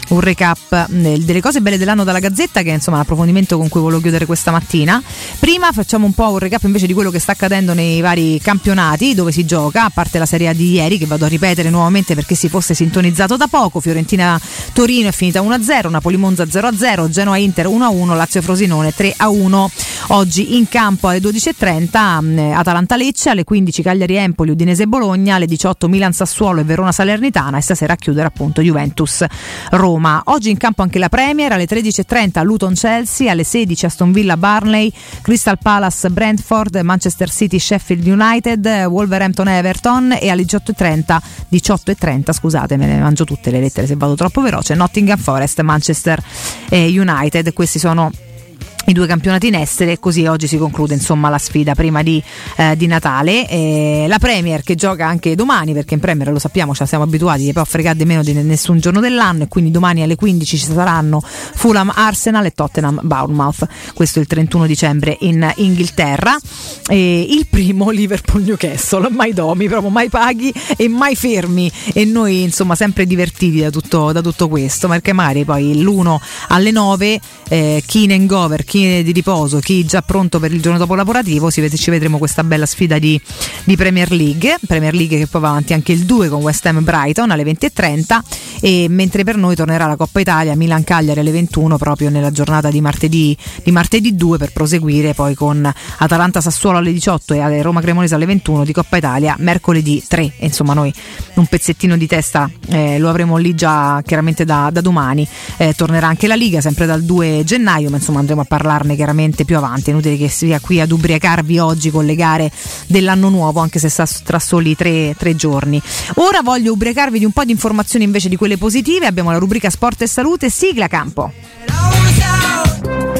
un 0.13 0.19
recap 0.19 0.87
eh, 0.89 1.17
delle 1.19 1.41
cose 1.41 1.61
belle 1.61 1.77
dell'anno 1.77 2.03
dalla 2.03 2.19
Gazzetta, 2.19 2.61
che 2.61 2.71
è 2.71 2.73
insomma 2.73 2.97
l'approfondimento 2.97 3.57
con 3.57 3.69
cui 3.69 3.81
volevo 3.81 4.01
chiudere 4.01 4.25
questa 4.25 4.51
mattina. 4.51 5.01
Prima 5.39 5.71
facciamo 5.71 6.05
un 6.05 6.13
po' 6.13 6.29
un 6.29 6.39
recap 6.39 6.63
invece 6.63 6.85
di 6.87 6.93
quello 6.93 7.09
che 7.09 7.19
sta 7.19 7.31
accadendo 7.33 7.73
nei 7.73 8.01
vari 8.01 8.39
campionati 8.39 9.13
dove 9.13 9.31
si 9.31 9.45
gioca, 9.45 9.85
a 9.85 9.89
parte 9.89 10.19
la 10.19 10.25
Serie 10.25 10.49
A 10.49 10.53
di 10.53 10.71
ieri, 10.71 10.97
che 10.97 11.05
vado 11.05 11.25
a 11.25 11.27
ripetere 11.27 11.69
nuovamente 11.69 12.15
perché 12.15 12.35
si 12.35 12.49
fosse 12.49 12.73
sintonizzato 12.73 13.37
da 13.37 13.47
poco. 13.47 13.79
Fiorentina 13.79 14.39
Torino 14.73 15.09
è 15.09 15.11
finita 15.11 15.41
1-0, 15.41 15.89
Napoli 15.89 16.17
Monza 16.17 16.43
0-0, 16.43 17.09
Genoa 17.09 17.37
Inter 17.37 17.67
1-1, 17.67 18.15
Lazio 18.15 18.41
Frosinone 18.41 18.93
3-1. 18.95 19.67
Oggi 20.07 20.57
in 20.57 20.67
campo 20.67 21.07
alle 21.07 21.19
12.30 21.19 22.53
Atalanta 22.53 22.95
Lecce, 22.97 23.29
alle 23.29 23.43
15 23.43 23.81
Cagliari 23.81 24.15
Empoli, 24.15 24.51
Udinese 24.51 24.87
Bologna, 24.87 25.35
alle 25.35 25.45
18 25.45 25.87
Milan 25.87 26.11
Sassuolo 26.11 26.59
e 26.59 26.63
Verona 26.63 26.91
Salernitana 26.91 27.57
e 27.57 27.61
stasera 27.61 27.93
a 27.93 27.95
chiudere 27.95 28.27
appunto 28.27 28.61
Juventus 28.61 29.23
Roma. 29.71 30.00
Oggi 30.25 30.49
in 30.49 30.57
campo 30.57 30.81
anche 30.81 30.99
la 30.99 31.09
Premier 31.09 31.51
alle 31.51 31.65
13.30 31.65 32.43
Luton 32.43 32.73
Chelsea, 32.73 33.29
alle 33.29 33.43
16 33.43 33.85
Aston 33.85 34.11
Villa 34.11 34.37
Barnley, 34.37 34.91
Crystal 35.21 35.57
Palace 35.61 36.09
Brentford, 36.09 36.75
Manchester 36.77 37.29
City 37.29 37.59
Sheffield 37.59 38.07
United, 38.07 38.65
Wolverhampton 38.87 39.47
Everton 39.47 40.17
e 40.19 40.29
alle 40.29 40.43
18.30 40.43 41.19
18.30 41.51 42.31
scusate 42.31 42.77
me 42.77 42.85
ne 42.85 42.99
mangio 42.99 43.25
tutte 43.25 43.51
le 43.51 43.59
lettere 43.59 43.85
se 43.85 43.95
vado 43.95 44.15
troppo 44.15 44.41
veloce 44.41 44.73
Nottingham 44.73 45.17
Forest 45.17 45.61
Manchester 45.61 46.21
eh, 46.69 46.87
United. 46.87 47.53
Questi 47.53 47.77
sono 47.77 48.11
i 48.85 48.93
due 48.93 49.05
campionati 49.05 49.47
in 49.47 49.55
essere 49.55 49.93
e 49.93 49.99
così 49.99 50.25
oggi 50.25 50.47
si 50.47 50.57
conclude 50.57 50.93
insomma 50.93 51.29
la 51.29 51.37
sfida 51.37 51.75
prima 51.75 52.01
di, 52.01 52.21
eh, 52.57 52.75
di 52.75 52.87
Natale. 52.87 53.47
Eh, 53.47 54.05
la 54.07 54.17
Premier 54.17 54.63
che 54.63 54.75
gioca 54.75 55.05
anche 55.07 55.35
domani 55.35 55.73
perché 55.73 55.93
in 55.93 55.99
Premier 55.99 56.31
lo 56.31 56.39
sappiamo 56.39 56.73
ci 56.73 56.85
siamo 56.85 57.03
abituati 57.03 57.45
che 57.45 57.53
poi 57.53 57.65
fregate 57.65 58.05
meno 58.05 58.23
di 58.23 58.33
nessun 58.33 58.79
giorno 58.79 58.99
dell'anno 58.99 59.43
e 59.43 59.47
quindi 59.47 59.71
domani 59.71 60.01
alle 60.01 60.15
15 60.15 60.57
ci 60.57 60.65
saranno 60.65 61.21
Fulham 61.21 61.91
Arsenal 61.93 62.45
e 62.45 62.51
Tottenham 62.51 62.99
Bournemouth. 63.03 63.67
Questo 63.93 64.19
il 64.19 64.27
31 64.27 64.65
dicembre 64.65 65.17
in 65.21 65.51
Inghilterra. 65.55 66.35
E 66.87 67.25
il 67.29 67.47
primo 67.49 67.89
Liverpool 67.91 68.43
Newcastle. 68.43 69.09
Mai 69.09 69.33
domi 69.33 69.67
proprio 69.67 69.89
mai 69.89 70.09
paghi 70.09 70.53
e 70.75 70.87
mai 70.87 71.15
fermi. 71.15 71.71
E 71.93 72.05
noi 72.05 72.41
insomma 72.41 72.75
sempre 72.75 73.05
divertiti 73.05 73.59
da 73.61 73.69
tutto, 73.69 74.11
da 74.11 74.21
tutto 74.21 74.47
questo. 74.47 74.87
Perché 74.87 75.13
magari 75.13 75.45
poi 75.45 75.81
l'1 75.81 76.17
alle 76.47 76.71
9 76.71 77.19
eh, 77.49 77.83
Keen 77.85 78.11
and 78.11 78.27
Gover 78.27 78.63
chi 78.71 79.03
di 79.03 79.11
riposo, 79.11 79.59
chi 79.59 79.83
già 79.83 80.01
pronto 80.01 80.39
per 80.39 80.53
il 80.53 80.61
giorno 80.61 80.77
dopo 80.77 80.95
lavorativo, 80.95 81.49
si 81.49 81.59
vede, 81.59 81.75
ci 81.75 81.89
vedremo 81.89 82.17
questa 82.17 82.41
bella 82.41 82.65
sfida 82.65 82.99
di, 82.99 83.19
di, 83.65 83.75
Premier 83.75 84.09
League. 84.13 84.55
Premier 84.65 84.93
League 84.93 85.17
che 85.17 85.27
poi 85.27 85.41
va 85.41 85.49
avanti 85.49 85.73
anche 85.73 85.91
il 85.91 86.05
2 86.05 86.29
con 86.29 86.41
West 86.41 86.65
Ham 86.67 86.81
Brighton 86.81 87.31
alle 87.31 87.43
20.30 87.43 88.19
e 88.61 88.85
mentre 88.87 89.25
per 89.25 89.35
noi 89.35 89.55
tornerà 89.55 89.87
la 89.87 89.97
Coppa 89.97 90.21
Italia 90.21 90.55
Milan 90.55 90.85
Cagliari 90.85 91.19
alle 91.19 91.31
21 91.31 91.77
proprio 91.77 92.09
nella 92.09 92.31
giornata 92.31 92.69
di 92.69 92.79
martedì, 92.79 93.35
di 93.61 93.71
martedì 93.71 94.15
2 94.15 94.37
per 94.37 94.53
proseguire 94.53 95.13
poi 95.13 95.35
con 95.35 95.69
Atalanta 95.97 96.39
Sassuolo 96.39 96.77
alle 96.77 96.93
18 96.93 97.33
e 97.33 97.61
Roma 97.61 97.81
Cremonese 97.81 98.15
alle 98.15 98.25
21 98.25 98.63
di 98.63 98.71
Coppa 98.71 98.95
Italia 98.95 99.35
mercoledì 99.39 100.01
3. 100.07 100.21
E 100.37 100.45
insomma 100.45 100.73
noi 100.73 100.93
un 101.33 101.45
pezzettino 101.45 101.97
di 101.97 102.07
testa 102.07 102.49
eh, 102.69 102.99
lo 102.99 103.09
avremo 103.09 103.35
lì 103.35 103.53
già 103.53 104.01
chiaramente 104.05 104.45
da, 104.45 104.69
da 104.71 104.79
domani. 104.79 105.27
Eh, 105.57 105.73
tornerà 105.73 106.07
anche 106.07 106.27
la 106.27 106.35
Liga 106.35 106.61
sempre 106.61 106.85
dal 106.85 107.03
2 107.03 107.43
gennaio, 107.43 107.89
ma 107.89 107.97
insomma 107.97 108.19
andremo 108.19 108.39
a 108.39 108.45
parlarne 108.61 108.95
chiaramente 108.95 109.43
più 109.43 109.57
avanti. 109.57 109.89
È 109.89 109.93
inutile 109.93 110.17
che 110.17 110.29
sia 110.29 110.59
qui 110.59 110.79
ad 110.79 110.91
ubriacarvi 110.91 111.57
oggi 111.57 111.89
con 111.89 112.05
le 112.05 112.15
gare 112.15 112.51
dell'anno 112.85 113.29
nuovo, 113.29 113.59
anche 113.59 113.79
se 113.79 113.89
sta 113.89 114.07
tra 114.23 114.39
soli 114.39 114.75
tre, 114.75 115.15
tre 115.17 115.35
giorni. 115.35 115.81
Ora 116.15 116.41
voglio 116.41 116.71
ubriacarvi 116.71 117.17
di 117.17 117.25
un 117.25 117.31
po' 117.31 117.43
di 117.43 117.51
informazioni 117.51 118.05
invece 118.05 118.29
di 118.29 118.35
quelle 118.35 118.57
positive. 118.57 119.07
Abbiamo 119.07 119.31
la 119.31 119.37
rubrica 119.37 119.69
Sport 119.69 120.03
e 120.03 120.07
Salute, 120.07 120.49
sigla 120.49 120.87
campo. 120.87 121.31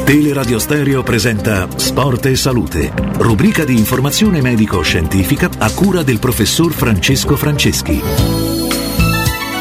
Teleradio 0.06 0.60
Stereo 0.60 1.04
presenta 1.04 1.68
Sport 1.76 2.26
e 2.26 2.36
Salute, 2.36 2.92
rubrica 3.18 3.64
di 3.64 3.78
informazione 3.78 4.42
medico-scientifica 4.42 5.50
a 5.58 5.72
cura 5.72 6.04
del 6.04 6.20
professor 6.20 6.72
Francesco 6.72 7.36
Franceschi. 7.36 8.51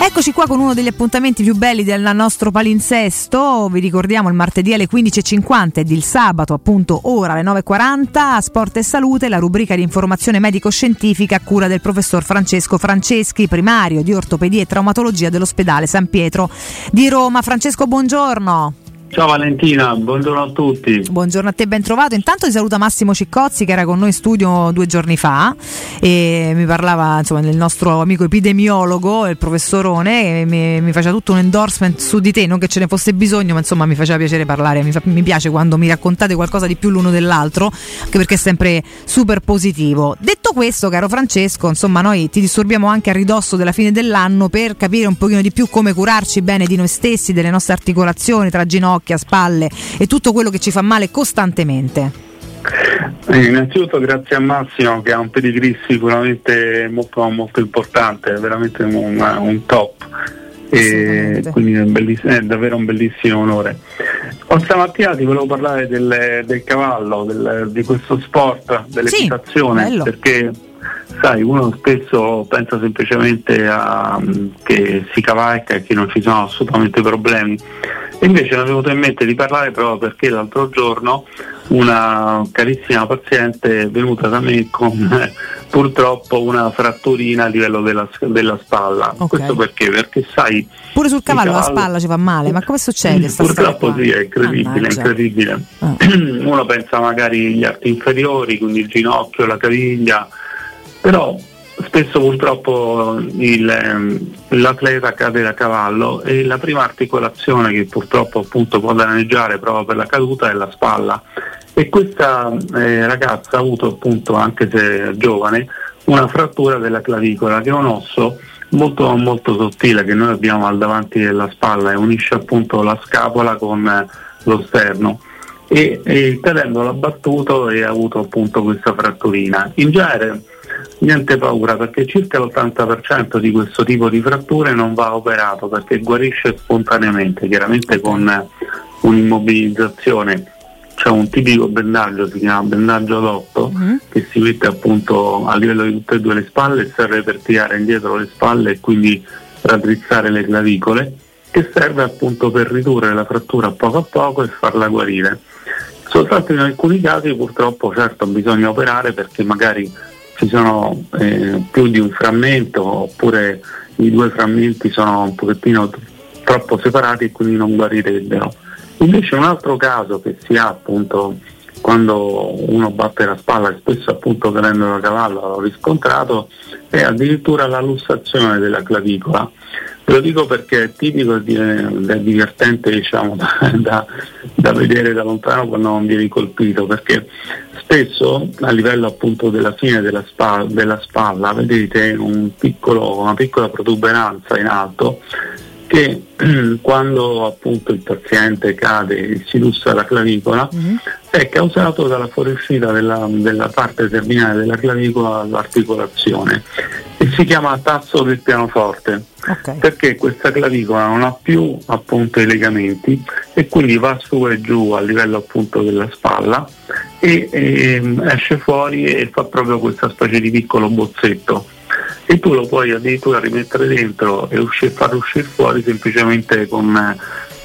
Eccoci 0.03 0.33
qua 0.33 0.47
con 0.47 0.61
uno 0.61 0.73
degli 0.73 0.87
appuntamenti 0.87 1.43
più 1.43 1.55
belli 1.55 1.85
del 1.85 2.11
nostro 2.15 2.51
palinsesto. 2.51 3.69
Vi 3.71 3.81
ricordiamo 3.81 4.29
il 4.29 4.35
martedì 4.35 4.73
alle 4.73 4.89
15.50 4.91 5.81
ed 5.81 5.91
il 5.91 6.03
sabato, 6.03 6.55
appunto, 6.55 7.01
ora 7.05 7.35
alle 7.35 7.43
9.40, 7.43 8.39
Sport 8.39 8.79
e 8.79 8.83
Salute, 8.83 9.29
la 9.29 9.37
rubrica 9.37 9.77
di 9.77 9.83
informazione 9.83 10.39
medico-scientifica 10.39 11.37
a 11.37 11.41
cura 11.41 11.67
del 11.67 11.83
professor 11.83 12.25
Francesco 12.25 12.79
Franceschi, 12.79 13.47
primario 13.47 14.03
di 14.03 14.15
ortopedia 14.15 14.63
e 14.63 14.67
traumatologia 14.67 15.29
dell'ospedale 15.29 15.87
San 15.87 16.09
Pietro 16.09 16.49
di 16.91 17.11
Roma. 17.11 17.43
Francesco, 17.43 17.87
buongiorno. 17.87 18.80
Ciao 19.13 19.27
Valentina, 19.27 19.97
buongiorno 19.97 20.41
a 20.41 20.51
tutti. 20.51 21.01
Buongiorno 21.11 21.49
a 21.49 21.53
te, 21.53 21.67
ben 21.67 21.83
trovato. 21.83 22.15
Intanto 22.15 22.47
ti 22.47 22.53
saluta 22.53 22.79
Massimo 22.79 23.13
Ciccozzi 23.13 23.65
che 23.65 23.73
era 23.73 23.85
con 23.85 23.99
noi 23.99 24.09
in 24.09 24.15
studio 24.15 24.71
due 24.73 24.87
giorni 24.87 25.17
fa 25.17 25.53
e 26.01 26.53
mi 26.55 26.65
parlava 26.65 27.19
insomma 27.19 27.41
del 27.41 27.57
nostro 27.57 28.01
amico 28.01 28.23
epidemiologo, 28.23 29.27
il 29.27 29.37
professorone, 29.37 30.43
e 30.43 30.45
mi, 30.45 30.81
mi 30.81 30.93
faceva 30.93 31.13
tutto 31.13 31.33
un 31.33 31.39
endorsement 31.39 31.99
su 31.99 32.21
di 32.21 32.31
te, 32.31 32.47
non 32.47 32.61
che 32.61 32.69
ce 32.69 32.79
ne 32.79 32.87
fosse 32.87 33.13
bisogno, 33.13 33.53
ma 33.53 33.59
insomma 33.59 33.85
mi 33.85 33.97
faceva 33.97 34.17
piacere 34.17 34.47
parlare, 34.47 34.85
mi, 34.85 34.93
fa- 34.93 35.03
mi 35.03 35.25
piace 35.25 35.51
quando 35.51 35.77
mi 35.77 35.89
raccontate 35.89 36.37
qualcosa 36.37 36.69
di 36.69 36.77
più 36.77 36.89
l'uno 36.89 37.11
dell'altro, 37.11 37.67
anche 38.05 38.17
perché 38.17 38.35
è 38.35 38.39
sempre 38.39 38.81
super 39.05 39.41
positivo. 39.41 40.17
Detto 40.21 40.53
questo, 40.53 40.89
caro 40.89 41.09
Francesco, 41.09 41.69
insomma 41.69 42.01
noi 42.01 42.31
ti 42.31 42.41
disturbiamo 42.41 42.87
anche 42.87 43.11
a 43.11 43.13
ridosso 43.13 43.57
della 43.57 43.73
fine 43.73 43.91
dell'anno 43.91 44.49
per 44.49 44.77
capire 44.77 45.09
un 45.09 45.17
pochino 45.17 45.41
di 45.41 45.51
più 45.51 45.69
come 45.69 45.93
curarci 45.93 46.43
bene 46.43 46.65
di 46.65 46.77
noi 46.77 46.89
stessi, 46.89 47.33
delle 47.33 47.51
nostre 47.51 47.73
articolazioni 47.73 48.51
tra 48.51 48.65
ginocchia, 48.65 48.99
spalle 49.17 49.69
e 49.99 50.07
tutto 50.07 50.33
quello 50.33 50.51
che 50.51 50.59
ci 50.59 50.71
fa 50.71 50.83
male 50.83 51.11
costantemente. 51.11 52.29
Eh, 53.27 53.45
Innanzitutto 53.45 53.99
grazie 53.99 54.37
a 54.37 54.41
Massimo 54.41 55.03
che 55.03 55.13
ha 55.13 55.19
un 55.19 55.31
pedigree 55.31 55.79
sicuramente 55.89 56.89
molto, 56.91 57.29
molto 57.31 57.61
importante, 57.61 58.33
veramente 58.33 58.83
un, 58.83 59.21
un 59.41 59.67
top 59.67 60.09
e 60.73 61.43
quindi 61.51 61.73
è, 61.75 62.21
è 62.37 62.41
davvero 62.41 62.77
un 62.77 62.85
bellissimo 62.85 63.41
onore. 63.41 63.79
Oh, 64.47 64.59
stamattina 64.61 65.17
ti 65.17 65.25
volevo 65.25 65.47
parlare 65.47 65.89
del, 65.89 66.43
del 66.47 66.65
cavallo, 66.65 67.25
del- 67.25 67.71
di 67.73 67.83
questo 67.83 68.19
sport, 68.21 68.85
dell'equitazione, 68.87 69.83
bello. 69.85 70.05
perché 70.05 70.51
sai, 71.21 71.43
uno 71.43 71.73
spesso 71.77 72.47
pensa 72.49 72.79
semplicemente 72.81 73.67
a, 73.67 74.21
che 74.63 75.05
si 75.13 75.21
cavalca 75.21 75.75
e 75.75 75.83
che 75.83 75.95
non 75.95 76.09
ci 76.11 76.23
sono 76.23 76.45
assolutamente 76.45 77.01
problemi. 77.03 77.59
E 78.23 78.27
invece 78.27 78.55
mi 78.55 78.63
è 78.63 78.65
venuto 78.67 78.91
in 78.91 78.99
mente 78.99 79.25
di 79.25 79.35
parlare 79.35 79.71
proprio 79.71 79.97
perché 79.97 80.29
l'altro 80.29 80.69
giorno 80.69 81.25
una 81.69 82.43
carissima 82.53 83.07
paziente 83.07 83.83
è 83.83 83.89
venuta 83.89 84.29
da 84.29 84.41
me 84.41 84.69
con 84.71 85.09
purtroppo 85.71 86.43
una 86.43 86.71
fratturina 86.71 87.45
a 87.45 87.47
livello 87.47 87.81
della, 87.81 88.07
della 88.27 88.59
spalla. 88.63 89.15
Questo 89.17 89.55
perché? 89.57 89.89
Perché 89.89 90.27
sai, 90.35 90.69
Pure 90.93 91.09
sul 91.09 91.23
cavallo 91.23 91.53
la 91.53 91.59
cavallo- 91.61 91.79
spalla 91.79 91.99
ci 91.99 92.07
fa 92.09 92.17
male, 92.19 92.53
ma 92.53 92.63
come 92.63 92.77
succede? 92.77 93.27
storia 93.29 93.55
Purtroppo 93.55 93.95
sì, 93.97 94.11
è 94.11 94.21
incredibile, 94.23 94.61
è 94.69 94.73
Mannaggia. 94.73 95.01
incredibile. 95.01 95.65
Uno 96.45 96.67
pensa 96.67 97.01
magari 97.01 97.47
agli 97.47 97.65
arti 97.65 97.89
inferiori, 97.89 98.59
quindi 98.59 98.81
il 98.81 98.89
ginocchio, 98.89 99.47
la 99.47 99.57
caviglia, 99.57 100.29
però 101.01 101.35
spesso 101.85 102.21
purtroppo 102.21 103.19
il, 103.19 103.69
ehm, 103.69 104.33
l'atleta 104.49 105.13
cade 105.13 105.43
da 105.43 105.55
cavallo 105.55 106.23
e 106.23 106.45
la 106.45 106.59
prima 106.59 106.83
articolazione 106.83 107.73
che 107.73 107.87
purtroppo 107.87 108.41
appunto 108.41 108.81
può 108.81 108.93
danneggiare 108.93 109.59
proprio 109.59 109.85
per 109.85 109.97
la 109.97 110.07
caduta 110.07 110.51
è 110.51 110.55
la 110.55 110.71
spalla. 110.71 111.23
E 111.73 111.89
questa 111.89 112.53
eh, 112.75 113.07
ragazza 113.07 113.57
ha 113.57 113.61
avuto 113.61 113.87
appunto, 113.87 114.35
anche 114.35 114.69
se 114.71 115.17
giovane, 115.17 115.67
una 116.05 116.27
frattura 116.29 116.79
della 116.79 117.01
clavicola 117.01 117.61
che 117.61 117.71
è 117.71 117.73
un 117.73 117.87
osso 117.87 118.39
molto, 118.71 119.17
molto 119.17 119.55
sottile 119.55 120.05
che 120.05 120.15
noi 120.15 120.33
abbiamo 120.33 120.67
al 120.67 120.79
davanti 120.79 121.21
della 121.21 121.49
spalla 121.51 121.93
e 121.93 121.97
unisce 121.97 122.35
appunto 122.35 122.83
la 122.83 122.99
scapola 123.03 123.57
con 123.57 124.09
lo 124.45 124.63
sterno 124.67 125.21
e, 125.69 126.01
e 126.05 126.41
cadendo 126.43 126.83
l'ha 126.83 126.93
battuto 126.93 127.69
e 127.69 127.83
ha 127.83 127.91
avuto 127.91 128.19
appunto 128.19 128.63
questa 128.63 128.93
fratturina. 128.93 129.71
In 129.77 129.91
genere 129.91 130.43
niente 130.99 131.37
paura 131.37 131.77
perché 131.77 132.07
circa 132.07 132.39
l'80% 132.39 133.39
di 133.39 133.51
questo 133.51 133.85
tipo 133.85 134.09
di 134.09 134.21
fratture 134.21 134.73
non 134.73 134.95
va 134.95 135.15
operato 135.15 135.69
perché 135.69 135.99
guarisce 135.99 136.57
spontaneamente, 136.57 137.49
chiaramente 137.49 138.01
con 138.01 138.49
un'immobilizzazione. 139.01 140.53
C'è 140.95 141.09
un 141.09 141.31
tipico 141.31 141.69
bendaggio, 141.69 142.29
si 142.29 142.41
chiama 142.41 142.69
bendaggio 142.69 143.17
ad 143.17 143.25
otto, 143.25 143.73
che 144.11 144.27
si 144.31 144.39
mette 144.39 144.67
appunto 144.67 145.47
a 145.47 145.57
livello 145.57 145.85
di 145.85 145.93
tutte 145.93 146.17
e 146.17 146.21
due 146.21 146.35
le 146.35 146.45
spalle 146.47 146.83
e 146.83 146.93
serve 146.95 147.23
per 147.23 147.39
tirare 147.39 147.79
indietro 147.79 148.17
le 148.17 148.29
spalle 148.31 148.73
e 148.73 148.81
quindi 148.81 149.25
raddrizzare 149.63 150.31
le 150.31 150.45
clavicole, 150.45 151.15
che 151.51 151.71
serve 151.73 152.03
appunto 152.03 152.51
per 152.51 152.71
ridurre 152.71 153.15
la 153.15 153.25
frattura 153.25 153.69
a 153.69 153.73
poco 153.73 153.99
a 153.99 154.03
poco 154.03 154.43
e 154.43 154.49
farla 154.49 154.89
guarire. 154.89 155.39
Soltanto 156.11 156.53
in 156.53 156.59
alcuni 156.59 157.01
casi 157.01 157.33
purtroppo 157.35 157.95
certo 157.95 158.27
bisogna 158.27 158.69
operare 158.69 159.13
perché 159.13 159.45
magari 159.45 159.91
ci 160.41 160.49
sono 160.49 161.05
eh, 161.19 161.63
più 161.71 161.89
di 161.89 161.99
un 161.99 162.09
frammento 162.09 162.83
oppure 162.83 163.61
i 163.97 164.11
due 164.11 164.31
frammenti 164.31 164.89
sono 164.91 165.25
un 165.25 165.35
pochettino 165.35 165.91
troppo 166.45 166.79
separati 166.79 167.25
e 167.25 167.33
quindi 167.33 167.57
non 167.57 167.77
guarirebbero. 167.77 168.51
Invece 168.99 169.35
un 169.35 169.45
altro 169.45 169.77
caso 169.77 170.23
che 170.23 170.39
si 170.43 170.57
ha 170.57 170.69
appunto 170.69 171.37
quando 171.83 172.71
uno 172.71 172.91
batte 172.91 173.27
la 173.27 173.37
spalla 173.37 173.75
spesso 173.79 174.11
appunto 174.11 174.51
cadendo 174.51 174.87
da 174.87 175.01
cavallo 175.01 175.41
l'ho 175.41 175.61
riscontrato 175.61 176.49
è 176.89 177.03
addirittura 177.03 177.67
la 177.67 177.81
lussazione 177.81 178.59
della 178.59 178.83
clavicola. 178.83 179.51
Ve 180.05 180.13
lo 180.15 180.21
dico 180.21 180.47
perché 180.47 180.85
è 180.85 180.93
tipico 180.93 181.37
e 181.37 181.43
è 181.45 182.19
divertente 182.19 182.91
diciamo, 182.91 183.37
da, 183.39 183.71
da- 183.77 184.07
da 184.55 184.73
vedere 184.73 185.13
da 185.13 185.23
lontano 185.23 185.69
quando 185.69 185.89
non 185.89 186.07
vieni 186.07 186.29
colpito 186.29 186.87
perché 186.87 187.29
spesso 187.79 188.49
a 188.61 188.71
livello 188.71 189.07
appunto 189.07 189.51
della 189.51 189.73
fine 189.73 190.01
della, 190.01 190.25
spa- 190.27 190.67
della 190.69 191.01
spalla 191.01 191.53
vedete 191.53 192.15
un 192.19 192.51
piccolo- 192.59 193.19
una 193.19 193.35
piccola 193.35 193.69
protuberanza 193.69 194.59
in 194.59 194.67
alto 194.67 195.21
che 195.91 196.23
quando 196.81 197.47
appunto 197.47 197.93
il 197.93 197.99
paziente 197.99 198.75
cade 198.75 199.17
e 199.17 199.45
si 199.45 199.59
lussa 199.59 199.93
la 199.93 200.05
clavicola 200.05 200.69
è 201.29 201.49
causato 201.49 202.07
dalla 202.07 202.29
fuoriuscita 202.29 202.93
della, 202.93 203.27
della 203.29 203.69
parte 203.69 204.09
terminale 204.09 204.61
della 204.61 204.77
clavicola 204.77 205.41
all'articolazione 205.41 206.63
e 207.17 207.29
si 207.33 207.45
chiama 207.45 207.77
tasso 207.79 208.23
del 208.23 208.39
pianoforte 208.39 209.25
perché 209.81 210.15
questa 210.15 210.53
clavicola 210.53 211.09
non 211.09 211.23
ha 211.25 211.33
più 211.33 211.77
appunto 211.87 212.39
i 212.39 212.47
legamenti 212.47 213.21
e 213.53 213.67
quindi 213.67 213.99
va 213.99 214.17
su 214.23 214.47
e 214.47 214.61
giù 214.61 214.93
a 214.93 215.01
livello 215.01 215.39
appunto 215.39 215.83
della 215.83 216.09
spalla 216.13 216.69
e, 217.19 217.49
e, 217.51 218.17
esce 218.27 218.59
fuori 218.59 219.07
e 219.07 219.29
fa 219.33 219.43
proprio 219.43 219.81
questa 219.81 220.09
specie 220.09 220.41
di 220.41 220.53
piccolo 220.53 220.89
bozzetto 220.89 221.79
e 222.27 222.39
tu 222.39 222.55
lo 222.55 222.67
puoi 222.67 222.93
addirittura 222.93 223.41
rimettere 223.41 223.87
dentro 223.87 224.49
e 224.51 224.59
uscire, 224.59 224.91
far 224.91 225.15
uscire 225.15 225.45
fuori 225.45 225.83
semplicemente 225.83 226.69
con 226.69 226.97
eh, 226.97 227.17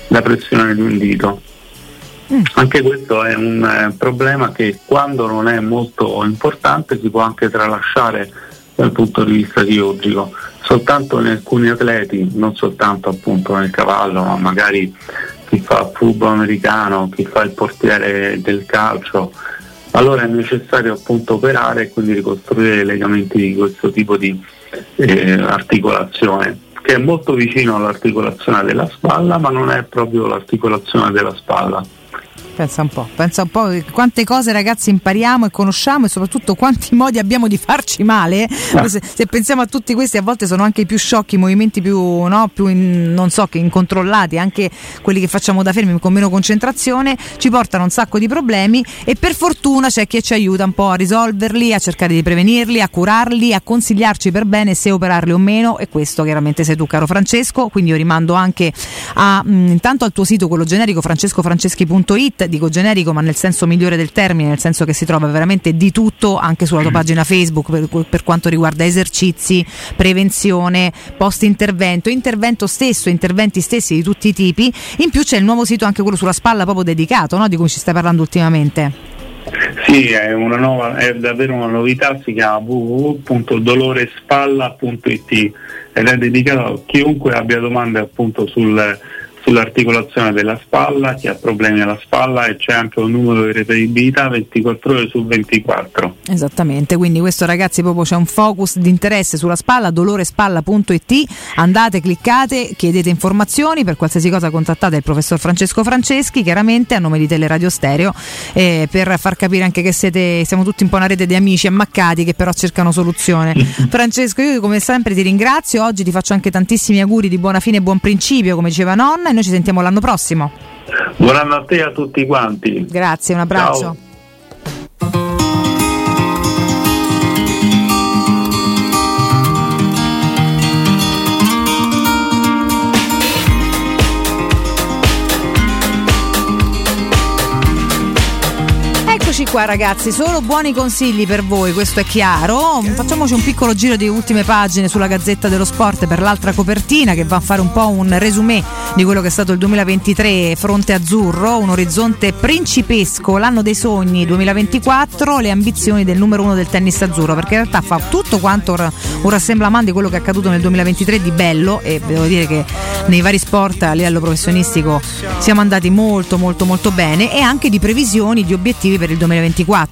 la 0.08 0.22
pressione 0.22 0.74
di 0.74 0.82
un 0.82 0.98
dito. 0.98 1.42
Anche 2.56 2.82
questo 2.82 3.24
è 3.24 3.36
un 3.36 3.64
eh, 3.64 3.94
problema 3.96 4.52
che 4.52 4.80
quando 4.86 5.28
non 5.28 5.48
è 5.48 5.60
molto 5.60 6.24
importante 6.24 7.00
si 7.00 7.10
può 7.10 7.22
anche 7.22 7.50
tralasciare 7.52 8.32
dal 8.74 8.92
punto 8.92 9.24
di 9.24 9.34
vista 9.34 9.64
chirurgico. 9.64 10.32
Soltanto 10.62 11.20
in 11.20 11.28
alcuni 11.28 11.70
atleti, 11.70 12.32
non 12.34 12.56
soltanto 12.56 13.10
appunto 13.10 13.56
nel 13.56 13.70
cavallo, 13.70 14.24
ma 14.24 14.36
magari 14.38 14.94
chi 15.48 15.60
fa 15.60 15.92
football 15.94 16.34
americano, 16.34 17.10
chi 17.14 17.24
fa 17.26 17.44
il 17.44 17.52
portiere 17.52 18.42
del 18.42 18.66
calcio, 18.66 19.32
allora 19.96 20.24
è 20.24 20.28
necessario 20.28 20.94
appunto 20.94 21.36
operare 21.36 21.84
e 21.84 21.90
quindi 21.90 22.14
ricostruire 22.14 22.82
i 22.82 22.86
legamenti 22.86 23.38
di 23.38 23.56
questo 23.56 23.92
tipo 23.92 24.18
di 24.18 24.40
eh, 24.96 25.32
articolazione 25.34 26.60
che 26.82 26.96
è 26.96 26.98
molto 26.98 27.34
vicino 27.34 27.76
all'articolazione 27.76 28.64
della 28.64 28.88
spalla 28.88 29.38
ma 29.40 29.50
non 29.50 29.72
è 29.72 29.84
proprio 29.84 30.28
l'articolazione 30.28 31.12
della 31.12 31.34
spalla. 31.34 31.84
Pensa 32.56 32.84
un 32.84 32.88
po', 32.88 33.06
pensa 33.14 33.42
un 33.42 33.50
po' 33.50 33.70
quante 33.92 34.24
cose 34.24 34.54
ragazzi 34.54 34.90
impariamo 34.90 35.48
e 35.48 35.52
conosciamo 35.52 36.06
e 36.06 36.10
soprattutto 36.10 36.56
quanti 36.56 36.96
modi 36.96 37.20
abbiamo 37.20 37.50
di 37.50 37.58
farci 37.58 38.04
male. 38.04 38.48
Se, 38.50 39.02
se 39.04 39.26
pensiamo 39.26 39.62
a 39.62 39.66
tutti 39.66 39.94
questi, 39.94 40.18
a 40.18 40.22
volte 40.22 40.48
sono 40.48 40.64
anche 40.64 40.82
i 40.82 40.86
più 40.86 40.98
sciocchi, 40.98 41.36
i 41.36 41.38
movimenti 41.38 41.82
più, 41.82 42.00
no, 42.00 42.50
più 42.54 42.68
in- 42.68 43.14
non 43.14 43.30
so, 43.30 43.48
che 43.48 43.58
incontrollati, 43.58 44.38
anche 44.38 44.70
quelli 45.02 45.20
che 45.20 45.28
facciamo 45.28 45.64
da 45.64 45.74
fermi 45.74 46.00
con 46.00 46.14
meno 46.14 46.30
concentrazione, 46.30 47.18
ci 47.38 47.50
portano 47.50 47.84
un 47.84 47.90
sacco 47.90 48.20
di 48.20 48.30
problemi 48.30 48.86
e 49.04 49.16
per 49.16 49.36
fortuna 49.36 49.90
c'è 49.90 50.08
chi 50.08 50.24
ci 50.24 50.32
aiuta 50.32 50.64
un 50.64 50.72
po' 50.72 50.90
a 50.92 50.96
risolverli, 50.96 51.74
a 51.74 51.80
cercare 51.80 52.14
di 52.14 52.24
prevenirli, 52.24 52.80
a 52.80 52.88
curarli, 52.88 53.54
a 53.54 53.60
consigliarci 53.62 54.32
per 54.32 54.46
bene 54.46 54.76
se 54.76 54.92
operarli 54.92 55.34
o 55.34 55.38
meno 55.38 55.78
e 55.78 55.90
questo 55.90 56.24
chiaramente 56.24 56.64
sei 56.64 56.78
tu 56.78 56.88
caro 56.88 57.06
Francesco, 57.06 57.68
quindi 57.68 57.90
io 57.92 57.98
rimando 57.98 58.34
anche 58.34 58.72
a, 59.16 59.44
mh, 59.44 59.72
intanto 59.72 60.06
al 60.06 60.14
tuo 60.14 60.24
sito 60.24 60.48
quello 60.48 60.64
generico 60.64 61.02
francescofranceschi.it 61.02 62.44
dico 62.48 62.70
generico 62.70 63.14
ma 63.14 63.22
nel 63.22 63.36
senso 63.36 63.68
migliore 63.68 63.98
del 63.98 64.12
termine, 64.12 64.50
nel 64.50 64.60
senso 64.60 64.86
che 64.86 64.94
si 64.94 65.06
trova 65.06 65.28
veramente 65.28 65.76
di 65.76 65.92
tutto 65.92 66.38
anche 66.38 66.66
sulla 66.66 66.82
tua 66.82 66.92
pagina 66.92 67.24
Facebook 67.24 67.70
per, 67.70 67.88
per 68.08 68.24
quanto 68.24 68.50
riguarda 68.50 68.86
esercizi, 68.86 69.66
prevenzione, 69.96 70.92
post 71.18 71.44
intervento, 71.44 72.10
intervento 72.10 72.68
stesso, 72.68 73.10
interventi 73.10 73.62
stessi 73.62 73.96
di 73.96 74.04
tutti 74.04 74.28
i 74.30 74.34
tipi. 74.34 74.72
In 74.98 75.10
più 75.10 75.24
c'è 75.24 75.38
il 75.38 75.44
nuovo 75.44 75.66
sito 75.66 75.86
anche 75.86 76.02
quello 76.02 76.18
sulla 76.18 76.34
spalla 76.34 76.64
proprio 76.64 76.84
dedicato, 76.84 77.38
no? 77.38 77.48
di 77.48 77.56
cui 77.56 77.70
ci 77.70 77.80
stai 77.80 77.94
parlando 77.94 78.22
ultimamente. 78.22 79.14
Sì, 79.86 80.08
è, 80.08 80.34
una 80.34 80.58
nuova, 80.58 80.98
è 80.98 81.14
davvero 81.14 81.54
una 81.54 81.68
novità, 81.68 82.20
si 82.24 82.34
chiama 82.34 82.58
www.dolorespalla.it 82.58 85.52
ed 85.94 86.08
è 86.08 86.18
dedicato 86.18 86.74
a 86.74 86.80
chiunque 86.86 87.34
abbia 87.34 87.60
domande 87.60 88.00
appunto 88.00 88.48
sul, 88.48 88.98
sull'articolazione 89.46 90.34
della 90.34 90.60
spalla, 90.60 91.14
chi 91.14 91.28
ha 91.28 91.36
problemi 91.36 91.80
alla 91.80 92.00
spalla 92.02 92.48
e 92.48 92.56
c'è 92.56 92.74
anche 92.74 93.00
un 93.00 93.12
numero 93.12 93.46
di 93.46 93.52
reperibilità 93.52 94.28
24 94.28 94.92
ore 94.92 95.08
su 95.08 95.24
24. 95.24 96.16
Esattamente, 96.30 96.98
quindi 96.98 97.20
questo 97.20 97.46
ragazzi 97.46 97.84
proprio 97.84 98.04
c'è 98.04 98.16
un 98.16 98.26
focus 98.26 98.80
di 98.80 98.90
interesse 98.90 99.38
sulla 99.38 99.56
spalla, 99.56 99.92
dolorespalla.it, 99.92 101.14
andate, 101.56 102.02
cliccate, 102.02 102.72
chiedete 102.76 103.10
informazioni, 103.10 103.84
per 103.84 103.98
qualsiasi 103.98 104.32
cosa 104.32 104.50
contattate 104.50 104.96
il 104.96 105.04
professor 105.04 105.38
Francesco 105.38 105.84
Franceschi, 105.84 106.42
chiaramente 106.42 106.96
a 106.96 107.00
nome 107.00 107.20
di 107.20 107.28
Teleradio 107.28 107.70
Stereo, 107.70 108.14
eh, 108.54 108.88
per 108.90 109.20
far 109.20 109.36
capire 109.36 109.64
anche 109.64 109.84
che 109.84 109.92
siete, 109.92 110.44
siamo 110.44 110.64
tutti 110.64 110.82
un 110.82 110.90
po' 110.90 110.96
una 110.96 111.06
rete 111.06 111.28
di 111.28 111.36
amici 111.36 111.68
ammaccati 111.68 112.24
che 112.24 112.34
però 112.34 112.52
cercano 112.52 112.92
soluzione. 112.92 113.54
Francesco, 113.90 114.42
io 114.42 114.60
come 114.60 114.80
sempre 114.80 115.14
ti 115.14 115.22
ringrazio, 115.22 115.84
oggi 115.86 116.04
ti 116.04 116.10
faccio 116.10 116.34
anche 116.34 116.50
tantissimi 116.50 117.00
auguri 117.00 117.30
di 117.30 117.38
buona 117.38 117.60
fine 117.60 117.78
e 117.78 117.82
buon 117.82 118.00
principio, 118.00 118.56
come 118.56 118.70
diceva 118.70 118.96
nonna, 118.96 119.34
noi 119.36 119.44
ci 119.44 119.52
sentiamo 119.52 119.82
l'anno 119.82 120.00
prossimo. 120.00 120.52
Buon 121.18 121.36
anno 121.36 121.56
a 121.56 121.64
te 121.64 121.76
e 121.76 121.82
a 121.82 121.92
tutti 121.92 122.26
quanti. 122.26 122.86
Grazie, 122.90 123.36
un 123.36 123.42
abbraccio. 123.42 123.96
Ciao. 125.10 125.35
Qua 139.56 139.64
ragazzi, 139.64 140.12
solo 140.12 140.42
buoni 140.42 140.74
consigli 140.74 141.26
per 141.26 141.42
voi, 141.42 141.72
questo 141.72 142.02
è 142.02 142.04
chiaro. 142.04 142.82
Facciamoci 142.94 143.34
un 143.34 143.42
piccolo 143.42 143.74
giro 143.74 143.96
di 143.96 144.06
ultime 144.10 144.44
pagine 144.44 144.90
sulla 144.90 145.08
Gazzetta 145.08 145.48
dello 145.48 145.64
Sport 145.64 146.08
per 146.08 146.20
l'altra 146.20 146.52
copertina 146.52 147.14
che 147.14 147.24
va 147.24 147.38
a 147.38 147.40
fare 147.40 147.62
un 147.62 147.72
po' 147.72 147.88
un 147.88 148.20
resumé 148.20 148.62
di 148.96 149.06
quello 149.06 149.22
che 149.22 149.28
è 149.28 149.30
stato 149.30 149.54
il 149.54 149.58
2023 149.58 150.58
fronte 150.58 150.92
azzurro, 150.92 151.58
un 151.58 151.70
orizzonte 151.70 152.34
principesco, 152.34 153.38
l'anno 153.38 153.62
dei 153.62 153.76
sogni 153.76 154.26
2024, 154.26 155.40
le 155.40 155.52
ambizioni 155.52 156.04
del 156.04 156.18
numero 156.18 156.44
uno 156.44 156.54
del 156.54 156.68
tennis 156.68 157.02
azzurro, 157.02 157.34
perché 157.34 157.54
in 157.54 157.62
realtà 157.62 157.80
fa 157.80 157.98
tutto 158.10 158.40
quanto 158.40 158.74
un 158.74 159.30
rassemblement 159.30 159.86
di 159.86 159.94
quello 159.94 160.10
che 160.10 160.18
è 160.18 160.20
accaduto 160.20 160.50
nel 160.50 160.60
2023 160.60 161.22
di 161.22 161.32
bello 161.32 161.80
e 161.80 162.02
devo 162.06 162.26
dire 162.26 162.46
che 162.46 162.66
nei 163.08 163.22
vari 163.22 163.38
sport 163.38 163.84
a 163.84 163.94
livello 163.94 164.20
professionistico 164.20 165.00
siamo 165.38 165.62
andati 165.62 165.90
molto 165.90 166.38
molto 166.38 166.66
molto 166.66 166.92
bene 166.92 167.34
e 167.34 167.40
anche 167.40 167.70
di 167.70 167.80
previsioni, 167.80 168.44
di 168.44 168.54
obiettivi 168.54 168.98
per 168.98 169.12
il 169.12 169.18
2024. 169.18 169.45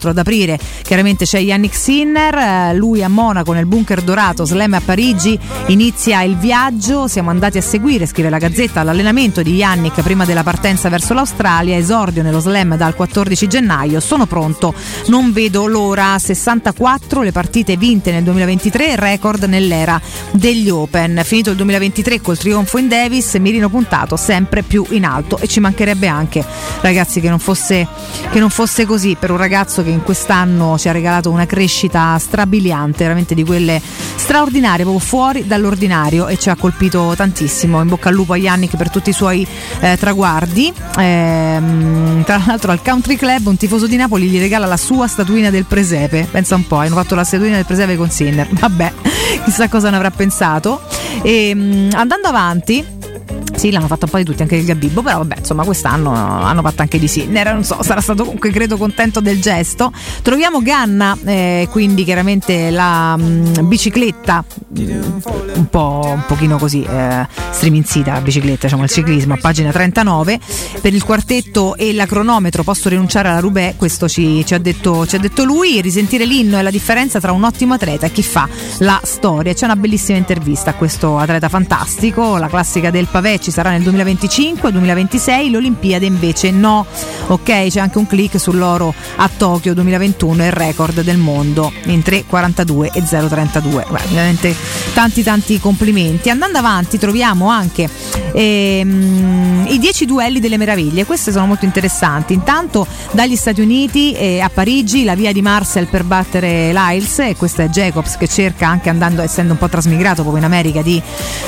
Ad 0.10 0.18
aprire 0.18 0.60
chiaramente 0.82 1.26
c'è 1.26 1.40
Yannick 1.40 1.76
Sinner, 1.76 2.36
eh, 2.36 2.74
lui 2.76 3.04
a 3.04 3.08
Monaco 3.08 3.54
nel 3.54 3.66
bunker 3.66 4.02
dorato, 4.02 4.46
slam 4.46 4.74
a 4.74 4.82
Parigi, 4.82 5.38
inizia 5.68 6.22
il 6.24 6.38
viaggio, 6.38 7.08
siamo 7.08 7.30
andati 7.30 7.58
a 7.58 7.62
seguire, 7.62 8.06
scrive 8.06 8.30
la 8.30 8.38
Gazzetta, 8.38 8.84
l'allenamento 8.84 9.42
di 9.42 9.56
Yannick 9.56 10.02
prima 10.02 10.26
della 10.26 10.44
partenza 10.44 10.90
verso 10.90 11.14
l'Australia, 11.14 11.78
esordio 11.78 12.24
nello 12.24 12.40
slam 12.40 12.76
dal 12.76 12.96
14 12.96 13.48
gennaio, 13.48 14.00
sono 14.00 14.26
pronto, 14.26 14.74
non 15.08 15.32
vedo 15.32 15.68
l'ora, 15.68 16.18
64 16.20 17.22
le 17.22 17.32
partite 17.32 17.78
vinte 17.78 18.12
nel 18.12 18.24
2023, 18.24 18.96
record 18.96 19.44
nell'era 19.44 20.00
degli 20.32 20.70
Open. 20.70 21.22
Finito 21.24 21.52
il 21.52 21.56
2023 21.58 22.22
col 22.22 22.38
trionfo 22.38 22.78
in 22.78 22.88
Davis, 22.88 23.34
mirino 23.36 23.70
puntato 23.70 24.16
sempre 24.16 24.64
più 24.64 24.86
in 24.90 25.06
alto 25.06 25.38
e 25.38 25.48
ci 25.48 25.60
mancherebbe 25.60 26.08
anche 26.08 26.46
ragazzi 26.82 27.20
che 27.20 27.30
non 27.30 27.40
fosse, 27.40 27.88
che 28.32 28.40
non 28.40 28.50
fosse 28.50 28.86
così 28.86 29.16
per 29.20 29.32
un 29.32 29.38
ragazzo 29.44 29.84
che 29.84 29.90
in 29.90 30.04
quest'anno 30.04 30.78
ci 30.78 30.88
ha 30.88 30.94
regalato 30.94 31.30
una 31.30 31.46
crescita 31.46 32.18
strabiliante, 32.18 33.04
veramente 33.04 33.36
di 33.36 33.44
quelle 33.44 33.82
straordinarie, 33.84 34.86
proprio 34.86 35.06
fuori 35.06 35.46
dall'ordinario 35.46 36.28
e 36.28 36.38
ci 36.38 36.50
ha 36.50 36.56
colpito 36.56 37.14
tantissimo. 37.14 37.82
In 37.82 37.90
bocca 37.90 38.08
al 38.08 38.16
lupo 38.16 38.32
a 38.32 38.38
Yannick 38.38 38.78
per 38.78 38.90
tutti 38.90 39.10
i 39.10 39.14
suoi 39.14 39.46
eh, 39.82 39.98
traguardi. 39.98 40.72
Ehm, 40.98 42.24
tra 42.24 42.42
l'altro 42.46 42.72
al 42.72 42.82
Country 42.82 43.18
Club 43.18 43.48
un 43.48 43.58
tifoso 43.58 43.86
di 43.86 43.98
Napoli 43.98 44.28
gli 44.28 44.40
regala 44.40 44.66
la 44.66 44.78
sua 44.78 45.08
statuina 45.08 45.50
del 45.50 45.66
presepe. 45.66 46.26
Pensa 46.32 46.56
un 46.56 46.66
po', 46.66 46.78
hanno 46.78 46.96
fatto 46.96 47.14
la 47.14 47.26
statuina 47.26 47.58
del 47.58 47.66
presepe 47.66 47.98
con 47.98 48.10
Sinner. 48.10 48.48
Vabbè, 48.58 48.94
chissà 49.44 49.68
cosa 49.68 49.90
ne 49.90 49.98
avrà 49.98 50.12
pensato. 50.12 50.82
E, 51.22 51.54
mh, 51.54 51.90
andando 51.96 52.30
avanti. 52.30 53.12
Sì, 53.56 53.72
l'hanno 53.72 53.88
fatto 53.88 54.06
un 54.06 54.12
po' 54.12 54.18
di 54.18 54.24
tutti, 54.24 54.42
anche 54.42 54.56
il 54.56 54.66
Gabibbo, 54.66 55.02
però 55.02 55.20
vabbè, 55.20 55.38
insomma, 55.38 55.64
quest'anno 55.64 56.12
hanno 56.14 56.62
fatto 56.62 56.82
anche 56.82 57.00
di 57.00 57.08
Sinner, 57.08 57.54
non 57.54 57.64
so, 57.64 57.82
sarà 57.82 58.02
stato 58.02 58.24
comunque 58.24 58.52
credo 58.52 58.78
contento 58.78 59.22
del 59.22 59.40
gesto. 59.40 59.92
Troviamo 60.22 60.62
Ganna, 60.62 61.18
eh, 61.24 61.68
quindi 61.70 62.04
chiaramente 62.04 62.70
la 62.72 63.16
mh, 63.16 63.68
bicicletta, 63.68 64.44
mh, 64.68 64.82
un 65.56 65.68
po' 65.70 66.02
un 66.04 66.24
pochino 66.28 66.58
così 66.58 66.84
eh, 66.84 67.28
striminzita 67.52 68.14
la 68.14 68.22
bicicletta, 68.22 68.66
diciamo 68.66 68.84
il 68.84 68.90
ciclismo, 68.90 69.36
a 69.36 69.38
pagina 69.40 69.72
39. 69.72 70.40
Per 70.82 70.94
il 70.94 71.04
quartetto 71.04 71.76
e 71.76 71.94
la 71.94 72.06
cronometro 72.06 72.64
posso 72.64 72.90
rinunciare 72.90 73.30
alla 73.30 73.40
Roubaix, 73.40 73.76
questo 73.78 74.10
ci, 74.10 74.46
ci 74.46 74.54
ha 74.54 74.60
detto, 74.60 75.06
ci 75.06 75.16
ha 75.16 75.20
detto 75.20 75.44
lui, 75.44 75.80
risentire 75.80 76.26
l'inno 76.26 76.58
è 76.58 76.62
la 76.62 76.72
differenza 76.72 77.20
tra 77.20 77.32
un 77.32 77.44
ottimo 77.44 77.76
atleta 77.76 78.08
e 78.08 78.12
chi 78.12 78.24
fa 78.24 78.48
la 78.80 79.00
storia. 79.04 79.54
C'è 79.54 79.66
una 79.66 79.76
bellissima 79.76 80.18
intervista 80.18 80.72
a 80.72 80.74
questo 80.74 81.18
atleta 81.18 81.50
fantastico, 81.50 82.38
la 82.38 82.48
classica 82.48 82.90
del 82.90 83.08
Pavè 83.10 83.40
ci 83.44 83.52
sarà 83.52 83.72
nel 83.72 83.82
2025-2026, 83.82 85.52
l'Olimpiade 85.52 86.06
invece 86.06 86.50
no. 86.50 86.86
Ok, 87.28 87.68
c'è 87.68 87.80
anche 87.80 87.98
un 87.98 88.08
click 88.08 88.40
sull'oro 88.40 88.94
a 89.18 89.30
Tokyo 89.36 89.74
2021 89.74 90.46
il 90.46 90.52
record 90.52 91.02
del 91.02 91.18
mondo 91.18 91.72
in 91.86 92.00
3.42 92.00 92.90
e 92.94 93.02
0.32. 93.02 93.92
Beh, 93.92 94.02
veramente 94.10 94.56
tanti 94.94 95.24
tanti 95.24 95.60
complimenti. 95.60 96.30
Andando 96.30 96.58
avanti 96.58 96.98
troviamo 96.98 97.50
anche 97.50 97.90
ehm, 98.34 99.66
i 99.68 99.78
10 99.78 100.06
duelli 100.06 100.40
delle 100.40 100.58
meraviglie, 100.58 101.06
queste 101.06 101.32
sono 101.32 101.46
molto 101.46 101.66
interessanti. 101.66 102.34
Intanto 102.34 102.88
dagli 103.12 103.36
Stati 103.36 103.60
Uniti 103.60 104.14
eh, 104.14 104.40
a 104.40 104.50
Parigi 104.50 105.04
la 105.04 105.16
via 105.16 105.34
di 105.34 105.42
Marcel 105.42 105.88
per 105.88 106.04
battere 106.04 106.72
Lyles 106.72 107.20
e 107.20 107.36
questo 107.36 107.62
è 107.62 107.68
Jacobs 107.68 108.16
che 108.16 108.28
cerca 108.28 108.68
anche 108.68 108.90
andando 108.90 109.22
essendo 109.22 109.52
un 109.52 109.60
po' 109.60 109.68
trasmigrato 109.68 110.22
proprio 110.22 110.38
in 110.38 110.46
America 110.46 110.82
di 110.82 111.02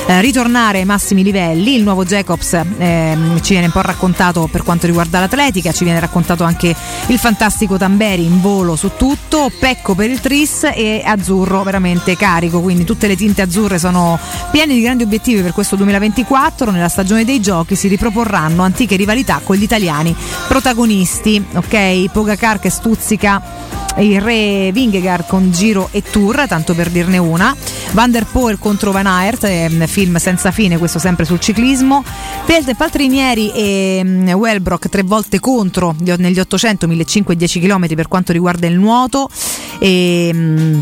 eh, 0.06 0.20
ritornare 0.20 0.78
ai 0.78 0.84
massimi 0.84 1.22
livelli. 1.22 1.74
Il 1.74 1.84
nuovo 1.86 2.04
Jacobs 2.04 2.52
ehm, 2.52 3.40
ci 3.40 3.52
viene 3.52 3.66
un 3.66 3.72
po' 3.72 3.80
raccontato 3.80 4.48
per 4.50 4.64
quanto 4.64 4.86
riguarda 4.86 5.20
l'atletica, 5.20 5.72
ci 5.72 5.84
viene 5.84 6.00
raccontato 6.00 6.42
anche 6.42 6.74
il 7.06 7.18
fantastico 7.18 7.78
Tamberi 7.78 8.24
in 8.24 8.40
volo 8.40 8.74
su 8.74 8.90
tutto, 8.96 9.50
Pecco 9.56 9.94
per 9.94 10.10
il 10.10 10.20
Tris 10.20 10.64
e 10.64 11.02
Azzurro 11.04 11.62
veramente 11.62 12.16
carico, 12.16 12.60
quindi 12.60 12.84
tutte 12.84 13.06
le 13.06 13.14
tinte 13.14 13.42
azzurre 13.42 13.78
sono 13.78 14.18
piene 14.50 14.74
di 14.74 14.80
grandi 14.80 15.04
obiettivi 15.04 15.42
per 15.42 15.52
questo 15.52 15.76
2024, 15.76 16.72
nella 16.72 16.88
stagione 16.88 17.24
dei 17.24 17.40
giochi 17.40 17.76
si 17.76 17.86
riproporranno 17.86 18.62
antiche 18.62 18.96
rivalità 18.96 19.40
con 19.44 19.54
gli 19.54 19.62
italiani 19.62 20.14
protagonisti, 20.48 21.42
ok? 21.54 22.10
Pogacar 22.10 22.58
che 22.58 22.70
stuzzica 22.70 23.40
il 23.98 24.20
re 24.20 24.70
Vingegaard 24.72 25.26
con 25.26 25.50
Giro 25.52 25.88
e 25.92 26.02
Tour, 26.02 26.46
tanto 26.46 26.74
per 26.74 26.90
dirne 26.90 27.18
una. 27.18 27.54
Van 27.92 28.10
der 28.10 28.26
Poel 28.26 28.58
contro 28.58 28.92
Van 28.92 29.06
Aert, 29.06 29.44
eh, 29.44 29.70
film 29.86 30.16
senza 30.16 30.50
fine, 30.50 30.78
questo 30.78 30.98
sempre 30.98 31.24
sul 31.24 31.40
ciclismo. 31.40 32.04
Pel- 32.44 32.74
Paltrinieri 32.76 33.50
e 33.52 34.00
mm, 34.04 34.28
Wellbrock 34.30 34.88
tre 34.88 35.02
volte 35.02 35.40
contro 35.40 35.94
gli- 35.98 36.12
negli 36.18 36.38
800, 36.38 36.86
1500 36.86 37.32
e 37.32 37.36
10 37.36 37.60
km 37.60 37.94
per 37.94 38.08
quanto 38.08 38.32
riguarda 38.32 38.66
il 38.66 38.78
nuoto. 38.78 39.28
E, 39.78 40.30
mm, 40.32 40.78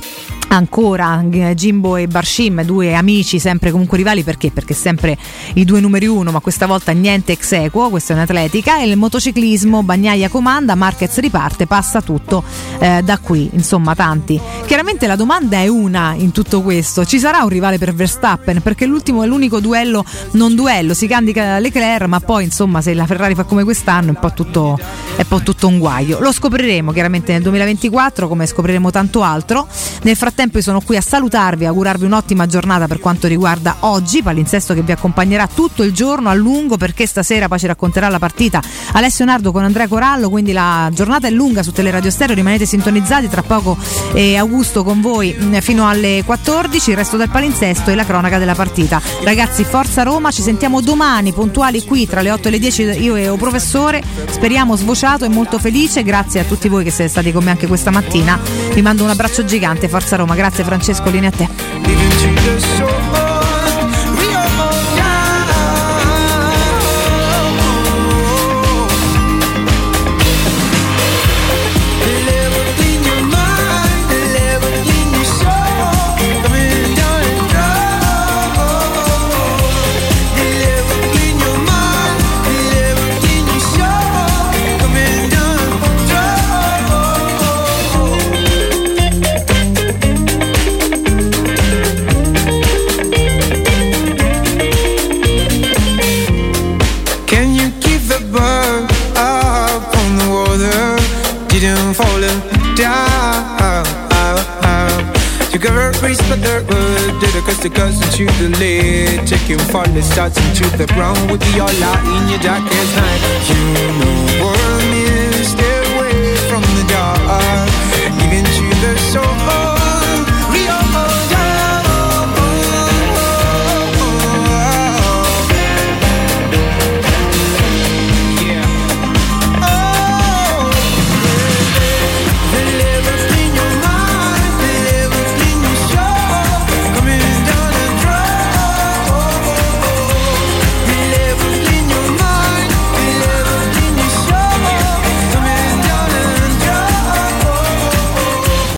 Ancora 0.54 1.20
Jimbo 1.20 1.96
e 1.96 2.06
Barshim, 2.06 2.62
due 2.62 2.94
amici 2.94 3.40
sempre 3.40 3.72
comunque 3.72 3.96
rivali 3.96 4.22
perché? 4.22 4.52
Perché 4.52 4.72
sempre 4.72 5.18
i 5.54 5.64
due 5.64 5.80
numeri 5.80 6.06
uno, 6.06 6.30
ma 6.30 6.38
questa 6.38 6.66
volta 6.66 6.92
niente 6.92 7.32
ex 7.32 7.50
equo, 7.52 7.90
questa 7.90 8.12
è 8.12 8.16
un'atletica. 8.16 8.78
E 8.78 8.86
il 8.86 8.96
motociclismo, 8.96 9.82
Bagnaia 9.82 10.28
comanda, 10.28 10.76
Marquez 10.76 11.18
riparte, 11.18 11.66
passa 11.66 12.02
tutto 12.02 12.44
eh, 12.78 13.02
da 13.02 13.18
qui, 13.18 13.50
insomma 13.52 13.96
tanti. 13.96 14.40
Chiaramente 14.64 15.08
la 15.08 15.16
domanda 15.16 15.56
è 15.56 15.66
una 15.66 16.14
in 16.16 16.30
tutto 16.30 16.62
questo, 16.62 17.04
ci 17.04 17.18
sarà 17.18 17.42
un 17.42 17.48
rivale 17.48 17.78
per 17.78 17.92
Verstappen? 17.92 18.62
Perché 18.62 18.86
l'ultimo 18.86 19.24
è 19.24 19.26
l'unico 19.26 19.58
duello, 19.58 20.04
non 20.32 20.54
duello, 20.54 20.94
si 20.94 21.08
candica 21.08 21.58
Leclerc, 21.58 22.06
ma 22.06 22.20
poi 22.20 22.44
insomma 22.44 22.80
se 22.80 22.94
la 22.94 23.06
Ferrari 23.06 23.34
fa 23.34 23.42
come 23.42 23.64
quest'anno 23.64 24.06
è 24.06 24.10
un 24.10 24.20
po' 24.20 24.32
tutto, 24.32 24.78
un, 25.16 25.24
po 25.26 25.40
tutto 25.40 25.66
un 25.66 25.80
guaio. 25.80 26.20
Lo 26.20 26.30
scopriremo 26.30 26.92
chiaramente 26.92 27.32
nel 27.32 27.42
2024 27.42 28.28
come 28.28 28.46
scopriremo 28.46 28.92
tanto 28.92 29.22
altro. 29.24 29.66
Nel 30.02 30.14
frattempo 30.14 30.42
frattempo 30.44 30.58
io 30.58 30.62
sono 30.62 30.80
qui 30.80 30.96
a 30.96 31.00
salutarvi, 31.00 31.64
augurarvi 31.64 32.04
un'ottima 32.04 32.46
giornata 32.46 32.86
per 32.86 32.98
quanto 32.98 33.26
riguarda 33.26 33.76
oggi, 33.80 34.22
palinsesto 34.22 34.74
che 34.74 34.82
vi 34.82 34.92
accompagnerà 34.92 35.46
tutto 35.46 35.82
il 35.82 35.92
giorno 35.92 36.28
a 36.28 36.34
lungo 36.34 36.76
perché 36.76 37.06
stasera 37.06 37.48
poi 37.48 37.58
ci 37.58 37.66
racconterà 37.66 38.08
la 38.08 38.18
partita 38.18 38.62
Alessio 38.92 39.24
Nardo 39.24 39.52
con 39.52 39.64
Andrea 39.64 39.88
Corallo, 39.88 40.28
quindi 40.28 40.52
la 40.52 40.90
giornata 40.92 41.26
è 41.26 41.30
lunga 41.30 41.62
su 41.62 41.72
Teleradio 41.72 42.10
Stereo, 42.10 42.34
rimanete 42.34 42.66
sintonizzati, 42.66 43.28
tra 43.28 43.42
poco 43.42 43.76
eh, 44.12 44.36
Augusto 44.36 44.84
con 44.84 45.00
voi 45.00 45.32
mh, 45.32 45.60
fino 45.60 45.88
alle 45.88 46.22
14, 46.24 46.90
il 46.90 46.96
resto 46.96 47.16
del 47.16 47.30
palinsesto 47.30 47.90
e 47.90 47.94
la 47.94 48.04
cronaca 48.04 48.38
della 48.38 48.54
partita. 48.54 49.00
Ragazzi, 49.22 49.64
forza 49.64 50.02
Roma, 50.02 50.30
ci 50.30 50.42
sentiamo 50.42 50.80
domani 50.80 51.32
puntuali 51.32 51.84
qui 51.84 52.06
tra 52.06 52.20
le 52.20 52.30
8 52.30 52.48
e 52.48 52.50
le 52.50 52.58
10 52.58 52.82
io 53.02 53.16
e 53.16 53.28
o 53.28 53.36
professore, 53.36 54.02
speriamo 54.30 54.76
svociato 54.76 55.24
e 55.24 55.28
molto 55.28 55.58
felice, 55.58 56.02
grazie 56.02 56.40
a 56.40 56.44
tutti 56.44 56.68
voi 56.68 56.84
che 56.84 56.90
siete 56.90 57.10
stati 57.10 57.32
con 57.32 57.44
me 57.44 57.50
anche 57.50 57.66
questa 57.66 57.90
mattina. 57.90 58.38
Vi 58.72 58.82
mando 58.82 59.04
un 59.04 59.10
abbraccio 59.10 59.44
gigante, 59.44 59.88
forza 59.88 60.16
Roma, 60.16 60.33
grazie 60.34 60.64
Francesco, 60.64 61.10
linea 61.10 61.30
a 61.30 61.32
te. 61.32 63.23
The 106.36 107.18
did 107.20 107.34
it 107.34 107.44
cause 107.44 107.60
the 107.60 107.68
goes 107.68 108.00
into 108.00 108.26
the 108.38 108.48
lid. 108.58 109.26
Taking 109.26 109.58
falling 109.70 110.02
starts 110.02 110.38
into 110.38 110.64
the 110.76 110.86
ground 110.94 111.30
with 111.30 111.40
the 111.40 111.60
all 111.60 111.82
out 111.82 112.02
in 112.04 112.30
your 112.30 112.40
darkest 112.40 112.96
night. 112.96 113.20
You 113.48 113.62
know 113.98 114.44
what 114.44 114.83